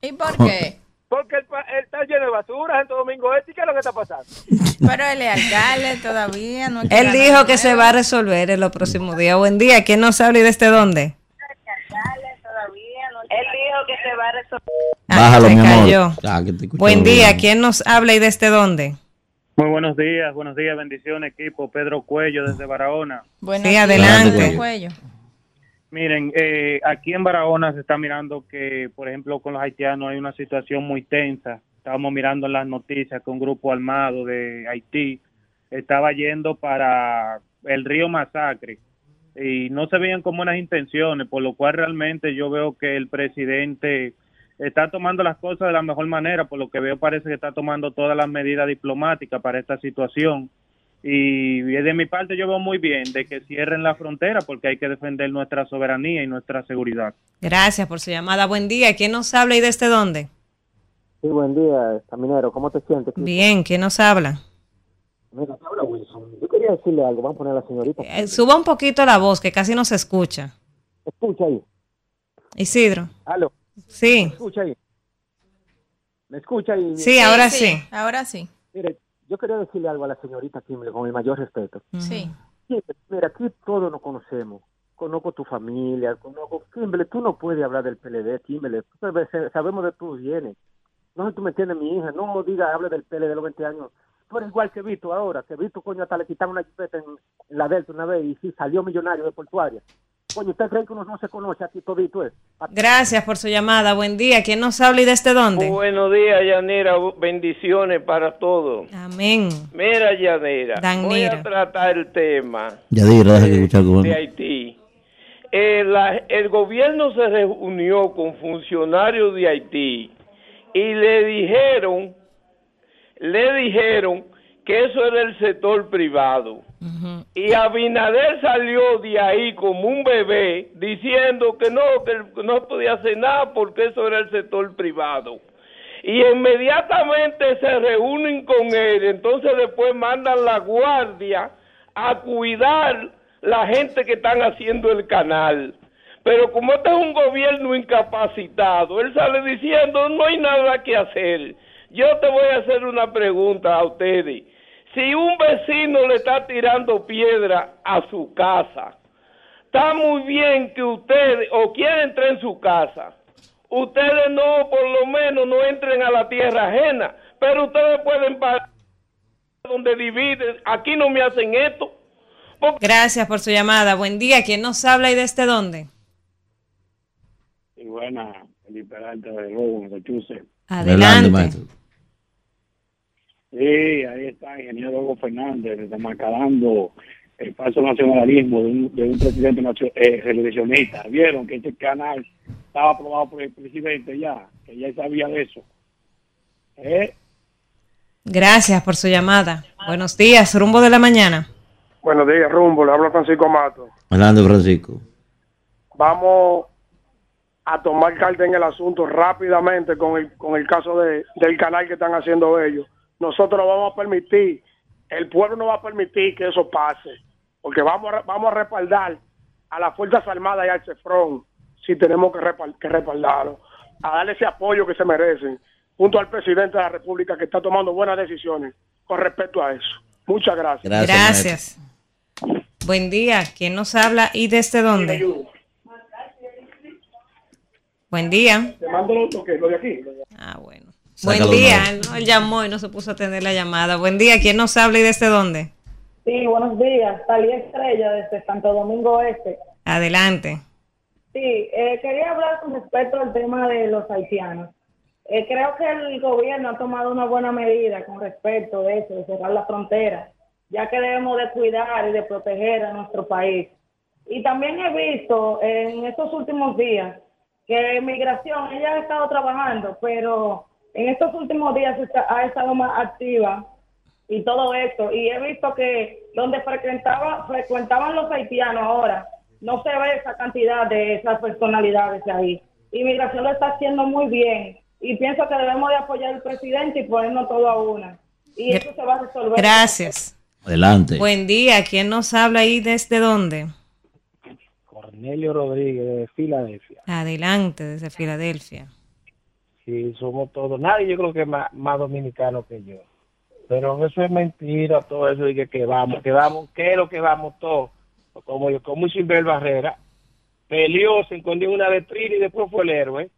[0.02, 0.78] ¿Y por qué?
[1.10, 3.74] Porque él, pa- él está lleno de basura, Santo Domingo Este, ¿y ¿qué es lo
[3.74, 4.26] que está pasando?
[4.88, 6.70] Pero él es alcalde todavía.
[6.70, 9.36] No Él dijo que se va a resolver en los próximos días.
[9.36, 9.84] Buen día.
[9.84, 11.16] ¿Quién nos habla y desde dónde?
[13.30, 14.62] Él dijo que se va a resolver.
[15.08, 15.84] Bájalo, se mi amor.
[15.86, 16.14] cayó.
[16.24, 17.16] Ah, que te escucho Buen bien.
[17.18, 17.38] día.
[17.38, 18.96] ¿Quién nos habla y desde dónde?
[19.56, 21.70] Muy buenos días, buenos días, bendiciones equipo.
[21.70, 23.24] Pedro Cuello desde Barahona.
[23.42, 24.38] Buenos Sí, días, adelante.
[24.38, 24.90] Pedro Cuello.
[25.92, 30.18] Miren, eh, aquí en Barahona se está mirando que, por ejemplo, con los haitianos hay
[30.18, 31.62] una situación muy tensa.
[31.78, 35.20] Estábamos mirando en las noticias que un grupo armado de Haití
[35.72, 38.78] estaba yendo para el río Masacre
[39.36, 43.08] y no se veían con buenas intenciones, por lo cual realmente yo veo que el
[43.08, 44.14] presidente
[44.60, 47.52] está tomando las cosas de la mejor manera, por lo que veo parece que está
[47.52, 50.50] tomando todas las medidas diplomáticas para esta situación.
[51.02, 54.78] Y de mi parte yo veo muy bien de que cierren la frontera porque hay
[54.78, 57.14] que defender nuestra soberanía y nuestra seguridad.
[57.42, 58.46] Gracias por su llamada.
[58.48, 58.96] Buen día.
[58.96, 60.28] ¿Quién nos habla y desde dónde?
[61.22, 63.14] Sí, buen día, Caminero, ¿cómo te sientes?
[63.18, 63.64] Bien.
[63.64, 64.42] ¿Quién nos habla?
[65.32, 66.40] Mira, te habla Wilson.
[66.42, 68.04] Yo quería decirle algo, vamos a poner a la señorita.
[68.04, 70.56] Eh, suba un poquito la voz, que casi no se escucha.
[71.06, 71.62] Escucha ahí.
[72.56, 73.10] Isidro.
[73.26, 73.52] Aló.
[73.88, 74.26] Sí.
[74.26, 74.78] ¿Me escucha ahí?
[76.30, 76.98] ¿Me escucha ahí?
[76.98, 77.82] Sí, ahora sí.
[77.92, 78.48] Ahora sí.
[78.74, 78.98] Mire,
[79.30, 81.82] yo quería decirle algo a la señorita Kimble con el mayor respeto.
[82.00, 82.30] Sí.
[82.68, 84.64] Kimble, mira, aquí todos nos conocemos.
[84.96, 86.64] Conozco tu familia, conozco...
[86.74, 88.42] Kimble, tú no puedes hablar del PLD,
[89.00, 90.58] sabes, sabemos de tus bienes.
[91.16, 92.12] No sé si tú me entiendes, mi hija.
[92.12, 93.92] No diga, hable del PLD de los 20 años.
[94.30, 97.04] Tú eres igual que Vito ahora, que Vito, coño, hasta le quitaron una jipeta en,
[97.50, 99.82] en la Delta una vez y sí, salió millonario de portuaria.
[100.36, 102.30] Coño, ¿usted cree que uno no se conoce aquí todito, eh?
[102.70, 103.96] Gracias por su llamada.
[103.96, 104.44] Buen día.
[104.44, 105.68] ¿Quién nos habla y desde dónde?
[105.70, 106.94] Buenos días, Yanira.
[107.18, 108.94] Bendiciones para todos.
[108.94, 109.50] Amén.
[109.74, 110.82] Mira, Yanira, voy
[111.22, 111.34] Danira.
[111.40, 112.68] a tratar el tema
[113.56, 114.78] escuchar con de Haití.
[115.52, 120.12] Eh, la- el gobierno se reunió con funcionarios de Haití
[120.76, 122.14] y le dijeron,
[123.18, 124.26] le dijeron
[124.70, 126.62] que eso era el sector privado.
[127.34, 133.18] Y Abinader salió de ahí como un bebé diciendo que no, que no podía hacer
[133.18, 135.40] nada porque eso era el sector privado.
[136.04, 141.50] Y inmediatamente se reúnen con él, entonces después mandan la guardia
[141.96, 143.10] a cuidar
[143.42, 145.74] la gente que están haciendo el canal.
[146.22, 151.56] Pero como este es un gobierno incapacitado, él sale diciendo no hay nada que hacer.
[151.90, 154.44] Yo te voy a hacer una pregunta a ustedes.
[154.94, 158.98] Si un vecino le está tirando piedra a su casa,
[159.66, 163.14] está muy bien que ustedes, o quieren entrar en su casa,
[163.70, 168.70] ustedes no, por lo menos, no entren a la tierra ajena, pero ustedes pueden parar
[169.64, 170.58] donde dividen.
[170.66, 171.94] Aquí no me hacen esto.
[172.82, 173.96] Gracias por su llamada.
[173.96, 174.44] Buen día.
[174.44, 175.88] ¿Quién nos habla y desde dónde?
[177.78, 180.46] Y buena, Felipe Peralta de Lobo, Massachusetts.
[180.68, 181.58] Adelante.
[183.52, 186.92] Sí, ahí está, ingeniero Hugo Fernández, demarcando
[187.40, 191.04] el falso nacionalismo de un, de un presidente eh, reeleccionista.
[191.10, 192.26] Vieron que este canal
[192.68, 195.64] estaba aprobado por el presidente ya, que ya sabía de eso.
[196.78, 197.14] ¿Eh?
[198.26, 199.64] Gracias por su llamada.
[199.88, 200.54] Buenos días.
[200.54, 201.48] Rumbo de la mañana.
[202.04, 202.86] Buenos días, Rumbo.
[202.86, 203.88] Le habla Francisco Mato.
[204.10, 205.02] Adelante, Francisco.
[205.96, 206.68] Vamos
[207.66, 211.88] a tomar carta en el asunto rápidamente con el, con el caso de, del canal
[211.88, 212.86] que están haciendo ellos.
[213.20, 214.64] Nosotros no vamos a permitir,
[215.10, 217.10] el pueblo no va a permitir que eso pase,
[217.62, 219.18] porque vamos a, vamos a respaldar
[219.70, 221.44] a las Fuerzas Armadas y al CEFRON
[221.86, 222.40] si tenemos que,
[222.80, 223.60] que respaldarlo,
[224.04, 225.60] a darle ese apoyo que se merecen,
[225.98, 228.74] junto al presidente de la República que está tomando buenas decisiones
[229.06, 229.90] con respecto a eso.
[230.28, 231.08] Muchas gracias.
[231.08, 231.78] Gracias.
[232.86, 233.42] Buen día.
[233.58, 235.46] ¿Quién nos habla y desde dónde?
[238.10, 238.76] Buen día.
[238.80, 240.02] Te mando lo, que, lo de aquí.
[240.38, 240.89] Ah, bueno.
[241.24, 241.84] Buen día.
[241.90, 243.98] Él, no, él llamó y no se puso a atender la llamada.
[243.98, 244.40] Buen día.
[244.42, 245.72] ¿Quién nos habla y desde dónde?
[246.24, 247.22] Sí, buenos días.
[247.28, 249.58] Talía Estrella desde Santo Domingo Este.
[249.84, 250.60] Adelante.
[251.34, 254.70] Sí, eh, quería hablar con respecto al tema de los haitianos.
[255.26, 259.26] Eh, creo que el gobierno ha tomado una buena medida con respecto de eso, de
[259.26, 260.32] cerrar la frontera,
[260.70, 263.68] ya que debemos de cuidar y de proteger a nuestro país.
[264.28, 267.18] Y también he visto en estos últimos días
[267.68, 272.92] que migración, ella ha estado trabajando, pero en estos últimos días está- ha estado más
[273.08, 273.66] activa
[274.28, 275.12] y todo esto.
[275.12, 279.28] Y he visto que donde frecuentaba, frecuentaban los haitianos ahora,
[279.62, 282.62] no se ve esa cantidad de esas personalidades ahí.
[282.92, 287.04] Inmigración lo está haciendo muy bien y pienso que debemos de apoyar al presidente y
[287.04, 288.18] ponernos todo a una.
[288.58, 289.58] Y eso se va a resolver.
[289.58, 290.36] Gracias.
[290.66, 291.18] Adelante.
[291.18, 291.84] Buen día.
[291.90, 293.68] ¿Quién nos habla ahí desde dónde?
[294.86, 297.02] Cornelio Rodríguez de Filadelfia.
[297.08, 298.88] Adelante, desde Filadelfia.
[299.90, 300.80] Sí, somos todos.
[300.80, 302.98] Nadie yo creo que es más, dominicano que yo.
[303.68, 307.20] Pero eso es mentira, todo eso de que, vamos, que vamos, que es lo que
[307.20, 307.90] vamos todos.
[308.46, 309.98] Como yo, como Silver Barrera,
[310.68, 313.32] peleó, se escondió en una vitrina y después fue el héroe.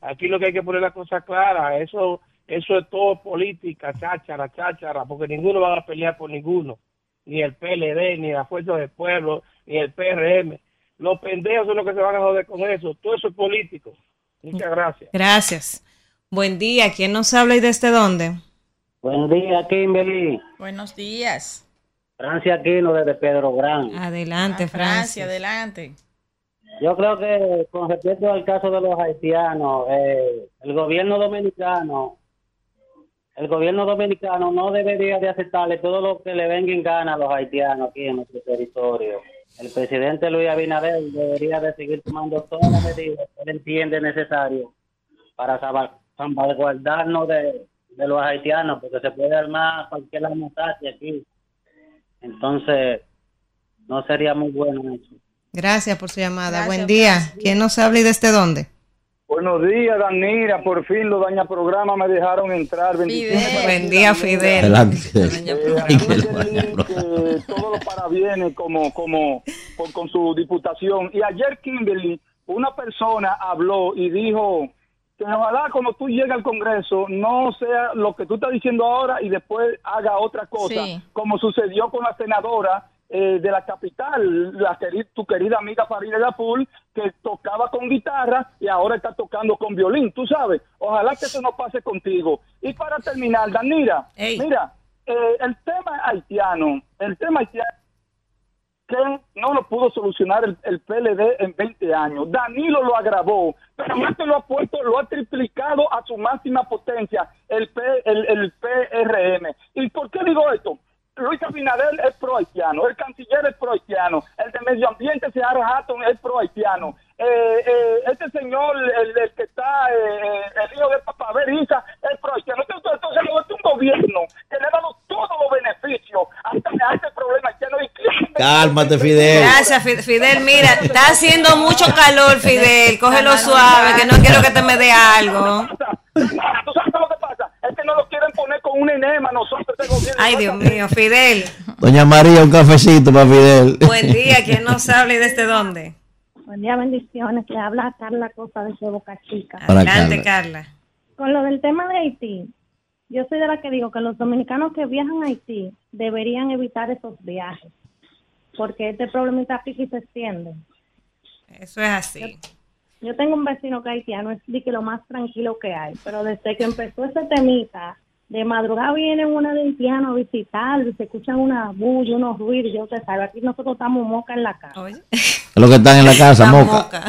[0.00, 4.52] Aquí lo que hay que poner la cosa clara, eso, eso es todo política, cháchara,
[4.52, 6.78] cháchara, porque ninguno va a pelear por ninguno.
[7.24, 10.58] Ni el PLD, ni la Fuerza del Pueblo, ni el PRM.
[10.98, 12.94] Los pendejos son los que se van a joder con eso.
[13.02, 13.94] Todo eso es político.
[14.42, 15.10] Muchas gracias.
[15.12, 15.84] Gracias.
[16.30, 16.92] Buen día.
[16.94, 18.32] ¿Quién nos habla y desde dónde?
[19.02, 20.40] Buen día, Kimberly.
[20.58, 21.66] Buenos días.
[22.16, 23.94] Francia Aquino desde Pedro Gran.
[23.96, 25.24] Adelante, Ah, Francia, Francia.
[25.24, 25.92] adelante.
[26.80, 32.16] Yo creo que con respecto al caso de los haitianos, eh, el gobierno dominicano,
[33.36, 37.18] el gobierno dominicano no debería de aceptarle todo lo que le venga en gana a
[37.18, 39.20] los haitianos aquí en nuestro territorio.
[39.58, 44.72] El presidente Luis Abinader debería de seguir tomando todas las medidas que él entiende necesario
[45.36, 51.24] para salva- salvaguardarnos de, de los haitianos, porque se puede armar cualquier masacre aquí.
[52.20, 53.00] Entonces,
[53.88, 55.14] no sería muy bueno eso.
[55.52, 56.50] Gracias por su llamada.
[56.50, 57.14] Gracias, Buen día.
[57.40, 58.68] ¿Quién nos habla y desde dónde?
[59.32, 60.62] Buenos días, Danira.
[60.62, 62.98] Por fin los daña programa me dejaron entrar.
[62.98, 64.14] Bendiciones Buen día.
[64.14, 64.66] Fidel.
[64.66, 64.98] Adelante.
[65.14, 69.42] Eh, todos los parabienes como, como,
[69.78, 71.08] por- con su diputación.
[71.14, 74.68] Y ayer Kimberly, una persona habló y dijo
[75.16, 79.22] que ojalá cuando tú llegues al Congreso no sea lo que tú estás diciendo ahora
[79.22, 81.00] y después haga otra cosa, Sí.
[81.14, 86.18] como sucedió con la senadora eh, de la capital, la queri- tu querida amiga Farida
[86.18, 90.62] Yapul, que tocaba con guitarra y ahora está tocando con violín, tú sabes.
[90.78, 92.40] Ojalá que eso no pase contigo.
[92.62, 94.08] Y para terminar, Danira,
[94.40, 94.72] mira,
[95.04, 97.68] eh, el tema haitiano, el tema haitiano
[98.88, 98.96] que
[99.36, 102.30] no lo pudo solucionar el, el PLD en 20 años.
[102.30, 107.28] Danilo lo agravó, pero este lo ha puesto, lo ha triplicado a su máxima potencia,
[107.48, 109.46] el, P, el, el PRM.
[109.74, 110.78] ¿Y por qué digo esto?
[111.16, 115.66] Luis Abinader es pro haitiano, el canciller es pro haitiano, el de medio ambiente, Seara
[115.68, 116.96] Hatton, es pro haitiano.
[117.24, 122.18] Eh, eh, este señor, el, el que está, eh, el hijo de Papá Berisa, es
[122.20, 122.62] pro haitiano.
[122.62, 124.20] Entonces, entonces, es un gobierno
[124.50, 127.76] que le ha dado todos los beneficios hasta a este problema haitiano.
[127.80, 129.44] ¿Y quién Cálmate, Fidel.
[129.44, 130.40] Gracias, Fi- Fidel.
[130.40, 132.98] Mira, está haciendo mucho calor, Fidel.
[132.98, 135.66] Cógelo suave, que no quiero que te me dé algo.
[136.14, 137.50] ¿Tú sabes lo que pasa?
[137.62, 140.16] Es que no lo quieren poner con un enema nosotros este gobierno.
[140.22, 141.44] Ay, Dios mío, Fidel.
[141.78, 143.76] Doña María, un cafecito para Fidel.
[143.86, 144.36] Buen día.
[144.44, 145.94] ¿Quién nos habla y desde dónde?
[146.44, 147.48] Buen día, bendiciones.
[147.48, 149.58] Le habla Carla Cosa de Boca Chica.
[149.60, 150.66] Adelante, Carla.
[151.16, 152.48] Con lo del tema de Haití,
[153.08, 156.90] yo soy de la que digo que los dominicanos que viajan a Haití deberían evitar
[156.90, 157.70] esos viajes,
[158.56, 160.54] porque este problemita aquí se extiende.
[161.48, 162.38] Eso es así.
[163.00, 166.24] Yo tengo un vecino que haitiano, es de que lo más tranquilo que hay, pero
[166.24, 167.98] desde que empezó ese temita,
[168.32, 172.72] de madrugada viene una de haitiano a visitar, y se escuchan una bulla, unos ruidos,
[172.74, 174.80] yo te sabe, aquí nosotros estamos moca en la casa.
[175.54, 176.72] Los que están en la casa, La moca.
[176.72, 177.04] moca.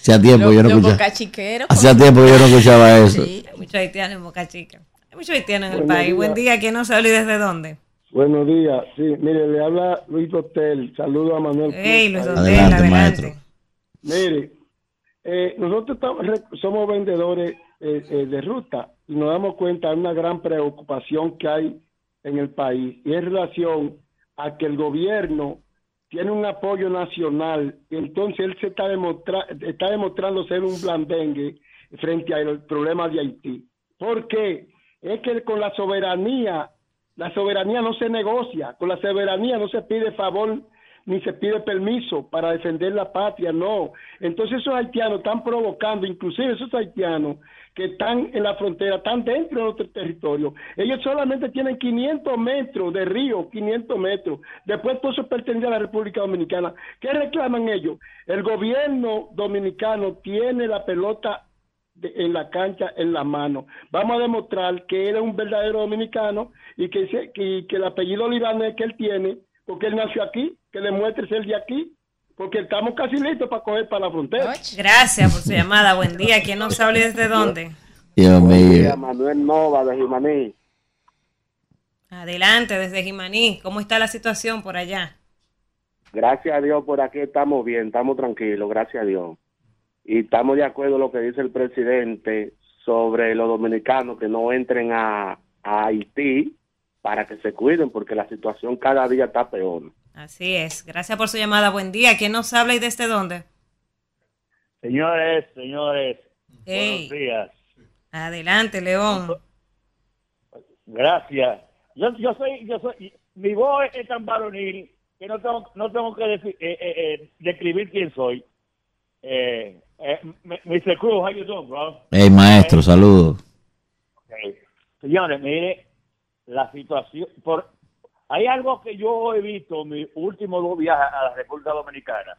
[0.00, 1.66] Hacía tiempo yo no Los escuchaba.
[1.68, 3.22] Hacía tiempo yo no escuchaba eso.
[3.22, 4.80] Sí, hay muchos haitianos en Boca Chica.
[5.10, 6.06] Hay muchos haitianos en el Buenos país.
[6.06, 6.16] días.
[6.16, 6.58] Buen día.
[6.58, 7.76] ¿Quién nos habla y desde dónde?
[8.10, 8.82] Buenos días.
[8.96, 10.94] Sí, mire, le habla Luis Hotel.
[10.96, 11.72] Saludo a Manuel.
[11.74, 12.08] Hey.
[12.08, 12.30] Luis Ahí.
[12.32, 12.90] Hotel, Adelante, adelante.
[12.90, 13.28] maestro.
[14.02, 14.52] Mire,
[15.24, 16.26] eh, nosotros estamos
[16.62, 21.48] somos vendedores eh, eh, de ruta y nos damos cuenta de una gran preocupación que
[21.48, 21.80] hay
[22.22, 23.96] en el país y en relación
[24.36, 25.58] a que el gobierno
[26.08, 31.56] tiene un apoyo nacional y entonces él se está, demostra- está demostrando ser un blandengue
[31.98, 33.64] frente al problema de Haití.
[33.98, 34.68] ¿Por qué?
[35.00, 36.70] Es que con la soberanía,
[37.16, 40.60] la soberanía no se negocia, con la soberanía no se pide favor
[41.06, 43.92] ni se pide permiso para defender la patria, no.
[44.20, 47.38] Entonces esos haitianos están provocando, inclusive esos haitianos
[47.74, 50.54] que están en la frontera, están dentro de nuestro territorio.
[50.76, 54.40] Ellos solamente tienen 500 metros de río, 500 metros.
[54.64, 56.74] Después todo eso pertenece a la República Dominicana.
[57.00, 57.98] ¿Qué reclaman ellos?
[58.26, 61.46] El gobierno dominicano tiene la pelota
[62.02, 63.66] en la cancha en la mano.
[63.90, 68.84] Vamos a demostrar que él es un verdadero dominicano y que el apellido libanés que
[68.84, 71.92] él tiene, porque él nació aquí, que demuestre ser de aquí,
[72.40, 74.54] porque estamos casi listos para coger para la frontera.
[74.74, 75.92] Gracias por su llamada.
[75.92, 76.42] Buen día.
[76.42, 77.72] ¿Quién nos habla desde dónde?
[78.16, 78.96] Dios mío.
[78.96, 80.54] Manuel Nova de Jimaní.
[82.08, 83.60] Adelante, desde Jimaní.
[83.62, 85.18] ¿Cómo está la situación por allá?
[86.14, 89.36] Gracias a Dios por aquí estamos bien, estamos tranquilos, gracias a Dios.
[90.02, 92.54] Y estamos de acuerdo con lo que dice el presidente
[92.86, 96.56] sobre los dominicanos que no entren a, a Haití
[97.02, 99.92] para que se cuiden porque la situación cada día está peor.
[100.20, 100.84] Así es.
[100.84, 101.70] Gracias por su llamada.
[101.70, 102.18] Buen día.
[102.18, 103.44] ¿Quién nos habla y desde dónde?
[104.82, 106.18] Señores, señores,
[106.66, 107.08] Hey.
[107.08, 107.50] buenos días.
[108.12, 109.34] Adelante, León.
[110.84, 111.62] Gracias.
[111.94, 116.14] Yo, yo soy, yo soy, mi voz es tan varonil que no tengo, no tengo
[116.14, 118.44] que eh, eh, eh, describir quién soy.
[119.22, 120.98] Eh, eh, Mr.
[120.98, 121.98] Cruz, how you doing, bro?
[122.10, 123.42] Hey, maestro, saludos.
[124.26, 124.54] Okay.
[125.00, 125.86] Señores, mire,
[126.46, 127.70] la situación, por,
[128.30, 132.38] hay algo que yo he visto en mis últimos dos viajes a la República Dominicana,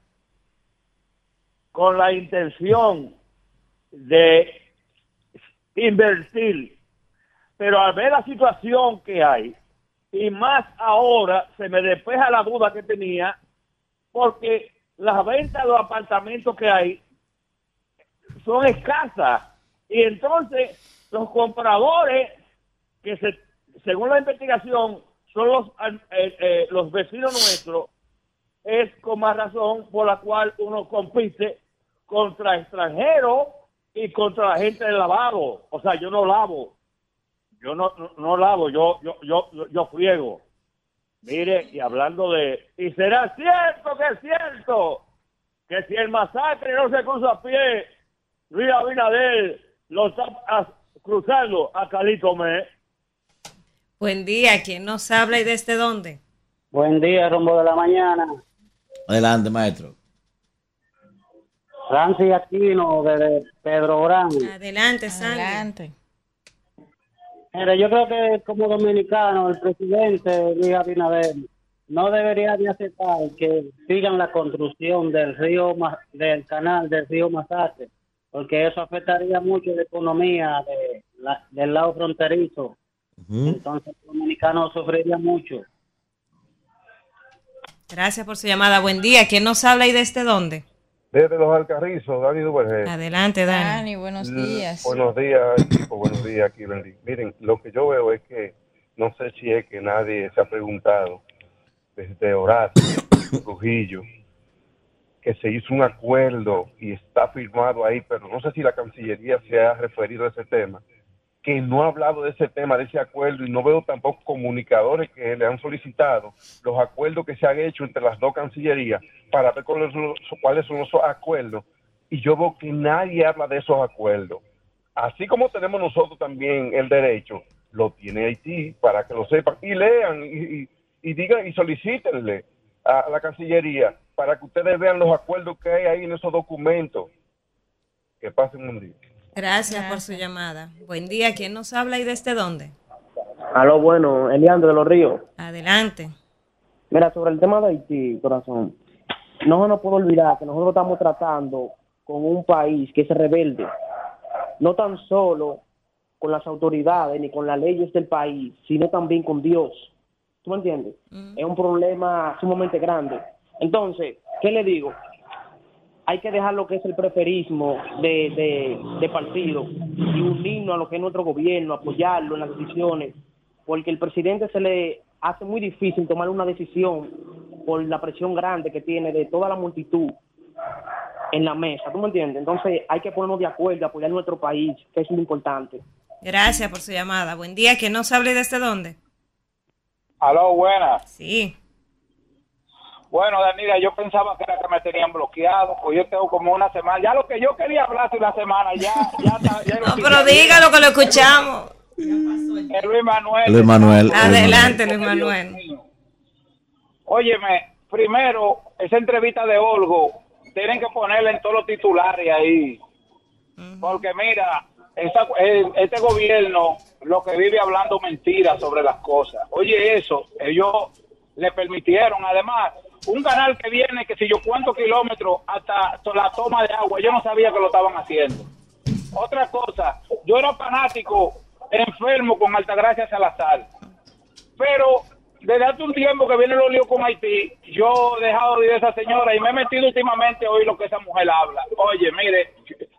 [1.74, 3.14] con la intención
[3.92, 4.72] de
[5.76, 6.78] invertir,
[7.58, 9.53] pero al ver la situación que hay,
[10.14, 13.38] y más ahora se me despeja la duda que tenía,
[14.14, 17.03] porque las ventas de los apartamentos que hay
[18.45, 19.44] son escasas.
[19.90, 22.30] Y entonces los compradores,
[23.03, 23.38] que se,
[23.84, 25.68] según la investigación son los,
[26.11, 27.90] eh, eh, los vecinos nuestros,
[28.64, 31.60] es con más razón por la cual uno compite
[32.06, 33.48] contra extranjeros
[33.93, 35.68] y contra la gente del lavado.
[35.69, 36.76] O sea, yo no lavo.
[37.61, 40.42] Yo no, no, lavo, yo, yo, yo, yo, friego.
[41.22, 42.72] Mire, y hablando de...
[42.77, 45.06] Y será cierto que es cierto
[45.69, 47.85] que si el masacre no se cruza a pie,
[48.50, 52.68] Luis Abinader lo está cruzando a Calito Me.
[54.02, 54.64] Buen día.
[54.66, 56.20] ¿Quién nos habla y desde dónde?
[56.72, 58.26] Buen día, rumbo de la mañana.
[59.08, 59.94] Adelante, maestro.
[61.88, 64.30] Francis Aquino, de Pedro Orán.
[64.56, 65.40] Adelante, Sandy.
[65.42, 65.92] Adelante.
[67.54, 71.36] Mira, yo creo que como dominicano, el presidente Luis Abinader
[71.90, 77.30] no debería de aceptar que sigan la construcción del río, Ma- del canal del río
[77.30, 77.90] Masacre,
[78.32, 82.78] porque eso afectaría mucho la economía de la- del lado fronterizo.
[83.30, 85.61] Entonces, el dominicano sufriría mucho.
[87.90, 88.80] Gracias por su llamada.
[88.80, 89.27] Buen día.
[89.27, 90.64] ¿Quién nos habla y desde dónde?
[91.11, 92.90] Desde los Alcarrizos, Dani Duvergé.
[92.90, 93.64] Adelante, Dani.
[93.66, 94.83] Dani, buenos días.
[94.85, 95.98] Buenos días, equipo.
[95.98, 96.95] Buenos días, aquí, Bendy.
[97.06, 98.56] Miren, lo que yo veo es que
[98.95, 101.22] no sé si es que nadie se ha preguntado
[101.98, 103.01] desde Horacio,
[103.43, 104.03] Trujillo,
[105.22, 109.41] que se hizo un acuerdo y está firmado ahí, pero no sé si la Cancillería
[109.50, 110.82] se ha referido a ese tema,
[111.44, 115.10] que no ha hablado de ese tema, de ese acuerdo, y no veo tampoco comunicadores
[115.11, 119.52] que le han solicitado los acuerdos que se han hecho entre las dos cancillerías para
[119.52, 121.64] ver cuáles son los, cuáles son esos acuerdos.
[122.10, 124.42] Y yo veo que nadie habla de esos acuerdos.
[124.94, 129.74] Así como tenemos nosotros también el derecho, lo tiene Haití para que lo sepan y
[129.74, 130.70] lean y, y,
[131.02, 132.45] y digan y solicítenle
[132.84, 137.10] a la Cancillería para que ustedes vean los acuerdos que hay ahí en esos documentos.
[138.20, 139.10] Que pasen un día.
[139.35, 140.69] Gracias por su llamada.
[140.88, 141.34] Buen día.
[141.35, 142.72] ¿Quién nos habla y desde dónde?
[143.53, 145.22] A lo bueno, Eliandro de los Ríos.
[145.38, 146.10] Adelante.
[146.90, 148.76] Mira, sobre el tema de Haití, corazón,
[149.45, 151.72] no se nos puede olvidar que nosotros estamos tratando
[152.03, 153.66] con un país que es rebelde,
[154.60, 155.61] no tan solo
[156.19, 159.72] con las autoridades ni con las leyes del país, sino también con Dios.
[160.43, 160.95] ¿Tú me entiendes?
[161.38, 163.19] Es un problema sumamente grande.
[163.60, 164.93] Entonces, ¿qué le digo?
[166.11, 170.77] Hay que dejar lo que es el preferismo de, de, de partido y unirnos a
[170.77, 173.15] lo que es nuestro gobierno, apoyarlo en las decisiones,
[173.65, 177.09] porque el presidente se le hace muy difícil tomar una decisión
[177.65, 180.11] por la presión grande que tiene de toda la multitud
[181.31, 182.40] en la mesa, ¿tú me entiendes?
[182.40, 185.80] Entonces hay que ponernos de acuerdo, apoyar nuestro país, que es lo importante.
[186.22, 187.35] Gracias por su llamada.
[187.35, 187.77] Buen día.
[187.80, 188.98] ¿Quién nos habla y desde dónde?
[190.19, 191.09] Aló, buenas.
[191.09, 191.56] Sí.
[193.11, 196.72] Bueno, Danila, yo pensaba que era que me tenían bloqueado, pues yo tengo como una
[196.72, 197.03] semana.
[197.03, 199.95] Ya lo que yo quería hablar hace una semana, ya, ya, está- ya lo No,
[200.01, 201.72] pero dígalo que lo escuchamos.
[201.98, 203.51] Luis Manuel.
[203.51, 204.11] Luis Manuel.
[204.15, 205.77] Adelante, Luis Manuel.
[207.06, 210.11] Óyeme, primero, esa entrevista de Olgo,
[210.53, 212.80] tienen que ponerla en todos los titulares ahí.
[213.80, 214.65] Porque mira,
[214.95, 219.41] esa- eh, este gobierno lo que vive hablando mentiras sobre las cosas.
[219.51, 220.73] Oye, eso, ellos
[221.35, 222.23] le permitieron.
[222.25, 222.72] Además,
[223.08, 227.12] un canal que viene, que si yo cuántos kilómetros hasta la toma de agua, yo
[227.12, 228.36] no sabía que lo estaban haciendo.
[229.14, 231.34] Otra cosa, yo era fanático,
[231.72, 233.66] enfermo con Altagracia Salazar.
[234.58, 234.86] Pero
[235.42, 238.72] desde hace un tiempo que viene los líos con Haití, yo he dejado de ir
[238.74, 241.62] a esa señora y me he metido últimamente a oír lo que esa mujer habla.
[241.78, 242.54] Oye, mire,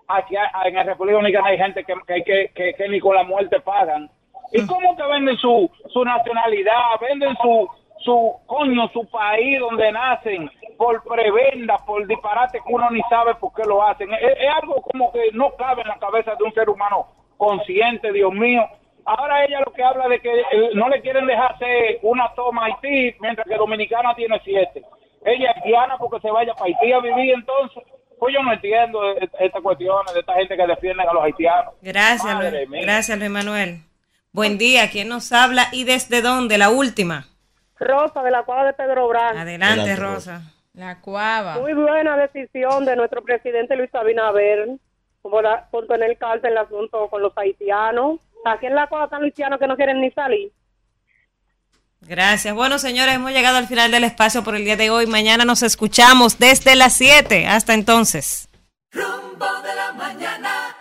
[0.08, 3.22] aquí en la República Dominicana hay gente que, que, que, que- que ni con la
[3.22, 4.10] muerte pagan.
[4.50, 6.74] ¿Y cómo que venden su, su nacionalidad?
[7.00, 7.68] Venden su,
[8.04, 13.52] su coño, su país donde nacen por prebenda, por disparate que uno ni sabe por
[13.54, 14.12] qué lo hacen.
[14.14, 17.06] Es, es algo como que no cabe en la cabeza de un ser humano
[17.36, 18.62] consciente, Dios mío.
[19.04, 22.62] Ahora ella lo que habla de que eh, no le quieren dejar hacer una toma
[22.62, 24.82] a Haití, mientras que Dominicana tiene siete.
[25.24, 27.82] Ella es haitiana porque se vaya para Haití a vivir entonces.
[28.18, 31.74] Pues yo no entiendo eh, estas cuestiones de esta gente que defienden a los haitianos.
[31.82, 32.70] Gracias, Madre Luis.
[32.70, 32.82] mía.
[32.82, 33.80] Gracias, Luis Manuel.
[34.32, 34.88] Buen día.
[34.90, 36.58] ¿Quién nos habla y desde dónde?
[36.58, 37.26] La última.
[37.82, 39.36] Rosa de la Cuava de Pedro Brán.
[39.36, 40.42] Adelante, Adelante, Rosa.
[40.74, 41.58] La cuava.
[41.58, 44.68] Muy buena decisión de nuestro presidente Luis Abinader
[45.20, 48.20] por, tener carta en el asunto con los haitianos.
[48.44, 50.50] Aquí en la Cuava están los haitianos que no quieren ni salir.
[52.00, 52.54] Gracias.
[52.54, 55.06] Bueno, señores, hemos llegado al final del espacio por el día de hoy.
[55.06, 57.46] Mañana nos escuchamos desde las 7.
[57.46, 58.48] Hasta entonces.
[58.90, 60.76] Rumbo de la mañana.